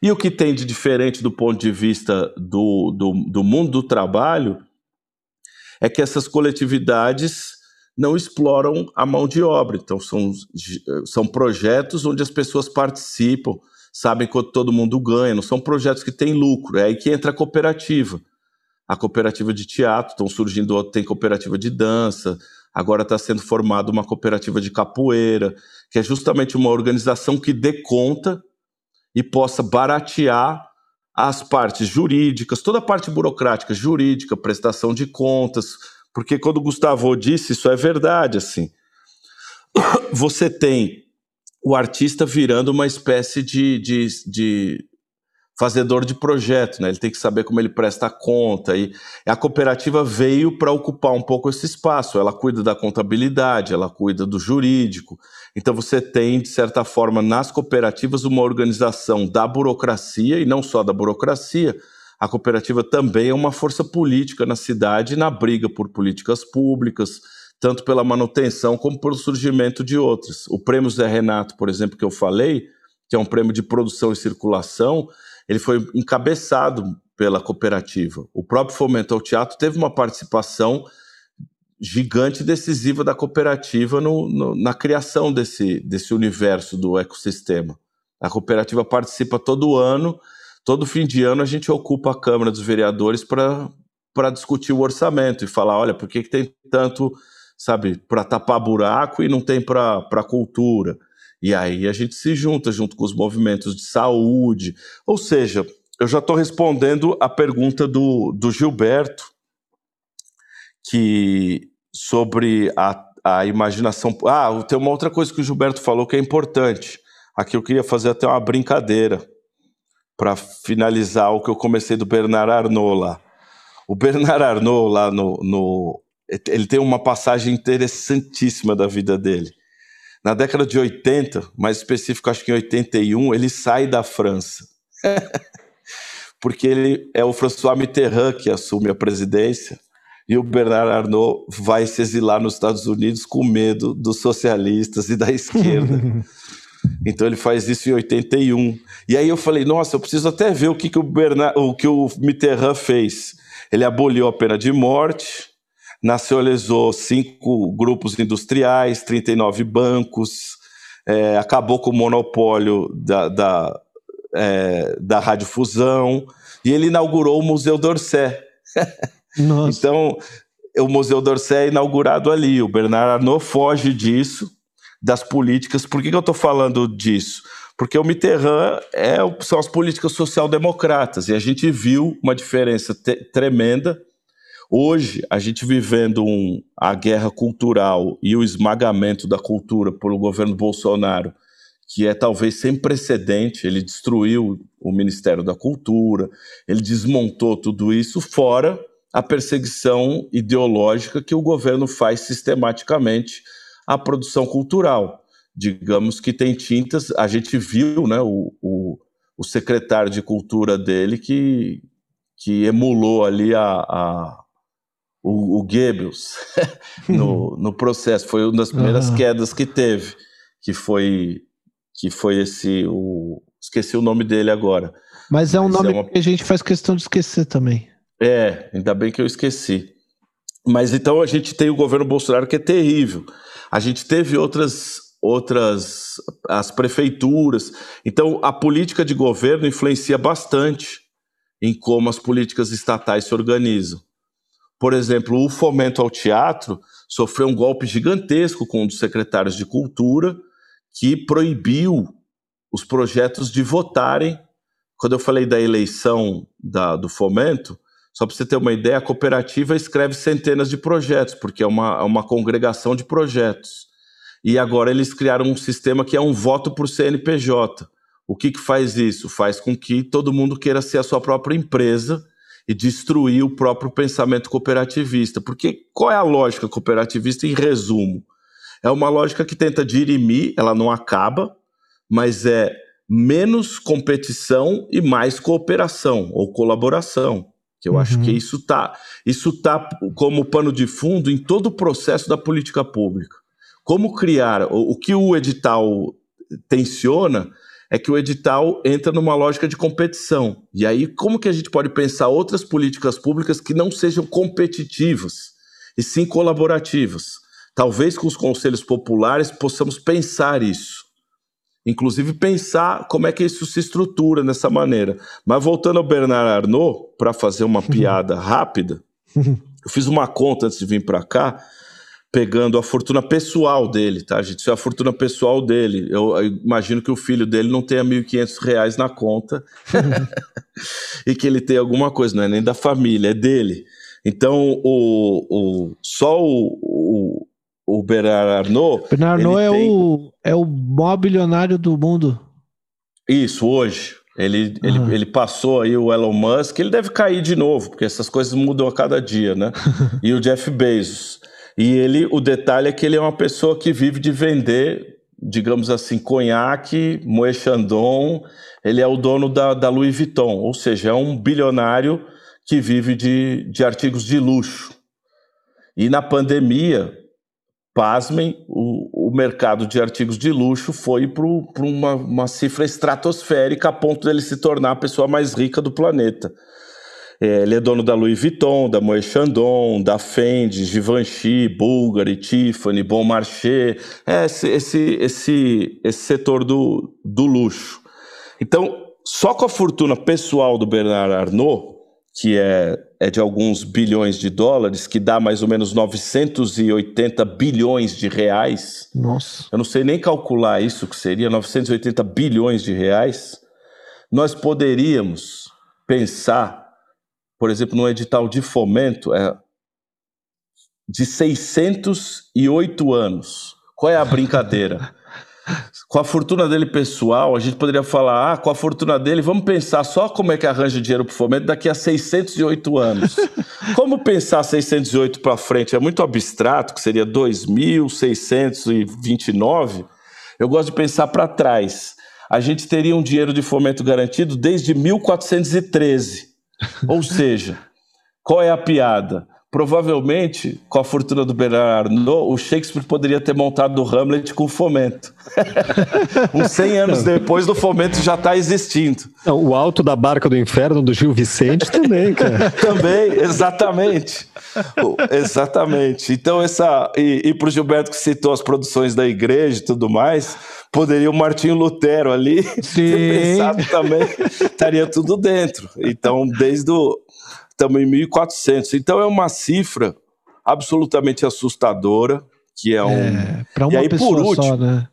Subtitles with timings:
[0.00, 3.82] e o que tem de diferente do ponto de vista do, do, do mundo do
[3.82, 4.58] trabalho
[5.80, 7.61] é que essas coletividades
[7.96, 9.76] não exploram a mão de obra.
[9.76, 10.32] Então, são,
[11.04, 13.52] são projetos onde as pessoas participam,
[13.92, 16.78] sabem quanto todo mundo ganha, não são projetos que têm lucro.
[16.78, 18.20] É aí que entra a cooperativa.
[18.88, 22.38] A cooperativa de teatro, estão surgindo, tem cooperativa de dança,
[22.74, 25.54] agora está sendo formada uma cooperativa de capoeira,
[25.90, 28.42] que é justamente uma organização que dê conta
[29.14, 30.66] e possa baratear
[31.14, 35.76] as partes jurídicas, toda a parte burocrática, jurídica, prestação de contas,
[36.14, 38.70] porque quando o Gustavo disse, isso é verdade, assim.
[40.12, 41.04] Você tem
[41.64, 44.84] o artista virando uma espécie de, de, de
[45.58, 46.88] fazedor de projeto, né?
[46.88, 48.92] Ele tem que saber como ele presta conta e
[49.24, 52.18] a cooperativa veio para ocupar um pouco esse espaço.
[52.18, 55.18] Ela cuida da contabilidade, ela cuida do jurídico.
[55.54, 60.82] Então você tem de certa forma nas cooperativas uma organização da burocracia e não só
[60.82, 61.76] da burocracia,
[62.22, 67.20] a cooperativa também é uma força política na cidade na briga por políticas públicas,
[67.58, 70.46] tanto pela manutenção como pelo surgimento de outras.
[70.46, 72.68] O prêmio Zé Renato, por exemplo, que eu falei,
[73.08, 75.08] que é um prêmio de produção e circulação,
[75.48, 78.24] ele foi encabeçado pela cooperativa.
[78.32, 80.84] O próprio Fomento ao Teatro teve uma participação
[81.80, 87.76] gigante e decisiva da cooperativa no, no, na criação desse, desse universo do ecossistema.
[88.20, 90.20] A cooperativa participa todo ano
[90.64, 95.44] todo fim de ano a gente ocupa a Câmara dos Vereadores para discutir o orçamento
[95.44, 97.12] e falar, olha, por que, que tem tanto,
[97.56, 100.96] sabe, para tapar buraco e não tem para cultura?
[101.40, 104.74] E aí a gente se junta junto com os movimentos de saúde.
[105.04, 105.66] Ou seja,
[106.00, 109.24] eu já estou respondendo a pergunta do, do Gilberto,
[110.88, 114.16] que sobre a, a imaginação.
[114.26, 117.00] Ah, tem uma outra coisa que o Gilberto falou que é importante.
[117.36, 119.31] Aqui eu queria fazer até uma brincadeira
[120.16, 123.20] para finalizar o que eu comecei do Bernard Arnault lá.
[123.88, 126.02] O Bernard Arnault lá no, no
[126.48, 129.50] ele tem uma passagem interessantíssima da vida dele.
[130.24, 134.64] Na década de 80, mais específico, acho que em 81, ele sai da França.
[136.40, 139.78] Porque ele é o François Mitterrand que assume a presidência
[140.28, 145.16] e o Bernard Arnault vai se exilar nos Estados Unidos com medo dos socialistas e
[145.16, 146.00] da esquerda.
[147.06, 148.78] Então ele faz isso em 81.
[149.08, 151.74] E aí eu falei, nossa, eu preciso até ver o que, que o, Bernard, o,
[151.74, 153.34] que o Mitterrand fez.
[153.70, 155.48] Ele aboliu a pena de morte,
[156.02, 160.56] nacionalizou cinco grupos industriais, 39 bancos,
[161.06, 163.80] é, acabou com o monopólio da, da,
[164.34, 166.26] é, da radiodifusão,
[166.64, 168.36] e ele inaugurou o Museu d'Orsay.
[169.68, 170.16] então,
[170.78, 172.62] o Museu d'Orsay é inaugurado ali.
[172.62, 174.50] O Bernard Arnault foge disso,
[175.02, 175.84] das políticas.
[175.86, 177.42] Por que, que eu estou falando disso?
[177.76, 182.94] Porque o Mitterrand é, são as políticas social-democratas, e a gente viu uma diferença
[183.32, 183.98] tremenda
[184.74, 190.54] Hoje, a gente vivendo um, a guerra cultural e o esmagamento da cultura pelo governo
[190.54, 191.30] Bolsonaro,
[191.86, 196.30] que é talvez sem precedente, ele destruiu o Ministério da Cultura,
[196.66, 198.80] ele desmontou tudo isso, fora
[199.12, 203.42] a perseguição ideológica que o governo faz sistematicamente
[203.86, 205.22] à produção cultural.
[205.54, 208.98] Digamos que tem tintas, a gente viu né, o, o,
[209.36, 211.82] o secretário de cultura dele que,
[212.38, 214.42] que emulou ali a, a
[215.22, 216.36] o, o Goebbels
[217.08, 218.26] no, no processo.
[218.26, 219.16] Foi uma das primeiras uhum.
[219.16, 220.14] quedas que teve,
[220.62, 221.42] que foi
[221.94, 224.92] que foi esse o esqueci o nome dele agora.
[225.30, 226.04] Mas é um Mas nome é uma...
[226.04, 227.88] que a gente faz questão de esquecer também.
[228.20, 229.90] É, ainda bem que eu esqueci.
[230.66, 233.24] Mas então a gente tem o governo Bolsonaro que é terrível.
[233.72, 236.16] A gente teve outras outras
[236.48, 237.72] as prefeituras.
[238.04, 241.00] Então a política de governo influencia bastante
[241.62, 244.02] em como as políticas estatais se organizam.
[244.80, 249.64] Por exemplo, o fomento ao teatro sofreu um golpe gigantesco com um dos secretários de
[249.64, 250.36] cultura
[250.92, 252.08] que proibiu
[252.72, 254.36] os projetos de votarem.
[254.96, 257.78] Quando eu falei da eleição da, do fomento,
[258.12, 261.98] só para você ter uma ideia, a cooperativa escreve centenas de projetos, porque é uma,
[262.00, 263.86] é uma congregação de projetos.
[264.44, 267.88] E agora eles criaram um sistema que é um voto por CNPJ.
[268.26, 269.28] O que, que faz isso?
[269.28, 272.22] Faz com que todo mundo queira ser a sua própria empresa
[272.68, 275.40] e destruir o próprio pensamento cooperativista.
[275.40, 278.24] Porque qual é a lógica cooperativista em resumo?
[278.82, 281.56] É uma lógica que tenta dirimir, ela não acaba,
[282.10, 282.74] mas é
[283.08, 287.51] menos competição e mais cooperação ou colaboração.
[287.82, 287.98] Que eu uhum.
[287.98, 288.36] acho que uhum.
[288.36, 288.96] isso está
[289.26, 293.36] isso tá como pano de fundo em todo o processo da política pública.
[293.82, 296.14] Como criar o, o que o edital
[296.68, 297.50] tensiona
[297.90, 300.62] é que o edital entra numa lógica de competição.
[300.72, 305.52] E aí, como que a gente pode pensar outras políticas públicas que não sejam competitivas,
[305.98, 307.32] e sim colaborativas?
[307.74, 311.04] Talvez com os conselhos populares possamos pensar isso.
[311.84, 315.16] Inclusive pensar como é que isso se estrutura nessa maneira.
[315.44, 319.02] Mas voltando ao Bernard Arnault, para fazer uma piada rápida,
[319.36, 321.58] eu fiz uma conta antes de vir para cá,
[322.30, 324.60] pegando a fortuna pessoal dele, tá, gente?
[324.60, 326.08] Isso é a fortuna pessoal dele.
[326.10, 329.62] Eu, eu imagino que o filho dele não tenha R$ 1.500 na conta
[331.26, 333.84] e que ele tenha alguma coisa, não é nem da família, é dele.
[334.24, 337.46] Então, o, o, só o, o,
[337.86, 339.08] o Bernard Arnault...
[339.10, 339.90] Bernard Arnault é, tem...
[339.90, 342.38] o, é o maior bilionário do mundo.
[343.28, 344.16] Isso, hoje.
[344.36, 348.30] Ele, ele, ele passou aí o Elon Musk, ele deve cair de novo, porque essas
[348.30, 349.70] coisas mudam a cada dia, né?
[350.22, 351.38] e o Jeff Bezos.
[351.76, 355.90] E ele, o detalhe é que ele é uma pessoa que vive de vender, digamos
[355.90, 358.42] assim, conhaque, Moët Chandon.
[358.84, 362.24] Ele é o dono da, da Louis Vuitton, ou seja, é um bilionário
[362.66, 364.94] que vive de, de artigos de luxo.
[365.96, 367.12] E na pandemia,
[367.94, 373.92] pasmem, o, o mercado de artigos de luxo foi para uma, uma cifra estratosférica a
[373.92, 376.52] ponto dele se tornar a pessoa mais rica do planeta.
[377.40, 383.02] É, ele é dono da Louis Vuitton, da Moët Chandon, da Fendi, Givenchy, Bulgari, Tiffany,
[383.02, 388.00] Bon Marché, é esse, esse, esse, esse setor do, do luxo.
[388.60, 392.01] Então, só com a fortuna pessoal do Bernard Arnault,
[392.34, 398.16] que é, é de alguns bilhões de dólares, que dá mais ou menos 980 bilhões
[398.16, 399.10] de reais.
[399.14, 399.66] Nossa.
[399.70, 403.60] Eu não sei nem calcular isso, que seria 980 bilhões de reais.
[404.30, 405.70] Nós poderíamos
[406.06, 406.88] pensar,
[407.58, 409.54] por exemplo, no edital de fomento, é,
[411.06, 413.76] de 608 anos.
[413.94, 415.14] Qual é a brincadeira?
[416.08, 419.64] com a fortuna dele pessoal, a gente poderia falar, ah, com a fortuna dele, vamos
[419.64, 423.36] pensar só como é que arranja dinheiro para o fomento daqui a 608 anos.
[423.94, 425.94] como pensar 608 para frente?
[425.94, 430.04] É muito abstrato, que seria 2629.
[430.58, 432.14] Eu gosto de pensar para trás.
[432.50, 436.52] A gente teria um dinheiro de fomento garantido desde 1413.
[437.08, 437.78] Ou seja,
[438.42, 439.46] qual é a piada?
[439.72, 444.64] Provavelmente, com a fortuna do Bernard Arnault, o Shakespeare poderia ter montado o Hamlet com
[444.64, 445.32] o fomento.
[446.52, 449.22] Uns 100 anos depois, o fomento já está existindo.
[449.46, 452.70] O Alto da Barca do Inferno, do Gil Vicente, também, cara.
[452.78, 454.46] também, exatamente.
[455.30, 456.34] exatamente.
[456.34, 457.10] Então, essa.
[457.16, 460.54] E, e para o Gilberto que citou as produções da igreja e tudo mais,
[460.92, 462.62] poderia o Martinho Lutero ali
[462.94, 464.28] ter pensado também,
[464.60, 465.88] estaria tudo dentro.
[465.96, 467.18] Então, desde o
[467.72, 468.94] estamos em 1.400.
[468.94, 470.14] Então é uma cifra
[470.64, 472.44] absolutamente assustadora,
[472.76, 473.10] que é um...
[473.10, 475.08] É, para uma e aí, pessoa por último, só, né?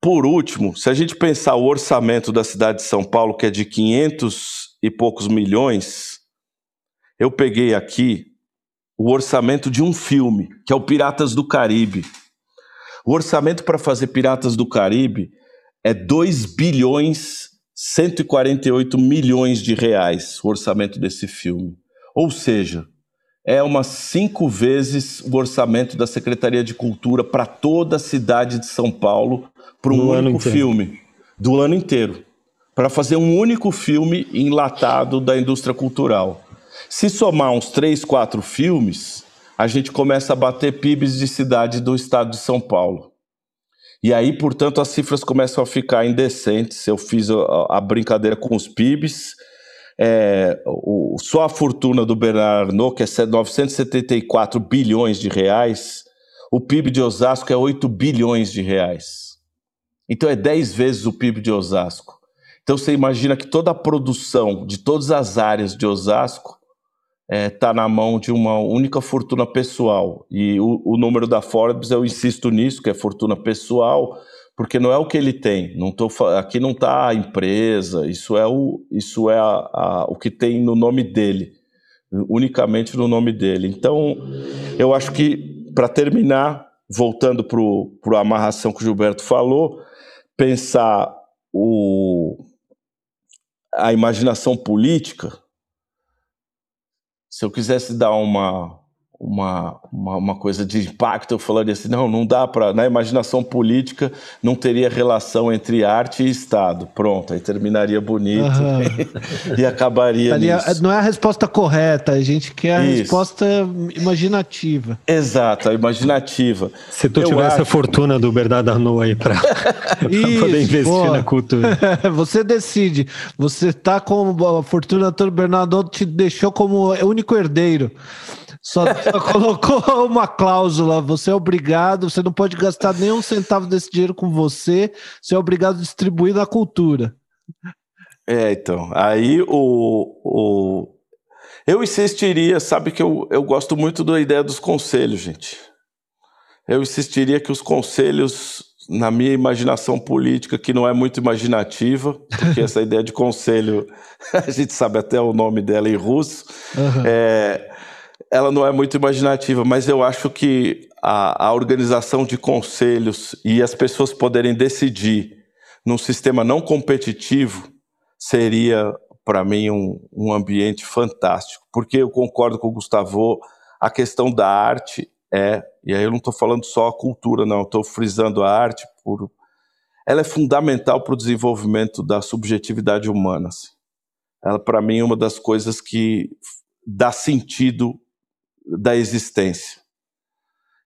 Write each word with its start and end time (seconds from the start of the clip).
Por 0.00 0.26
último, 0.26 0.76
se 0.76 0.88
a 0.88 0.94
gente 0.94 1.16
pensar 1.16 1.56
o 1.56 1.66
orçamento 1.66 2.30
da 2.30 2.44
cidade 2.44 2.78
de 2.78 2.84
São 2.84 3.02
Paulo, 3.02 3.36
que 3.36 3.46
é 3.46 3.50
de 3.50 3.64
500 3.64 4.76
e 4.82 4.90
poucos 4.90 5.26
milhões, 5.26 6.18
eu 7.18 7.30
peguei 7.30 7.74
aqui 7.74 8.26
o 8.96 9.10
orçamento 9.12 9.70
de 9.70 9.82
um 9.82 9.92
filme, 9.92 10.48
que 10.64 10.72
é 10.72 10.76
o 10.76 10.80
Piratas 10.80 11.34
do 11.34 11.46
Caribe. 11.46 12.04
O 13.04 13.12
orçamento 13.12 13.64
para 13.64 13.78
fazer 13.78 14.08
Piratas 14.08 14.54
do 14.54 14.68
Caribe 14.68 15.30
é 15.82 15.92
2 15.92 16.54
bilhões 16.54 17.47
148 17.80 18.98
milhões 18.98 19.62
de 19.62 19.72
reais 19.72 20.40
o 20.42 20.48
orçamento 20.48 20.98
desse 20.98 21.28
filme. 21.28 21.76
Ou 22.12 22.28
seja, 22.28 22.84
é 23.46 23.62
umas 23.62 23.86
cinco 23.86 24.48
vezes 24.48 25.20
o 25.20 25.36
orçamento 25.36 25.96
da 25.96 26.04
Secretaria 26.04 26.64
de 26.64 26.74
Cultura 26.74 27.22
para 27.22 27.46
toda 27.46 27.94
a 27.94 28.00
cidade 28.00 28.58
de 28.58 28.66
São 28.66 28.90
Paulo 28.90 29.48
para 29.80 29.92
um 29.92 30.10
único 30.10 30.40
filme 30.40 30.98
do 31.38 31.60
ano 31.60 31.72
inteiro. 31.72 32.24
Para 32.74 32.90
fazer 32.90 33.14
um 33.14 33.38
único 33.38 33.70
filme 33.70 34.26
enlatado 34.34 35.20
da 35.20 35.38
indústria 35.38 35.72
cultural. 35.72 36.44
Se 36.90 37.08
somar 37.08 37.52
uns 37.52 37.70
três, 37.70 38.04
quatro 38.04 38.42
filmes, 38.42 39.22
a 39.56 39.68
gente 39.68 39.92
começa 39.92 40.32
a 40.32 40.36
bater 40.36 40.80
PIBs 40.80 41.16
de 41.16 41.28
cidade 41.28 41.80
do 41.80 41.94
estado 41.94 42.30
de 42.30 42.38
São 42.38 42.60
Paulo. 42.60 43.07
E 44.02 44.14
aí, 44.14 44.36
portanto, 44.36 44.80
as 44.80 44.88
cifras 44.88 45.24
começam 45.24 45.62
a 45.62 45.66
ficar 45.66 46.06
indecentes. 46.06 46.86
Eu 46.86 46.96
fiz 46.96 47.30
a, 47.30 47.66
a 47.68 47.80
brincadeira 47.80 48.36
com 48.36 48.54
os 48.54 48.68
PIBs. 48.68 49.34
É, 50.00 50.62
o, 50.64 51.16
só 51.20 51.42
a 51.42 51.48
fortuna 51.48 52.06
do 52.06 52.14
Bernard 52.14 52.70
Arnault, 52.70 52.94
que 52.96 53.02
é 53.02 53.26
974 53.26 54.60
bilhões 54.60 55.18
de 55.18 55.28
reais, 55.28 56.04
o 56.52 56.60
PIB 56.60 56.90
de 56.90 57.02
Osasco 57.02 57.52
é 57.52 57.56
8 57.56 57.88
bilhões 57.88 58.52
de 58.52 58.62
reais. 58.62 59.38
Então 60.08 60.30
é 60.30 60.36
10 60.36 60.72
vezes 60.72 61.04
o 61.04 61.12
PIB 61.12 61.40
de 61.40 61.50
Osasco. 61.50 62.18
Então 62.62 62.78
você 62.78 62.92
imagina 62.92 63.36
que 63.36 63.46
toda 63.46 63.72
a 63.72 63.74
produção 63.74 64.64
de 64.64 64.78
todas 64.78 65.10
as 65.10 65.36
áreas 65.36 65.76
de 65.76 65.84
Osasco 65.84 66.57
está 67.30 67.36
é, 67.36 67.50
tá 67.50 67.74
na 67.74 67.86
mão 67.86 68.18
de 68.18 68.32
uma 68.32 68.58
única 68.58 69.02
fortuna 69.02 69.46
pessoal. 69.46 70.26
E 70.30 70.58
o, 70.58 70.80
o, 70.84 70.96
número 70.96 71.26
da 71.26 71.42
Forbes, 71.42 71.90
eu 71.90 72.04
insisto 72.04 72.50
nisso, 72.50 72.82
que 72.82 72.88
é 72.88 72.94
fortuna 72.94 73.36
pessoal, 73.36 74.18
porque 74.56 74.78
não 74.78 74.90
é 74.90 74.96
o 74.96 75.06
que 75.06 75.18
ele 75.18 75.34
tem. 75.34 75.76
Não 75.76 75.92
tô, 75.92 76.08
aqui 76.38 76.58
não 76.58 76.70
está 76.70 77.08
a 77.08 77.14
empresa, 77.14 78.08
isso 78.08 78.36
é, 78.36 78.46
o, 78.46 78.80
isso 78.90 79.28
é 79.28 79.38
a, 79.38 79.42
a, 79.42 80.06
o 80.08 80.16
que 80.16 80.30
tem 80.30 80.62
no 80.62 80.74
nome 80.74 81.04
dele, 81.04 81.52
unicamente 82.10 82.96
no 82.96 83.06
nome 83.06 83.30
dele. 83.30 83.68
Então, 83.68 84.16
eu 84.78 84.94
acho 84.94 85.12
que, 85.12 85.70
para 85.74 85.88
terminar, 85.88 86.66
voltando 86.88 87.44
para 87.44 88.16
a 88.16 88.20
amarração 88.20 88.72
que 88.72 88.80
o 88.80 88.84
Gilberto 88.84 89.22
falou, 89.22 89.82
pensar 90.34 91.14
o, 91.52 92.42
a 93.74 93.92
imaginação 93.92 94.56
política 94.56 95.30
se 97.30 97.44
eu 97.44 97.50
quisesse 97.50 97.94
dar 97.94 98.12
uma, 98.12 98.80
uma, 99.20 99.76
uma, 99.92 100.16
uma, 100.16 100.34
coisa 100.36 100.64
de 100.64 100.78
impacto, 100.78 101.32
eu 101.34 101.38
falaria 101.40 101.72
assim, 101.72 101.88
não, 101.88 102.06
não 102.08 102.24
dá 102.24 102.46
para, 102.46 102.72
na 102.72 102.86
imaginação 102.86 103.42
política 103.42 104.12
não 104.40 104.54
teria 104.54 104.88
relação 104.88 105.52
entre 105.52 105.84
arte 105.84 106.22
e 106.22 106.30
Estado. 106.30 106.86
Pronto, 106.94 107.34
aí 107.34 107.40
terminaria 107.40 108.00
bonito 108.00 108.44
uhum. 108.44 109.54
e 109.58 109.66
acabaria 109.66 110.34
Ali, 110.34 110.52
nisso. 110.52 110.80
Não 110.82 110.92
é 110.92 110.98
a 110.98 111.00
resposta 111.00 111.48
correta, 111.48 112.12
a 112.12 112.20
gente 112.20 112.54
quer 112.54 112.76
a 112.76 112.84
Isso. 112.84 113.02
resposta 113.02 113.44
imaginativa. 113.96 114.96
Exato, 115.04 115.68
a 115.68 115.74
imaginativa. 115.74 116.70
Se 116.88 117.08
tu 117.08 117.20
eu 117.20 117.28
tivesse 117.28 117.54
acho... 117.54 117.62
a 117.62 117.64
fortuna 117.64 118.20
do 118.20 118.30
Bernardo 118.30 118.70
Arnault 118.70 119.02
aí 119.02 119.16
para 119.16 119.34
poder 119.98 120.62
investir 120.62 121.10
na 121.10 121.24
cultura. 121.24 121.76
Você 122.14 122.44
decide, 122.44 123.06
você 123.36 123.72
tá 123.72 124.00
com 124.00 124.36
a 124.58 124.62
fortuna 124.62 125.10
do 125.10 125.30
Bernardo 125.30 125.82
te 125.84 126.04
deixou 126.04 126.52
como 126.52 126.92
único 127.04 127.36
herdeiro. 127.36 127.90
Só, 128.62 128.84
só 128.94 129.20
colocou 129.32 130.06
uma 130.06 130.26
cláusula: 130.26 131.00
você 131.00 131.30
é 131.30 131.34
obrigado, 131.34 132.10
você 132.10 132.22
não 132.22 132.32
pode 132.32 132.56
gastar 132.56 132.94
nem 132.94 133.12
um 133.12 133.22
centavo 133.22 133.66
desse 133.66 133.90
dinheiro 133.90 134.14
com 134.14 134.30
você, 134.30 134.92
você 135.22 135.34
é 135.34 135.38
obrigado 135.38 135.76
a 135.76 135.82
distribuir 135.82 136.34
na 136.34 136.46
cultura. 136.46 137.14
É, 138.26 138.52
então. 138.52 138.90
Aí 138.94 139.40
o, 139.42 139.48
o... 139.48 140.88
Eu 141.66 141.82
insistiria, 141.82 142.60
sabe 142.60 142.90
que 142.90 143.02
eu, 143.02 143.26
eu 143.30 143.42
gosto 143.42 143.76
muito 143.76 144.04
da 144.04 144.20
ideia 144.20 144.42
dos 144.42 144.58
conselhos, 144.58 145.20
gente. 145.20 145.56
Eu 146.68 146.82
insistiria 146.82 147.40
que 147.40 147.50
os 147.50 147.62
conselhos, 147.62 148.62
na 148.90 149.10
minha 149.10 149.32
imaginação 149.32 149.98
política, 149.98 150.58
que 150.58 150.74
não 150.74 150.86
é 150.86 150.92
muito 150.92 151.18
imaginativa, 151.18 152.12
porque 152.38 152.60
essa 152.60 152.82
ideia 152.82 153.02
de 153.02 153.12
conselho, 153.12 153.86
a 154.34 154.50
gente 154.50 154.74
sabe 154.74 154.98
até 154.98 155.18
o 155.18 155.32
nome 155.32 155.62
dela 155.62 155.88
em 155.88 155.96
russo, 155.96 156.44
uhum. 156.76 157.02
é, 157.06 157.70
ela 158.30 158.50
não 158.50 158.66
é 158.66 158.72
muito 158.72 158.96
imaginativa, 158.96 159.64
mas 159.64 159.88
eu 159.88 160.02
acho 160.02 160.30
que 160.30 160.88
a, 161.02 161.46
a 161.46 161.52
organização 161.52 162.24
de 162.24 162.36
conselhos 162.36 163.34
e 163.44 163.62
as 163.62 163.74
pessoas 163.74 164.12
poderem 164.12 164.54
decidir 164.54 165.36
num 165.84 165.98
sistema 165.98 166.44
não 166.44 166.60
competitivo 166.60 167.68
seria, 168.18 168.92
para 169.24 169.44
mim, 169.44 169.70
um, 169.70 170.00
um 170.12 170.32
ambiente 170.32 170.84
fantástico. 170.84 171.64
Porque 171.72 171.98
eu 171.98 172.10
concordo 172.10 172.58
com 172.58 172.68
o 172.68 172.72
Gustavo, 172.72 173.38
a 173.80 173.90
questão 173.90 174.30
da 174.30 174.46
arte 174.46 175.08
é, 175.32 175.62
e 175.84 175.94
aí 175.94 176.02
eu 176.02 176.10
não 176.10 176.18
estou 176.18 176.32
falando 176.32 176.64
só 176.64 176.88
a 176.88 176.96
cultura, 176.96 177.44
não, 177.44 177.62
estou 177.62 177.84
frisando 177.84 178.42
a 178.42 178.50
arte 178.50 178.86
por. 179.04 179.30
Ela 180.06 180.22
é 180.22 180.24
fundamental 180.24 181.02
para 181.02 181.12
o 181.12 181.16
desenvolvimento 181.16 182.02
da 182.02 182.22
subjetividade 182.22 183.10
humana. 183.10 183.48
Assim. 183.48 183.68
Ela, 184.42 184.58
para 184.58 184.80
mim, 184.80 184.98
é 184.98 185.04
uma 185.04 185.16
das 185.16 185.38
coisas 185.38 185.80
que 185.80 186.30
dá 186.86 187.12
sentido 187.12 188.00
da 188.68 188.94
existência. 188.94 189.80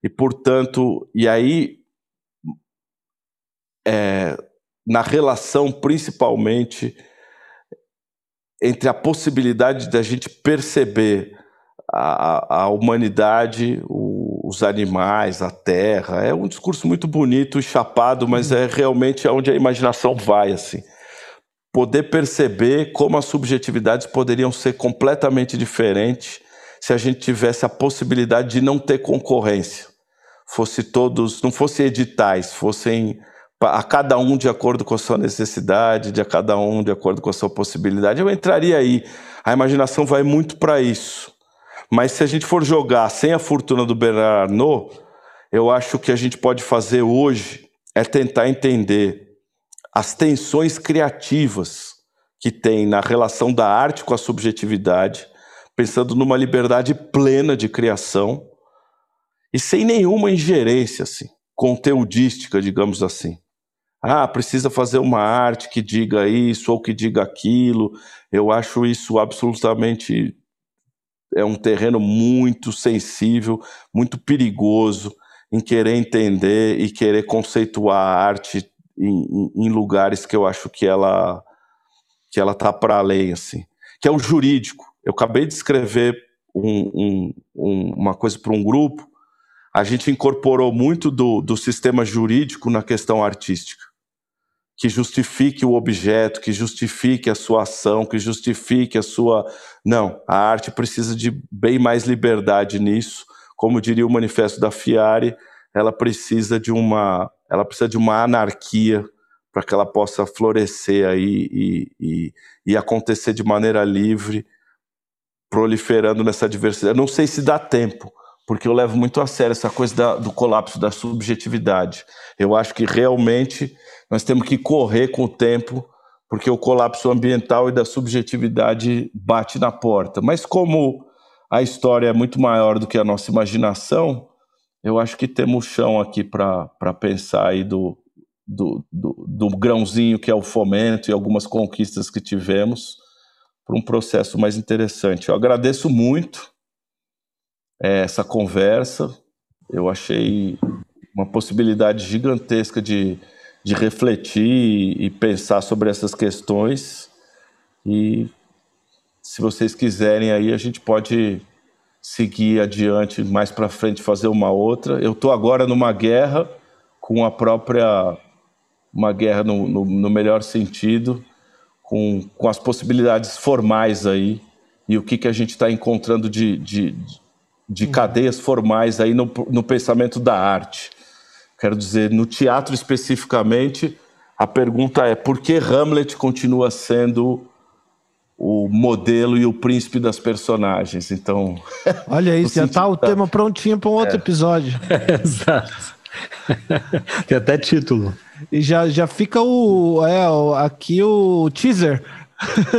E, 0.02 0.08
portanto, 0.08 1.08
e 1.14 1.28
aí, 1.28 1.78
é, 3.86 4.36
na 4.86 5.02
relação 5.02 5.70
principalmente 5.72 6.96
entre 8.62 8.88
a 8.88 8.94
possibilidade 8.94 9.90
da 9.90 10.02
gente 10.02 10.28
perceber 10.28 11.36
a, 11.92 12.62
a 12.62 12.68
humanidade, 12.68 13.82
o, 13.88 14.48
os 14.48 14.62
animais, 14.62 15.42
a 15.42 15.50
terra. 15.50 16.24
É 16.24 16.32
um 16.32 16.46
discurso 16.46 16.86
muito 16.86 17.06
bonito 17.06 17.58
e 17.58 17.62
chapado, 17.62 18.26
mas 18.28 18.52
é 18.52 18.66
realmente 18.66 19.26
onde 19.28 19.50
a 19.50 19.54
imaginação 19.54 20.14
vai, 20.14 20.52
assim. 20.52 20.82
poder 21.72 22.04
perceber 22.04 22.92
como 22.92 23.16
as 23.16 23.24
subjetividades 23.24 24.06
poderiam 24.06 24.52
ser 24.52 24.74
completamente 24.74 25.56
diferentes 25.56 26.40
se 26.82 26.92
a 26.92 26.96
gente 26.96 27.20
tivesse 27.20 27.64
a 27.64 27.68
possibilidade 27.68 28.48
de 28.48 28.60
não 28.60 28.76
ter 28.76 28.98
concorrência. 28.98 29.86
Fosse 30.44 30.82
todos, 30.82 31.40
não 31.40 31.52
fossem 31.52 31.86
editais, 31.86 32.52
fossem 32.52 33.20
a 33.60 33.84
cada 33.84 34.18
um 34.18 34.36
de 34.36 34.48
acordo 34.48 34.84
com 34.84 34.92
a 34.92 34.98
sua 34.98 35.16
necessidade, 35.16 36.10
de 36.10 36.20
a 36.20 36.24
cada 36.24 36.58
um 36.58 36.82
de 36.82 36.90
acordo 36.90 37.22
com 37.22 37.30
a 37.30 37.32
sua 37.32 37.48
possibilidade. 37.48 38.20
Eu 38.20 38.28
entraria 38.28 38.76
aí. 38.78 39.04
A 39.44 39.52
imaginação 39.52 40.04
vai 40.04 40.24
muito 40.24 40.56
para 40.56 40.80
isso. 40.80 41.32
Mas 41.88 42.10
se 42.10 42.24
a 42.24 42.26
gente 42.26 42.44
for 42.44 42.64
jogar 42.64 43.08
sem 43.10 43.32
a 43.32 43.38
fortuna 43.38 43.86
do 43.86 43.94
Bernard 43.94 44.50
Arnault, 44.50 44.98
eu 45.52 45.70
acho 45.70 46.00
que 46.00 46.10
a 46.10 46.16
gente 46.16 46.36
pode 46.36 46.64
fazer 46.64 47.02
hoje 47.02 47.70
é 47.94 48.02
tentar 48.02 48.48
entender 48.48 49.36
as 49.94 50.14
tensões 50.16 50.78
criativas 50.80 51.92
que 52.40 52.50
tem 52.50 52.88
na 52.88 53.00
relação 53.00 53.52
da 53.52 53.68
arte 53.68 54.02
com 54.02 54.14
a 54.14 54.18
subjetividade, 54.18 55.28
pensando 55.76 56.14
numa 56.14 56.36
liberdade 56.36 56.94
plena 56.94 57.56
de 57.56 57.68
criação 57.68 58.46
e 59.52 59.58
sem 59.58 59.84
nenhuma 59.84 60.30
ingerência 60.30 61.02
assim, 61.02 61.28
conteudística, 61.54 62.60
digamos 62.60 63.02
assim. 63.02 63.38
Ah, 64.02 64.26
precisa 64.26 64.68
fazer 64.68 64.98
uma 64.98 65.20
arte 65.20 65.68
que 65.68 65.80
diga 65.80 66.26
isso 66.26 66.72
ou 66.72 66.80
que 66.80 66.92
diga 66.92 67.22
aquilo. 67.22 67.92
Eu 68.32 68.50
acho 68.50 68.84
isso 68.84 69.18
absolutamente 69.18 70.36
é 71.34 71.44
um 71.44 71.54
terreno 71.54 71.98
muito 71.98 72.72
sensível, 72.72 73.60
muito 73.94 74.18
perigoso 74.18 75.14
em 75.50 75.60
querer 75.60 75.94
entender 75.94 76.80
e 76.80 76.90
querer 76.90 77.24
conceituar 77.24 77.96
a 77.96 78.24
arte 78.24 78.70
em, 78.98 79.50
em, 79.56 79.68
lugares 79.68 80.26
que 80.26 80.36
eu 80.36 80.46
acho 80.46 80.68
que 80.68 80.86
ela 80.86 81.42
que 82.30 82.40
ela 82.40 82.54
tá 82.54 82.72
para 82.72 82.96
além 82.96 83.32
assim, 83.32 83.64
que 84.00 84.08
é 84.08 84.10
o 84.10 84.18
jurídico. 84.18 84.91
Eu 85.04 85.12
acabei 85.12 85.46
de 85.46 85.54
escrever 85.54 86.16
um, 86.54 86.90
um, 86.94 87.34
um, 87.54 87.94
uma 87.94 88.14
coisa 88.14 88.38
para 88.38 88.52
um 88.52 88.62
grupo. 88.62 89.06
A 89.74 89.84
gente 89.84 90.10
incorporou 90.10 90.72
muito 90.72 91.10
do, 91.10 91.40
do 91.40 91.56
sistema 91.56 92.04
jurídico 92.04 92.70
na 92.70 92.82
questão 92.82 93.24
artística, 93.24 93.82
que 94.76 94.88
justifique 94.88 95.64
o 95.64 95.72
objeto, 95.72 96.40
que 96.40 96.52
justifique 96.52 97.30
a 97.30 97.34
sua 97.34 97.62
ação, 97.62 98.04
que 98.04 98.18
justifique 98.18 98.98
a 98.98 99.02
sua. 99.02 99.44
Não, 99.84 100.20
a 100.28 100.36
arte 100.36 100.70
precisa 100.70 101.16
de 101.16 101.42
bem 101.50 101.78
mais 101.78 102.04
liberdade 102.04 102.78
nisso. 102.78 103.24
Como 103.56 103.80
diria 103.80 104.06
o 104.06 104.10
manifesto 104.10 104.60
da 104.60 104.70
Fiare, 104.70 105.36
ela 105.74 105.92
precisa 105.92 106.60
de 106.60 106.70
uma 106.70 107.30
ela 107.50 107.64
precisa 107.66 107.88
de 107.88 107.98
uma 107.98 108.22
anarquia 108.22 109.04
para 109.52 109.62
que 109.62 109.74
ela 109.74 109.84
possa 109.84 110.24
florescer 110.24 111.06
aí 111.06 111.48
e, 111.52 111.92
e, 112.00 112.34
e, 112.64 112.76
acontecer 112.76 113.34
de 113.34 113.44
maneira 113.44 113.84
livre, 113.84 114.46
proliferando 115.52 116.24
nessa 116.24 116.48
diversidade. 116.48 116.96
Não 116.96 117.06
sei 117.06 117.26
se 117.26 117.42
dá 117.42 117.58
tempo, 117.58 118.10
porque 118.46 118.66
eu 118.66 118.72
levo 118.72 118.96
muito 118.96 119.20
a 119.20 119.26
sério 119.26 119.52
essa 119.52 119.68
coisa 119.68 119.94
da, 119.94 120.16
do 120.16 120.32
colapso 120.32 120.80
da 120.80 120.90
subjetividade. 120.90 122.06
Eu 122.38 122.56
acho 122.56 122.74
que 122.74 122.86
realmente 122.86 123.76
nós 124.10 124.24
temos 124.24 124.48
que 124.48 124.56
correr 124.56 125.08
com 125.08 125.24
o 125.24 125.28
tempo, 125.28 125.84
porque 126.26 126.50
o 126.50 126.56
colapso 126.56 127.10
ambiental 127.10 127.68
e 127.68 127.72
da 127.72 127.84
subjetividade 127.84 129.10
bate 129.14 129.58
na 129.58 129.70
porta. 129.70 130.22
Mas 130.22 130.46
como 130.46 131.04
a 131.50 131.60
história 131.60 132.08
é 132.08 132.12
muito 132.14 132.40
maior 132.40 132.78
do 132.78 132.86
que 132.86 132.96
a 132.96 133.04
nossa 133.04 133.30
imaginação, 133.30 134.28
eu 134.82 134.98
acho 134.98 135.18
que 135.18 135.28
temos 135.28 135.66
chão 135.66 136.00
aqui 136.00 136.24
para 136.24 136.94
pensar 136.98 137.48
aí 137.48 137.62
do, 137.62 137.98
do, 138.48 138.82
do, 138.90 139.26
do, 139.28 139.48
grãozinho 139.50 140.18
que 140.18 140.30
é 140.30 140.34
o 140.34 140.40
fomento 140.40 141.10
e 141.10 141.12
algumas 141.12 141.46
conquistas 141.46 142.08
que 142.08 142.22
tivemos 142.22 143.01
para 143.66 143.76
um 143.76 143.82
processo 143.82 144.38
mais 144.38 144.56
interessante. 144.56 145.28
Eu 145.28 145.34
agradeço 145.34 145.88
muito 145.88 146.50
é, 147.82 148.00
essa 148.02 148.22
conversa, 148.22 149.16
eu 149.70 149.88
achei 149.88 150.58
uma 151.14 151.26
possibilidade 151.26 152.04
gigantesca 152.04 152.80
de, 152.80 153.18
de 153.64 153.74
refletir 153.74 155.00
e 155.00 155.10
pensar 155.10 155.60
sobre 155.60 155.90
essas 155.90 156.14
questões 156.14 157.10
e 157.84 158.28
se 159.22 159.40
vocês 159.40 159.74
quiserem 159.74 160.32
aí 160.32 160.52
a 160.52 160.56
gente 160.56 160.80
pode 160.80 161.40
seguir 162.00 162.60
adiante 162.60 163.22
mais 163.22 163.52
para 163.52 163.68
frente 163.68 164.02
fazer 164.02 164.26
uma 164.26 164.50
outra. 164.50 165.00
Eu 165.00 165.12
estou 165.12 165.30
agora 165.30 165.66
numa 165.66 165.92
guerra 165.92 166.50
com 167.00 167.24
a 167.24 167.30
própria 167.30 168.18
uma 168.92 169.12
guerra 169.12 169.42
no, 169.44 169.66
no, 169.66 169.84
no, 169.84 170.10
melhor 170.10 170.42
sentido, 170.42 171.24
com, 171.92 172.26
com 172.38 172.48
as 172.48 172.58
possibilidades 172.58 173.36
formais 173.36 174.06
aí 174.06 174.40
e 174.88 174.96
o 174.96 175.02
que, 175.02 175.18
que 175.18 175.28
a 175.28 175.32
gente 175.32 175.50
está 175.50 175.70
encontrando 175.70 176.26
de, 176.26 176.56
de, 176.56 176.96
de 177.68 177.86
cadeias 177.86 178.40
formais 178.40 178.98
aí 178.98 179.12
no, 179.12 179.30
no 179.50 179.62
pensamento 179.62 180.18
da 180.18 180.34
arte. 180.34 180.88
Quero 181.60 181.76
dizer, 181.76 182.10
no 182.10 182.24
teatro 182.24 182.74
especificamente, 182.74 183.98
a 184.38 184.46
pergunta 184.46 185.04
é 185.04 185.14
por 185.14 185.38
que 185.38 185.58
Hamlet 185.58 186.16
continua 186.16 186.70
sendo 186.70 187.46
o 188.38 188.70
modelo 188.70 189.36
e 189.36 189.44
o 189.44 189.52
príncipe 189.52 190.00
das 190.00 190.18
personagens. 190.18 191.10
Então. 191.10 191.60
Olha 192.08 192.34
isso, 192.38 192.54
já 192.54 192.66
tá 192.66 192.86
o 192.86 192.96
tema 192.96 193.28
prontinho 193.28 193.78
para 193.78 193.90
um 193.90 193.92
outro 193.92 194.14
é. 194.14 194.16
episódio. 194.16 194.80
exato. 195.22 195.94
Tem 197.26 197.38
até 197.38 197.58
título. 197.58 198.14
E 198.50 198.60
já, 198.60 198.88
já 198.88 199.06
fica 199.06 199.40
o, 199.40 200.04
é, 200.06 200.64
aqui 200.64 201.02
o 201.02 201.48
teaser. 201.50 202.02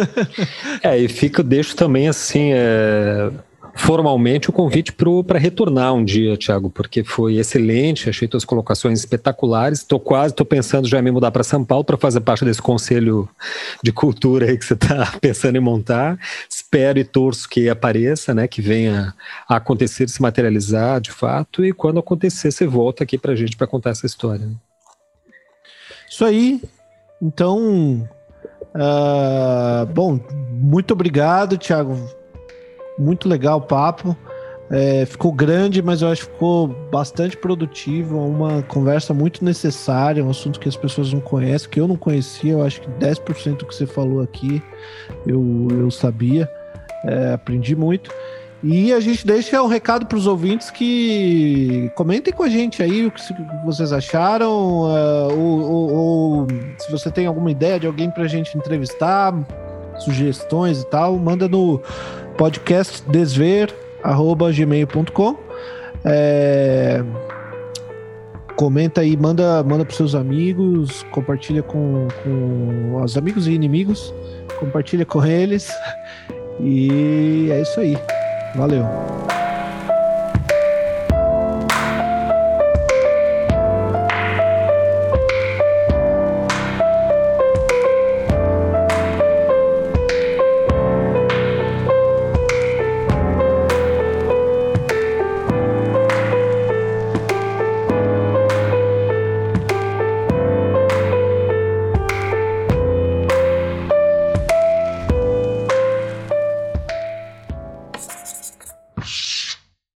é, 0.84 0.98
e 0.98 1.08
fica, 1.08 1.42
deixo 1.42 1.76
também 1.76 2.08
assim. 2.08 2.52
É 2.54 3.32
formalmente 3.76 4.50
o 4.50 4.54
convite 4.54 4.94
para 5.26 5.40
retornar 5.40 5.94
um 5.94 6.04
dia, 6.04 6.38
Tiago, 6.38 6.70
porque 6.70 7.04
foi 7.04 7.38
excelente, 7.38 8.10
achei 8.10 8.28
tuas 8.28 8.46
colocações 8.46 9.00
espetaculares. 9.00 9.80
Estou 9.80 10.00
quase, 10.00 10.34
estou 10.34 10.46
pensando 10.46 10.88
já 10.88 11.00
em 11.00 11.02
me 11.02 11.12
mudar 11.12 11.32
para 11.32 11.44
São 11.44 11.66
Paulo 11.66 11.84
para 11.84 11.98
fazer 11.98 12.22
parte 12.22 12.46
desse 12.46 12.62
conselho 12.62 13.28
de 13.84 13.92
cultura 13.92 14.46
aí 14.46 14.58
que 14.58 14.66
você 14.66 14.74
está 14.74 15.14
pensando 15.20 15.58
em 15.58 15.62
montar. 15.62 16.20
Espero 16.50 17.00
e 17.00 17.04
torço 17.04 17.50
que 17.50 17.68
apareça, 17.68 18.34
né, 18.34 18.48
que 18.48 18.62
venha 18.62 19.14
a 19.50 19.56
acontecer, 19.56 20.08
se 20.08 20.22
materializar 20.22 21.02
de 21.02 21.12
fato, 21.12 21.66
e 21.66 21.74
quando 21.74 22.00
acontecer, 22.00 22.52
você 22.52 22.68
volta 22.68 23.04
aqui 23.04 23.18
para 23.18 23.34
a 23.34 23.36
gente 23.36 23.58
para 23.58 23.68
contar 23.68 23.92
essa 23.92 24.06
história. 24.06 24.46
Né? 24.46 24.56
Isso 26.10 26.24
aí. 26.24 26.62
Então, 27.22 28.08
uh, 28.76 29.86
bom, 29.94 30.20
muito 30.52 30.92
obrigado, 30.92 31.58
Tiago 31.58 32.23
muito 32.98 33.28
legal 33.28 33.60
o 33.60 33.62
papo. 33.62 34.16
É, 34.70 35.06
ficou 35.06 35.32
grande, 35.32 35.82
mas 35.82 36.02
eu 36.02 36.08
acho 36.08 36.26
que 36.26 36.34
ficou 36.34 36.68
bastante 36.92 37.38
produtivo. 37.38 38.18
Uma 38.18 38.64
conversa 38.64 39.14
muito 39.14 39.44
necessária, 39.44 40.24
um 40.24 40.30
assunto 40.30 40.60
que 40.60 40.68
as 40.68 40.76
pessoas 40.76 41.14
não 41.14 41.20
conhecem, 41.20 41.70
que 41.70 41.80
eu 41.80 41.88
não 41.88 41.96
conhecia. 41.96 42.54
Eu 42.54 42.64
acho 42.64 42.82
que 42.82 42.88
10% 42.88 43.58
do 43.58 43.66
que 43.66 43.76
você 43.76 43.86
falou 43.86 44.22
aqui 44.22 44.64
eu, 45.28 45.68
eu 45.70 45.92
sabia, 45.92 46.50
é, 47.06 47.34
aprendi 47.34 47.76
muito. 47.76 48.12
E 48.64 48.94
a 48.94 49.00
gente 49.02 49.28
deixa 49.28 49.62
um 49.62 49.68
recado 49.68 50.06
para 50.06 50.18
os 50.18 50.26
ouvintes 50.26 50.72
que 50.72 51.92
comentem 51.96 52.34
com 52.34 52.44
a 52.44 52.50
gente 52.50 52.82
aí 52.82 53.06
o 53.06 53.12
que 53.12 53.22
vocês 53.66 53.92
acharam, 53.92 54.84
uh, 54.84 55.38
ou, 55.38 55.62
ou, 55.62 55.92
ou, 55.92 56.48
se 56.78 56.90
você 56.90 57.12
tem 57.12 57.26
alguma 57.26 57.52
ideia 57.52 57.78
de 57.78 57.86
alguém 57.86 58.10
para 58.10 58.24
a 58.24 58.28
gente 58.28 58.58
entrevistar, 58.58 59.34
sugestões 60.00 60.82
e 60.82 60.86
tal, 60.88 61.18
manda 61.18 61.50
no 61.50 61.82
podcastdesver@gmail.com. 62.38 65.38
É, 66.06 67.02
comenta 68.56 69.02
aí, 69.02 69.18
manda, 69.18 69.64
manda 69.64 69.84
para 69.86 69.96
seus 69.96 70.16
amigos, 70.16 71.04
compartilha 71.12 71.62
com, 71.64 72.08
com 72.24 73.02
os 73.02 73.18
amigos 73.18 73.48
e 73.48 73.52
inimigos, 73.52 74.14
compartilha 74.60 75.06
com 75.06 75.26
eles. 75.26 75.72
E 76.60 77.50
é 77.52 77.62
isso 77.62 77.80
aí. 77.80 77.98
Valeu. 78.56 78.86